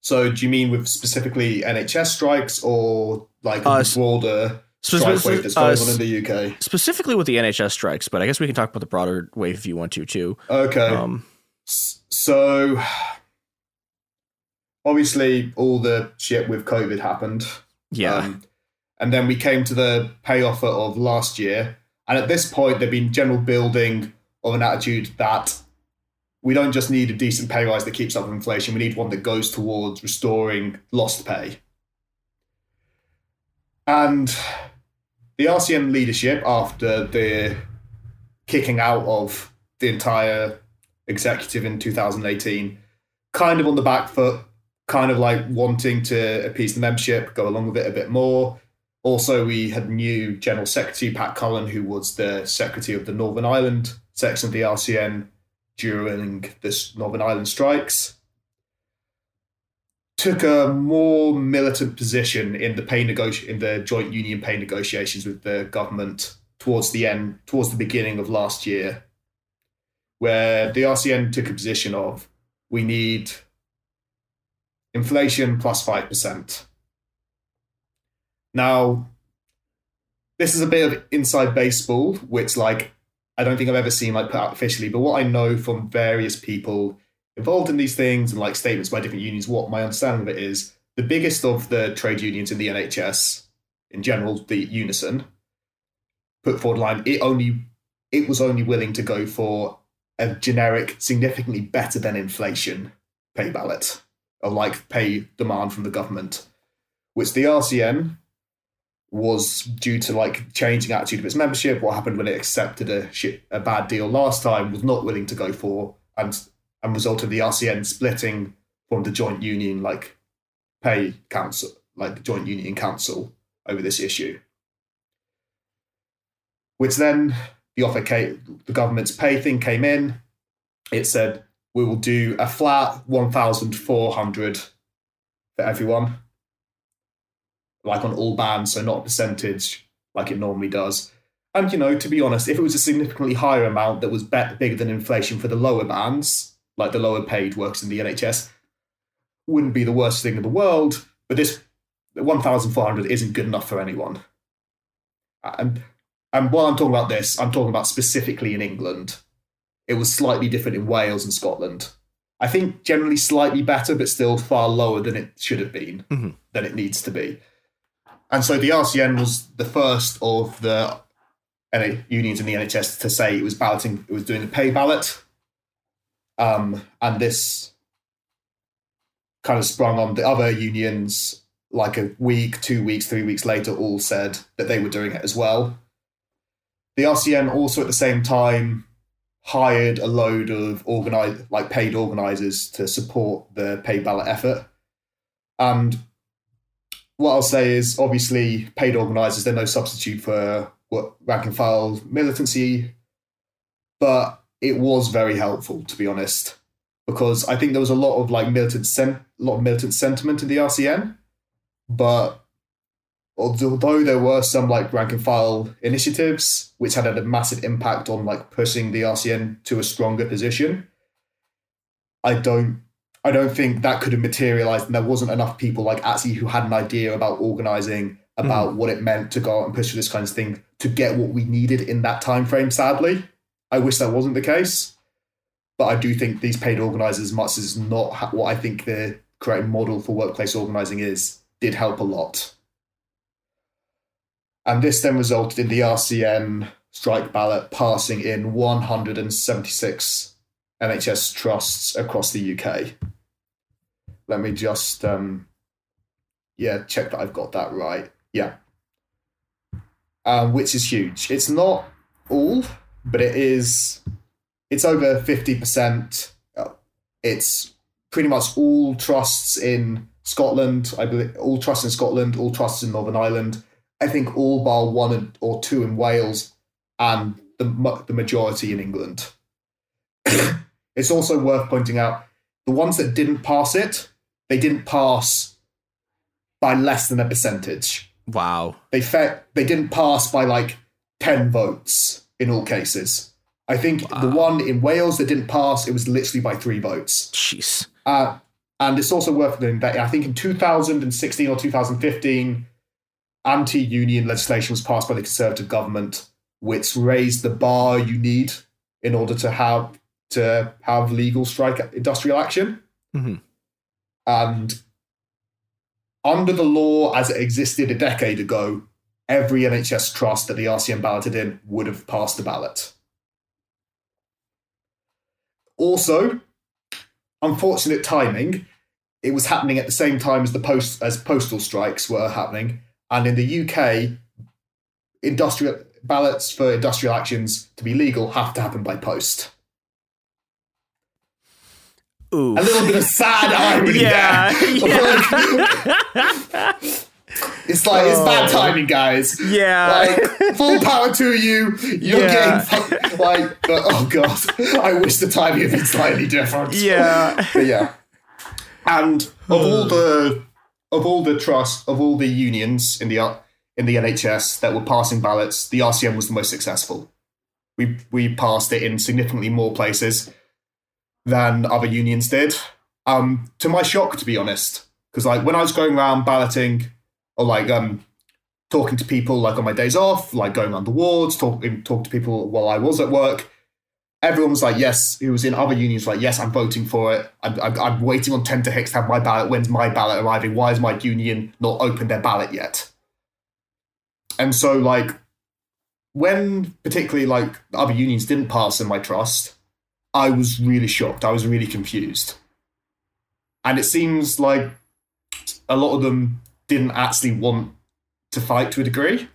[0.02, 5.58] So, do you mean with specifically NHS strikes or like Uh, broader strike wave that's
[5.58, 6.62] uh, going s- on in the UK?
[6.62, 9.56] Specifically with the NHS strikes, but I guess we can talk about the broader wave
[9.56, 10.38] if you want to too.
[10.50, 10.88] Okay.
[10.88, 11.26] Um,
[11.66, 12.82] so,
[14.86, 17.46] obviously, all the shit with COVID happened.
[17.92, 18.16] Yeah.
[18.16, 18.44] Um,
[19.00, 21.78] and then we came to the payoff of last year.
[22.08, 24.14] And at this point, there'd been general building
[24.44, 25.58] of an attitude that
[26.42, 28.96] we don't just need a decent pay rise that keeps up with inflation, we need
[28.96, 31.60] one that goes towards restoring lost pay.
[33.86, 34.36] And
[35.38, 37.58] the RCN leadership, after the
[38.48, 40.60] kicking out of the entire
[41.08, 42.78] executive in 2018,
[43.34, 44.42] kind of on the back foot,
[44.88, 48.60] kind of like wanting to appease the membership, go along with it a bit more.
[49.04, 53.46] Also, we had new General Secretary Pat Cullen, who was the Secretary of the Northern
[53.46, 55.28] Ireland section of the RCN
[55.78, 58.16] during this Northern Ireland strikes.
[60.18, 65.26] Took a more militant position in the pay negoti- in the joint union pay negotiations
[65.26, 69.06] with the government towards the end, towards the beginning of last year,
[70.20, 72.30] where the RCN took a position of
[72.70, 73.32] we need
[74.94, 76.68] inflation plus plus five percent.
[78.54, 79.10] Now,
[80.38, 82.92] this is a bit of inside baseball, which like
[83.38, 85.90] I don't think I've ever seen like put out officially, but what I know from
[85.90, 87.00] various people
[87.38, 90.42] involved in these things and like statements by different unions, what my understanding of it
[90.42, 93.48] is, the biggest of the trade unions in the NHS,
[93.90, 95.26] in general, the Unison,
[96.44, 97.04] put forward line.
[97.06, 97.66] It only
[98.12, 99.80] it was only willing to go for
[100.20, 102.92] a generic, significantly better than inflation
[103.36, 104.02] pay ballot,
[104.42, 106.46] or like pay demand from the government,
[107.14, 108.18] which the RCN
[109.10, 111.82] was due to like changing attitude of its membership.
[111.82, 115.26] What happened when it accepted a shit, a bad deal last time was not willing
[115.28, 116.38] to go for, and
[116.84, 118.56] and result of the RCN splitting
[118.90, 120.18] from the joint union like
[120.82, 123.32] pay council, like the joint union council
[123.68, 124.40] over this issue.
[126.78, 127.36] Which then
[127.76, 130.16] the offer came, the government's pay thing came in.
[130.92, 131.44] It said
[131.74, 134.58] we will do a flat one thousand four hundred
[135.56, 136.16] for everyone
[137.84, 141.12] like on all bands, so not a percentage like it normally does.
[141.54, 144.24] And you know, to be honest, if it was a significantly higher amount that was
[144.24, 148.00] bet bigger than inflation for the lower bands, like the lower paid works in the
[148.00, 148.50] NHS,
[149.48, 151.06] wouldn't be the worst thing in the world.
[151.28, 151.62] But this
[152.14, 154.20] 1,400 isn't good enough for anyone.
[155.44, 155.84] And
[156.34, 159.18] and while I'm talking about this, I'm talking about specifically in England.
[159.88, 161.90] It was slightly different in Wales and Scotland.
[162.40, 166.36] I think generally slightly better, but still far lower than it should have been, Mhm.
[166.54, 167.40] than it needs to be.
[168.30, 171.00] And so the RCN was the first of the
[172.08, 175.22] unions in the NHS to say it was balloting, it was doing a pay ballot.
[176.42, 177.72] Um, and this
[179.44, 183.76] kind of sprung on the other unions like a week, two weeks, three weeks later,
[183.76, 185.78] all said that they were doing it as well.
[186.98, 188.86] The RCN also at the same time
[189.44, 190.84] hired a load of
[191.52, 194.66] like paid organizers to support the pay ballot effort.
[195.60, 196.00] And
[197.18, 202.02] what I'll say is obviously paid organizers, they're no substitute for what rank and file
[202.06, 202.96] militancy,
[204.00, 206.56] but it was very helpful to be honest.
[207.08, 209.94] Because I think there was a lot of like militant sen- a lot of militant
[209.94, 211.18] sentiment in the RCN,
[211.90, 212.46] but
[213.38, 218.24] although there were some like rank and file initiatives which had a massive impact on
[218.24, 220.88] like pushing the RCN to a stronger position,
[222.24, 222.84] I don't
[223.24, 226.48] I don't think that could have materialized and there wasn't enough people like actually who
[226.48, 228.76] had an idea about organizing about mm.
[228.76, 231.18] what it meant to go out and push for this kind of thing to get
[231.18, 233.24] what we needed in that time frame sadly
[233.72, 234.98] i wish that wasn't the case
[235.78, 239.68] but i do think these paid organizers much as not what i think the correct
[239.68, 242.56] model for workplace organizing is did help a lot.
[244.66, 250.36] And this then resulted in the rcn strike ballot passing in 176
[250.82, 252.94] nhs trusts across the uk
[254.28, 255.48] let me just um
[256.58, 258.12] yeah check that i've got that right.
[258.34, 258.56] Yeah.
[260.24, 261.32] Um, which is huge.
[261.32, 261.86] It's not
[262.30, 262.64] all
[263.06, 264.02] but it is
[264.70, 266.70] it's over 50% Uh,
[267.24, 267.74] it's
[268.12, 272.92] pretty much all trusts in scotland i believe all trusts in scotland all trusts in
[272.92, 273.64] northern ireland
[274.00, 276.54] i think all bar one or two in wales
[277.00, 279.32] and the, the majority in england
[280.96, 282.26] it's also worth pointing out
[282.68, 284.10] the ones that didn't pass it
[284.50, 285.52] they didn't pass
[286.62, 288.14] by less than a percentage.
[288.28, 288.76] Wow.
[288.92, 290.78] They fe- they didn't pass by like
[291.20, 293.32] 10 votes in all cases.
[293.68, 297.30] I think the one in Wales that didn't pass, it was literally by three votes.
[297.32, 297.88] Jeez.
[298.06, 298.40] Uh,
[298.80, 302.66] and it's also worth noting that I think in 2016 or 2015,
[303.46, 306.28] anti union legislation was passed by the Conservative government,
[306.60, 308.52] which raised the bar you need
[309.04, 310.00] in order to have
[310.32, 312.82] to have legal strike industrial action.
[313.14, 313.36] hmm
[314.26, 314.82] And
[316.24, 318.84] under the law as it existed a decade ago,
[319.28, 322.94] every NHS trust that the RCN balloted in would have passed the ballot.
[325.78, 326.42] Also,
[327.42, 328.66] unfortunate timing,
[329.24, 332.82] it was happening at the same time as the post as postal strikes were happening,
[333.10, 334.18] and in the UK,
[335.24, 339.52] industrial ballots for industrial actions to be legal have to happen by post.
[342.34, 342.54] Ooh.
[342.58, 344.54] A little bit of sad irony Yeah,
[346.54, 346.76] there.
[347.68, 348.52] it's like it's bad Oh.
[348.52, 349.40] timing, guys.
[349.40, 349.92] Yeah.
[349.92, 351.78] like full power to you.
[352.02, 352.66] You're Yeah.
[352.66, 354.40] getting like, but, oh god,
[354.84, 356.74] I wish the timing had been slightly different.
[356.74, 357.46] Yeah.
[357.54, 357.94] but yeah.
[358.86, 360.44] And of all the
[360.92, 363.38] of all the trust of all the unions in the
[363.78, 367.12] in the NHS that were passing ballots, the RCN was the most successful.
[367.78, 370.32] We we passed it in significantly more places
[371.26, 372.56] than other unions did.
[373.06, 376.88] Um, to my shock, to be honest, because like when I was going around balloting
[377.42, 378.06] or like um
[378.70, 382.06] talking to people like on my days off, like going on the wards, talking talking
[382.06, 383.50] to people while I was at work,
[384.22, 387.32] everyone was like, yes, who was in other unions, like, yes, I'm voting for it.
[387.42, 389.50] I'm, I'm, I'm waiting on 10 to Hicks to have my ballot.
[389.50, 390.56] When's my ballot arriving?
[390.56, 392.90] Why has my union not opened their ballot yet?
[394.40, 395.20] And so, like,
[396.14, 399.56] when particularly like other unions didn't pass in my trust,
[400.14, 401.24] I was really shocked.
[401.24, 402.36] I was really confused.
[403.64, 404.72] And it seems like
[405.70, 406.41] a lot of them
[406.72, 407.74] didn't actually want
[408.32, 409.28] to fight to a degree,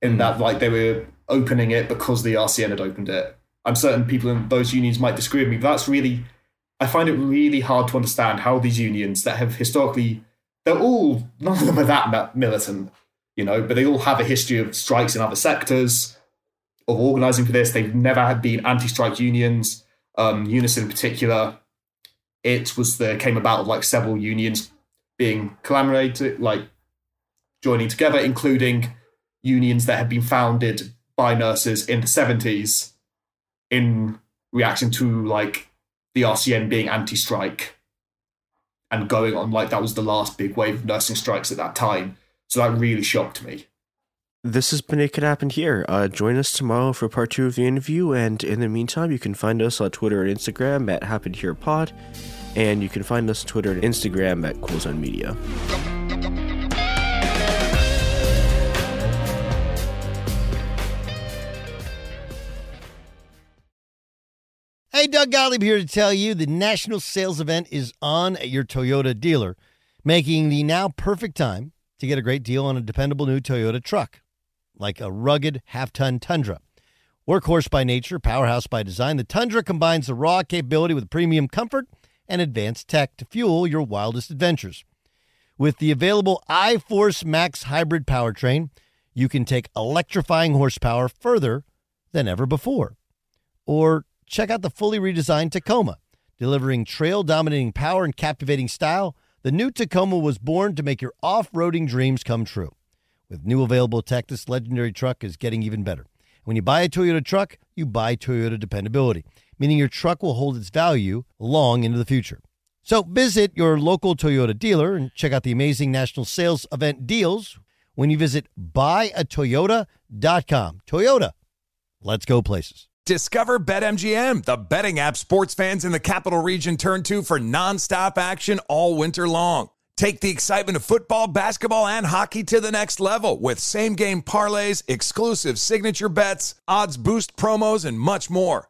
[0.00, 3.36] in that like they were opening it because the RCN had opened it.
[3.64, 6.24] I'm certain people in those unions might disagree with me, but that's really,
[6.78, 10.24] I find it really hard to understand how these unions that have historically,
[10.64, 12.92] they're all, none of them are that militant,
[13.36, 16.16] you know, but they all have a history of strikes in other sectors,
[16.86, 17.72] of organizing for this.
[17.72, 19.84] They've never had been anti-strike unions,
[20.16, 21.58] um, Unison in particular.
[22.44, 24.70] It was the came about of like several unions
[25.20, 26.62] being collaborated, like
[27.62, 28.88] joining together, including
[29.42, 32.92] unions that had been founded by nurses in the 70s
[33.70, 34.18] in
[34.50, 35.68] reaction to like
[36.14, 37.76] the RCN being anti-strike
[38.90, 41.76] and going on like that was the last big wave of nursing strikes at that
[41.76, 42.16] time.
[42.48, 43.66] So that really shocked me.
[44.42, 45.84] this has been It Could Happen Here.
[45.86, 48.12] Uh, join us tomorrow for part two of the interview.
[48.12, 51.54] And in the meantime, you can find us on Twitter and Instagram at Happened Here
[51.54, 51.92] Pod.
[52.56, 55.36] And you can find us on Twitter and Instagram at Cool Zone Media.
[64.92, 68.64] Hey, Doug Gottlieb here to tell you the national sales event is on at your
[68.64, 69.56] Toyota dealer,
[70.04, 73.82] making the now perfect time to get a great deal on a dependable new Toyota
[73.82, 74.20] truck,
[74.76, 76.60] like a rugged half ton Tundra.
[77.26, 81.86] Workhorse by nature, powerhouse by design, the Tundra combines the raw capability with premium comfort
[82.30, 84.84] and advanced tech to fuel your wildest adventures.
[85.58, 88.70] With the available iForce Max hybrid powertrain,
[89.12, 91.64] you can take electrifying horsepower further
[92.12, 92.96] than ever before.
[93.66, 95.98] Or check out the fully redesigned Tacoma,
[96.38, 99.16] delivering trail dominating power and captivating style.
[99.42, 102.72] The new Tacoma was born to make your off roading dreams come true.
[103.28, 106.06] With new available tech, this legendary truck is getting even better.
[106.44, 109.24] When you buy a Toyota truck, you buy Toyota dependability,
[109.60, 112.40] meaning your truck will hold its value long into the future.
[112.82, 117.60] So visit your local Toyota dealer and check out the amazing national sales event deals
[117.94, 120.80] when you visit buyatoyota.com.
[120.88, 121.30] Toyota,
[122.02, 122.88] let's go places.
[123.06, 128.18] Discover BetMGM, the betting app sports fans in the capital region turn to for nonstop
[128.18, 129.70] action all winter long.
[129.96, 134.22] Take the excitement of football, basketball, and hockey to the next level with same game
[134.22, 138.69] parlays, exclusive signature bets, odds boost promos, and much more.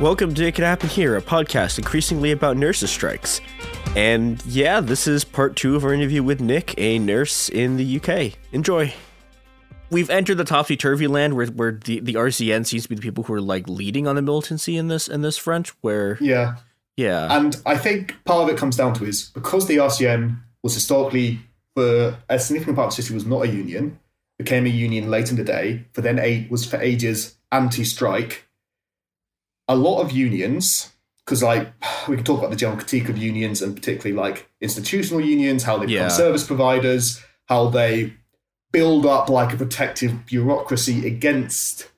[0.00, 3.40] Welcome to It Could Happen Here, a podcast increasingly about nurses' strikes.
[3.96, 8.00] And yeah, this is part two of our interview with Nick, a nurse in the
[8.00, 8.38] UK.
[8.52, 8.94] Enjoy.
[9.90, 13.02] We've entered the topsy turvy land where, where the, the RCN seems to be the
[13.02, 15.72] people who are like leading on the militancy in this in this front.
[15.80, 16.58] Where Yeah.
[16.96, 20.74] yeah, And I think part of it comes down to is because the RCN was
[20.74, 21.40] historically,
[21.74, 23.98] for a significant part of history, was not a union,
[24.38, 28.44] became a union late in the day, for then eight was for ages anti-strike.
[29.68, 30.92] A lot of unions,
[31.24, 31.68] because like
[32.08, 35.76] we can talk about the general critique of unions and particularly like institutional unions, how
[35.76, 36.08] they become Yeah.
[36.08, 38.14] service providers, how they
[38.72, 41.88] build up like a protective bureaucracy against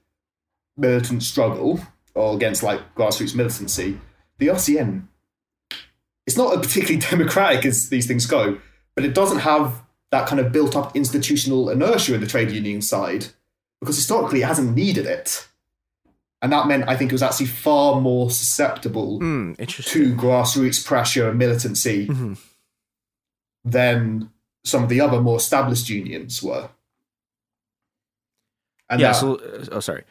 [0.76, 1.80] militant struggle
[2.14, 3.98] or against like grassroots militancy.
[4.38, 5.06] The RCN,
[6.26, 8.58] it's not as particularly democratic as these things go,
[8.94, 12.82] but it doesn't have that kind of built up institutional inertia in the trade union
[12.82, 13.26] side
[13.80, 15.46] because historically it hasn't needed it.
[16.42, 21.28] And that meant I think it was actually far more susceptible Hmm, to grassroots pressure
[21.28, 22.34] and militancy Mm-hmm.
[23.64, 24.30] than
[24.64, 26.68] some of the other more established unions were.
[28.88, 29.12] And yeah.
[29.12, 30.04] that- So, uh, oh, sorry.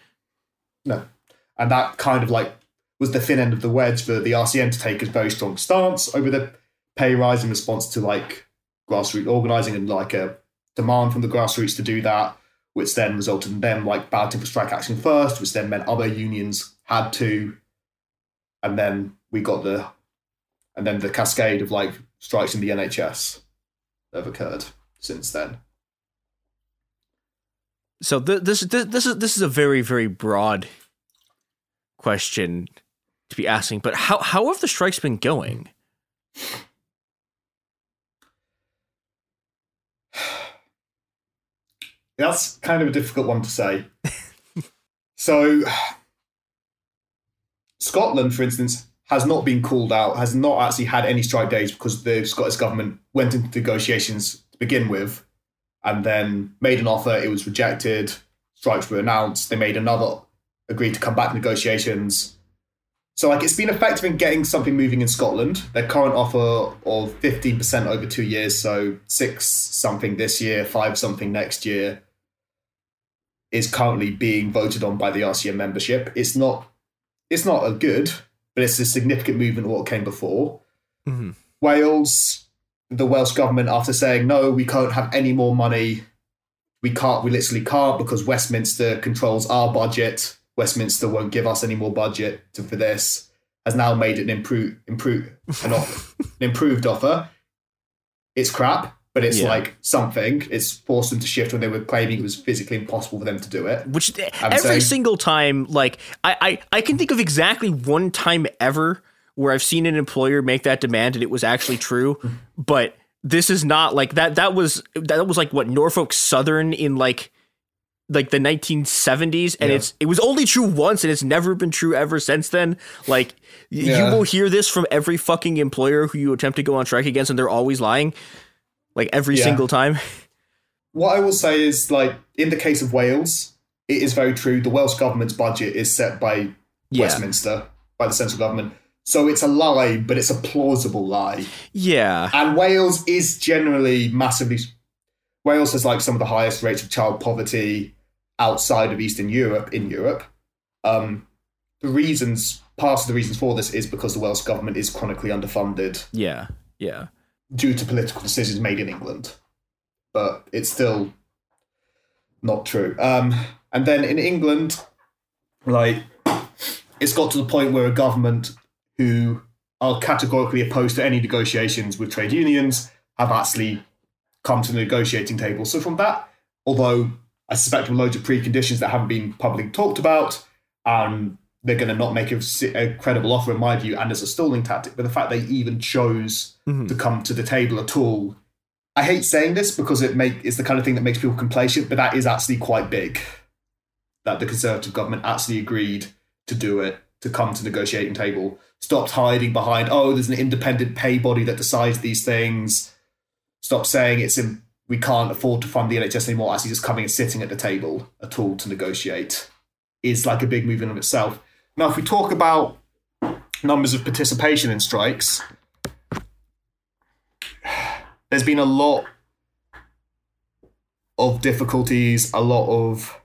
[0.86, 1.06] no.
[1.58, 2.54] And that kind of like
[3.00, 5.58] was the thin end of the wedge for the RCN to take a very strong
[5.58, 6.52] stance over the
[6.96, 8.46] pay rise in response to like
[8.90, 10.38] grassroots organizing and like a
[10.76, 12.38] demand from the grassroots to do that,
[12.74, 16.08] which then resulted in them like balloting for strike action first, which then meant other
[16.08, 17.58] unions had to.
[18.62, 19.88] And then we got the
[20.76, 23.42] and then the cascade of like strikes in the NHS
[24.12, 24.66] that have occurred
[25.00, 25.58] since then.
[28.02, 30.68] So th- this this this is this is a very very broad
[31.98, 32.68] question
[33.30, 35.70] to be asking, but how how have the strikes been going?
[42.20, 43.86] That's kind of a difficult one to say.
[45.16, 45.64] so,
[47.80, 51.72] Scotland, for instance, has not been called out, has not actually had any strike days
[51.72, 55.26] because the Scottish government went into negotiations to begin with,
[55.86, 57.16] and then made an offer.
[57.16, 58.12] It was rejected.
[58.54, 59.50] Strikes were announced.
[59.50, 60.20] They made another,
[60.68, 62.38] agreed to come back to negotiations.
[63.16, 65.64] So like it's been effective in getting something moving in Scotland.
[65.72, 70.98] Their current offer of fifteen percent over two years, so six something this year, five
[70.98, 72.04] something next year,
[73.52, 76.12] is currently being voted on by the RCN membership.
[76.16, 76.68] It's not
[77.30, 78.12] it's not a good,
[78.56, 80.62] but it's a significant movement of what came before.
[81.08, 81.32] Mm-hmm.
[81.62, 82.46] Wales,
[82.90, 86.04] the Welsh government, after saying no, we can't have any more money,
[86.82, 90.38] we can't, we literally can't because Westminster controls our budget.
[90.58, 93.30] Westminster won't give us any more budget to, for this.
[93.66, 95.32] Has now made an improve, improve,
[95.64, 97.30] an, offer, an improved offer.
[98.36, 99.50] It's crap, but it's Yeah.
[99.50, 100.48] like something.
[100.52, 103.40] It's forced them to shift when they were claiming it was physically impossible for them
[103.40, 103.88] to do it.
[103.88, 107.70] Which eh, I'm every saying- single time, like I, I, I can think of exactly
[107.70, 109.02] one time ever
[109.36, 112.20] where I've seen an employer make that demand and it was actually true,
[112.58, 114.36] but this is not like that.
[114.36, 117.32] That was that was like what Norfolk Southern in like
[118.12, 119.76] like the 1970s, and Yeah.
[119.78, 122.78] it's it was only true once, and it's never been true ever since then.
[123.08, 123.36] Like
[123.70, 124.10] Yeah.
[124.10, 127.06] you will hear this from every fucking employer who you attempt to go on strike
[127.06, 128.14] against, and they're always lying,
[129.00, 129.46] like every Yeah.
[129.46, 129.98] single time.
[130.92, 133.54] What I will say is, like, in the case of Wales,
[133.88, 134.60] it is very true.
[134.60, 136.36] The Welsh government's budget is set by
[136.90, 137.04] Yeah.
[137.06, 137.56] Westminster,
[138.00, 138.74] by the central government.
[139.06, 141.46] So it's a lie, but it's a plausible lie.
[141.74, 142.30] Yeah.
[142.34, 144.58] And Wales is generally massively.
[145.46, 147.94] Wales has like some of the highest rates of child poverty
[148.40, 150.24] outside of Eastern Europe in Europe.
[150.84, 151.28] Um,
[151.82, 155.30] the reasons, part of the reasons for this is because the Welsh government is chronically
[155.30, 156.48] underfunded Yeah.
[156.80, 157.08] Yeah.
[157.54, 159.36] Due to political decisions made in England.
[160.14, 161.14] But it's still
[162.42, 162.96] not true.
[163.00, 163.34] Um,
[163.72, 164.82] and then in England,
[165.66, 166.04] like,
[167.00, 168.52] it's got to the point where a government
[168.98, 169.42] who
[169.82, 173.84] are categorically opposed to any negotiations with trade unions have actually
[174.44, 175.66] come to the negotiating table.
[175.66, 176.30] So from that,
[176.66, 177.12] although
[177.48, 180.46] I suspect with loads of preconditions that haven't been publicly talked about,
[180.86, 182.40] and they're going to not make a,
[182.76, 184.96] a credible offer in my view, and as a stalling tactic.
[184.96, 186.88] But the fact they even chose Mhm.
[186.88, 188.36] to come to the table at all,
[188.96, 191.36] I hate saying this because it make it's the kind of thing that makes people
[191.36, 193.20] complacent, but that is actually quite big.
[194.26, 196.08] That the Conservative government actually agreed
[196.48, 200.38] to do it, to come to the negotiating table, stopped hiding behind, oh, there's an
[200.40, 202.94] independent pay body that decides these things.
[203.62, 206.54] Stop saying it's in, we can't afford to fund the NHS anymore.
[206.54, 209.50] Actually, just coming and sitting at the table at all to negotiate
[210.04, 211.40] is like a big move in of itself.
[211.80, 212.78] Now, if we talk about
[213.64, 215.42] numbers of participation in strikes,
[218.30, 219.06] there's been a lot
[221.18, 223.22] of difficulties, a lot of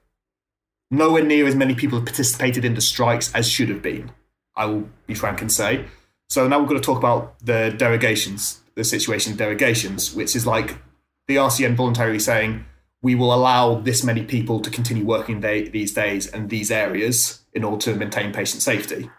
[0.88, 4.12] nowhere near as many people have participated in the strikes as should have been.
[4.54, 5.86] I will be frank and say.
[6.28, 10.46] So now we're going to talk about the derogations, the situation of derogations, which is
[10.46, 10.76] like
[11.26, 12.66] the RCN voluntarily saying
[13.04, 17.44] we will allow this many people to continue working day, these days and these areas
[17.52, 19.10] in order to maintain patient safety.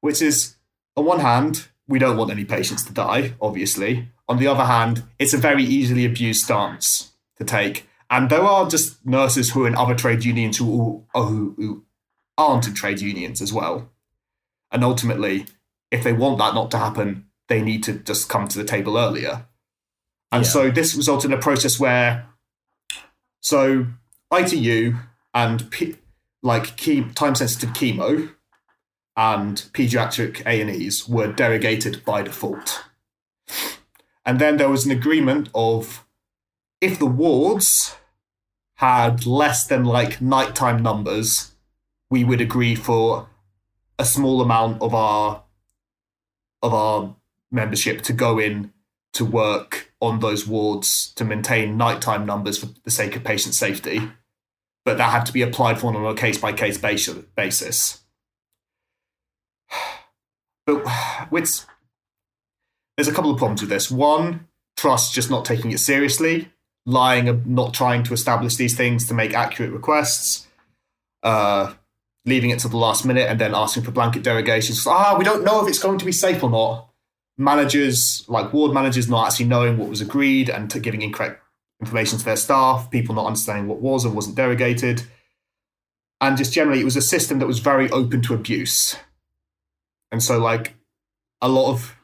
[0.00, 0.56] Which is,
[0.96, 4.08] on one hand, we don't want any patients to die, obviously.
[4.28, 7.88] On the other hand, it's a very easily abused stance to take.
[8.10, 11.84] And there are just nurses who are in other trade unions who, who, who
[12.36, 13.90] aren't in trade unions as well.
[14.72, 15.46] And ultimately,
[15.92, 18.98] if they want that not to happen, they need to just come to the table
[18.98, 19.46] earlier.
[20.32, 20.50] And Yeah.
[20.50, 22.26] so this resulted in a process where,
[23.40, 23.86] so
[24.32, 24.96] ITU
[25.34, 25.96] and P,
[26.42, 28.32] like key, time sensitive chemo
[29.16, 32.84] and pediatric A and E's were derogated by default.
[34.24, 36.06] And then there was an agreement of
[36.80, 37.96] if the wards
[38.76, 41.52] had less than like nighttime numbers,
[42.08, 43.28] we would agree for
[43.98, 45.44] a small amount of our
[46.62, 47.14] of our
[47.50, 48.72] membership to go in
[49.12, 54.00] to work on those wards to maintain nighttime numbers for the sake of patient safety.
[54.84, 58.00] But that had to be applied for on a case by case basis.
[60.66, 60.84] But
[61.30, 61.66] with
[62.96, 63.90] there's a couple of problems with this.
[63.90, 64.46] One,
[64.76, 66.50] trust just not taking it seriously,
[66.84, 70.46] lying, not trying to establish these things to make accurate requests,
[71.22, 71.72] uh,
[72.26, 74.86] leaving it to the last minute and then asking for blanket derogations.
[74.86, 76.89] Ah, we don't know if it's going to be safe or not.
[77.40, 81.42] Managers, like ward managers, not actually knowing what was agreed and to giving incorrect
[81.80, 85.02] information to their staff, people not understanding what was and wasn't derogated.
[86.20, 88.94] And just generally, it was a system that was very open to abuse.
[90.12, 90.74] And so, like,
[91.40, 91.96] a lot of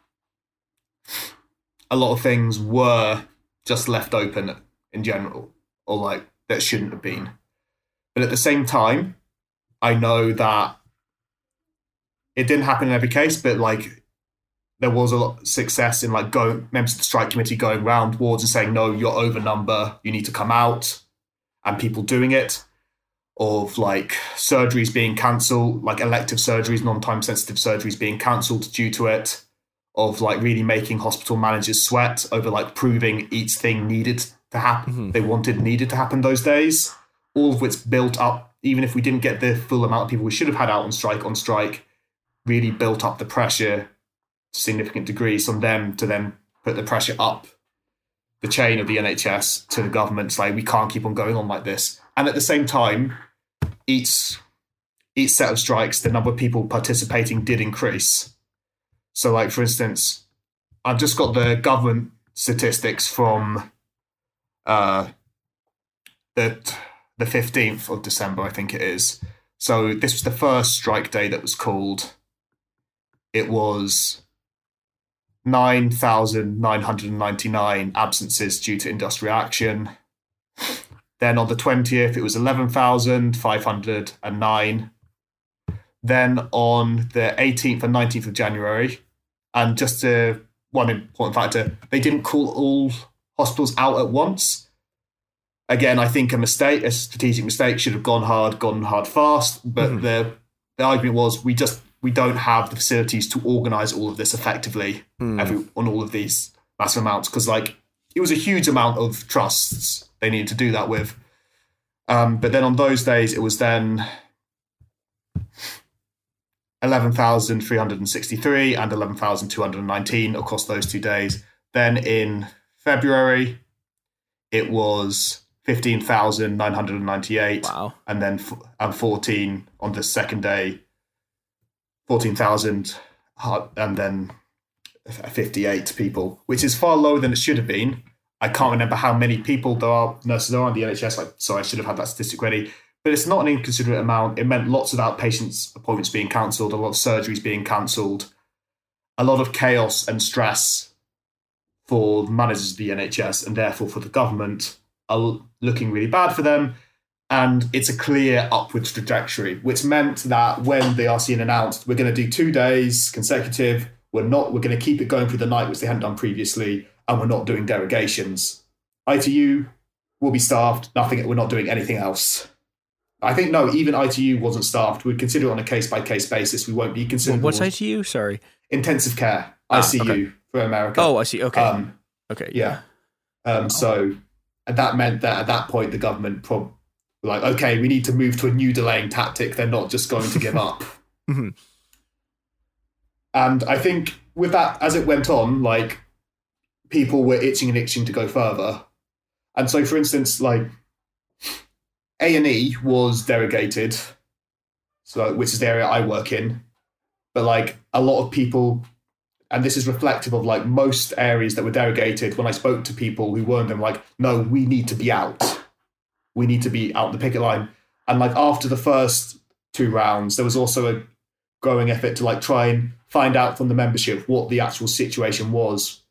[1.91, 3.25] a lot of things were
[3.67, 4.57] just left open
[4.93, 5.53] in general,
[5.87, 7.31] or like that shouldn't have been.
[8.15, 9.17] But at the same time,
[9.83, 10.79] I know that
[12.35, 14.03] it didn't happen in every case, but like
[14.81, 17.83] there was a lot of success in like going members of the strike committee going
[17.83, 21.01] round wards and saying, no, you're over number, you need to come out,
[21.65, 22.63] and people doing it.
[23.39, 28.91] Of like surgeries being cancelled, like elective surgeries, non time sensitive surgeries being cancelled due
[28.93, 29.45] to it.
[29.95, 34.93] Of like really making hospital managers sweat over like proving each thing needed to happen,
[34.93, 35.11] mm-hmm.
[35.11, 36.95] they wanted needed to happen those days.
[37.35, 40.25] All of which built up, even if we didn't get the full amount of people
[40.25, 41.85] we should have had out on strike on strike,
[42.47, 43.91] really built up the pressure
[44.57, 46.35] significant degrees on them to then
[46.65, 47.47] put the pressure up
[48.43, 50.27] the chain of the NHS to the government.
[50.27, 52.01] It's like we can't keep on going on like this.
[52.17, 53.15] And at the same time,
[53.87, 54.39] each
[55.15, 58.35] each set of strikes, the number of people participating did increase.
[59.15, 60.27] So, like for instance,
[60.85, 63.73] I've just got the government statistics from
[64.67, 65.09] uh,
[66.35, 66.59] the
[67.19, 69.21] the fifteenth of December, I think it is.
[69.59, 72.13] So this was the first strike day that was called.
[73.33, 74.23] It was
[75.47, 79.89] 9,999 absences due to industrial action.
[81.21, 84.91] Then on the 20th, it was 11,509.
[86.03, 89.01] Then on the 18th and 19th of January,
[89.55, 90.35] and just uh,
[90.71, 92.93] one important factor, they didn't call all
[93.39, 94.69] hospitals out at once.
[95.69, 99.61] Again, I think a mistake, a strategic mistake, should have gone hard, gone hard fast.
[99.65, 100.35] But the
[100.79, 104.33] the argument was we just we don't have the facilities to organize all of this
[104.33, 105.41] effectively Hmm.
[105.41, 107.75] every, on all of these massive amounts because like
[108.15, 111.17] it was a huge amount of trusts they needed to do that with.
[112.09, 114.07] Um, but then on those days, it was then
[116.83, 121.43] 11,363 and 11,219 across those two days.
[121.75, 122.47] Then in
[122.77, 123.59] February,
[124.51, 127.65] it was 15,998.
[127.65, 127.95] Wow.
[128.07, 130.81] And then f- and 14 on the second day,
[132.09, 132.97] 14,000.
[133.43, 134.33] uh, And then
[135.11, 138.03] 58 people, which is far lower than it should have been.
[138.41, 141.35] I can't remember how many people there are nurses are on the NHS.
[141.41, 142.73] Sorry, I should have had that statistic ready.
[143.03, 144.39] But it's not an inconsiderate amount.
[144.39, 148.33] It meant lots of outpatients appointments being cancelled, a lot of surgeries being cancelled,
[149.17, 150.93] a lot of chaos and stress
[151.87, 154.77] for managers of the NHS and therefore for the government
[155.09, 156.75] are looking really bad for them.
[157.29, 162.13] And it's a clear upwards trajectory, which meant that when the RCN announced we're going
[162.15, 165.47] to do two days consecutive, we're not we're going to keep it going through the
[165.47, 168.63] night, which they hadn't done previously, and we're not doing derogations.
[169.09, 169.67] ITU
[170.21, 170.91] will be staffed.
[170.95, 171.27] Nothing.
[171.27, 172.49] We're not doing anything else.
[173.23, 175.05] I think no, even ITU wasn't staffed.
[175.05, 176.69] We'd consider it on a case by case basis.
[176.69, 178.03] We won't be considering What's ITU?
[178.05, 178.41] Sorry.
[178.71, 180.33] intensive care Ah, ICU okay.
[180.53, 181.01] for America.
[181.01, 181.43] Oh, I see.
[181.43, 181.61] Okay.
[181.61, 181.99] Um,
[182.31, 182.53] okay.
[182.55, 182.81] yeah.
[183.45, 184.15] Um, so
[184.67, 186.76] and that meant that at that point the government prob were
[187.27, 189.57] like, okay, we need to move to a new delaying tactic.
[189.57, 190.85] They're not just going to give up.
[191.29, 191.55] Mhm.
[193.35, 195.99] And I think with that, as it went on, like
[196.89, 198.85] people were itching and itching to go further.
[199.57, 200.63] And so, for instance, like
[202.21, 204.01] A and E was derogated,
[205.03, 206.63] so which is the area I work in.
[207.35, 208.85] But like a lot of people,
[209.51, 212.39] and this is reflective of like most areas that were derogated.
[212.39, 215.43] When I spoke to people who weren't, them like, no, we need to be out.
[216.37, 217.69] We need to be out the picket line.
[218.07, 219.39] And like after the first
[219.73, 221.03] two rounds, there was also a
[221.63, 225.51] growing effort to like try and find out from the membership what the actual situation
[225.51, 226.03] was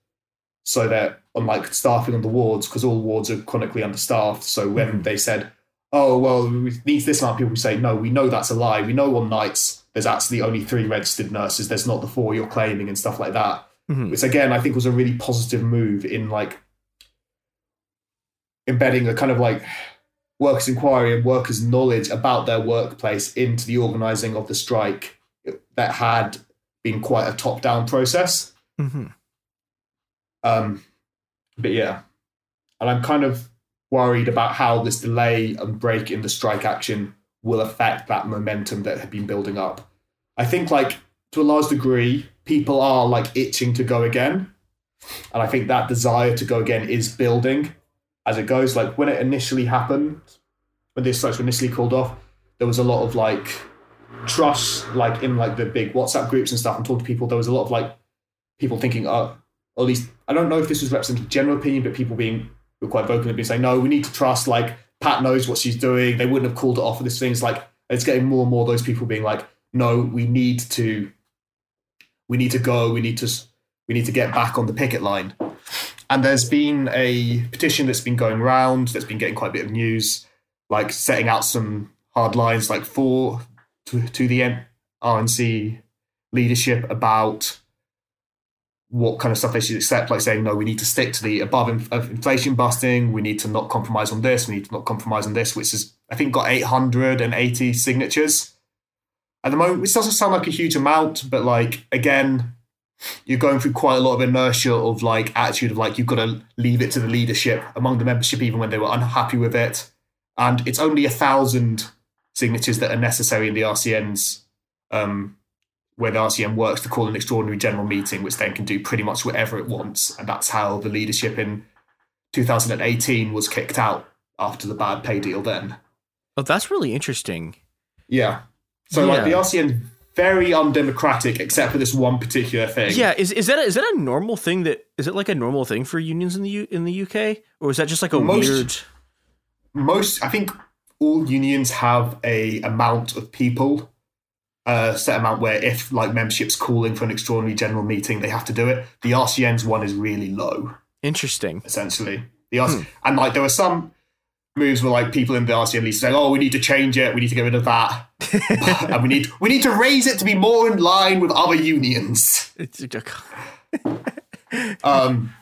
[0.65, 4.67] so that on like staffing on the wards because all wards are chronically understaffed so
[4.67, 5.51] when they said
[5.93, 8.55] oh well we need this amount of people we say no we know that's a
[8.55, 12.33] lie we know on nights there's actually only three registered nurses there's not the four
[12.33, 14.09] you're claiming and stuff like that Mhm.
[14.09, 16.57] which again i think was a really positive move in like
[18.67, 19.61] embedding a kind of like
[20.39, 25.19] workers inquiry and workers knowledge about their workplace into the organizing of the strike
[25.75, 26.37] that had
[26.83, 29.05] been quite a top down process Mm-hmm.
[30.43, 30.83] um,
[31.57, 32.01] but yeah,
[32.81, 33.49] and I'm kind of
[33.89, 38.83] worried about how this delay and break in the strike action will affect that momentum
[38.83, 39.89] that had been building up.
[40.35, 40.97] I think, like
[41.31, 44.51] to a large degree, people are like itching to go again,
[45.33, 47.73] and I think that desire to go again is building
[48.25, 48.75] as it goes.
[48.75, 50.21] Like when it initially happened,
[50.93, 52.15] when this strikes were initially called off,
[52.57, 53.47] there was a lot of like
[54.25, 57.27] trust, like in like the big WhatsApp groups and stuff, and talking to people.
[57.27, 57.95] There was a lot of like
[58.59, 59.35] people thinking, oh,
[59.77, 62.49] at least I don't know if this was representing general opinion, but people being
[62.81, 64.47] were quite vocal and being saying, no, we need to trust.
[64.47, 66.17] Like Pat knows what she's doing.
[66.17, 67.31] They wouldn't have called it off for this thing.
[67.31, 71.11] It's like it's getting more and more those people being like, no, we need to,
[72.27, 72.91] we need to go.
[72.91, 73.29] We need to,
[73.87, 75.35] we need to get back on the picket line.
[76.09, 78.89] And there's been a petition that's been going around.
[78.89, 80.25] That's been getting quite a bit of news,
[80.69, 83.41] like setting out some hard lines, like for
[83.87, 84.57] to, to the
[85.03, 85.81] RNC
[86.31, 87.59] leadership about
[88.89, 91.23] what kind of stuff they should accept, like saying, no, we need to stick to
[91.23, 93.11] the above in, inflation busting.
[93.11, 94.47] We need to not compromise on this.
[94.47, 98.55] We need to not compromise on this, which is, I think, got 880 signatures
[99.43, 102.55] at the moment, which doesn't sound like a huge amount, but like, again,
[103.25, 106.15] you're going through quite a lot of inertia of like attitude of like, you've got
[106.15, 109.55] to leave it to the leadership among the membership, even when they were unhappy with
[109.55, 109.91] it.
[110.37, 111.91] And it's only a thousand
[112.33, 114.45] signatures that are necessary in the RCN's
[114.91, 115.37] um,
[115.97, 119.03] where the RCN works to call an extraordinary general meeting, which then can do pretty
[119.03, 120.17] much whatever it wants.
[120.17, 121.65] And that's how the leadership in
[122.33, 125.77] 2018 was kicked out after the bad pay deal then.
[126.35, 127.55] Oh, that's really interesting.
[128.09, 128.41] Yeah.
[128.89, 129.37] So like the Yeah.
[129.37, 129.81] RCN
[130.15, 132.91] very undemocratic except for this one particular thing.
[132.95, 135.35] Yeah, is is that a, is that a normal thing that is it like a
[135.35, 138.13] normal thing for unions in the U, in the UK or is that just like
[138.13, 138.73] a Most- weird
[139.73, 140.51] most I think
[140.99, 143.91] all unions have a amount of people,
[144.65, 148.45] a set amount where if like membership's calling for an extraordinary general meeting, they have
[148.45, 148.85] to do it.
[149.01, 150.73] The RCN's one is really low.
[151.03, 151.61] Interesting.
[151.65, 152.23] Essentially.
[152.51, 152.83] The RC- Hmm.
[153.03, 153.91] and like there were some
[154.55, 157.21] moves where like people in the least saying, Oh, we need to change it, we
[157.21, 158.07] need to get rid of that.
[158.89, 161.55] and we need we need to raise it to be more in line with other
[161.55, 162.53] unions.
[164.83, 165.33] um,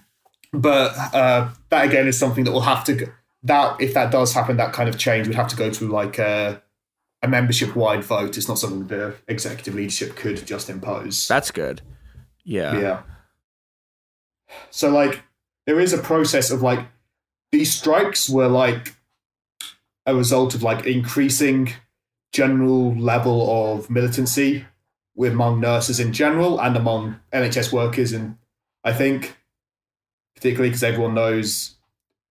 [0.51, 3.11] but uh, that again is something that will have to
[3.43, 6.17] that if that does happen, that kind of change would have to go to like
[6.17, 6.61] a,
[7.21, 8.37] a membership wide vote.
[8.37, 11.27] It's not something the executive leadership could just impose.
[11.27, 11.81] That's good.
[12.43, 12.79] Yeah.
[12.79, 13.01] Yeah.
[14.71, 15.21] So like
[15.65, 16.79] there is a process of like
[17.51, 18.95] these strikes were like
[20.05, 21.71] a result of like increasing
[22.31, 24.65] general level of militancy
[25.15, 28.37] with among nurses in general and among NHS workers and
[28.83, 29.37] I think
[30.35, 31.75] particularly because everyone knows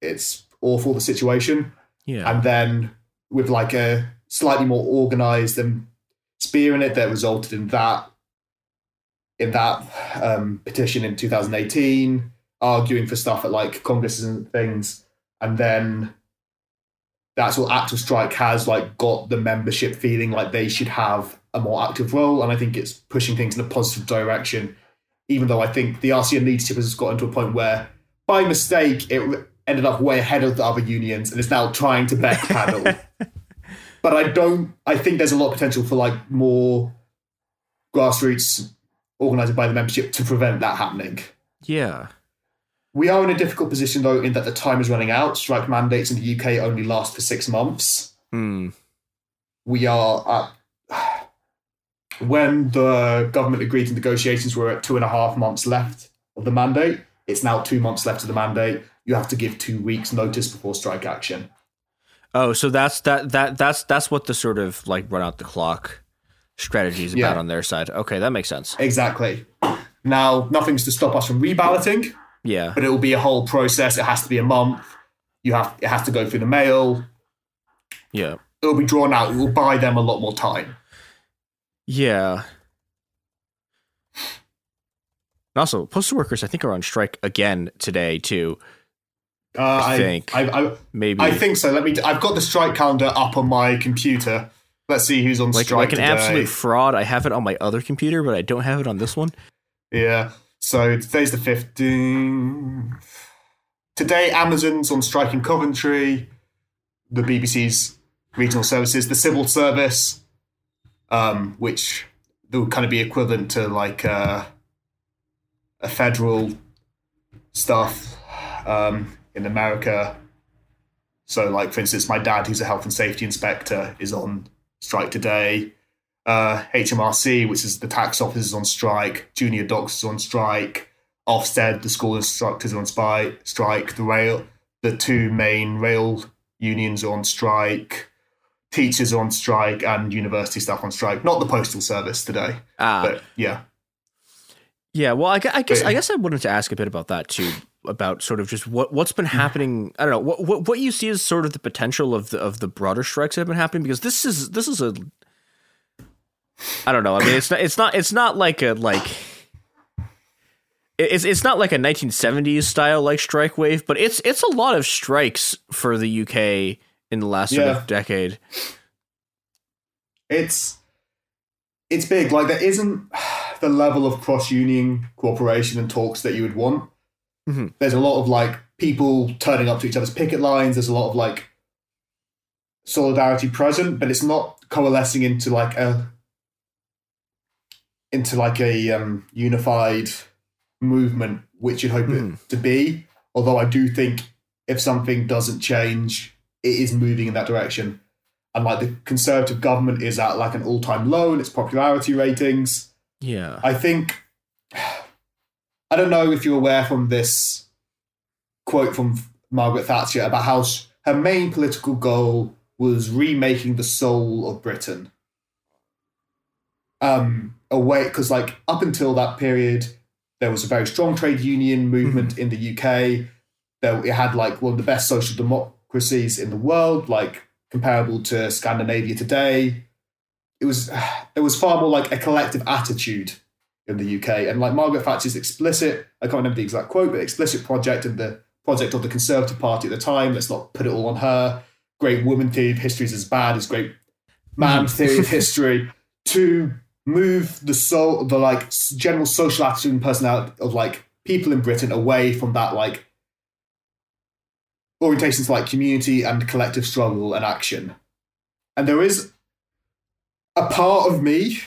[0.01, 1.73] it's awful the situation.
[2.05, 2.31] Yeah.
[2.31, 2.91] And then
[3.31, 5.87] with like a slightly more organized and
[6.41, 8.11] spearing it that resulted in that
[9.39, 9.85] in that
[10.23, 12.31] um, petition in 2018,
[12.61, 15.05] arguing for stuff at like congresses and things,
[15.41, 16.15] and then
[17.37, 21.61] the what active strike has like got the membership feeling like they should have a
[21.61, 24.77] more active role, and I think it's pushing things in a positive direction.
[25.29, 27.89] Even though I think the RCN leadership has gotten to a point where,
[28.27, 32.07] by mistake, it ended up way ahead of the other unions, and is now trying
[32.09, 32.99] to backpedal.
[34.03, 34.75] but I don't.
[34.87, 36.95] I think there's a lot of potential for like more
[37.95, 38.73] grassroots
[39.21, 41.21] organised by the membership to prevent that happening.
[41.65, 42.09] Yeah.
[42.95, 45.39] We are in a difficult position though, in that the time is running out.
[45.39, 48.13] Strike mandates in the UK only last for six months.
[48.31, 48.71] Hmm.
[49.65, 50.51] We are
[50.91, 51.29] at
[52.19, 56.45] when the government agreed to negotiations, we're at two and a half months left of
[56.45, 57.01] the mandate.
[57.27, 58.83] It's now two months left of the mandate.
[59.05, 61.51] You have to give two weeks notice before strike action.
[62.35, 65.45] Oh, so that's that that that's that's what the sort of like run out the
[65.45, 66.03] clock
[66.57, 67.39] strategy is about Yeah.
[67.39, 67.91] on their side.
[67.91, 68.77] Okay, that makes sense.
[68.79, 69.47] Exactly.
[70.05, 72.13] Now, nothing's to stop us from reballoting,
[72.45, 72.73] Yeah.
[72.75, 73.99] but it will be a whole process.
[73.99, 74.85] It has to be a month.
[75.45, 77.05] You have it has to go through the mail.
[78.13, 78.37] Yeah.
[78.61, 79.33] It'll be drawn out.
[79.33, 80.77] It will buy them a lot more time.
[81.87, 82.45] Yeah.
[85.55, 88.59] And also, postal workers, I think, are on strike again today too.
[89.59, 90.35] Uh, I I think.
[90.35, 91.21] I, I, Maybe.
[91.21, 91.71] I think so.
[91.73, 91.95] Let me.
[92.01, 94.51] I've got the strike calendar up on my computer.
[94.89, 96.13] Let's see who's on like strike like an today.
[96.13, 96.95] absolute fraud.
[96.95, 99.31] I have it on my other computer, but I don't have it on this one.
[99.91, 100.31] Yeah.
[100.65, 103.03] So today's the 15th.
[103.97, 106.31] Today, Amazon's on strike in Coventry,
[107.11, 107.99] the BBC's
[108.37, 110.21] regional services, the civil service,
[111.11, 112.07] um, which
[112.53, 114.45] would kind of be equivalent to like uh,
[115.81, 116.53] a federal
[117.53, 118.17] stuff
[118.65, 120.17] um, in America.
[121.27, 124.49] So, like for instance, my dad, who's a health and safety inspector, is on
[124.81, 125.73] strike today.
[126.25, 129.31] Uh, HMRC, which is the tax office, is on strike.
[129.35, 130.89] Junior doctors on strike.
[131.29, 133.97] Ofsted, the school instructors, on spy, strike.
[133.97, 134.45] The rail,
[134.83, 136.25] the two main rail
[136.59, 138.09] unions on strike.
[138.71, 141.25] Teachers on strike, and university staff on strike.
[141.25, 143.03] Not the postal service today, Ah.
[143.05, 143.63] but yeah.
[144.95, 147.09] Yeah, well, I, I guess But- I guess I wanted to ask a bit about
[147.09, 147.51] that too,
[147.87, 149.93] about sort of just what what's been happening.
[149.99, 152.39] I don't know what what, what you see as sort of the potential of the
[152.39, 154.95] of the broader strikes that have been happening because this is this is a
[156.87, 157.17] I don't know.
[157.17, 159.07] I mean, it's not it's not it's not like a like
[160.99, 164.75] it's it's not like a 1970s style like strike wave, but it's it's a lot
[164.77, 166.79] of strikes for the UK
[167.11, 168.39] in the last sort of decade.
[170.31, 170.79] it's
[171.91, 172.33] it's big.
[172.33, 173.11] Like there isn't
[173.61, 176.89] the level of cross union cooperation and talks that you would want.
[177.49, 177.75] Mhm.
[177.79, 180.77] There's a lot of like people turning up to each other's picket lines.
[180.77, 181.49] There's a lot of like
[182.85, 186.11] solidarity present, but it's not coalescing into like a
[188.13, 190.11] into like a um, unified
[190.81, 192.33] movement which you'd hope Hmm.
[192.35, 193.07] it to be.
[193.35, 194.21] Although I do think
[194.67, 198.01] if something doesn't change, it is moving in that direction.
[198.55, 202.13] And like the conservative government is at like an all time low in its popularity
[202.15, 202.93] ratings.
[203.21, 203.61] Yeah.
[203.63, 204.21] I think
[204.75, 207.67] I don't know if you're aware from this
[208.67, 209.19] quote from
[209.51, 210.65] Margaret Thatcher about how
[211.05, 215.11] her main political goal was remaking the soul of Britain.
[217.01, 219.87] Um, away because like up until that period,
[220.41, 222.41] there was a very strong trade union movement mm-hmm.
[222.43, 223.27] in the UK.
[223.81, 228.23] There, it had like one of the best social democracies in the world, like comparable
[228.25, 229.85] to Scandinavia today.
[230.61, 230.87] It was
[231.35, 233.33] there was far more like a collective attitude
[233.87, 234.49] in the UK.
[234.49, 238.19] And like Margaret Thatcher's explicit, I can't remember the exact quote, but explicit project and
[238.19, 241.17] the project of the Conservative Party at the time, let's not put it all on
[241.17, 241.63] her.
[241.99, 243.93] Great woman theory of history is as bad as great
[244.57, 244.91] man mm.
[244.91, 245.91] theory of history
[246.27, 246.73] to
[247.07, 251.93] move the soul, the like general social attitude and personality of like people in Britain
[251.93, 253.07] away from that like
[255.03, 257.95] orientation to like community and collective struggle and action.
[258.77, 259.33] And there is
[260.57, 261.61] a part of me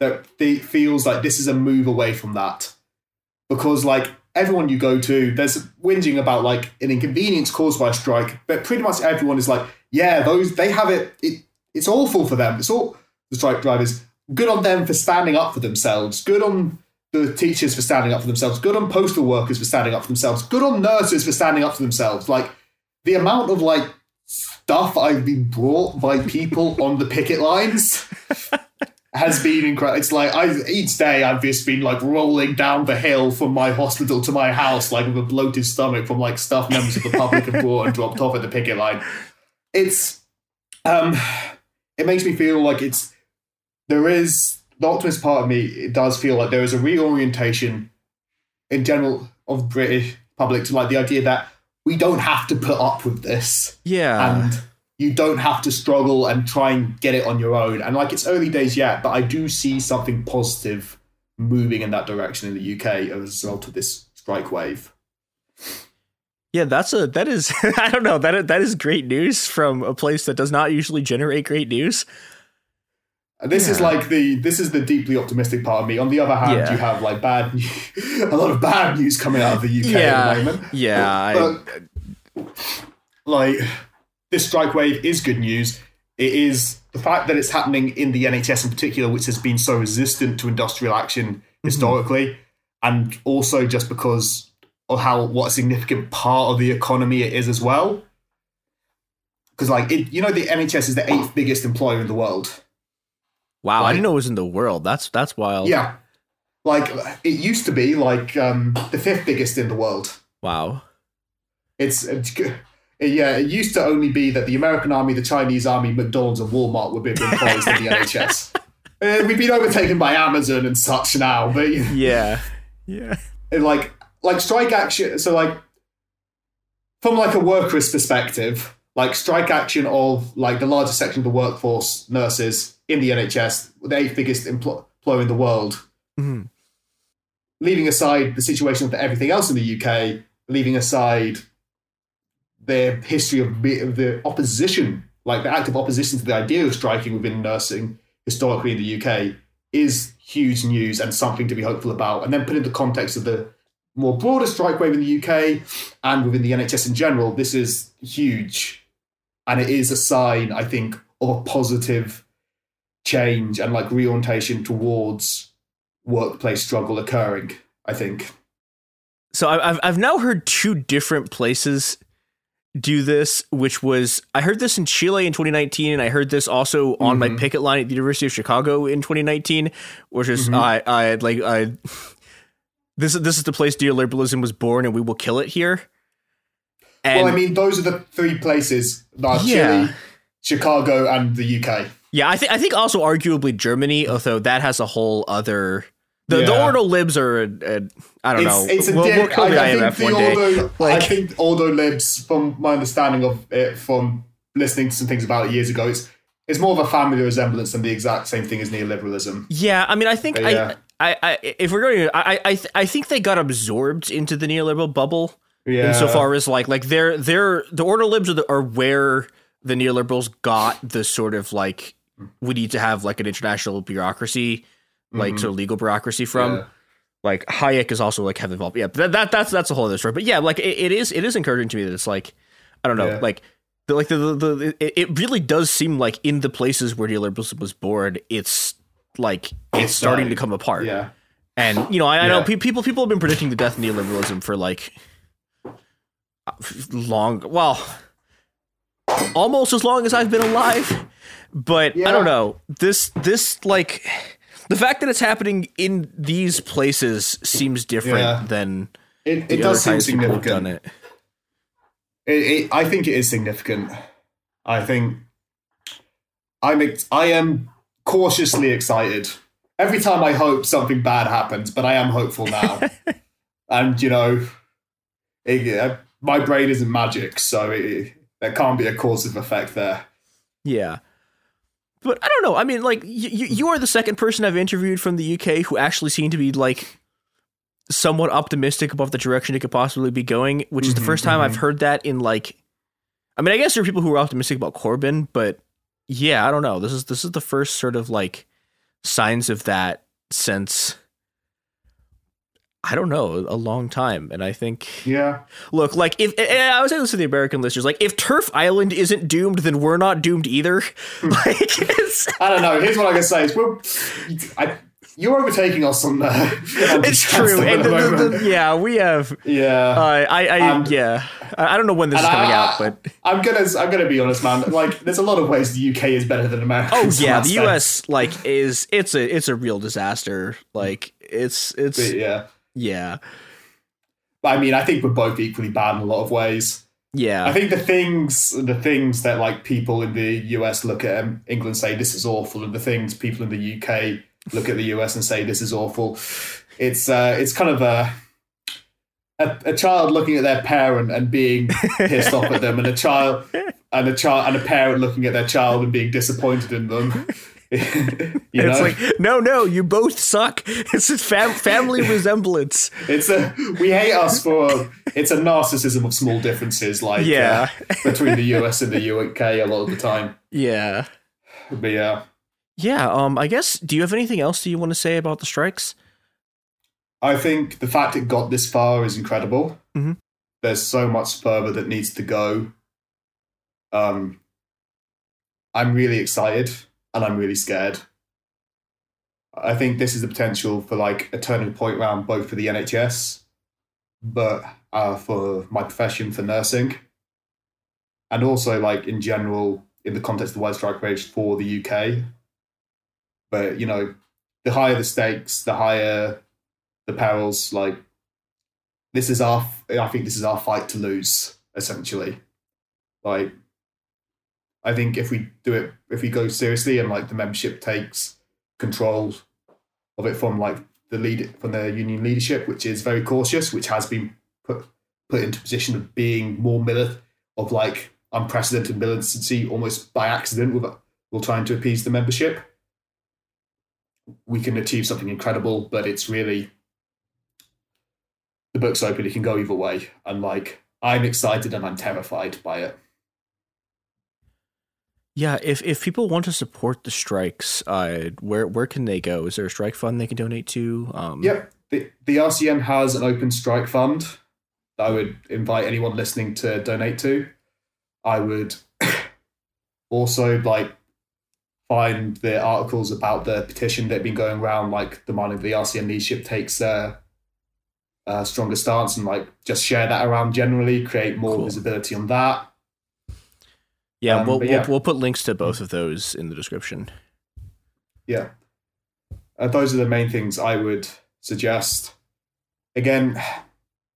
[0.00, 2.74] that fe- feels like this is a move away from that
[3.48, 7.94] because like everyone you go to there's whinging about like an inconvenience caused by a
[7.94, 12.26] strike but pretty much everyone is like yeah those they have it, it it's awful
[12.26, 12.96] for them it's all
[13.30, 14.02] the strike drivers
[14.32, 16.78] good on them for standing up for themselves good on
[17.12, 20.08] the teachers for standing up for themselves good on postal workers for standing up for
[20.08, 22.50] themselves good on nurses for standing up for themselves like
[23.04, 23.92] the amount of like
[24.26, 28.08] stuff i've been brought by people on the picket lines
[29.14, 29.98] has been incredible.
[29.98, 33.70] It's like I each day I've just been like rolling down the hill from my
[33.70, 37.10] hospital to my house, like with a bloated stomach from like stuff members of the
[37.10, 39.02] public have brought and dropped off at the picket line.
[39.72, 40.20] It's
[40.84, 41.16] um
[41.96, 43.13] it makes me feel like it's
[43.88, 47.90] there is the optimist part of me, it does feel like there is a reorientation
[48.70, 51.48] in general of British public to like the idea that
[51.84, 53.78] we don't have to put up with this.
[53.84, 54.42] Yeah.
[54.42, 54.60] And
[54.98, 57.82] you don't have to struggle and try and get it on your own.
[57.82, 60.98] And like it's early days yet, but I do see something positive
[61.36, 64.92] moving in that direction in the UK as a result of this strike wave.
[66.52, 69.94] Yeah, that's a that is I don't know that that is great news from a
[69.94, 72.06] place that does not usually generate great news.
[73.42, 75.98] This is like the this is the deeply optimistic part of me.
[75.98, 76.72] On the other hand, Yeah.
[76.72, 77.52] you have like bad
[78.22, 80.30] a lot of bad news coming out of the UK Yeah.
[80.30, 80.64] at the moment.
[80.72, 82.44] Yeah, I- But,
[83.26, 83.56] like
[84.30, 85.80] this strike wave is good news.
[86.16, 89.58] It is the fact that it's happening in the NHS in particular, which has been
[89.58, 91.40] so resistant to industrial action mm-hmm.
[91.68, 92.38] historically,
[92.82, 94.50] and also just because
[94.88, 98.02] of how what a significant part of the economy it is as well.
[99.50, 102.62] Because like it, you know, the NHS is the eighth biggest employer in the world.
[103.64, 104.84] Wow, I didn't know it was in the world.
[104.84, 105.68] That's that's wild.
[105.68, 105.96] Yeah.
[106.66, 106.90] Like
[107.24, 110.14] it used to be like um, the fifth biggest in the world.
[110.42, 110.82] Wow.
[111.78, 112.38] It's, it's
[113.00, 116.50] yeah, it used to only be that the American army, the Chinese army, McDonald's, and
[116.50, 118.54] Walmart were big employers in the NHS.
[119.00, 122.40] Uh, we've been overtaken by Amazon and such now, but Yeah.
[122.86, 123.16] Yeah.
[123.50, 123.92] and like
[124.22, 125.18] like strike action.
[125.18, 125.56] So like
[127.00, 131.30] from like a workers' perspective, like strike action of like the largest section of the
[131.30, 135.86] workforce, nurses in the NHS, the eighth biggest empl- employer in the world,
[136.18, 136.48] Mhm.
[137.60, 141.38] leaving aside the situation of everything else in the UK, leaving aside
[142.60, 146.74] their history of, the- of the opposition, like the active opposition to the idea of
[146.74, 149.36] striking within nursing historically in the UK,
[149.72, 152.24] is huge news and something to be hopeful about.
[152.24, 153.48] And then put in the context of the
[153.96, 155.62] more broader strike wave in the UK
[156.02, 158.82] and within the NHS in general, this is huge.
[159.46, 162.23] And it is a sign, I think, of a positive
[163.04, 165.52] change and like reorientation towards
[166.04, 167.52] workplace struggle occurring,
[167.84, 168.30] I think.
[169.32, 171.98] So I've I've now heard two different places
[172.78, 176.48] do this, which was I heard this in Chile in 2019, and I heard this
[176.48, 177.38] also on my Mhm.
[177.38, 179.70] picket line at the University of Chicago in 2019,
[180.10, 180.54] which is Mhm.
[180.56, 181.72] I I like I
[182.96, 185.82] this is this is the place neoliberalism was born, and we will kill it here.
[187.02, 189.86] And well, I mean, those are the three places that are Yeah.
[189.86, 189.94] Chile,
[190.44, 191.88] Chicago, and the UK.
[192.12, 195.84] yeah, I think I think also arguably Germany, although that has a whole other.
[196.28, 197.80] The, the Ordo libs are, a, a,
[198.24, 198.66] I don't it's, know.
[198.66, 200.34] It's a we'll, diff- we'll I, I think the day.
[200.34, 205.06] Ordo, Like- I think Ordo libs, from my understanding of it, from listening to some
[205.06, 206.10] things about it years ago, it's
[206.48, 209.46] it's more of a family resemblance than the exact same thing as neoliberalism.
[209.50, 210.74] Yeah, I mean, I think But yeah.
[210.98, 214.10] I, I, I, if we're going, to, I, I, th- I think they got absorbed
[214.10, 215.34] into the neoliberal bubble.
[215.66, 215.88] Yeah.
[215.88, 219.26] Insofar as like, like they're they're the Ordo libs are, the, are where
[219.64, 221.94] the neoliberals got the sort of like
[222.40, 224.64] we need to have like an international bureaucracy,
[225.12, 225.40] like Mhm.
[225.40, 226.56] sort of legal bureaucracy from.
[226.56, 226.64] Yeah.
[227.24, 228.76] like Hayek is also like heavily involved.
[228.76, 230.12] Yeah, that, that that's that's a whole other story.
[230.12, 232.34] But yeah, like it, it is it is encouraging to me that it's like
[232.84, 233.18] I don't know, Yeah.
[233.20, 233.40] like
[233.88, 237.08] the, like the, the, the it, it really does seem like in the places where
[237.08, 238.74] neoliberalism was born, it's
[239.16, 240.84] like it's, It's starting to come apart.
[240.84, 241.10] Yeah.
[241.56, 243.82] And you know, I, I know pe- people people have been predicting the death of
[243.84, 244.92] neoliberalism for like
[245.64, 246.52] uh,
[246.92, 247.82] long, well,
[249.34, 251.06] almost as long as I've been alive.
[251.52, 254.04] But I don't know this this like
[254.68, 258.44] the fact that it's happening in these places seems different Yeah.
[258.48, 258.88] than
[259.24, 260.64] It, the it other does seem times people have significant.
[260.64, 260.84] done it.
[262.26, 262.32] It,
[262.64, 263.92] it, I think it is significant.
[264.64, 265.18] I think
[266.62, 267.68] I'm ex- I am
[268.04, 269.28] cautiously excited.
[269.78, 272.80] Every time I hope something bad happens, but I am hopeful now.
[273.68, 274.46] and you know,
[275.44, 278.14] it, uh, my brain isn't magic, so it,
[278.44, 280.04] there can't be a causative effect there.
[280.64, 280.98] Yeah.
[282.02, 282.56] But I don't know.
[282.56, 285.78] I mean, like you, you are the second person I've interviewed from the UK who
[285.78, 287.00] actually seemed to be like
[287.90, 291.24] somewhat optimistic about the direction it could possibly be going, which is the Mhm, first
[291.24, 291.56] time I've mhm.
[291.56, 292.56] heard that in like.
[293.36, 295.58] I mean, I guess there are people who are optimistic about Corbyn, but
[296.06, 296.78] yeah, I don't know.
[296.78, 298.46] This is this is the first sort of like
[299.02, 300.96] signs of that since
[302.90, 305.40] I don't know a long time, and I think Yeah.
[305.72, 308.92] Look, like if I was saying this to the American listeners, like if TERF Island
[308.92, 310.82] isn't doomed, then we're not doomed either.
[311.22, 312.80] like it's, I don't know.
[312.80, 313.78] Here's what I can say: is we're,
[314.58, 314.76] I,
[315.16, 316.20] you're overtaking us on.
[316.22, 316.50] Uh,
[317.04, 319.36] it's true, and the- the- the- yeah, we have.
[319.44, 322.52] Yeah, uh, I, I, Um, yeah, I I don't know when this is coming I-
[322.52, 324.62] out, but I'm gonna, I'm gonna be honest, man.
[324.70, 326.90] Like, there's a lot of ways the UK is better than America.
[326.94, 327.50] oh yeah, the.
[327.50, 328.08] U.S.
[328.08, 330.56] like is it's a it's a real disaster.
[330.72, 332.46] Like it's it's But yeah.
[332.74, 333.18] Yeah
[334.44, 336.84] I mean, I think we're both equally bad in a lot of ways.
[337.14, 337.46] yeah.
[337.46, 341.42] I think the things, the things that like people in the US look at um,
[341.46, 344.20] England say this is awful, and the things people in the UK
[344.52, 346.18] look at the US and say this is awful.
[346.78, 348.12] It's uh, it's kind of a,
[349.38, 351.68] a a child looking at their parent and being
[351.98, 353.46] pissed off at them, and a child
[353.92, 357.26] and a child and a parent looking at their child and being disappointed in them.
[358.52, 358.80] it's know?
[358.82, 360.62] like no, no, you both suck.
[360.66, 362.90] It's a fam- family resemblance.
[363.08, 367.68] It's a we hate us for it's a narcissism of small differences, like Yeah.
[367.90, 370.36] uh, between the US and the UK a lot of the time.
[370.50, 371.06] Yeah.
[371.70, 372.22] But yeah,
[372.76, 373.78] Yeah, um, I guess.
[373.78, 375.94] Do you have anything else that you want to say about the strikes?
[377.22, 379.78] I think the fact it got this far is incredible.
[379.96, 380.18] Mhm.
[380.62, 382.72] There's so much further that needs to go.
[383.92, 384.40] Um,
[385.72, 386.70] I'm really excited
[387.14, 388.00] and I'm really scared.
[389.56, 392.66] I think this is the potential for like a turning point round both for the
[392.66, 393.42] NHS,
[394.22, 396.96] but uh, for my profession for nursing,
[398.30, 401.84] and also like in general in the context of the white strike rage for the
[401.84, 402.24] UK.
[403.50, 404.14] But you know,
[404.64, 406.42] the higher the stakes, the higher
[407.06, 407.72] the perils.
[407.72, 407.96] Like
[409.12, 412.40] this is our, I think this is our fight to lose essentially.
[413.22, 413.52] Like
[414.84, 418.36] I think if we do it, if we go seriously and like the membership takes
[418.78, 419.34] control
[420.18, 420.78] of it from like
[421.10, 424.86] the lead from the union leadership, which is very cautious, which has been put
[425.28, 427.18] put into position of being more milit
[427.56, 430.84] of like unprecedented militancy almost by accident with
[431.30, 432.60] while trying to appease the membership.
[434.46, 436.70] We can achieve something incredible, but it's really
[438.72, 440.10] the book's open, it can go either way.
[440.26, 442.98] And like I'm excited and I'm terrified by it.
[445.36, 449.46] Yeah, if if people want to support the strikes, uh, where where can they go?
[449.46, 451.10] Is there a strike fund they can donate to?
[451.12, 451.72] Um, Yep.
[451.90, 454.26] The, the RCN has an open strike fund
[454.96, 457.48] that I would invite anyone listening to donate to.
[458.24, 458.76] I would
[460.10, 460.92] also like
[461.88, 466.06] find the articles about the petition that have been going around, like demanding the RCN
[466.08, 467.18] leadership takes a,
[468.26, 472.72] a stronger stance and like just share that around generally, create more visibility on that.
[474.24, 477.10] Yeah, Um, we'll, but we'll we'll put links to both of those in the description.
[478.26, 478.50] Yeah.
[479.58, 481.06] Uh, those are the main things I would
[481.40, 482.14] suggest.
[482.96, 483.40] Again,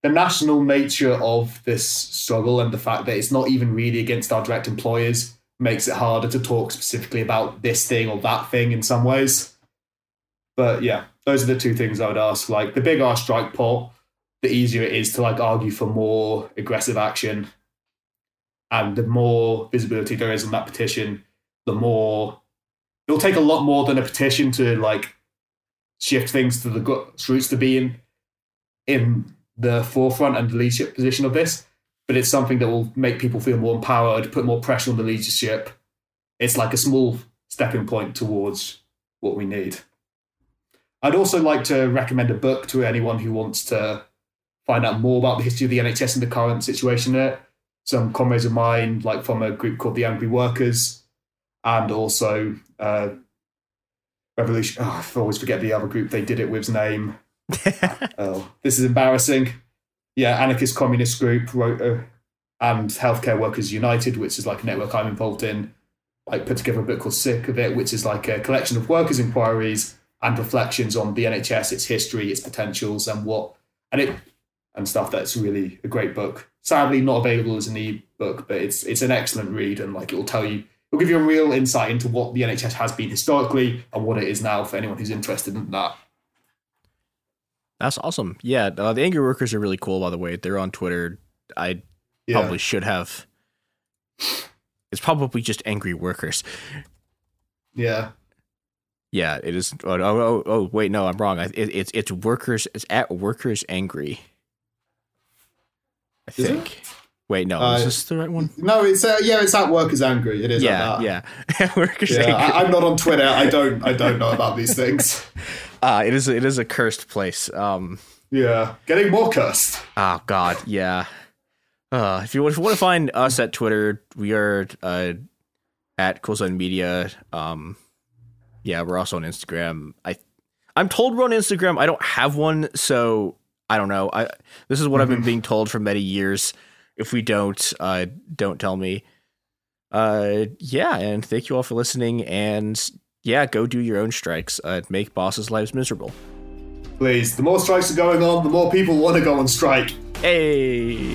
[0.02, 4.32] the national nature of this struggle and the fact that it's not even really against
[4.32, 8.72] our direct employers makes it harder to talk specifically about this thing or that thing
[8.72, 9.56] in some ways.
[10.56, 12.48] But yeah, those are the two things I would ask.
[12.48, 13.92] Like the bigger our strike pot,
[14.40, 17.48] the easier it is to like argue for more aggressive action.
[18.70, 21.24] And the more visibility there is on that petition,
[21.66, 22.40] the more
[23.06, 25.14] it'll take a lot more than a petition to like
[26.00, 27.96] shift things to the grassroots to be in
[28.86, 31.66] in the forefront and the leadership position of this.
[32.06, 35.02] But it's something that will make people feel more empowered, put more pressure on the
[35.02, 35.70] leadership.
[36.38, 37.18] It's like a small
[37.48, 38.80] stepping point towards
[39.20, 39.78] what we need.
[41.02, 44.04] I'd also like to recommend a book to anyone who wants to
[44.66, 47.40] find out more about the history of the NHS and the current situation in it.
[47.88, 51.04] Some comrades of mine, like from a group called the Angry Workers,
[51.64, 53.08] and also uh,
[54.36, 54.84] Revolution.
[54.84, 57.18] Oh, I always forget the other group they did it with's name.
[58.18, 59.54] oh, this is embarrassing.
[60.16, 62.02] Yeah, Anarchist Communist Group wrote, uh,
[62.60, 65.74] and Healthcare Workers United, which is like a network I'm involved in.
[66.26, 68.90] Like put together a book called Sick of It, which is like a collection of
[68.90, 73.54] workers' inquiries and reflections on the NHS, its history, its potentials, and what
[73.90, 74.14] and it
[74.74, 75.10] and stuff.
[75.10, 76.50] That's really a great book.
[76.68, 80.16] Sadly, not available as an e-book, but it's it's an excellent read, and like it
[80.16, 83.08] will tell you, it'll give you a real insight into what the NHS has been
[83.08, 85.96] historically and what it is now for anyone who's interested in that.
[87.80, 88.36] That's awesome.
[88.42, 90.00] Yeah, uh, the angry workers are really cool.
[90.00, 91.18] By the way, they're on Twitter.
[91.56, 91.80] I
[92.26, 92.40] Yeah.
[92.40, 93.26] probably should have.
[94.92, 96.44] It's probably just angry workers.
[97.74, 98.10] Yeah.
[99.10, 99.72] Yeah, it is.
[99.84, 101.38] Oh, oh, oh, oh wait, no, I'm wrong.
[101.38, 102.68] It, it's it's workers.
[102.74, 104.20] It's at workers angry.
[106.28, 106.52] I Is it?
[106.54, 106.82] think.
[107.28, 108.48] Wait, no, Uh, is this the right one?
[108.56, 110.44] No, it's uh, yeah, it's at Workers Angry.
[110.44, 110.62] It is.
[110.62, 111.02] Yeah, that.
[111.60, 111.72] yeah.
[111.76, 112.32] workers Yeah, angry.
[112.34, 113.26] I, I'm not on Twitter.
[113.26, 113.84] I don't.
[113.84, 115.24] I don't know about these things.
[115.80, 116.26] Uh, it is.
[116.26, 117.48] It is a cursed place.
[117.54, 118.00] Um.
[118.32, 119.80] Yeah, getting more cursed.
[119.96, 121.04] Oh God, yeah.
[121.92, 125.12] Uh, if you, if you want to find us at Twitter, we are uh,
[125.96, 127.10] at Coolzone Media.
[127.32, 127.76] Um,
[128.64, 129.92] yeah, we're also on Instagram.
[130.04, 130.16] I
[130.74, 131.78] I'm told we're on Instagram.
[131.78, 133.36] I don't have one, so
[133.68, 134.10] I don't know.
[134.12, 134.28] I
[134.68, 136.52] this is what I've been being told for many years.
[136.96, 139.04] If we don't, uh, don't tell me.
[139.92, 142.24] Uh, yeah, and thank you all for listening.
[142.24, 142.90] And
[143.22, 144.60] yeah, go do your own strikes.
[144.64, 146.12] Uh, make bosses' lives miserable.
[146.98, 149.94] Please, the more strikes are going on, the more people want to go on strike.
[150.16, 151.14] Hey.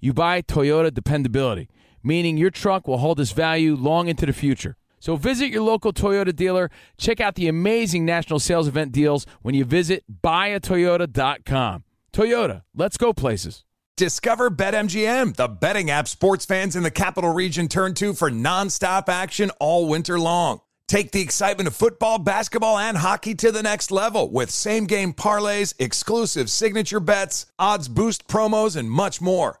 [0.00, 1.68] you buy Toyota dependability,
[2.02, 4.76] meaning your truck will hold its value long into the future.
[4.98, 6.70] So visit your local Toyota dealer.
[6.98, 11.84] Check out the amazing national sales event deals when you visit buyatoyota.com.
[12.12, 13.64] Toyota, let's go places.
[13.96, 19.08] Discover BetMGM, the betting app sports fans in the capital region turn to for nonstop
[19.08, 20.60] action all winter long.
[20.88, 25.12] Take the excitement of football, basketball, and hockey to the next level with same game
[25.12, 29.60] parlays, exclusive signature bets, odds boost promos, and much more.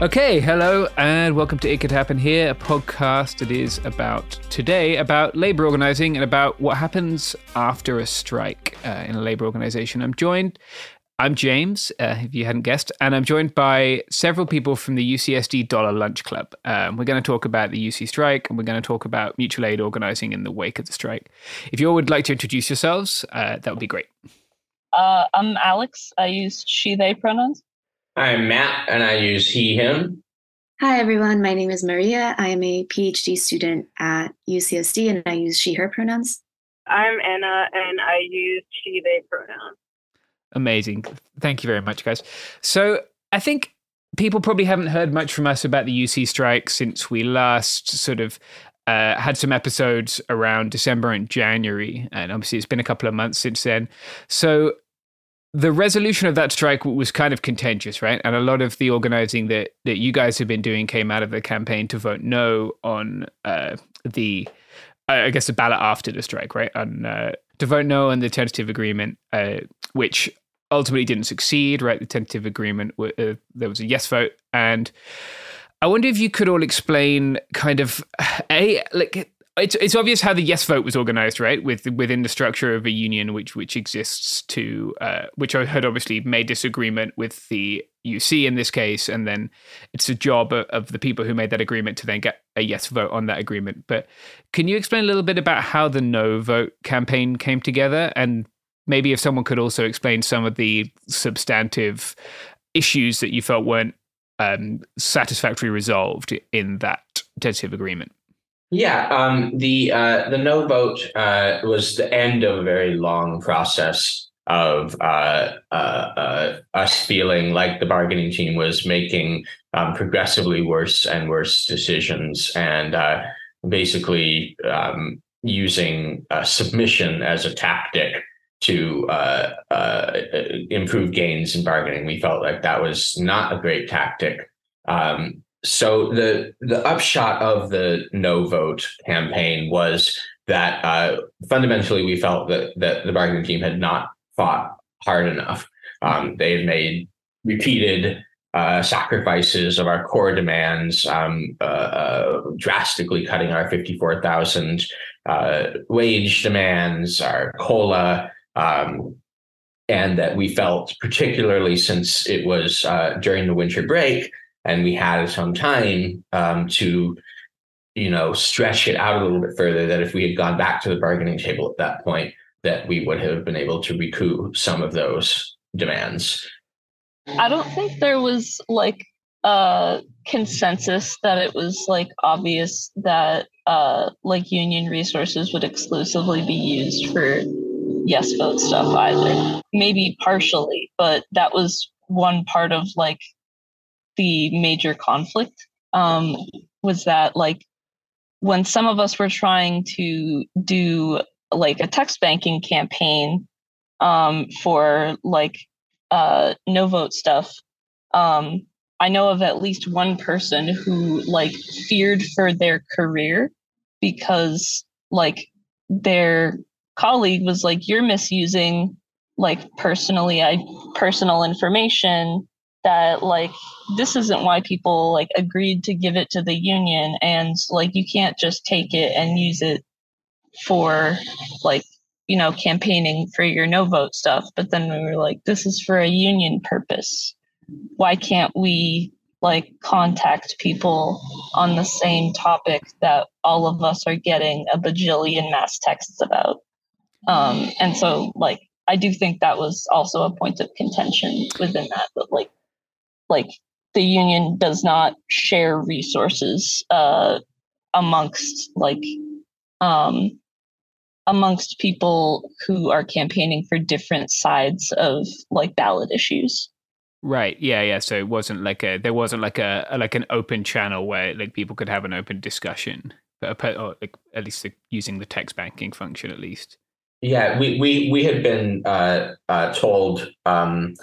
[0.00, 4.96] Okay, hello, and welcome to It Could Happen Here, a podcast that is about today
[4.96, 10.00] about labor organizing and about what happens after a strike uh, in a labor organization.
[10.00, 10.58] I'm joined,
[11.18, 15.14] I'm James, uh, if you hadn't guessed, and I'm joined by several people from the
[15.16, 16.54] UCSD Dollar Lunch Club.
[16.64, 19.36] Um, we're going to talk about the UC strike, and we're going to talk about
[19.36, 21.28] mutual aid organizing in the wake of the strike.
[21.72, 24.06] If you all would like to introduce yourselves, uh, that would be great.
[24.94, 26.10] Uh, I'm Alex.
[26.16, 27.62] I use she, they pronouns.
[28.20, 30.22] I'm Matt, and I use he, him.
[30.78, 31.40] Hi, everyone.
[31.40, 32.34] My name is Maria.
[32.36, 36.42] I am a PhD student at UCSD and I use she, her pronouns.
[36.86, 39.78] I'm Anna and I use she, they pronouns.
[40.52, 41.06] Amazing.
[41.40, 42.22] Thank you very much, guys.
[42.60, 43.00] So
[43.32, 43.74] I think
[44.18, 48.20] people probably haven't heard much from us about the UC strike since we last sort
[48.20, 48.38] of
[48.86, 52.06] uh, had some episodes around December and January.
[52.12, 53.88] And obviously, it's been a couple of months since then.
[54.28, 54.74] So
[55.52, 58.20] the resolution of that strike was kind of contentious, right?
[58.24, 61.22] And a lot of the organizing that that you guys have been doing came out
[61.22, 64.48] of the campaign to vote no on uh, the,
[65.08, 66.70] I guess, the ballot after the strike, right?
[66.74, 69.58] On uh, to vote no on the tentative agreement, uh,
[69.92, 70.30] which
[70.70, 71.98] ultimately didn't succeed, right?
[71.98, 74.90] The tentative agreement, uh, there was a yes vote, and
[75.82, 78.04] I wonder if you could all explain kind of
[78.50, 81.62] a like it's it's obvious how the yes vote was organized, right?
[81.62, 85.84] With within the structure of a union which which exists to uh, which I had
[85.84, 89.50] obviously made disagreement with the UC in this case, and then
[89.92, 92.62] it's a job of, of the people who made that agreement to then get a
[92.62, 93.84] yes vote on that agreement.
[93.88, 94.06] But
[94.52, 98.46] can you explain a little bit about how the no vote campaign came together, and
[98.86, 102.14] maybe if someone could also explain some of the substantive
[102.72, 103.94] issues that you felt weren't
[104.38, 107.00] um, satisfactorily resolved in that
[107.40, 108.12] tentative agreement?
[108.70, 113.40] Yeah, um, the uh, the no vote uh, was the end of a very long
[113.40, 120.62] process of uh, uh, uh us feeling like the bargaining team was making um, progressively
[120.62, 123.22] worse and worse decisions, and uh,
[123.68, 128.22] basically um, using submission as a tactic
[128.60, 129.08] to
[130.70, 132.06] improve gains in bargaining.
[132.06, 134.48] We felt like that was not a great tactic.
[134.86, 142.20] Um, so the the upshot of the no vote campaign was that uh, fundamentally we
[142.20, 145.68] felt that that the bargaining team had not fought hard enough.
[146.02, 147.08] Um, they had made
[147.44, 148.22] repeated
[148.54, 154.84] uh, sacrifices of our core demands, um, uh, uh drastically cutting our fifty four thousand
[155.26, 158.30] uh, wage demands, our cola.
[158.56, 159.16] Um,
[159.88, 164.30] and that we felt, particularly since it was uh, during the winter break,
[164.64, 167.16] and we had some time um, to
[167.94, 170.82] you know stretch it out a little bit further that if we had gone back
[170.82, 172.32] to the bargaining table at that point
[172.62, 176.46] that we would have been able to recoup some of those demands.
[177.26, 179.06] I don't think there was like
[179.44, 186.52] a consensus that it was like obvious that uh like union resources would exclusively be
[186.52, 187.40] used for
[188.04, 189.62] yes vote stuff either.
[189.72, 193.20] Maybe partially but that was one part of like
[194.20, 196.36] the major conflict um,
[196.82, 197.64] was that like
[198.40, 203.48] when some of us were trying to do like a text banking campaign
[204.00, 205.56] um, for like
[206.10, 207.50] uh, no vote stuff,
[208.12, 208.60] um,
[209.00, 211.54] I know of at least one person who like
[211.88, 213.50] feared for their career
[214.02, 215.48] because like
[215.88, 216.58] their
[216.96, 218.98] colleague was like, "You're misusing
[219.38, 220.58] like personally, I
[220.94, 222.46] personal information
[222.84, 223.50] that like
[223.96, 228.04] this isn't why people like agreed to give it to the union and like you
[228.10, 229.84] can't just take it and use it
[230.64, 231.16] for
[231.62, 231.84] like
[232.26, 234.48] you know campaigning for your no vote stuff.
[234.56, 237.34] But then we were like this is for a union purpose.
[237.96, 241.20] Why can't we like contact people
[241.54, 246.58] on the same topic that all of us are getting a bajillion mass texts about?
[247.26, 251.86] Um and so like i do think that was also a point of contention within
[251.90, 252.50] that but like
[253.30, 253.48] like
[253.94, 257.38] the union does not share resources uh,
[257.94, 259.02] amongst like
[259.80, 260.38] um,
[261.26, 266.68] amongst people who are campaigning for different sides of like ballot issues.
[267.22, 267.56] Right.
[267.60, 267.82] Yeah.
[267.82, 267.98] Yeah.
[267.98, 271.34] So it wasn't like a there wasn't like a, a like an open channel where
[271.34, 275.56] like people could have an open discussion, but or like at least using the text
[275.56, 276.78] banking function at least.
[277.22, 280.94] Yeah, we we we had been uh, uh, told um,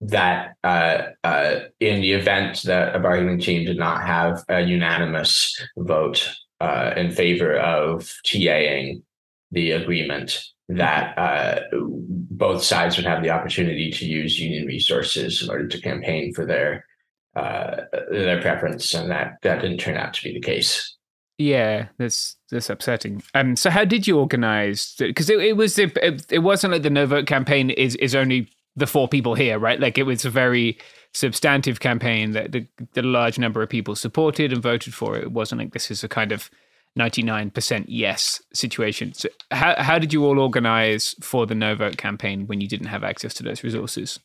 [0.00, 5.60] that uh, uh, in the event that a bargaining team did not have a unanimous
[5.78, 9.02] vote uh, in favor of TAing
[9.52, 15.50] the agreement, that uh, both sides would have the opportunity to use union resources in
[15.50, 16.84] order to campaign for their
[17.36, 20.96] uh, their preference, and that that didn't turn out to be the case.
[21.38, 23.22] Yeah, that's that's upsetting.
[23.34, 24.94] Um, so how did you organize?
[24.98, 25.96] Because it, it was it,
[26.30, 29.80] it wasn't like the no vote campaign is is only the four people here, right?
[29.80, 30.78] Like it was a very
[31.12, 35.16] substantive campaign that the, the large number of people supported and voted for.
[35.16, 36.50] It wasn't like this is a kind of
[36.98, 39.14] 99% yes situation.
[39.14, 42.88] So how, how did you all organize for the no vote campaign when you didn't
[42.88, 44.18] have access to those resources?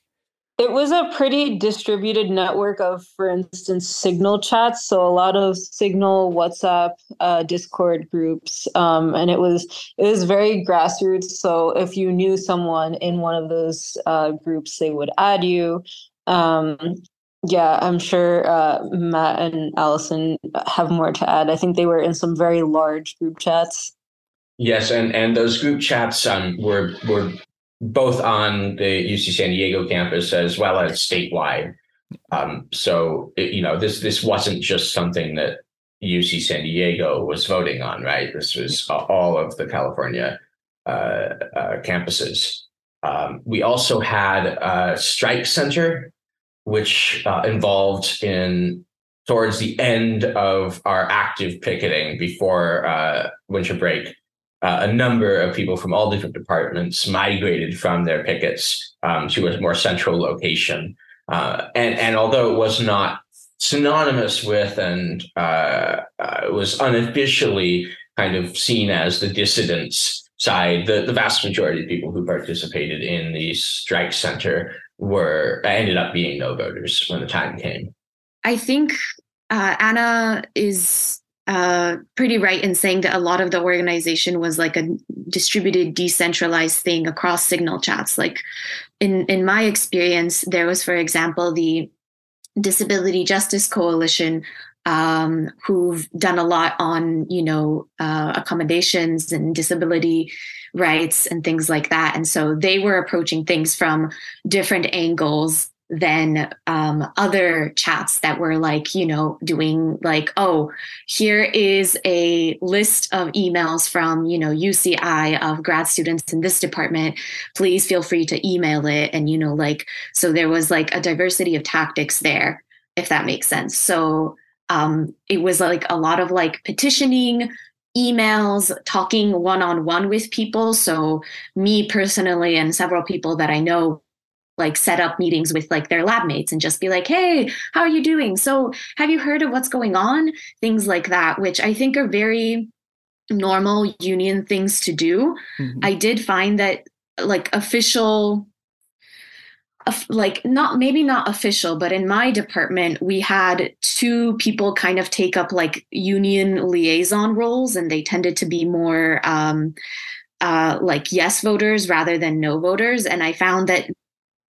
[0.62, 4.86] It was a pretty distributed network of, for instance, Signal chats.
[4.86, 9.66] So a lot of Signal, WhatsApp, uh, Discord groups, um, and it was
[9.98, 11.32] it was very grassroots.
[11.44, 15.84] So if you knew someone in one of those uh, groups, they would add you.
[16.28, 16.78] Um,
[17.48, 21.50] yeah, I'm sure uh, Matt and Allison have more to add.
[21.50, 23.96] I think they were in some very large group chats.
[24.60, 27.34] Yes, and and those group chats um, were were
[27.82, 31.74] both on the UC San Diego campus as well as statewide.
[32.32, 35.60] Um, so it, you know this this wasn't just something that
[36.04, 38.32] UC San Diego was voting on, right?
[38.34, 40.40] This was all of the California
[40.86, 40.90] uh,
[41.56, 42.62] uh, campuses.
[43.04, 46.12] Um, we also had a strike center,
[46.66, 48.86] which uh, involved in
[49.28, 54.14] towards the end of our active picketing before uh, winter break
[54.62, 59.48] uh, a number of people from all different departments migrated from their pickets um, to
[59.48, 60.96] a more central location.
[61.32, 63.22] Uh, and, and although it was not
[63.58, 71.04] synonymous with and uh, uh was unofficially kind of seen as the dissidents side, the,
[71.04, 76.40] the vast majority of people who participated in the strike center were ended up being
[76.40, 77.94] no voters when the time came.
[78.44, 78.94] I think
[79.52, 81.21] uh, Anna is
[81.52, 84.88] uh, pretty right in saying that a lot of the organization was like a
[85.28, 88.18] distributed, decentralized thing across signal chats.
[88.18, 88.42] Like
[89.02, 91.92] in in my experience, there was, for example, the
[92.58, 94.44] Disability Justice Coalition,
[94.86, 100.32] um, who've done a lot on you know uh, accommodations and disability
[100.74, 102.16] rights and things like that.
[102.16, 104.10] And so they were approaching things from
[104.48, 110.72] different angles than um, other chats that were like, you know, doing like, oh,
[111.06, 116.62] here is a list of emails from, you know, UCI of grad students in this
[116.62, 117.20] department.
[117.58, 119.10] Please feel free to email it.
[119.12, 122.64] And, you know, like, so there was like a diversity of tactics there,
[122.96, 123.78] if that makes sense.
[123.78, 124.38] So
[124.70, 127.52] um, it was like a lot of like petitioning,
[127.98, 130.74] emails, talking one on one with people.
[130.74, 131.22] So,
[131.58, 134.02] me personally, and several people that I know
[134.58, 137.82] like set up meetings with like their lab mates and just be like, hey, how
[137.82, 138.38] are you doing?
[138.38, 140.32] So have you heard of what's going on?
[140.60, 142.70] Things like that, which I think are very
[143.30, 145.36] normal union things to do.
[145.60, 145.80] Mm-hmm.
[145.84, 146.84] I did find that
[147.20, 148.48] like official
[150.10, 155.10] like not maybe not official but in my department we had two people kind of
[155.10, 159.74] take up like union liaison roles and they tended to be more um
[160.40, 163.90] uh like yes voters rather than no voters and i found that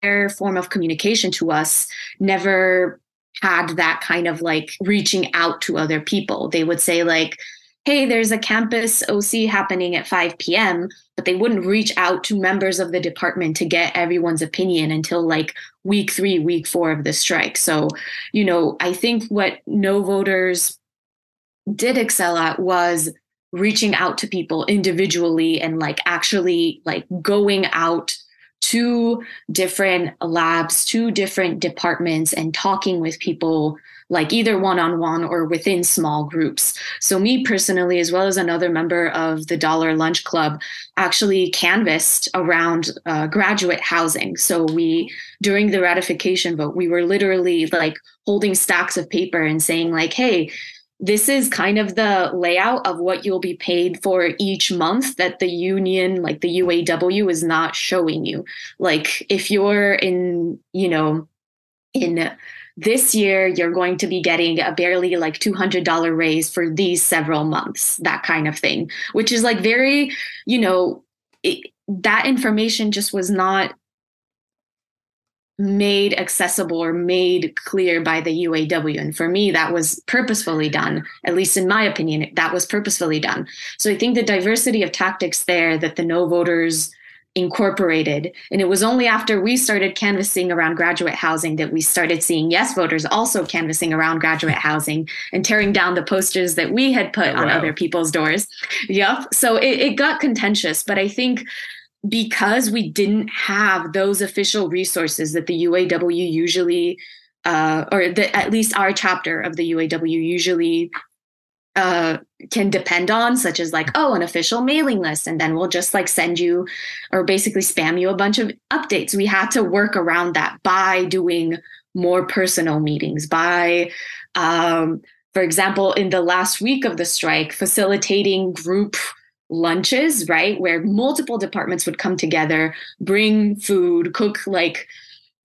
[0.01, 1.87] their form of communication to us
[2.19, 2.99] never
[3.41, 6.49] had that kind of like reaching out to other people.
[6.49, 7.37] They would say, like,
[7.85, 12.39] hey, there's a campus OC happening at 5 p.m., but they wouldn't reach out to
[12.39, 17.03] members of the department to get everyone's opinion until like week three, week four of
[17.03, 17.57] the strike.
[17.57, 17.89] So,
[18.31, 20.77] you know, I think what no voters
[21.73, 23.09] did excel at was
[23.51, 28.15] reaching out to people individually and like actually like going out
[28.61, 33.77] two different labs, two different departments, and talking with people
[34.09, 36.73] like either one on one or within small groups.
[36.99, 40.59] So, me personally, as well as another member of the Dollar Lunch Club,
[40.97, 44.35] actually canvassed around uh, graduate housing.
[44.35, 49.61] So, we, during the ratification vote, we were literally like holding stacks of paper and
[49.61, 50.51] saying, like, hey,
[50.99, 55.39] this is kind of the layout of what you'll be paid for each month that
[55.39, 58.43] the union like the UAW is not showing you.
[58.79, 61.27] Like if you're in you know
[61.93, 62.31] in
[62.75, 67.43] this year you're going to be getting a barely like $200 raise for these several
[67.43, 70.11] months that kind of thing which is like very
[70.45, 71.03] you know
[71.43, 73.73] it, that information just was not
[75.59, 78.99] made accessible or made clear by the UAW.
[78.99, 83.19] And for me, that was purposefully done, at least in my opinion, that was purposefully
[83.19, 83.45] done.
[83.77, 86.91] So I think the diversity of tactics there that the no voters
[87.35, 88.31] incorporated.
[88.51, 92.49] And it was only after we started canvassing around graduate housing that we started seeing
[92.49, 97.13] yes voters also canvassing around graduate housing and tearing down the posters that we had
[97.13, 97.57] put oh, on wow.
[97.57, 98.47] other people's doors.
[98.87, 99.33] Yep.
[99.33, 101.45] So it, it got contentious, but I think
[102.07, 106.97] because we didn't have those official resources that the UAW usually,
[107.45, 110.91] uh, or that at least our chapter of the UAW usually
[111.75, 112.17] uh,
[112.51, 115.93] can depend on, such as like, oh, an official mailing list, and then we'll just
[115.93, 116.67] like send you
[117.11, 119.15] or basically spam you a bunch of updates.
[119.15, 121.57] We had to work around that by doing
[121.95, 123.91] more personal meetings, by,
[124.35, 125.01] um,
[125.33, 128.95] for example, in the last week of the strike, facilitating group
[129.49, 130.59] lunches, right?
[130.59, 134.87] Where multiple departments would come together, bring food, cook like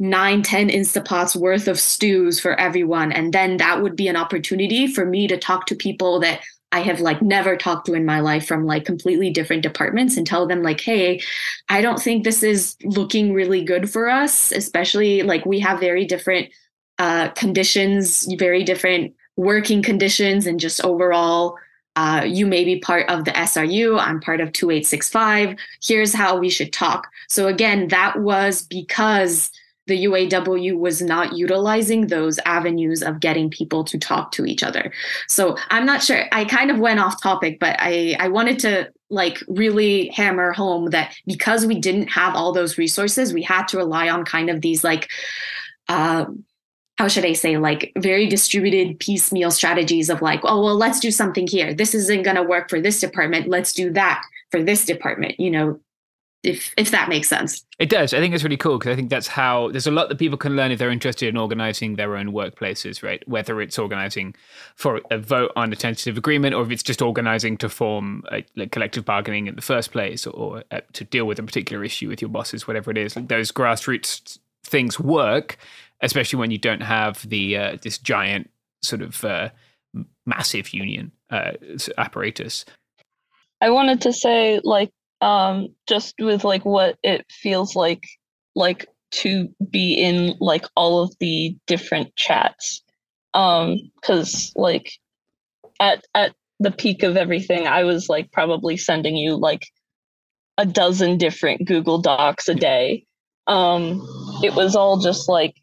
[0.01, 3.13] nine, 10 Instapots worth of stews for everyone.
[3.13, 6.41] And then that would be an opportunity for me to talk to people that
[6.73, 10.27] I have like never talked to in my life from like completely different departments and
[10.27, 11.23] tell them like, hey,
[11.69, 16.05] I don't think this is looking really good for us, especially like we have very
[16.05, 16.51] different
[16.99, 21.57] uh, conditions, very different working conditions, and just overall.
[21.97, 23.99] Uh, you may be part of the SRU.
[24.01, 25.57] I'm part of 2865.
[25.83, 27.09] Here's how we should talk.
[27.29, 29.51] So, again, that was because
[29.87, 34.93] the UAW was not utilizing those avenues of getting people to talk to each other.
[35.29, 36.25] So I'm not sure.
[36.33, 40.91] I kind of went off topic, but I, I wanted to like really hammer home
[40.91, 44.63] that because we didn't have all those resources, we had to rely on kind of
[44.63, 45.11] these like,
[45.89, 46.25] uh,
[46.97, 51.11] how should I say, like very distributed piecemeal strategies of like, oh, well, let's do
[51.11, 51.75] something here.
[51.75, 53.49] This isn't going to work for this department.
[53.49, 55.41] Let's do that for this department.
[55.41, 55.81] You know,
[56.45, 57.65] if if that makes sense.
[57.81, 58.15] It does.
[58.15, 60.39] I think it's really cool because I think that's how there's a lot that people
[60.39, 63.27] can learn if they're interested in organizing their own workplaces, right?
[63.27, 64.37] Whether it's organizing
[64.77, 68.45] for a vote on a tentative agreement or if it's just organizing to form a,
[68.55, 72.09] like collective bargaining in the first place or uh, to deal with a particular issue
[72.09, 73.17] with your bosses, whatever it is.
[73.17, 75.59] Like those grassroots things work,
[76.05, 78.51] especially when you don't have the uh, this giant
[78.83, 79.49] sort of uh,
[80.27, 81.53] massive union uh,
[81.99, 82.65] apparatus.
[83.61, 84.91] I wanted to say, like,
[85.25, 88.07] um just with like what it feels like
[88.55, 92.83] like to be in like all of the different chats
[93.33, 94.93] um cuz like
[95.81, 99.67] at at the peak of everything i was like probably sending you like
[100.59, 103.05] a dozen different google docs a day
[103.47, 104.01] um
[104.43, 105.55] it was all just like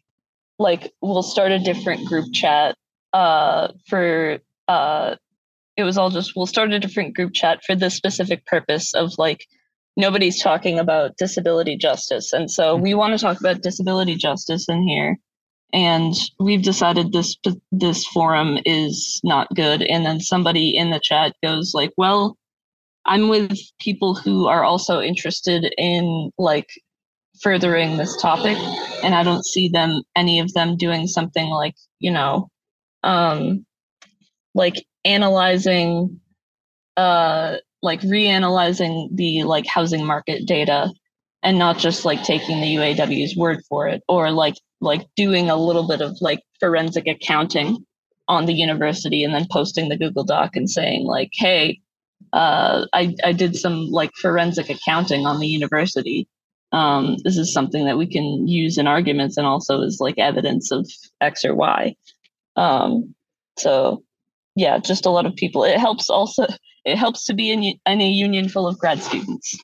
[0.62, 2.76] like we'll start a different group chat
[3.12, 5.16] uh for uh
[5.76, 9.12] it was all just we'll start a different group chat for the specific purpose of
[9.18, 9.46] like
[9.96, 12.32] nobody's talking about disability justice.
[12.32, 15.18] And so we want to talk about disability justice in here.
[15.74, 17.36] And we've decided this
[17.70, 19.82] this forum is not good.
[19.82, 22.36] And then somebody in the chat goes like well
[23.04, 26.68] i'm with people who are also interested in like
[27.42, 28.56] furthering this topic
[29.02, 32.48] and i don't see them any of them doing something like you know
[33.02, 33.64] um
[34.54, 36.20] like analyzing
[36.96, 40.90] uh like reanalyzing the like housing market data
[41.42, 45.56] and not just like taking the UAW's word for it or like like doing a
[45.56, 47.84] little bit of like forensic accounting
[48.28, 51.80] on the university and then posting the Google Doc and saying like hey
[52.32, 56.28] uh, I, I did some like forensic accounting on the university
[56.72, 60.72] um, this is something that we can use in arguments and also is like evidence
[60.72, 60.88] of
[61.20, 61.94] X or Y.
[62.56, 63.14] Um,
[63.58, 64.02] so
[64.54, 65.64] yeah, just a lot of people.
[65.64, 66.46] It helps also.
[66.84, 69.56] It helps to be in, in a union full of grad students.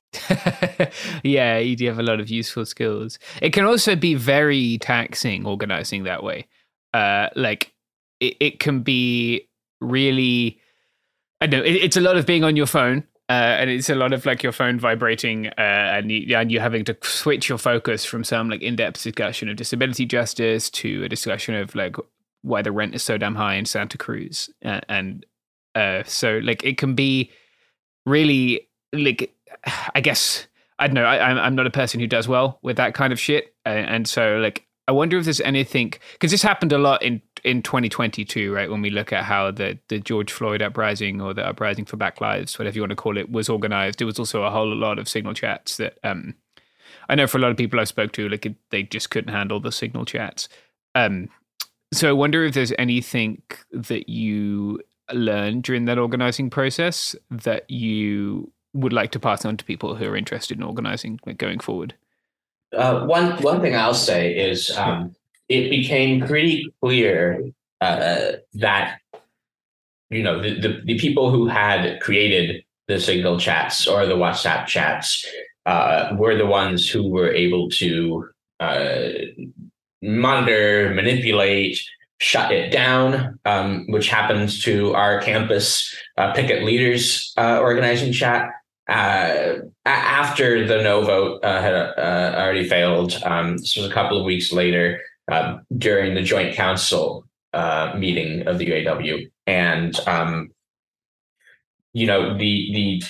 [1.23, 3.19] yeah, you do have a lot of useful skills.
[3.41, 6.47] It can also be very taxing organizing that way.
[6.93, 7.73] Uh, like
[8.19, 9.47] it, it can be
[9.81, 10.59] really.
[11.41, 13.03] I know it, it's a lot of being on your phone.
[13.29, 16.59] Uh, and it's a lot of like your phone vibrating, uh, and you, and you
[16.59, 21.09] having to switch your focus from some like in-depth discussion of disability justice to a
[21.09, 21.95] discussion of like
[22.41, 25.25] why the rent is so damn high in Santa Cruz, and,
[25.75, 27.29] uh, so like it can be
[28.07, 29.31] really like
[29.93, 30.47] I guess
[30.79, 31.05] I don't know.
[31.05, 34.37] I, I'm not a person who does well with that kind of shit, and so
[34.37, 38.69] like I wonder if there's anything because this happened a lot in in 2022, right?
[38.69, 42.21] When we look at how the the George Floyd uprising or the uprising for Black
[42.21, 43.99] Lives, whatever you want to call it, was organized.
[43.99, 46.35] There was also a whole lot of signal chats that um
[47.09, 49.59] I know for a lot of people I spoke to, like they just couldn't handle
[49.59, 50.47] the signal chats.
[50.95, 51.29] Um,
[51.91, 54.79] so I wonder if there's anything that you
[55.11, 60.05] learned during that organizing process that you would like to pass on to people who
[60.05, 61.95] are interested in organizing like, going forward.
[62.77, 65.15] Uh, one one thing I'll say is um,
[65.49, 67.43] it became pretty clear
[67.81, 68.99] uh, that
[70.09, 74.65] you know the, the, the people who had created the Signal chats or the WhatsApp
[74.65, 75.25] chats
[75.65, 78.27] uh, were the ones who were able to
[78.59, 79.09] uh,
[80.01, 81.79] monitor, manipulate,
[82.19, 88.49] shut it down, um, which happens to our campus uh, picket leaders uh, organizing chat.
[88.87, 94.51] Uh, after the no vote had already failed, um, this was a couple of weeks
[94.51, 94.99] later
[95.31, 100.51] um, during the joint council uh, meeting of the UAW, and um,
[101.93, 103.03] you know the the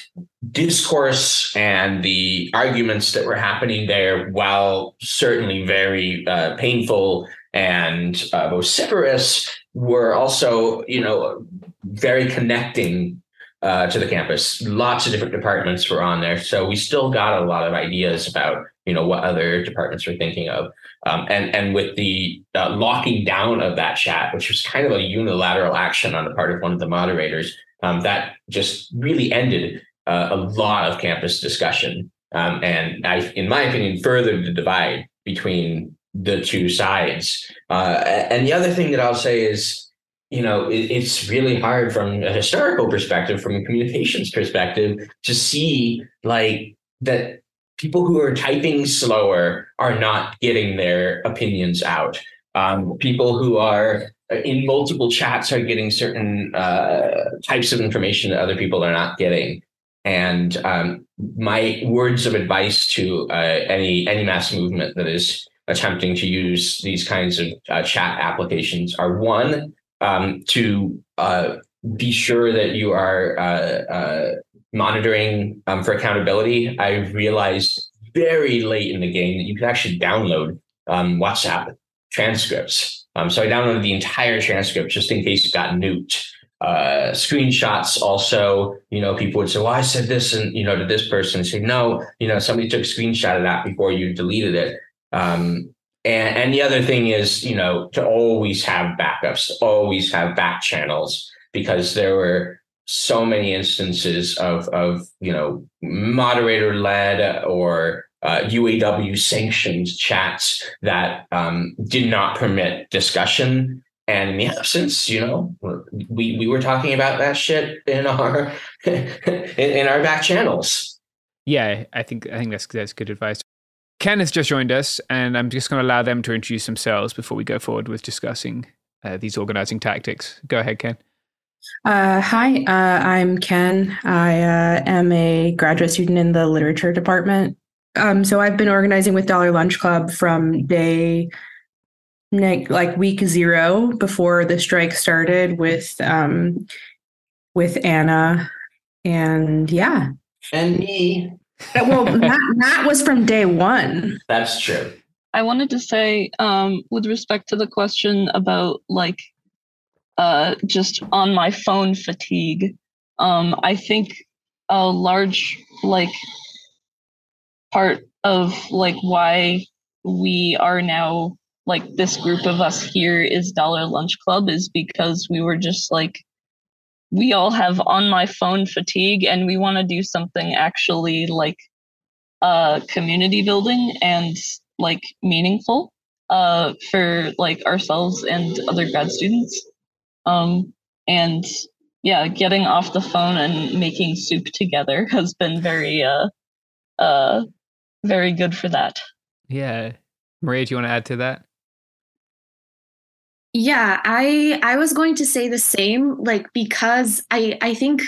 [0.51, 8.49] discourse and the arguments that were happening there, while certainly very uh, painful and uh,
[8.49, 11.45] vociferous, were also you know
[11.83, 13.21] very connecting
[13.61, 14.61] uh, to the campus.
[14.61, 18.27] Lots of different departments were on there, so we still got a lot of ideas
[18.27, 20.71] about you know what other departments were thinking of.
[21.05, 24.91] Um, and and with the uh, locking down of that chat, which was kind of
[24.91, 29.31] a unilateral action on the part of one of the moderators, um, that just really
[29.31, 32.11] ended uh, a lot of campus discussion.
[32.33, 37.49] Um, and I, in my opinion, furthered the divide between the two sides.
[37.69, 39.89] Uh, and the other thing that I'll say is,
[40.29, 45.33] you know, it, it's really hard from a historical perspective, from a communications perspective, to
[45.33, 47.41] see like that
[47.79, 52.19] people who are typing slower are not getting their opinions out.
[52.53, 58.41] Um, people who are in multiple chats are getting certain uh, types of information that
[58.41, 59.63] other people are not getting.
[60.05, 66.15] And um, my words of advice to uh, any any mass movement that is attempting
[66.15, 71.57] to use these kinds of uh, chat applications are one um, to uh,
[71.95, 74.31] be sure that you are uh, uh,
[74.73, 76.77] monitoring um, for accountability.
[76.79, 81.75] I realized very late in the game that you could actually download um, WhatsApp
[82.11, 83.05] transcripts.
[83.15, 86.25] Um, so I downloaded the entire transcript just in case it got nuked.
[86.61, 90.75] Uh, screenshots also, you know, people would say, well, I said this and, you know,
[90.75, 94.13] to this person say, no, you know, somebody took a screenshot of that before you
[94.13, 94.77] deleted it.
[95.13, 95.73] Um,
[96.03, 100.61] and, and the other thing is, you know, to always have backups, always have back
[100.61, 102.58] channels because there were
[102.91, 111.27] so many instances of, of you know, moderator led or uh, UAW sanctioned chats that
[111.31, 113.83] um, did not permit discussion.
[114.07, 115.55] And in the absence, you know,
[116.09, 118.51] we, we were talking about that shit in our
[118.83, 120.99] in, our back channels.
[121.45, 123.39] Yeah, I think I think that's that's good advice.
[123.99, 127.13] Ken has just joined us, and I'm just going to allow them to introduce themselves
[127.13, 128.65] before we go forward with discussing
[129.03, 130.41] uh, these organizing tactics.
[130.47, 130.97] Go ahead, Ken.
[131.85, 133.97] Uh, hi, uh, I'm Ken.
[134.03, 137.57] I uh, am a graduate student in the literature department.
[137.95, 141.29] Um, so I've been organizing with Dollar Lunch Club from day
[142.31, 146.67] like week zero before the strike started with um,
[147.55, 148.49] with Anna,
[149.03, 150.09] and yeah,
[150.53, 151.33] and me.
[151.75, 154.19] well, Matt, Matt was from day one.
[154.27, 154.93] That's true.
[155.33, 159.19] I wanted to say, um, with respect to the question about like
[160.19, 162.75] uh, just on my phone fatigue,
[163.19, 164.25] um, I think
[164.67, 166.09] a large like
[167.71, 169.65] part of like why
[170.03, 175.25] we are now like this group of us here is Dollar Lunch Club is because
[175.29, 176.19] we were just like
[177.11, 181.57] we all have on my phone fatigue and we want to do something actually like
[182.41, 184.35] uh community building and
[184.77, 185.93] like meaningful
[186.29, 189.68] uh for like ourselves and other grad students
[190.29, 190.73] um
[191.07, 191.45] and
[192.03, 196.27] yeah getting off the phone and making soup together has been very uh
[196.99, 197.43] uh
[198.03, 198.99] very good for that.
[199.47, 199.93] Yeah.
[200.41, 201.43] Maria, do you want to add to that?
[203.53, 208.03] Yeah, I I was going to say the same like because I I think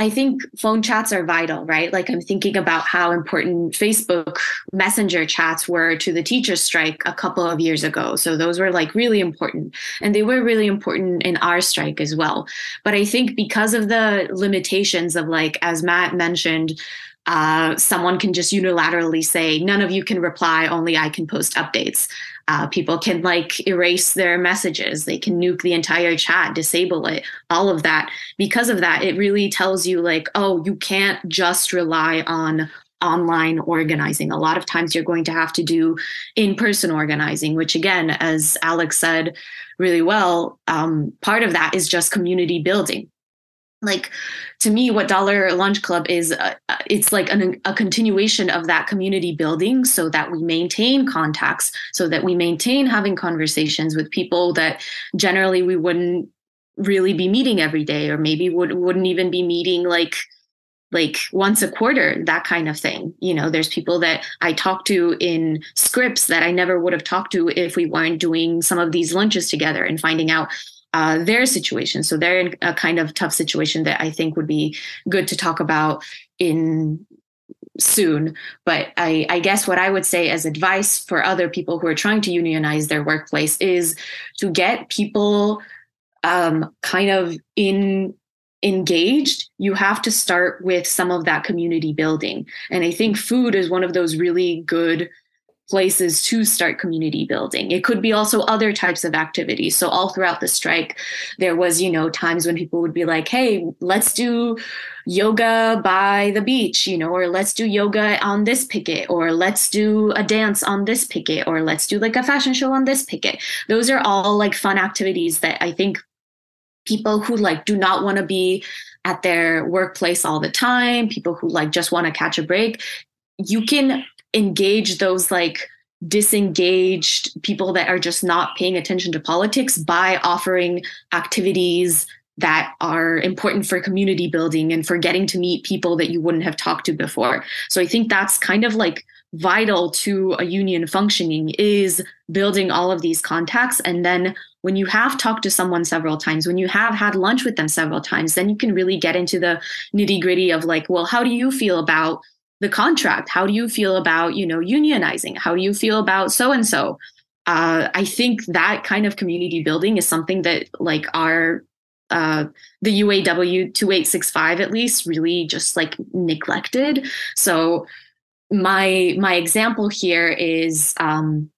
[0.00, 1.92] I think phone chats are vital, right?
[1.92, 4.38] Like I'm thinking about how important Facebook
[4.72, 8.16] Messenger chats were to the teacher strike a couple of years ago.
[8.16, 12.16] So those were like really important and they were really important in our strike as
[12.16, 12.48] well.
[12.82, 16.80] But I think because of the limitations of like as Matt mentioned
[17.26, 21.54] uh, someone can just unilaterally say, none of you can reply, only I can post
[21.54, 22.08] updates.
[22.46, 25.04] Uh, people can like erase their messages.
[25.04, 28.10] They can nuke the entire chat, disable it, all of that.
[28.36, 33.58] Because of that, it really tells you, like, oh, you can't just rely on online
[33.60, 34.30] organizing.
[34.30, 35.96] A lot of times you're going to have to do
[36.36, 39.36] in person organizing, which, again, as Alex said
[39.78, 43.10] really well, um, part of that is just community building
[43.84, 44.10] like
[44.60, 48.66] to me what dollar lunch club is uh, uh, it's like an, a continuation of
[48.66, 54.10] that community building so that we maintain contacts so that we maintain having conversations with
[54.10, 54.82] people that
[55.16, 56.28] generally we wouldn't
[56.76, 60.16] really be meeting every day or maybe would wouldn't even be meeting like
[60.92, 63.12] like once a quarter that kind of thing.
[63.20, 67.04] You know there's people that i talk to in Scripps that i never would have
[67.04, 70.48] talked to if we weren't doing some of these lunches together and finding out
[70.94, 72.04] uh, their situation.
[72.04, 74.76] So they're in a kind of tough situation that I think would be
[75.08, 76.04] good to talk about
[76.38, 77.04] in
[77.80, 78.36] soon.
[78.64, 81.94] But I, I, guess what I would say as advice for other people who are
[81.96, 83.96] trying to unionize their workplace is
[84.36, 85.60] to get people
[86.22, 88.14] um, kind of in
[88.62, 93.54] engaged you have to start with some of that community building and i think food
[93.54, 95.10] is one of those really good
[95.68, 97.70] places to start community building.
[97.70, 99.76] It could be also other types of activities.
[99.76, 100.98] So all throughout the strike,
[101.38, 104.58] there was, you know, times when people would be like, "Hey, let's do
[105.06, 109.70] yoga by the beach, you know, or let's do yoga on this picket, or let's
[109.70, 113.02] do a dance on this picket, or let's do like a fashion show on this
[113.02, 115.98] picket." Those are all like fun activities that I think
[116.86, 118.62] people who like do not want to be
[119.06, 122.82] at their workplace all the time, people who like just want to catch a break,
[123.38, 124.04] you can
[124.34, 125.68] engage those like
[126.06, 130.82] disengaged people that are just not paying attention to politics by offering
[131.12, 132.06] activities
[132.36, 136.42] that are important for community building and for getting to meet people that you wouldn't
[136.42, 137.44] have talked to before.
[137.70, 139.04] So I think that's kind of like
[139.34, 144.86] vital to a union functioning is building all of these contacts and then when you
[144.86, 148.36] have talked to someone several times when you have had lunch with them several times
[148.36, 149.60] then you can really get into the
[149.92, 152.20] nitty gritty of like well how do you feel about
[152.60, 153.28] the contract.
[153.28, 155.36] How do you feel about you know unionizing?
[155.36, 156.98] How do you feel about so and so
[157.46, 161.62] i think that kind of community building is something that like our
[162.10, 162.44] uh,
[162.82, 167.08] the UAW 2865 at least really just like neglected.
[167.34, 167.86] So
[168.50, 171.50] my my example here is um,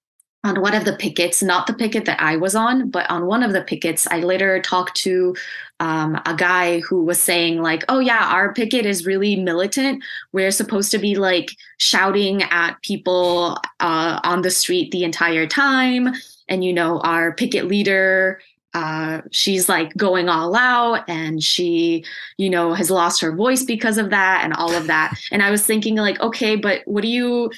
[0.46, 3.42] on one of the pickets, not the picket that I was on, but on one
[3.42, 5.34] of the pickets, I later talked to
[5.80, 10.02] um, a guy who was saying like, "Oh yeah, our picket is really militant.
[10.32, 16.14] We're supposed to be like shouting at people uh, on the street the entire time."
[16.48, 18.40] And you know, our picket leader
[18.76, 22.04] uh, she's like going all out and she
[22.36, 25.50] you know has lost her voice because of that and all of that and i
[25.50, 27.50] was thinking like okay but what do you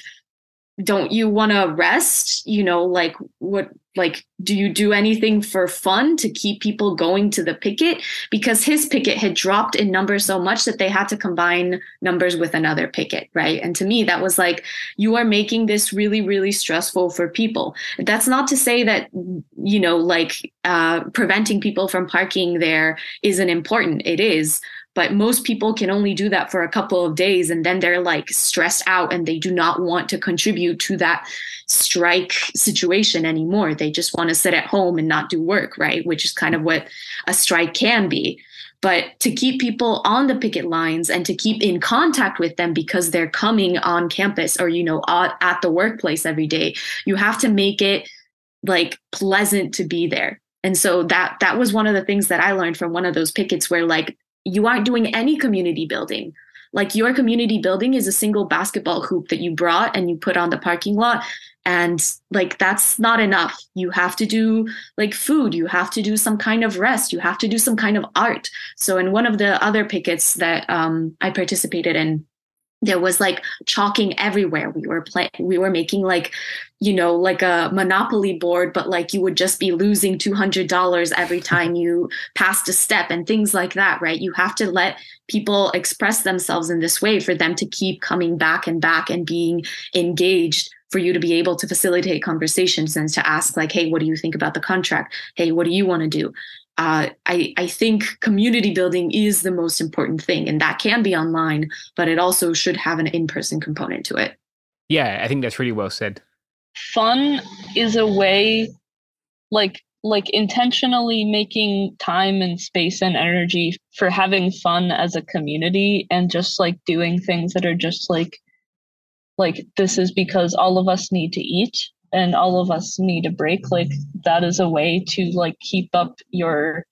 [0.83, 2.45] don't you want to rest?
[2.47, 7.29] You know like what like do you do anything for fun to keep people going
[7.31, 8.01] to the picket?
[8.29, 12.37] Because his picket had dropped in numbers so much that they had to combine numbers
[12.37, 13.61] with another picket right?
[13.61, 14.63] And to me that was like
[14.97, 17.75] you are making this really really stressful for people.
[17.99, 19.09] That's not to say that
[19.61, 24.03] you know like uh, preventing people from parking there isn't important.
[24.05, 24.61] It is
[24.99, 28.01] but most people can only do that for a couple of days and then they're
[28.01, 31.25] like stressed out and they do not want to contribute to that
[31.67, 33.73] strike situation anymore.
[33.73, 36.05] They just want to sit at home and not do work right?
[36.05, 36.89] Which is kind of what
[37.27, 38.41] a strike can be.
[38.81, 42.73] But to keep people on the picket lines and to keep in contact with them
[42.73, 47.37] because they're coming on campus or you know at the workplace every day you have
[47.37, 48.09] to make it
[48.63, 50.41] like pleasant to be there.
[50.65, 53.13] And so that that was one of the things that i learned from one of
[53.13, 56.33] those pickets where like you aren't doing any community building.
[56.71, 60.37] Like your community building is a single basketball hoop that you brought and you put
[60.37, 61.23] on the parking lot.
[61.65, 63.59] And like that's not enough.
[63.75, 67.19] You have to do like food, you have to do some kind of rest, you
[67.19, 68.49] have to do some kind of art.
[68.75, 72.25] So in one of the other pickets that um, I participated in,
[72.81, 74.69] there was like chalking everywhere.
[74.69, 76.33] We were playing we were making like
[76.79, 81.41] you know like a monopoly board but like you would just be losing $200 every
[81.53, 84.19] time you passed a step and things like that right?
[84.19, 88.37] You have to let people express themselves in this way for them to keep coming
[88.37, 93.09] back and back and being engaged for you to be able to facilitate conversations and
[93.09, 95.13] to ask like hey what do you think about the contract?
[95.35, 96.33] Hey what do you want to do
[96.79, 101.13] uh, I, I think community building is the most important thing, and that can be
[101.13, 104.37] online, but it also should have an in person component to it.
[104.87, 106.21] Yeah, I think that's really well said.
[106.93, 107.41] Fun
[107.75, 108.69] is a way,
[109.51, 116.07] like like intentionally making time and space and energy for having fun as a community
[116.09, 118.39] and just like doing things that are just like
[119.37, 121.77] like this is because all of us need to eat
[122.11, 123.91] and all of us need a break like
[124.23, 126.85] that is a way to like keep up your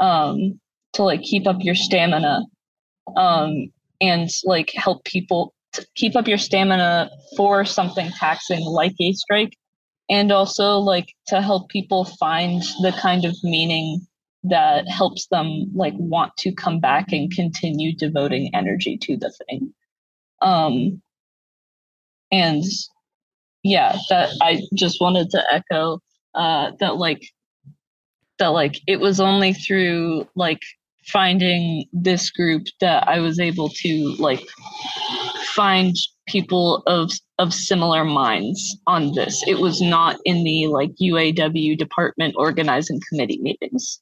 [0.00, 0.58] um
[0.92, 2.42] to like keep up your stamina
[3.16, 3.66] um
[4.00, 5.54] and like help people
[5.94, 9.56] keep up your stamina for something taxing like a strike
[10.08, 14.00] and also like to help people find the kind of meaning
[14.44, 19.72] that helps them like want to come back and continue devoting energy to the thing.
[20.42, 21.00] Um
[22.30, 22.62] and
[23.64, 25.98] yeah, that I just wanted to echo
[26.34, 27.22] uh, that like
[28.38, 30.60] that like it was only through like
[31.06, 34.46] finding this group that I was able to like
[35.54, 35.94] find
[36.28, 39.42] people of of similar minds on this.
[39.46, 44.00] It was not in the like UAW department organizing committee meetings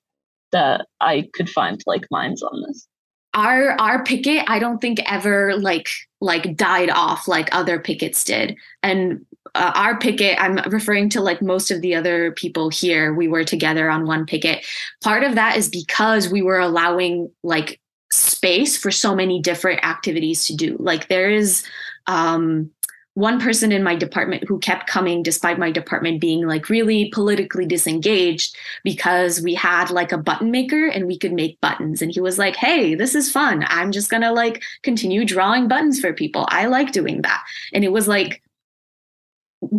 [0.51, 2.89] that I could find like minds on this
[3.35, 5.89] our our picket i don't think ever like
[6.21, 9.25] like died off like other pickets did and
[9.55, 13.45] uh, our picket i'm referring to like most of the other people here we were
[13.45, 14.67] together on one picket.
[15.03, 20.47] Part of that is because we were allowing like space for so many different activities
[20.47, 20.77] to do.
[20.79, 21.65] Like there is
[22.07, 22.71] um
[23.15, 27.67] one person in my department who kept coming despite my department being like really politically
[27.67, 32.01] disengaged because we had like a button maker and we could make buttons.
[32.01, 33.65] And he was like hey this is fun.
[33.69, 36.47] I'm just gonna like continue drawing buttons for people.
[36.49, 37.45] I like doing that.
[37.75, 38.42] And it was like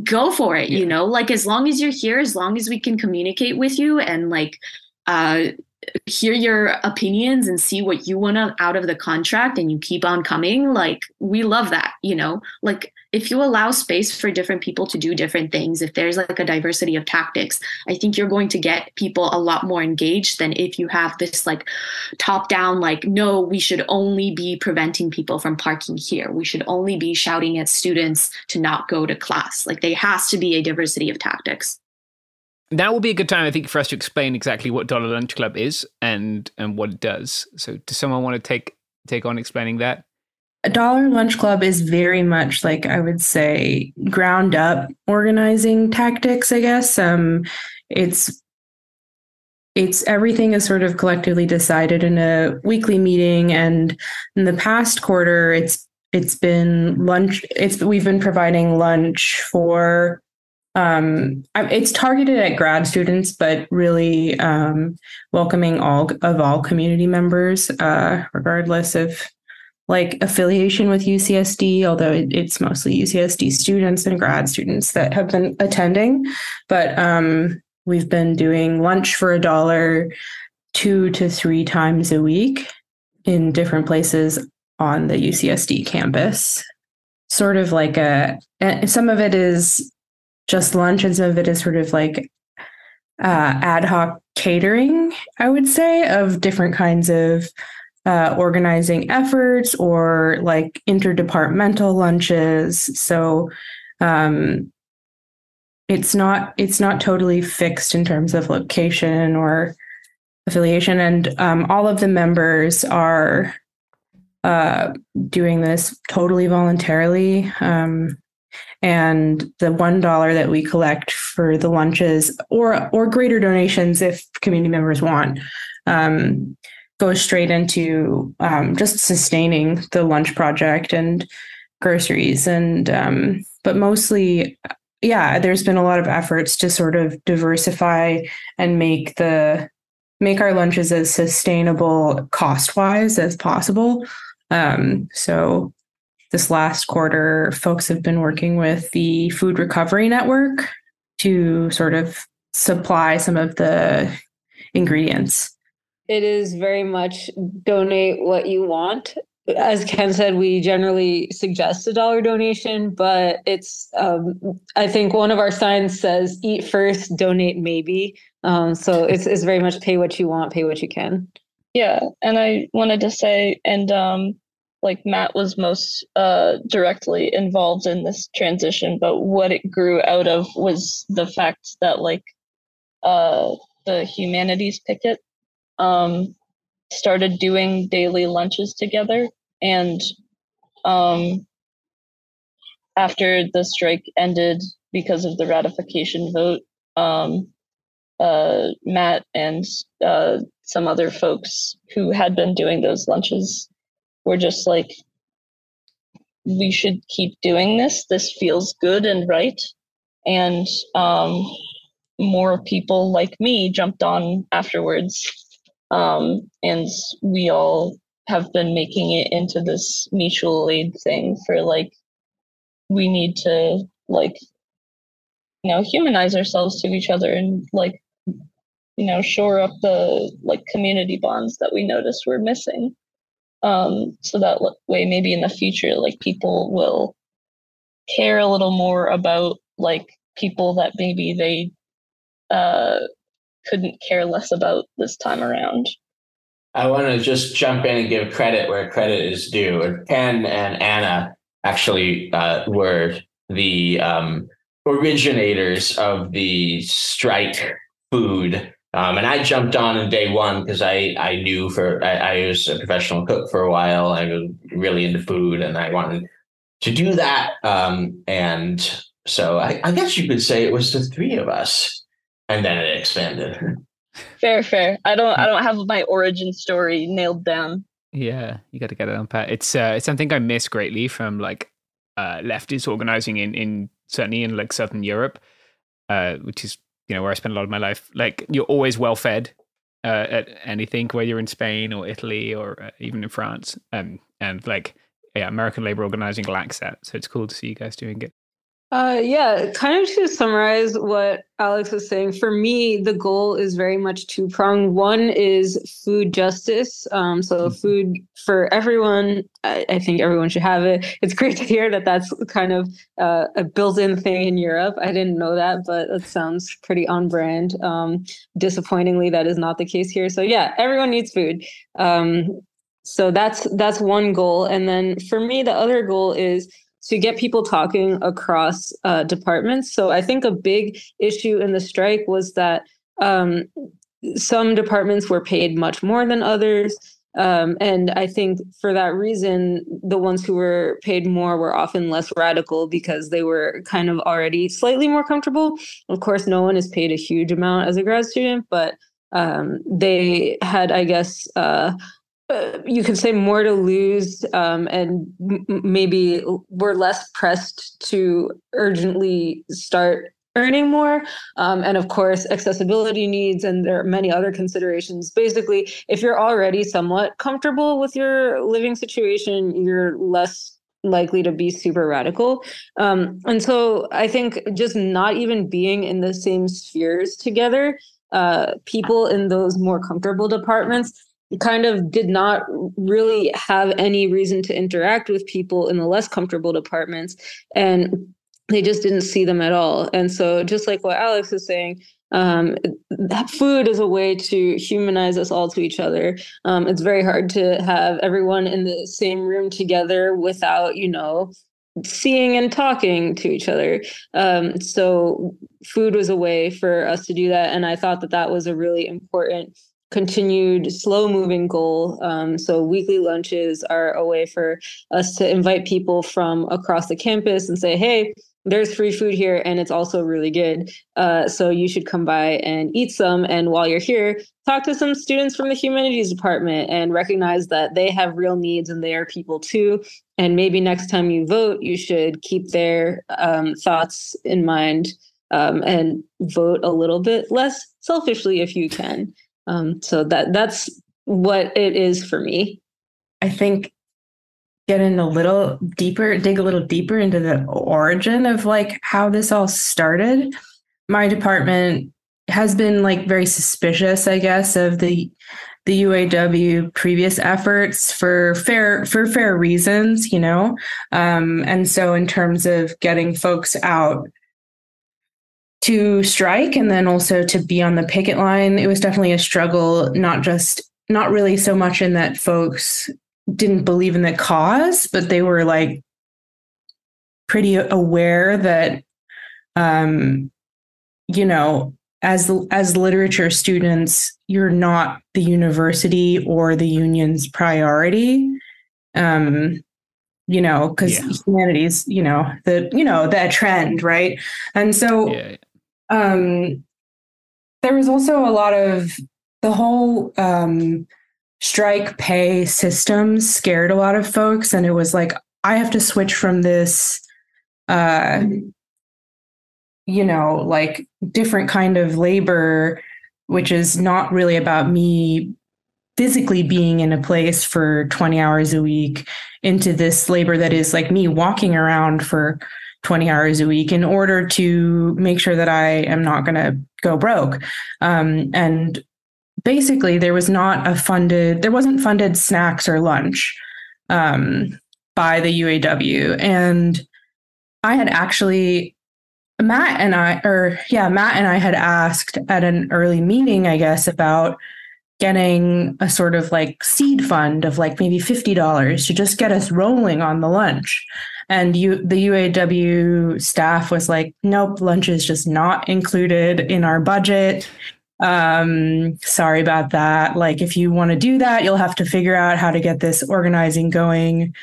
[0.04, 1.06] go for it you know?
[1.06, 4.30] Like as long as you're here as long as we can communicate with you and
[4.30, 4.60] like
[5.08, 5.48] uh
[6.06, 10.04] hear your opinions and see what you want out of the contract and you keep
[10.06, 12.42] on coming like we love that you know?
[12.62, 16.40] Like if you allow space for different people to do different things if there's like
[16.40, 20.40] a diversity of tactics i think you're going to get people a lot more engaged
[20.40, 21.70] than if you have this like
[22.18, 26.32] top down like no we should only be preventing people from parking here.
[26.32, 29.68] We should only be shouting at students to not go to class.
[29.68, 31.80] Like there has to be a diversity of tactics
[32.74, 35.08] now will be a good time, I think, for us to explain exactly what Dollar
[35.08, 37.48] Lunch Club is and and what it does.
[37.58, 38.76] So, does someone want to take
[39.08, 40.06] take on explaining that?
[40.64, 46.52] A Dollar Lunch Club is very much like I would say ground up organizing tactics.
[46.52, 47.44] I guess um,
[47.90, 48.42] it's
[49.76, 54.00] it's everything is sort of collectively decided in a weekly meeting, and
[54.36, 57.44] in the past quarter, it's it's been lunch.
[57.56, 60.23] It's we've been providing lunch for
[60.76, 64.96] um, it's targeted at grad students, but really um,
[65.32, 69.22] welcoming all of all community members, uh, regardless of
[69.88, 71.84] like affiliation with UCSD.
[71.84, 76.26] Although it, it's mostly UCSD students and grad students that have been attending,
[76.68, 80.12] but um, we've been doing lunch for a dollar
[80.74, 82.68] two to three times a week
[83.26, 84.48] in different places
[84.80, 86.64] on the UCSD campus.
[87.30, 88.40] Sort of like a,
[88.86, 89.93] some of it is
[90.48, 92.32] just lunch and some of it is sort of like
[93.22, 97.48] uh, ad hoc catering, I would say, of different kinds of
[98.06, 103.00] uh, organizing efforts or like interdepartmental lunches.
[103.00, 103.50] So
[104.02, 104.72] um,
[105.88, 109.76] it's not it's not totally fixed in terms of location or
[110.48, 113.54] affiliation, and um, all of the members are
[114.44, 114.92] uh,
[115.30, 117.52] doing this totally voluntarily.
[117.62, 118.18] Um,
[118.84, 124.30] and the one dollar that we collect for the lunches or or greater donations if
[124.42, 125.40] community members want
[125.88, 126.56] um,
[127.00, 131.28] goes straight into um, just sustaining the lunch project and
[131.82, 134.60] groceries and um, but mostly
[135.02, 138.22] yeah there's been a lot of efforts to sort of diversify
[138.58, 139.68] and make the
[140.20, 144.06] make our lunches as sustainable cost wise as possible.
[144.50, 145.74] Um, so
[146.34, 150.68] this last quarter, folks have been working with the Food Recovery Network
[151.20, 154.12] to sort of supply some of the
[154.74, 155.56] ingredients.
[156.08, 157.30] It is very much
[157.64, 159.14] donate what you want.
[159.56, 164.40] As Ken said, we generally suggest a dollar donation, but it's, um,
[164.76, 168.18] I think one of our signs says eat first, donate maybe.
[168.44, 171.28] Um, so it's, it's very much pay what you want, pay what you can.
[171.76, 172.00] Yeah.
[172.24, 174.36] And I wanted to say, and um,
[174.84, 180.28] like Matt was most uh, directly involved in this transition, but what it grew out
[180.28, 182.24] of was the fact that like
[183.02, 183.56] uh,
[183.86, 185.20] the humanities picket
[185.80, 186.36] um,
[186.92, 189.30] started doing daily lunches together,
[189.62, 190.02] and
[190.84, 191.48] um,
[192.98, 196.62] after the strike ended because of the ratification vote,
[196.98, 197.48] um,
[198.20, 199.64] uh, Matt and
[200.06, 203.70] uh, some other folks who had been doing those lunches
[204.26, 204.90] we're just like
[206.46, 208.06] we should keep doing this.
[208.10, 209.60] This feels good and right.
[210.26, 211.46] And um,
[212.20, 215.26] more people like me jumped on afterwards.
[215.92, 216.88] Um, and
[217.22, 221.94] we all have been making it into this mutual aid thing for like
[222.90, 224.38] we need to like
[225.64, 230.64] you know humanize ourselves to each other and like you know shore up the like
[230.68, 232.96] community bonds that we noticed were missing
[233.64, 237.16] um, so that way maybe in the future like people will
[238.16, 241.72] care a little more about like people that maybe they
[242.54, 243.00] uh,
[243.66, 245.88] couldn't care less about this time around.
[246.76, 250.00] I want to just jump in and give credit where credit is due.
[250.08, 253.20] Ken and anna actually uh, were
[253.50, 254.48] the um,
[254.86, 257.78] originators of the strike
[258.12, 262.16] food um, and I jumped on in day one because I, I knew for I,
[262.16, 264.08] I, was a professional cook for a while.
[264.08, 266.26] I was really into food and I wanted
[266.82, 267.54] to do that.
[267.64, 272.04] Um, and so I, I, guess you could say it was the three of us,
[272.50, 273.58] and then it expanded.
[274.40, 275.00] Fair, fair.
[275.06, 277.84] I don't I don't have my origin story nailed down.
[278.12, 279.50] Yeah, you got to get it unpacked.
[279.50, 281.72] It's uh, it's something I miss greatly from like
[282.16, 285.40] uh, leftists organizing in in certainly in like southern Europe,
[286.10, 288.10] uh, which is you know where I spend a lot of my life.
[288.14, 289.52] Like you're always well fed
[290.04, 294.20] uh, at anything, whether you're in Spain or Italy or uh, even in France, um,
[294.40, 294.96] and like
[295.36, 297.00] yeah, American labor organizing lacks that.
[297.04, 298.34] So it's cool to see you guys doing it.
[298.94, 303.74] Uh, yeah, kind of to summarize what Alex was saying, for me, the goal is
[303.74, 304.94] very much two pronged.
[304.94, 307.08] One is food justice.
[307.12, 307.74] Um, so, Mm-hmm.
[307.74, 309.46] food for everyone.
[309.64, 311.04] I, I think everyone should have it.
[311.24, 314.96] It's great to hear that that's kind of uh, a built in thing in Europe.
[315.02, 317.74] I didn't know that, but it sounds pretty on brand.
[317.84, 318.24] Um,
[318.60, 320.30] disappointingly, that is not the case here.
[320.30, 321.64] So, yeah, everyone needs food.
[321.98, 322.62] Um,
[323.04, 326.72] so that's that's one goal and then for me the other goal is
[327.08, 329.94] to get people talking across uh, departments.
[329.94, 332.84] So i think a big issue in the strike was that
[333.22, 333.66] um,
[334.36, 336.96] some departments were paid much more than others.
[337.36, 342.12] Um, and i think for that reason the ones who were paid more were often
[342.12, 345.78] less radical because they were kind of already slightly more comfortable.
[346.10, 348.96] Of course no one is paid a huge amount as a grad student but
[349.32, 351.94] um, they had i guess uh,
[352.86, 359.64] you could say more to lose um, and m- maybe we're less pressed to urgently
[359.70, 361.24] start earning more
[361.58, 365.32] um, and of course accessibility needs and there are many other considerations.
[365.32, 371.70] Basically if you're already somewhat comfortable with your living situation you're less likely to be
[371.70, 372.64] super radical.
[373.00, 377.98] Um, and so i think just not even being in the same spheres together
[378.32, 381.24] uh, people in those more comfortable departments
[381.60, 382.64] kind of did not
[382.98, 387.36] really have any reason to interact with people in the less comfortable departments
[387.76, 388.34] and
[388.70, 390.10] they just didn't see them at all.
[390.14, 392.02] And so just like what alex is saying
[392.32, 392.76] um,
[393.48, 396.36] food is a way to humanize us all to each other.
[396.66, 401.52] Um, it's very hard to have everyone in the same room together without you know
[402.04, 404.02] seeing and talking to each other.
[404.34, 408.30] Um, so food was a way for us to do that and i thought that
[408.30, 409.78] that was a really important
[410.14, 412.20] continued slow moving goal.
[412.22, 414.80] Um, so weekly lunches are a way for
[415.12, 418.32] us to invite people from across the campus and say, hey,
[418.64, 420.90] there's free food here and it's also really good.
[421.16, 423.44] Uh, so you should come by and eat some.
[423.44, 427.96] And while you're here, talk to some students from the humanities department and recognize that
[427.96, 430.02] they have real needs and they are people too.
[430.38, 435.08] And maybe next time you vote, you should keep their um, thoughts in mind
[435.50, 439.34] um, and vote a little bit less selfishly if you can.
[439.68, 440.90] Um, so that that's
[441.26, 442.82] what it is for me.
[443.42, 443.92] I think
[444.88, 449.52] getting a little deeper, dig a little deeper into the origin of like how this
[449.52, 450.54] all started.
[451.08, 452.14] My department
[452.50, 455.32] has been like very suspicious, I guess, of the
[455.86, 460.78] the UAW previous efforts for fair for fair reasons, you know.
[461.12, 464.30] Um, and so in terms of getting folks out
[465.84, 469.40] to strike and then also to be on the picket line it was definitely a
[469.40, 473.10] struggle not just not really so much in that folks
[473.54, 476.02] didn't believe in the cause but they were like
[477.48, 479.04] pretty aware that
[479.76, 480.50] um
[481.28, 488.50] you know as as literature students you're not the university or the union's priority
[489.16, 489.84] um
[490.48, 491.30] you know because Yeah.
[491.46, 494.40] humanities you know the you know that trend right
[494.74, 495.58] and so Yeah.
[496.14, 496.84] Um
[497.82, 499.12] there was also a lot of
[499.62, 501.08] the whole um
[501.60, 505.34] strike pay system scared a lot of folks and it was like
[505.64, 507.22] i have to switch from this
[507.88, 508.44] uh
[510.06, 513.02] you know like different kind of labor
[513.48, 515.54] which is not really about me
[516.16, 519.28] physically being in a place for 20 hours a week
[519.64, 522.60] into this labor that is like me walking around for
[523.04, 526.78] 20 hours a week in order to make sure that I am not going to
[527.02, 527.62] go broke.
[528.02, 529.04] Um, and
[529.64, 533.56] basically, there was not a funded, there wasn't funded snacks or lunch
[534.10, 534.80] um,
[535.16, 536.38] by the UAW.
[536.40, 537.06] And
[537.84, 538.96] I had actually,
[539.62, 543.78] Matt and I, or yeah, Matt and I had asked at an early meeting, I
[543.78, 544.58] guess, about
[545.20, 549.72] getting a sort of like seed fund of like maybe $50 to just get us
[549.72, 551.06] rolling on the lunch.
[551.54, 557.00] And you, the UAW staff was like, nope, lunch is just not included in our
[557.00, 557.70] budget.
[558.20, 560.36] Um, sorry about that.
[560.36, 563.02] Like, if you want to do that, you'll have to figure out how to get
[563.02, 564.56] this organizing going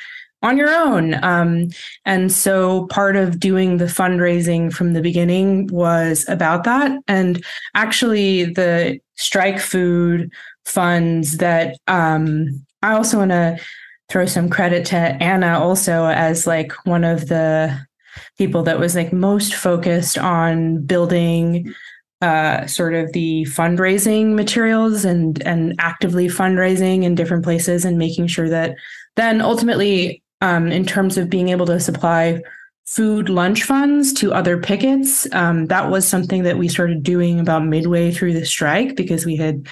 [0.42, 1.22] on your own.
[1.22, 1.68] Um,
[2.06, 6.90] and so part of doing the fundraising from the beginning was about that.
[7.06, 7.44] And
[7.76, 10.32] actually, the strike food
[10.64, 13.60] funds that um, I also want to
[14.10, 17.78] throw some credit to Anna also as like one of the
[18.36, 21.72] people that was like most focused on building
[22.20, 28.26] uh, sort of the fundraising materials and and actively fundraising in different places and making
[28.26, 28.74] sure that
[29.16, 32.42] then ultimately um, in terms of being able to supply
[32.84, 37.64] food lunch funds to other pickets um, that was something that we started doing about
[37.64, 39.66] midway through the strike because we had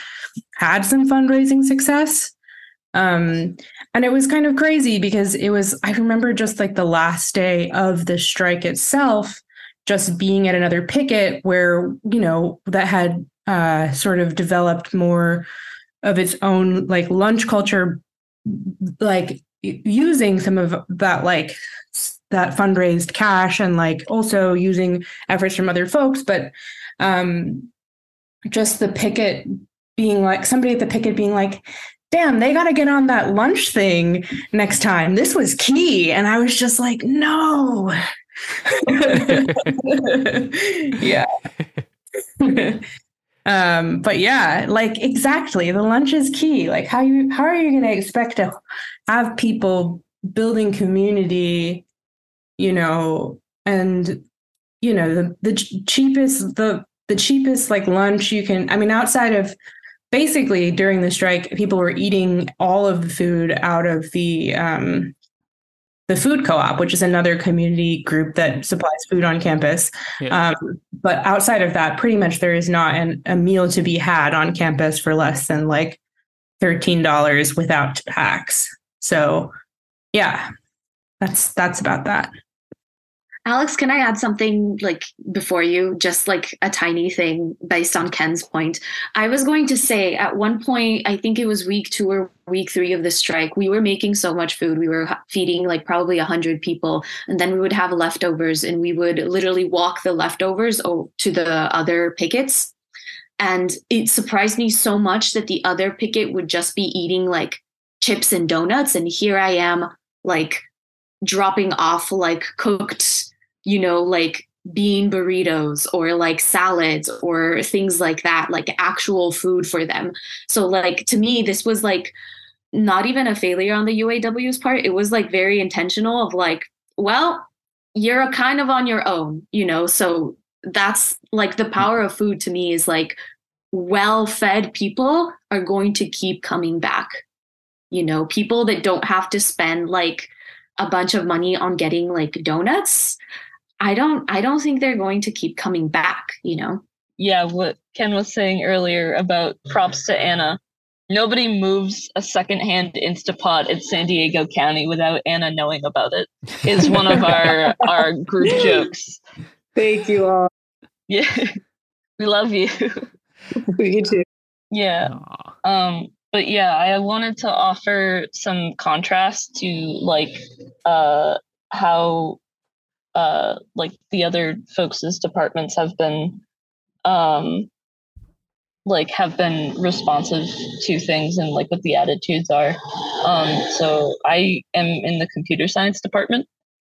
[0.54, 2.32] had some fundraising success.
[2.94, 3.56] Um,
[3.98, 7.34] and it was kind of crazy because it was i remember just like the last
[7.34, 9.42] day of the strike itself
[9.86, 15.46] just being at another picket where you know that had uh, sort of developed more
[16.04, 18.00] of its own like lunch culture
[19.00, 21.56] like using some of that like
[22.30, 26.22] that fundraised cash and like also using efforts from other folks.
[26.22, 26.52] But
[27.00, 27.72] um
[28.48, 29.48] just the picket
[29.96, 31.66] being like somebody at the picket being like
[32.10, 36.26] damn they got to get on that lunch thing next time this was key and
[36.26, 37.92] i was just like no
[41.00, 41.26] yeah.
[43.46, 46.68] um, but yeah, like exactly, the lunch is key.
[46.70, 48.52] Like how you how are you going to expect to
[49.06, 51.84] have people building community,
[52.56, 54.24] you know, and
[54.80, 58.68] you know the the cheapest the the cheapest like lunch you can.
[58.70, 59.54] I mean, outside of
[60.10, 65.14] basically during the strike, people were eating all of the food out of the um,
[66.08, 69.90] the food co-op which is another community group that supplies food on campus.
[70.20, 70.48] Yeah.
[70.48, 73.98] um, but outside of that pretty much there is not an, a meal to be
[73.98, 76.00] had on campus for less than like
[76.62, 78.68] $13 without tax.
[79.00, 79.52] So
[80.12, 80.50] yeah
[81.20, 82.30] that's that's about that
[83.48, 88.10] Alex, can I add something like before you, just like a tiny thing based on
[88.10, 88.78] Ken's point?
[89.14, 92.30] I was going to say at one point, I think it was week two or
[92.46, 94.76] week three of the strike, we were making so much food.
[94.76, 97.02] We were feeding like probably 100 people.
[97.26, 101.74] And then we would have leftovers and we would literally walk the leftovers to the
[101.74, 102.74] other pickets.
[103.38, 107.62] And it surprised me so much that the other picket would just be eating like
[108.02, 108.94] chips and donuts.
[108.94, 109.88] And here I am,
[110.22, 110.60] like
[111.24, 113.27] dropping off like cooked
[113.68, 119.66] you know, like bean burritos or like salads or things like that, like actual food
[119.66, 120.12] for them.
[120.48, 122.14] So, like, to me, this was like
[122.72, 124.86] not even a failure on the UAW's part.
[124.86, 126.64] It was like very intentional of like,
[126.96, 127.46] well,
[127.92, 129.86] you're a kind of on your own, you know?
[129.86, 131.72] So, that's like the mm.
[131.72, 133.18] power of food to me is like
[133.70, 137.08] well fed people are going to keep coming back.
[137.90, 140.30] You know, people that don't have to spend like
[140.78, 143.18] a bunch of money on getting like donuts
[143.80, 146.80] I don't I don't think they're going to keep coming back, you know.
[147.16, 150.58] Yeah, what Ken was saying earlier about props to Anna.
[151.10, 156.28] Nobody moves a secondhand Instapot in San Diego County without Anna knowing about it.
[156.66, 159.20] Is one of our our group jokes.
[159.74, 160.48] Thank you all.
[161.08, 161.30] Yeah.
[162.18, 162.68] We love you.
[163.78, 164.22] you too.
[164.70, 165.08] Yeah.
[165.64, 170.36] Um but yeah, I wanted to offer some contrast to like
[170.84, 171.38] uh
[171.70, 172.38] how
[173.18, 176.40] uh, like the other folks' departments have been
[177.04, 177.68] um,
[178.86, 180.46] like have been responsive
[180.82, 182.76] to things and like what the attitudes are.
[183.24, 186.46] Um, so I am in the computer science department.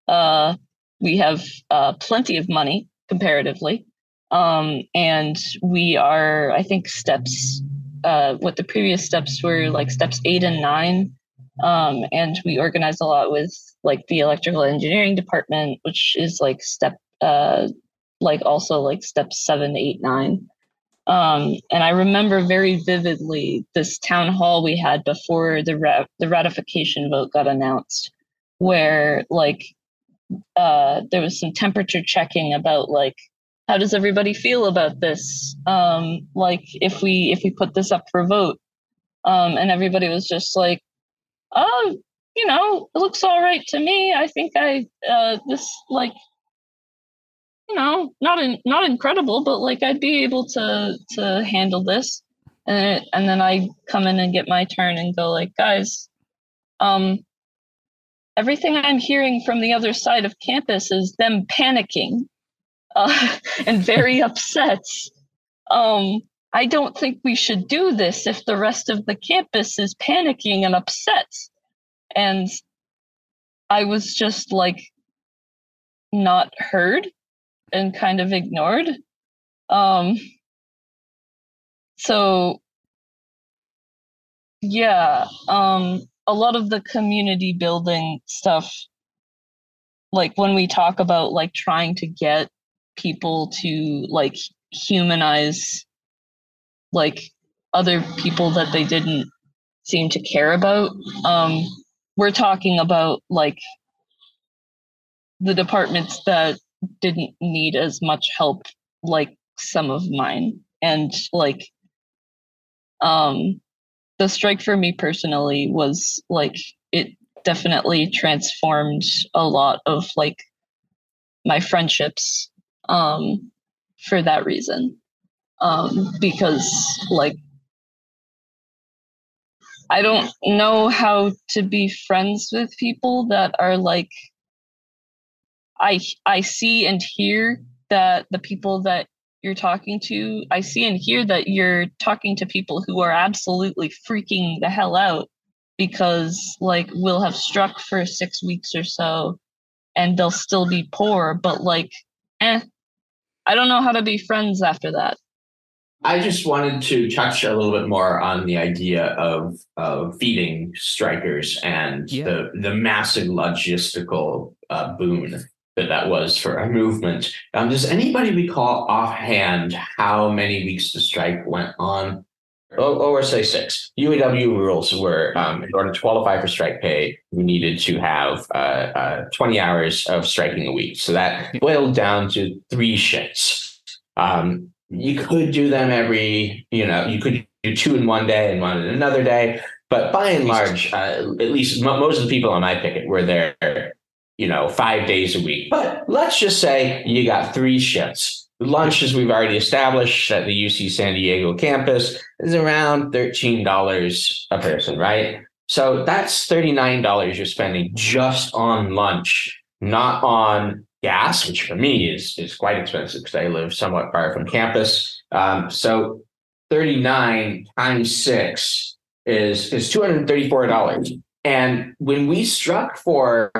[0.08, 0.56] Uh,
[1.00, 3.86] we have uh, plenty of money comparatively,
[4.32, 7.62] um, and we are I think steps.
[8.02, 11.12] Uh, what the previous steps were like steps eight and nine
[11.62, 13.52] um, and we organize a lot with
[13.86, 17.68] like the electrical engineering department, which is like step, uh,
[18.20, 20.46] like also like step seven, eight, nine.
[21.06, 26.28] Um, and I remember very vividly this town hall we had before the ra- the
[26.28, 28.10] ratification vote got announced,
[28.58, 29.64] where like
[30.56, 33.14] uh, there was some temperature checking about like
[33.68, 35.56] how does everybody feel about this?
[35.66, 38.58] Um, like if we if we put this up for vote,
[39.24, 40.82] um, and everybody was just like,
[41.54, 41.98] oh,
[42.36, 44.14] you know, it looks all right to me.
[44.14, 46.12] I think I uh, this like
[47.68, 52.22] you know not in, not incredible, but like I'd be able to to handle this.
[52.68, 56.08] And it, and then I come in and get my turn and go like, guys,
[56.80, 57.20] um,
[58.36, 62.26] everything I'm hearing from the other side of campus is them panicking
[62.96, 64.82] uh, and very upset.
[65.70, 66.20] Um,
[66.52, 70.64] I don't think we should do this if the rest of the campus is panicking
[70.64, 71.26] and upset.
[72.16, 72.48] And
[73.70, 74.80] I was just like
[76.12, 77.08] not heard
[77.72, 78.88] and kind of ignored.
[79.68, 80.16] Um,
[81.96, 82.60] so
[84.62, 88.72] yeah, um, a lot of the community building stuff
[90.12, 92.48] like when we talk about like trying to get
[92.96, 94.36] people to like
[94.72, 95.84] humanize
[96.92, 97.20] like
[97.74, 99.28] other people that they didn't
[99.82, 100.90] seem to care about
[101.24, 101.64] um
[102.16, 103.58] we're talking about like
[105.40, 106.58] the departments that
[107.00, 108.62] didn't need as much help
[109.02, 110.60] like some of mine.
[110.82, 111.68] And like
[113.00, 113.60] um
[114.18, 116.56] the strike for me personally was like
[116.92, 117.08] it
[117.44, 119.02] definitely transformed
[119.34, 120.36] a lot of like
[121.44, 122.50] my friendships
[122.88, 123.50] um
[124.08, 124.96] for that reason.
[125.60, 127.36] Um because like
[129.88, 134.10] I don't know how to be friends with people that are like
[135.80, 139.06] I I see and hear that the people that
[139.42, 143.92] you're talking to, I see and hear that you're talking to people who are absolutely
[144.08, 145.28] freaking the hell out
[145.78, 149.38] because like we'll have struck for 6 weeks or so
[149.94, 151.90] and they'll still be poor, but like
[152.40, 152.60] eh
[153.46, 155.18] I don't know how to be friends after that.
[156.06, 160.72] I just wanted to touch a little bit more on the idea of of feeding
[160.76, 165.44] strikers and the the massive logistical uh, boon
[165.74, 167.34] that that was for our movement.
[167.54, 172.24] Um, does anybody recall offhand how many weeks the strike went on?
[172.78, 173.90] Oh, or say six.
[173.98, 178.46] UAW rules were um, in order to qualify for strike pay, we needed to have
[178.54, 180.98] uh, uh, 20 hours of striking a week.
[180.98, 183.80] So that boiled down to three shifts.
[184.16, 188.52] Um, you could do them every, you know, you could do two in one day
[188.52, 189.60] and one in another day.
[189.88, 193.06] But by and large, uh, at least mo- most of the people on my picket
[193.06, 193.94] were there,
[194.36, 195.70] you know, five days a week.
[195.70, 198.48] But let's just say you got three shifts.
[198.58, 204.58] Lunch, as we've already established at the UC San Diego campus, is around $13 a
[204.58, 205.40] person, right?
[205.68, 212.36] So that's $39 you're spending just on lunch, not on gas, which for me is
[212.36, 215.22] is quite expensive because I live somewhat far from campus.
[215.30, 216.22] Um, so
[216.70, 221.22] 39 times six is is $234.
[221.44, 223.52] And when we struck for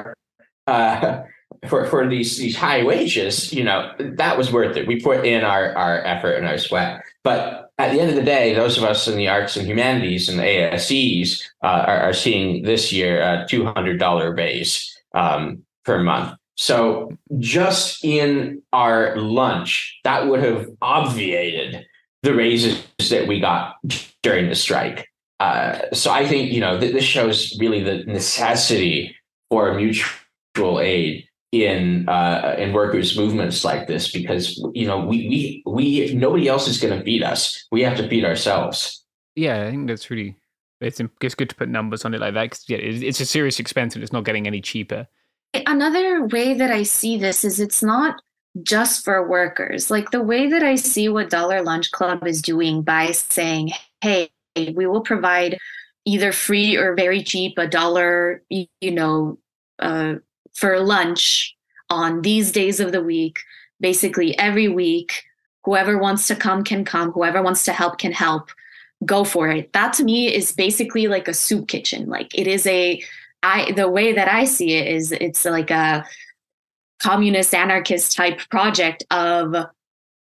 [0.67, 1.23] uh,
[1.69, 4.89] for for these these high wages, you know, that was worth it.
[4.89, 7.03] We put in our our effort and our sweat.
[7.23, 10.29] But at the end of the day, those of us in the arts and humanities
[10.29, 15.63] and the ASCs uh, are, are seeing this year a two hundred dollar base um,
[15.85, 16.37] per month.
[16.57, 21.87] So just in our lunch, that would have obviated
[22.23, 23.77] the raises that we got
[24.23, 25.09] during the strike.
[25.39, 29.15] Uh, so I think you know th- this shows really the necessity
[29.51, 35.63] for mutual aid in uh, in workers movements like this because you know we we
[35.67, 37.67] we nobody else is going to feed us.
[37.71, 39.05] We have to feed ourselves.
[39.35, 40.37] Yeah, I think that's really
[40.81, 43.61] it's it's good to put numbers on it like that because yeah, it's a serious
[43.61, 45.07] expense and it's not getting any cheaper.
[45.55, 48.21] Another way that I see this is it's not
[48.63, 49.91] just for workers.
[49.91, 54.31] Like the way that I see what Dollar Lunch Club is doing by saying, hey,
[54.57, 55.59] we will provide
[56.05, 59.39] either free or very cheap a dollar, you know,
[59.79, 60.15] uh,
[60.55, 61.55] for lunch
[61.91, 63.39] on these days of the week,
[63.81, 65.25] basically every week.
[65.65, 68.51] Whoever wants to come can come, whoever wants to help can help.
[69.05, 69.73] Go for it.
[69.73, 72.09] That to me is basically like a soup kitchen.
[72.09, 73.03] Like it is a
[73.47, 76.05] I the way that I see it is it's like a
[76.99, 79.55] communist anarchist type project of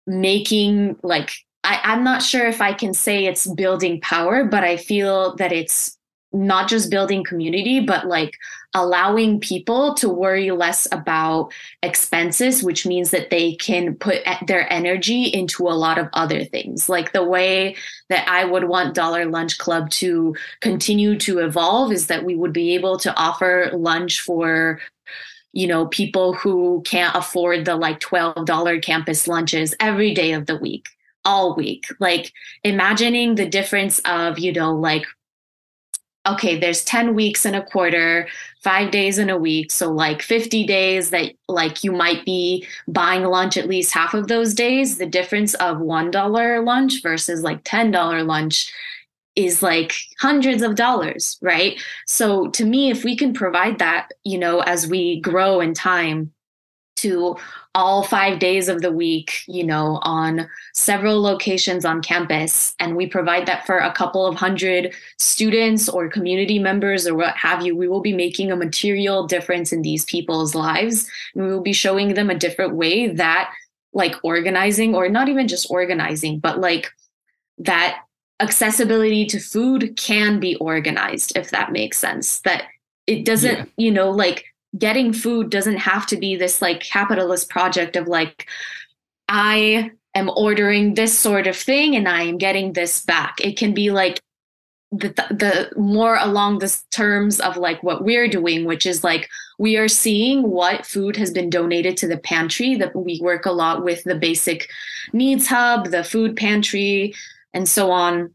[0.06, 1.32] making like
[1.64, 5.50] I, I'm not sure if I can say it's building power, but I feel that
[5.52, 5.98] it's
[6.32, 8.36] not just building community, but like
[8.74, 15.24] allowing people to worry less about expenses, which means that they can put their energy
[15.24, 16.88] into a lot of other things.
[16.88, 17.76] Like the way
[18.10, 22.52] that I would want Dollar Lunch Club to continue to evolve is that we would
[22.52, 24.80] be able to offer lunch for
[25.52, 30.56] you know people who can't afford the like $12 campus lunches every day of the
[30.56, 30.86] week
[31.24, 32.32] all week like
[32.62, 35.06] imagining the difference of you know like
[36.26, 38.28] okay, there's 10 weeks in a quarter,
[38.62, 39.70] five days in a week.
[39.70, 44.28] So, like 50 days that, like, you might be buying lunch at least half of
[44.28, 44.98] those days.
[44.98, 48.72] The difference of $1 lunch versus like $10 lunch
[49.36, 51.80] is like hundreds of dollars, right?
[52.06, 56.32] So, to me, if we can provide that, you know, as we grow in time,
[56.96, 57.36] to
[57.74, 62.74] all five days of the week, you know, on several locations on campus.
[62.80, 67.36] And we provide that for a couple of hundred students or community members or what
[67.36, 67.76] have you.
[67.76, 71.06] We will be making a material difference in these people's lives.
[71.34, 73.52] And we will be showing them a different way that,
[73.92, 76.90] like, organizing, or not even just organizing, but like
[77.58, 78.00] that
[78.40, 82.64] accessibility to food can be organized if that makes sense that
[83.06, 83.64] it doesn't Yeah.
[83.78, 84.44] you know like
[84.78, 88.48] getting food doesn't have to be this like capitalist project of like
[89.28, 93.36] i am ordering this sort of thing and i am getting this back.
[93.40, 94.20] It can be like
[94.92, 99.28] the the more along the terms of like what we're doing which is like
[99.58, 103.52] we are seeing what food has been donated to the pantry that we work a
[103.52, 104.70] lot with the basic
[105.12, 107.12] needs hub the food pantry
[107.52, 108.32] and so on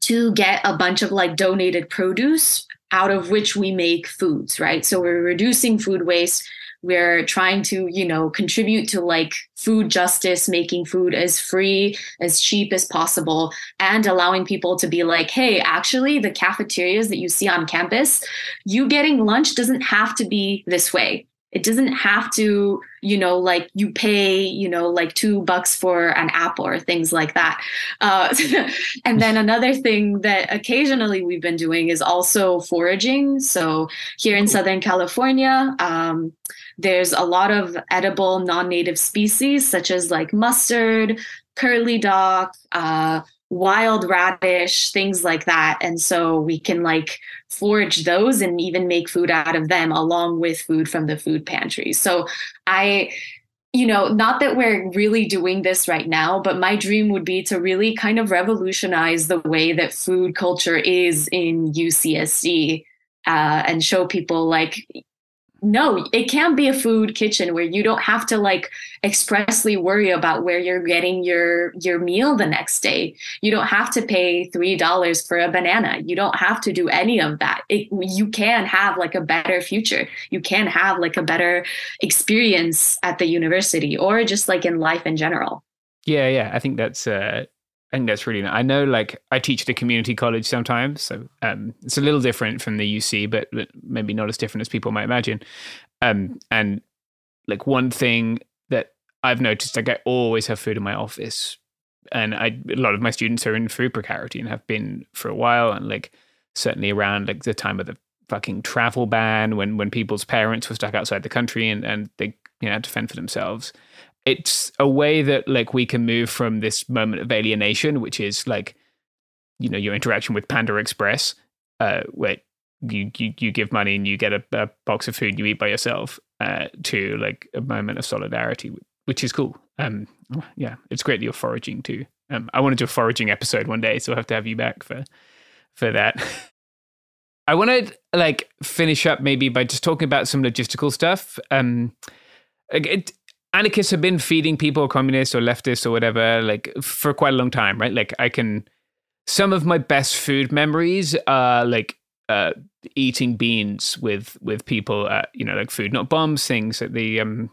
[0.00, 4.84] to get a bunch of like donated produce out of which we make foods right?
[4.84, 6.48] So we're reducing food waste.
[6.82, 12.40] We're trying to you know contribute to like food justice making food as free as
[12.40, 17.28] cheap as possible and allowing people to be like hey actually the cafeterias that you
[17.28, 18.22] see on campus
[18.64, 23.38] you getting lunch doesn't have to be this way it doesn't have to you know
[23.38, 27.62] like you pay you know like two bucks for an apple or things like that.
[28.00, 28.34] Uh,
[29.04, 33.40] and then another thing that occasionally we've been doing is also foraging.
[33.40, 36.32] So here in southern california um,
[36.78, 41.18] there's a lot of edible non-native species such as like mustard
[41.54, 45.78] curly dock uh, wild radish things like that.
[45.80, 50.40] And so we can like forage those and even make food out of them along
[50.40, 51.92] with food from the food pantry.
[51.92, 52.26] So
[52.66, 53.10] i
[53.72, 57.42] you know not that we're really doing this right now but my dream would be
[57.42, 62.84] to really kind of revolutionize the way that food culture is in ucsd
[63.26, 64.86] uh, and show people like
[65.66, 68.70] no it can't be a food kitchen where you don't have to like
[69.02, 73.14] expressly worry about where you're getting your your meal the next day.
[73.40, 76.02] You don't have to pay three dollars for a banana.
[76.04, 77.62] You don't have to do any of that.
[77.68, 80.08] It, you can have like a better future.
[80.30, 81.64] You can have like a better
[82.00, 85.64] experience at the university or just like in life in general.
[86.04, 86.50] Yeah, yeah.
[86.52, 87.46] I think that's uh
[87.92, 88.52] I think that's really nice.
[88.52, 92.20] I know like I teach at a community college sometimes, so um it's a little
[92.20, 93.48] different from the UC, but,
[93.82, 95.40] maybe not as different as people might imagine.
[96.02, 96.80] Um and
[97.46, 98.40] like one thing
[98.70, 98.92] that
[99.22, 101.58] I've noticed like I always have food in my office.
[102.12, 105.28] And I a lot of my students are in food precarity and have been for
[105.28, 106.12] a while and like
[106.54, 107.96] certainly around like the time of the
[108.28, 112.34] fucking travel ban when when people's parents were stuck outside the country and, and they
[112.60, 113.72] you know had to fend for themselves
[114.26, 118.46] it's a way that like we can move from this moment of alienation which is
[118.46, 118.74] like
[119.58, 121.34] you know your interaction with panda express
[121.80, 122.36] uh where
[122.82, 125.58] you you, you give money and you get a, a box of food you eat
[125.58, 128.70] by yourself uh to like a moment of solidarity
[129.06, 129.56] which is cool.
[129.78, 130.06] Um
[130.56, 132.04] yeah it's great that you're foraging too.
[132.28, 134.46] Um i want to do a foraging episode one day so i'll have to have
[134.46, 135.04] you back for
[135.74, 136.22] for that.
[137.48, 141.38] I want to like finish up maybe by just talking about some logistical stuff.
[141.52, 141.92] Um,
[142.70, 143.12] it,
[143.56, 147.50] anarchists have been feeding people, communists or leftists or whatever, like for quite a long
[147.50, 147.92] time, right?
[147.92, 148.68] Like I can,
[149.26, 151.96] some of my best food memories are like
[152.28, 152.52] uh,
[152.94, 157.20] eating beans with with people at you know like food not bombs things at the
[157.20, 157.50] um.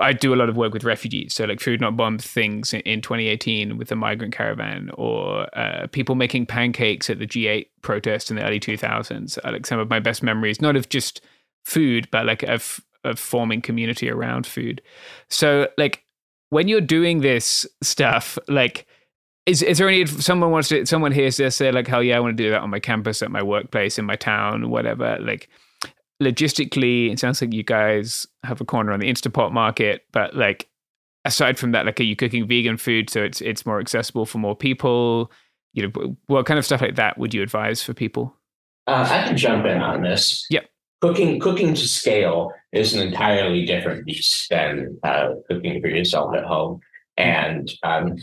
[0.00, 2.80] I do a lot of work with refugees, so like food not bombs things in,
[2.80, 8.30] in 2018 with the migrant caravan, or uh, people making pancakes at the G8 protest
[8.30, 9.38] in the early 2000s.
[9.44, 11.20] Are like some of my best memories, not of just
[11.66, 14.82] food, but like of of forming community around food.
[15.28, 16.04] So like
[16.50, 18.86] when you're doing this stuff, like
[19.46, 22.16] is is there any if someone wants to someone hears this, they're like, hell yeah,
[22.16, 25.18] I want to do that on my campus, at my workplace, in my town, whatever.
[25.20, 25.48] Like
[26.22, 30.68] logistically, it sounds like you guys have a corner on the Instapot market, but like
[31.24, 34.38] aside from that, like are you cooking vegan food so it's it's more accessible for
[34.38, 35.30] more people?
[35.72, 38.34] You know, what kind of stuff like that would you advise for people?
[38.86, 40.46] Uh, I can jump in on this.
[40.50, 40.68] Yep.
[41.00, 46.44] Cooking cooking to scale is an entirely different beast than uh, cooking for yourself at
[46.44, 46.80] home.
[47.16, 48.16] And um,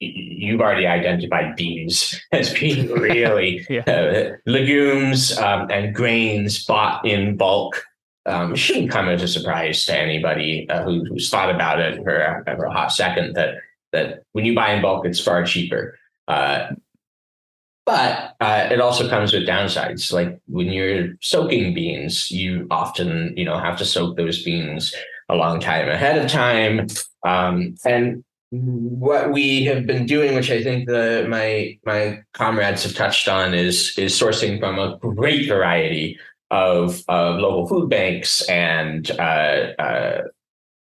[0.00, 7.82] you've already identified beans as being really uh, legumes um, and grains bought in bulk.
[8.24, 12.44] Um, shouldn't come as a surprise to anybody uh, who, who's thought about it for,
[12.44, 13.56] for a hot second that
[13.92, 15.98] that when you buy in bulk, it's far cheaper.
[16.28, 16.68] Uh,
[17.84, 20.12] but uh, it also comes with downsides.
[20.12, 24.94] Like when you're soaking beans, you often, you know, have to soak those beans
[25.28, 26.86] a long time ahead of time.
[27.26, 32.94] Um, and what we have been doing, which I think the my my comrades have
[32.94, 36.18] touched on, is is sourcing from a great variety
[36.50, 40.22] of of local food banks and uh, uh,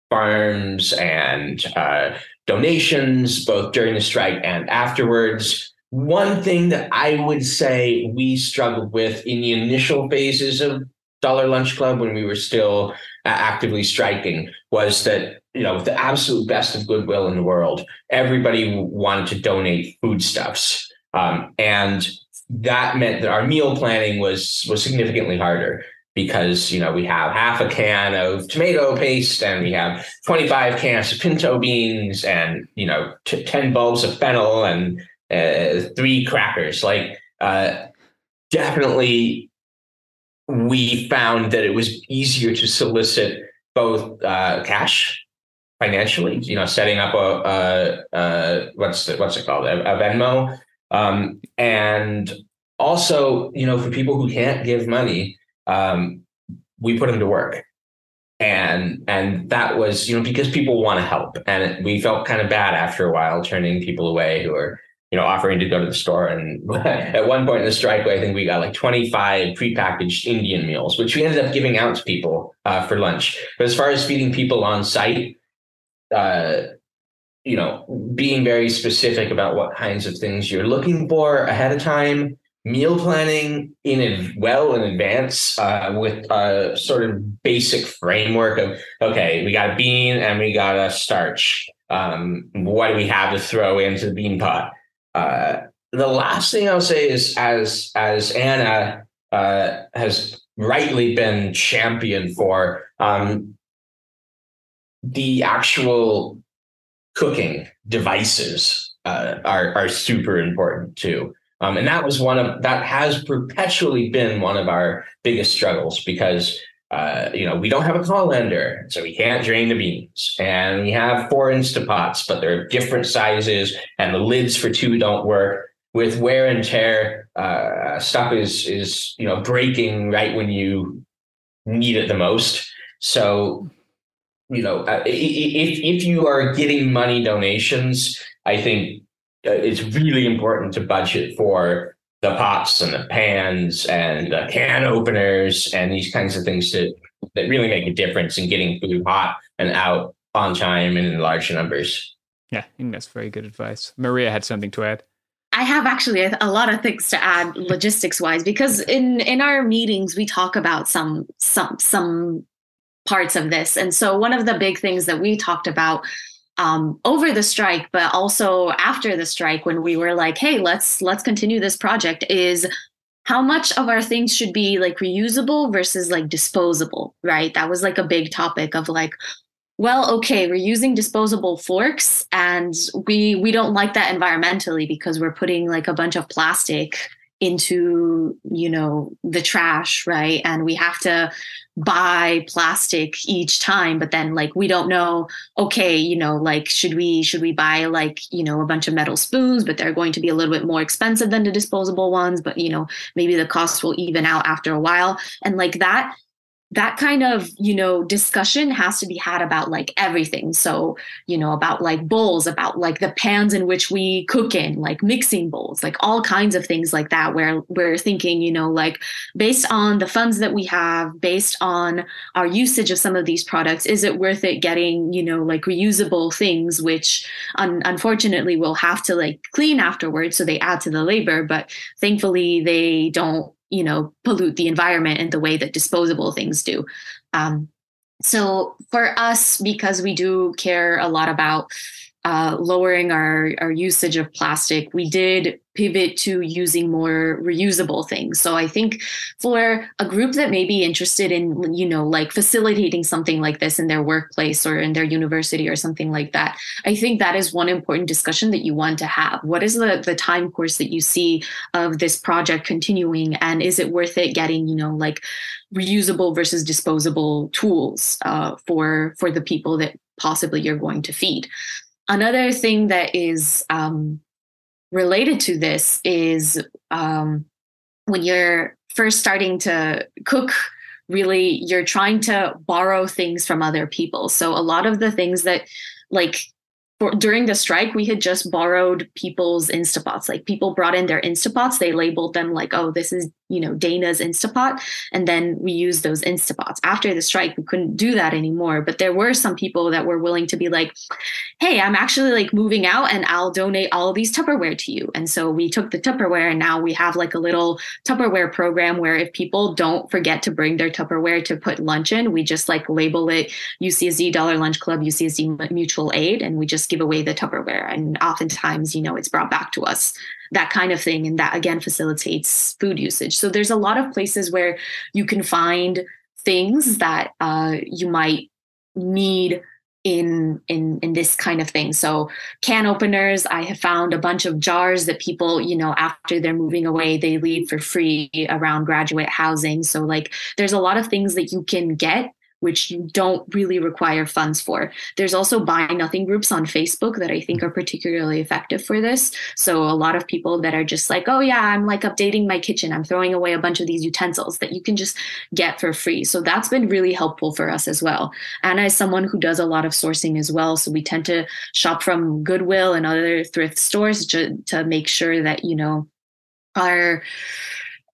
[0.10, 5.73] farms and uh, donations, both during the strike and afterwards.
[5.94, 10.82] One thing that I would say we struggled with in the initial phases of
[11.22, 12.94] Dollar Lunch Club when we were still
[13.26, 17.86] uh, actively striking was that, you know, the absolute best of goodwill in the world,
[18.10, 20.92] everybody wanted to donate foodstuffs.
[21.14, 22.10] Um, and
[22.50, 27.32] that meant that our meal planning was was significantly harder because you know we have
[27.34, 32.68] half a can of tomato paste and we have 25 cans of pinto beans and
[32.76, 35.02] you know t- 10 bulbs of fennel and
[35.34, 36.84] uh, three crackers.
[36.84, 37.88] Like uh,
[38.52, 39.50] definitely
[40.48, 43.44] we found that it was easier to solicit
[43.76, 45.20] both uh, cash
[45.80, 49.66] financially you know setting up a, a, a what's the, what's it called?
[49.66, 50.58] A, a venmo.
[50.92, 52.32] Um, and
[52.80, 55.38] also you know for people who can't give money
[55.68, 56.24] um,
[56.80, 57.64] we put them to work.
[58.40, 61.38] And and that was you know because people want to help.
[61.48, 64.80] And it, we felt kind of bad after a while turning people away who are
[65.14, 66.26] you know offering to go to the store.
[66.26, 70.66] And at one point in the strike i think we got like 25 prepackaged indian
[70.66, 73.38] meals which we ended up giving out to people uh, for lunch.
[73.60, 75.38] But as far as feeding people on site
[76.16, 76.64] uh,
[77.44, 77.86] you know
[78.16, 82.36] being very specific about what kinds of things you're looking for ahead of time
[82.66, 88.80] meal planning in a, well in advance uh, with a sort of basic framework of
[89.00, 91.70] okay we got a bean and we got a starch.
[91.92, 94.72] Um, what do we have to throw into the bean pot
[95.16, 95.62] uh,
[95.92, 102.84] the last thing i'll say is as as anna uh, has rightly been championed for
[103.00, 103.56] um,
[105.02, 106.42] the actual
[107.16, 111.34] cooking devices uh, are are super important too.
[111.62, 116.04] Um, and that was one of that has perpetually been one of our biggest struggles
[116.04, 116.60] because
[116.94, 120.84] uh, you know we don't have a colander, so we can't drain the beans, and
[120.84, 125.70] we have four Instapots, but they're different sizes, and the lids for two don't work.
[125.96, 131.04] With wear and tear, uh, stuff is is you know breaking right when you
[131.66, 132.70] need it the most.
[133.00, 133.70] So
[134.50, 139.02] you know uh, if if you are getting money donations, I think
[139.48, 141.93] uh, it's really important to budget for
[142.24, 146.92] the pots and the pans and the can openers and these kinds of things that
[147.36, 151.20] that really make a difference in getting food hot and out on time and in
[151.20, 152.16] large numbers.
[152.50, 153.94] Yeah, I think that's very good advice.
[153.98, 155.04] Maria had something to add.
[155.52, 159.42] I have actually a, a lot of things to add logistics wise because in in
[159.42, 162.46] our meetings we talk about some some some
[163.06, 163.76] parts of this.
[163.76, 166.06] And so one of the big things that we talked about
[166.58, 171.02] um, over the strike, but also after the strike, when we were like, "Hey, let's
[171.02, 172.68] let's continue this project," is
[173.26, 177.54] how much of our things should be like reusable versus like disposable, right?
[177.54, 179.14] That was like a big topic of like,
[179.78, 182.74] well, okay, we're using disposable forks, and
[183.08, 186.98] we we don't like that environmentally because we're putting like a bunch of plastic
[187.40, 191.30] into you know the trash right and we have to
[191.78, 195.28] buy plastic each time but then like we don't know
[195.58, 198.94] okay you know like should we should we buy like you know a bunch of
[198.94, 202.12] metal spoons but they're going to be a little bit more expensive than the disposable
[202.12, 202.86] ones but you know
[203.16, 205.20] maybe the cost will even out after a while.
[205.44, 206.16] And like that
[206.74, 210.54] that kind of you know discussion has to be had about like everything.
[210.54, 214.80] So you know about like bowls about like the pans in which we cook in
[214.80, 218.70] like mixing bowls like all kinds of things like that where we're thinking you know
[218.70, 219.02] like
[219.36, 223.44] based on the funds that we have based on our usage of some of these
[223.44, 228.76] products is it worth it getting you know like reusable things which un- unfortunately we'll
[228.76, 233.54] have to like clean afterwards so they add to the labor but thankfully they don't
[233.74, 236.86] you know pollute the environment in the way that disposable things do.
[237.34, 237.70] Um,
[238.22, 241.72] so for us because we do care a lot about
[242.26, 248.40] uh, lowering our, our usage of plastic, we did pivot to using more reusable things.
[248.40, 249.02] So I think
[249.40, 253.80] for a group that may be interested in, you know, like facilitating something like this
[253.80, 257.54] in their workplace or in their university or something like that, I think that is
[257.54, 259.40] one important discussion that you want to have.
[259.44, 261.44] What is the, the time course that you see
[261.74, 263.36] of this project continuing?
[263.36, 265.24] And is it worth it getting, you know, like
[265.74, 271.50] reusable versus disposable tools uh, for for the people that possibly you're going to feed?
[272.10, 274.20] Another thing that is um,
[274.92, 277.46] related to this is um,
[278.06, 280.52] when you're first starting to cook,
[281.10, 284.30] really, you're trying to borrow things from other people.
[284.30, 285.68] So a lot of the things that,
[286.12, 286.42] like,
[287.00, 290.30] for, during the strike, we had just borrowed people's Instapots.
[290.30, 293.74] Like people brought in their Instapots, they labeled them like, "Oh, this is you know
[293.74, 294.80] Dana's Instapot,"
[295.12, 296.80] and then we used those Instapots.
[296.84, 298.82] After the strike, we couldn't do that anymore.
[298.82, 300.94] But there were some people that were willing to be like,
[301.60, 305.12] "Hey, I'm actually like moving out, and I'll donate all of these Tupperware to you."
[305.16, 308.98] And so we took the Tupperware, and now we have like a little Tupperware program
[308.98, 312.70] where if people don't forget to bring their Tupperware to put lunch in, we just
[312.70, 313.52] like label it
[313.82, 317.92] UCSD Dollar Lunch Club, UCSD Mutual Aid, and we just give away the Tupperware.
[317.92, 320.14] And oftentimes, you know, it's brought back to us
[320.54, 323.38] that kind of thing and that again facilitates food usage.
[323.38, 324.78] So there's a lot of places where
[325.14, 326.04] you can find
[326.40, 328.50] things that uh, you might
[328.96, 329.62] need
[330.04, 331.94] in in in this kind of thing.
[331.94, 332.30] So
[332.62, 336.54] can openers i have found a bunch of jars that people you know after they're
[336.54, 339.84] moving away they leave for free around graduate housing.
[339.84, 343.78] So like there's a lot of things that you can get which you don't really
[343.78, 344.92] require funds for.
[345.18, 349.32] There's also buy nothing groups on Facebook that I think are particularly effective for this.
[349.56, 352.60] So a lot of people that are just like, oh yeah, I'm like updating my
[352.60, 352.94] kitchen.
[352.94, 355.18] I'm throwing away a bunch of these utensils that you can just
[355.54, 356.24] get for free.
[356.24, 358.32] So that's been really helpful for us as well.
[358.64, 360.78] Anna is someone who does a lot of sourcing as well.
[360.78, 365.44] So we tend to shop from Goodwill and other thrift stores to, to make sure
[365.44, 366.08] that, you know,
[366.76, 367.24] our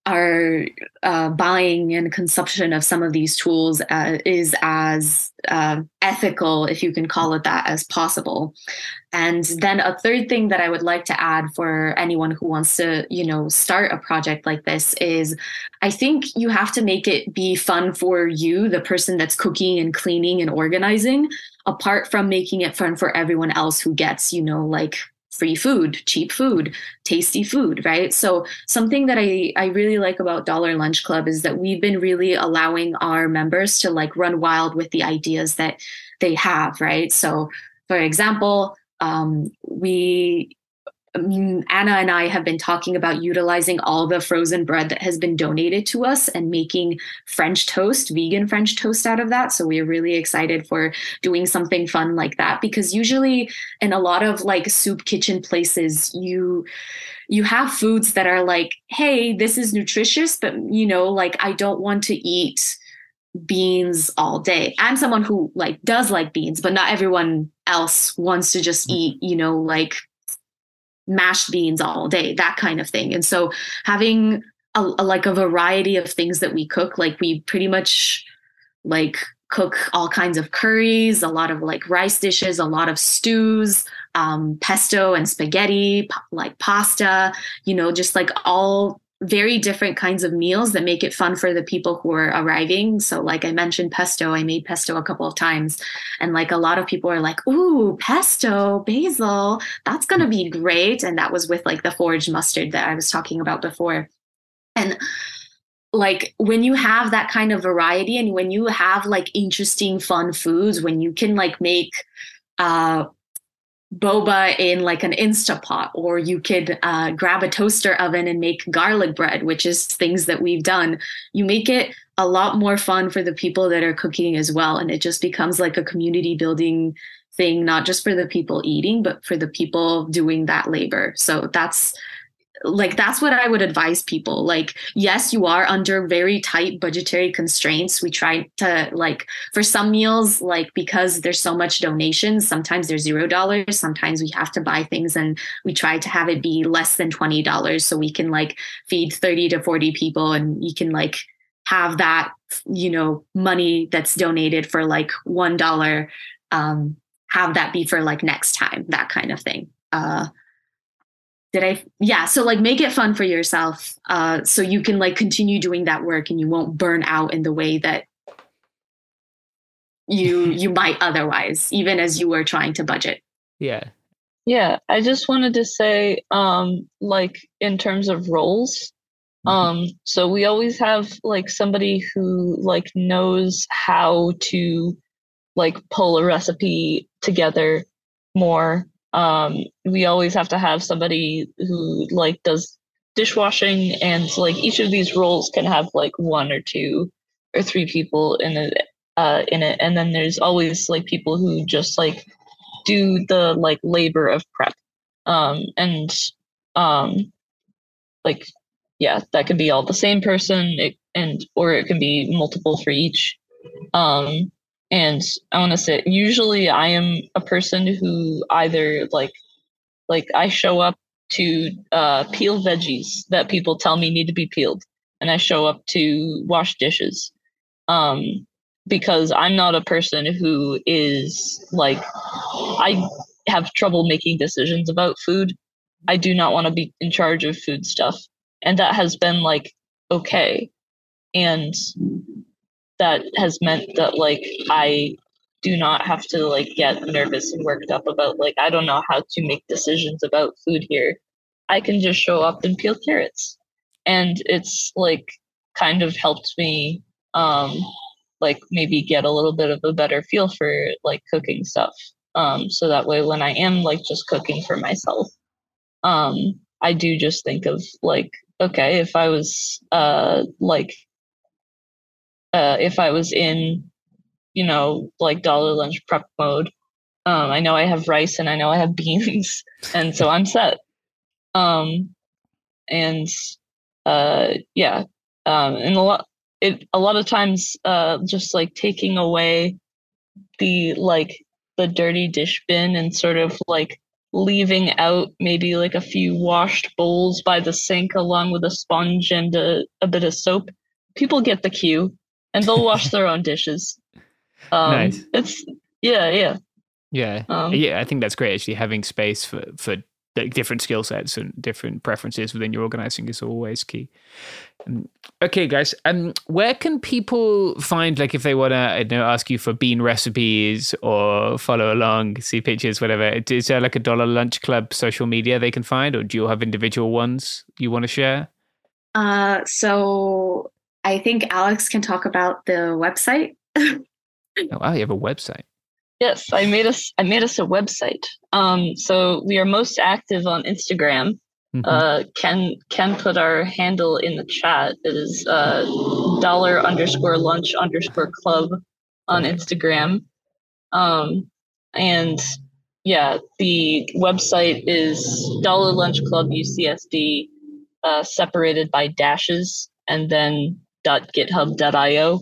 [0.05, 0.65] our
[1.03, 6.81] uh, buying and consumption of some of these tools uh, is as uh, ethical, if
[6.81, 8.53] you can call it that, as possible.
[9.11, 12.77] And then a third thing that I would like to add for anyone who wants
[12.77, 15.35] to, you know, start a project like this is
[15.81, 19.79] I think you have to make it be fun for you, the person that's cooking
[19.79, 21.29] and cleaning and organizing,
[21.65, 24.97] apart from making it fun for everyone else who gets, you know, like
[25.31, 28.13] free food, cheap food, tasty food, right?
[28.13, 31.99] So something that I I really like about Dollar Lunch Club is that we've been
[31.99, 35.81] really allowing our members to like run wild with the ideas that
[36.19, 37.11] they have, right?
[37.11, 37.49] So
[37.87, 40.55] for example, um, we
[41.15, 45.35] Anna and I have been talking about utilizing all the frozen bread that has been
[45.35, 49.51] donated to us and making French toast, vegan French toast out of that.
[49.51, 53.49] So we are really excited for doing something fun like that because usually
[53.81, 56.65] in a lot of like soup kitchen places, you
[57.27, 61.53] you have foods that are like, hey, this is nutritious, but you know, like I
[61.53, 62.77] don't want to eat
[63.45, 64.75] beans all day.
[64.79, 68.95] I'm someone who like does like beans, but not everyone else wants to just mm.
[68.95, 69.95] eat, you know, like
[71.09, 73.13] mashed beans all day, that kind of thing.
[73.13, 73.51] And so
[73.83, 74.43] having
[74.75, 78.25] a, a, like a variety of things that we cook, like we pretty much
[78.83, 79.17] like
[79.49, 83.83] cook all kinds of curries, a lot of like rice dishes, a lot of stews,
[84.15, 87.33] um, pesto and spaghetti, like pasta,
[87.65, 91.53] you know, just like all very different kinds of meals that make it fun for
[91.53, 92.99] the people who are arriving.
[93.01, 95.77] So, like I mentioned, pesto, I made pesto a couple of times.
[96.21, 100.49] And like a lot of people are like, ooh, pesto, basil, that's going to be
[100.49, 101.03] great.
[101.03, 104.09] And that was with like the foraged mustard that I was talking about before.
[104.75, 104.97] And
[105.91, 110.31] like when you have that kind of variety and when you have like interesting, fun
[110.31, 111.91] foods, when you can like make,
[112.57, 113.05] uh,
[113.97, 118.63] boba in like an Instapot, or you could uh, grab a toaster oven and make
[118.69, 120.99] garlic bread, which is things that we've done.
[121.33, 124.77] You make it a lot more fun for the people that are cooking as well.
[124.77, 126.95] And it just becomes like a community building
[127.33, 131.13] thing, not just for the people eating, but for the people doing that labor.
[131.15, 131.97] So that's
[132.63, 134.43] like that's what i would advise people.
[134.45, 138.01] Like yes you are under very tight budgetary constraints.
[138.01, 143.03] We try to like for some meals like because there's so much donations sometimes there's
[143.03, 143.79] zero dollars.
[143.79, 147.09] Sometimes we have to buy things and we try to have it be less than
[147.09, 147.85] twenty dollars.
[147.85, 148.57] So we can like
[148.87, 151.17] feed 30 to 40 people and you can like
[151.65, 152.31] have that
[152.65, 156.09] you know money that's donated for like one dollar
[156.51, 156.97] um
[157.29, 159.69] have that be for like next time that kind of thing.
[159.91, 160.27] Uh
[161.51, 165.15] did i yeah so like make it fun for yourself uh so you can like
[165.15, 168.05] continue doing that work and you won't burn out in the way that
[170.07, 173.21] you you might otherwise even as you were trying to budget.
[173.59, 173.83] Yeah.
[174.45, 178.91] Yeah i just wanted to say um like in terms of roles
[179.45, 184.97] um so we always have like somebody who like knows how to
[185.55, 187.85] like pull a recipe together
[188.35, 192.77] more um we always have to have somebody who like does
[193.15, 197.11] dishwashing and like each of these roles can have like one or two
[197.55, 198.73] or three people in it
[199.17, 199.77] uh in it.
[199.81, 202.25] And then there's always like people who just like
[202.85, 204.73] do the like labor of prep.
[205.25, 206.15] Um and
[206.75, 207.31] um
[208.23, 208.45] like
[208.99, 212.77] yeah that could be all the same person it, and or it can be multiple
[212.77, 213.37] for each.
[213.93, 214.51] Um
[214.91, 219.31] and i want to say usually i am a person who either like
[220.07, 220.95] like i show up
[221.29, 224.83] to uh, peel veggies that people tell me need to be peeled
[225.21, 227.31] and i show up to wash dishes.
[227.87, 228.45] Um
[228.87, 232.01] because i'm not a person who is like
[232.79, 233.07] i
[233.49, 235.55] have trouble making decisions about food.
[236.07, 238.15] I do not want to be in charge of food stuff.
[238.61, 239.73] And that has been like
[240.11, 240.69] okay.
[241.33, 241.73] And
[242.99, 245.15] that has meant that like I
[245.61, 249.01] do not have to like get nervous and worked up about like I don't know
[249.09, 251.17] how to make decisions about food here.
[251.69, 253.57] I can just show up and peel carrots.
[254.05, 255.27] And it's like
[255.77, 257.01] kind of helped me
[257.33, 257.77] um
[258.41, 261.93] like maybe get a little bit of a better feel for like cooking stuff.
[262.35, 265.27] Um so that way when I am like just cooking for myself,
[266.03, 270.93] um I do just think of like okay, if I was uh like
[272.53, 273.89] uh if I was in
[274.53, 276.69] you know like dollar lunch prep mode
[277.25, 279.63] um, I know I have rice and I know I have beans,
[279.93, 280.79] and so I'm set.
[281.53, 282.15] Um,
[282.89, 283.27] and
[284.05, 285.03] uh, yeah,
[285.45, 286.25] um, and a lot
[286.61, 289.77] it a lot of times uh, just like taking away
[290.59, 291.45] the like
[291.77, 293.99] the dirty dish bin and sort of like
[294.33, 299.31] leaving out maybe like a few washed bowls by the sink along with a sponge
[299.31, 300.69] and a, a bit of soap.
[301.15, 302.15] People get the cue
[302.53, 303.99] and they'll wash their own dishes.
[304.71, 305.23] Um, Nice.
[305.33, 305.65] It's
[306.01, 306.57] yeah, yeah.
[307.11, 308.53] Yeah, Um, yeah, I think that's great.
[308.53, 309.95] Actually, having space for for
[310.35, 314.09] like, different skill sets and different preferences within your organizing is always key.
[314.85, 315.09] Um,
[315.41, 319.25] okay, guys, um, where can people find like if they want to, I don't know,
[319.25, 323.41] ask you for bean recipes or follow along, see pictures, whatever?
[323.49, 326.47] Is there like a Dollar Lunch Club social media they can find, or do you
[326.47, 328.49] have individual ones you want to share?
[329.15, 330.71] Uh, so
[331.09, 333.55] I think Alex can talk about the website.
[334.71, 335.63] Oh, wow, you have a website.
[336.19, 338.25] Yes, I made us I made us a website.
[338.51, 341.39] Um, so we are most active on Instagram.
[341.73, 341.83] Mhm.
[341.85, 344.97] Uh, Ken Ken put our handle in the chat.
[345.03, 345.85] It is uh,
[346.41, 348.69] dollar underscore lunch underscore club
[349.27, 350.25] on Instagram.
[350.91, 351.49] Um,
[351.93, 352.39] and
[353.03, 355.17] yeah, the website is
[355.63, 357.47] Dollar Lunch Club UCSD,
[358.03, 362.39] uh, separated by dashes, and then .github.io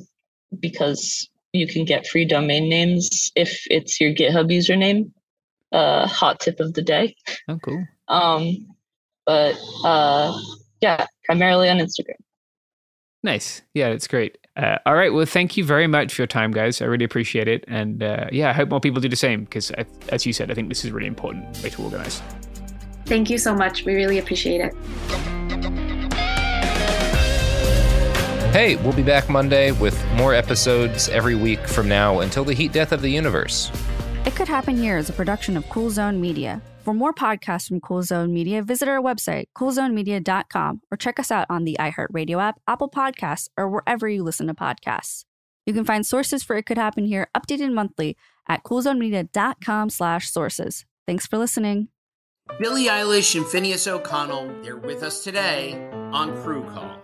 [0.60, 5.12] because you can get free domain names if it's your GitHub username.
[5.72, 7.16] Uh, hot tip of the day.
[7.50, 7.86] Oh, cool.
[8.08, 8.68] Um,
[9.26, 10.40] but uh,
[10.80, 12.16] yeah, primarily on Instagram.
[13.24, 13.62] Nice.
[13.74, 14.38] Yeah, it's great.
[14.56, 15.14] Uh, all right.
[15.14, 16.82] Well, thank you very much for your time, guys.
[16.82, 17.66] I really appreciate it.
[17.68, 19.72] And uh, yeah, I hope more people do the same because,
[20.10, 22.22] as you said, I think this is a really important way to organize.
[23.06, 23.84] Thank you so much.
[23.86, 25.37] We really appreciate it.
[28.58, 32.72] Hey, we'll be back Monday with more episodes every week from now until the heat
[32.72, 33.72] death of the universe.
[34.26, 36.60] It Could Happen Here is a production of Cool Zone Media.
[36.84, 41.46] For more podcasts from Cool Zone Media, visit our website, coolzonemedia.com, or check us out
[41.52, 45.26] on the iHeartRadio app, Apple Podcasts, or wherever you listen to podcasts.
[45.68, 50.84] You can find sources for It Could Happen Here updated monthly at coolzonemedia.com slash sources.
[51.06, 51.90] Thanks for listening.
[52.60, 57.04] Billie Eilish and Finneas O'Connell, they're with us today on Crew Call.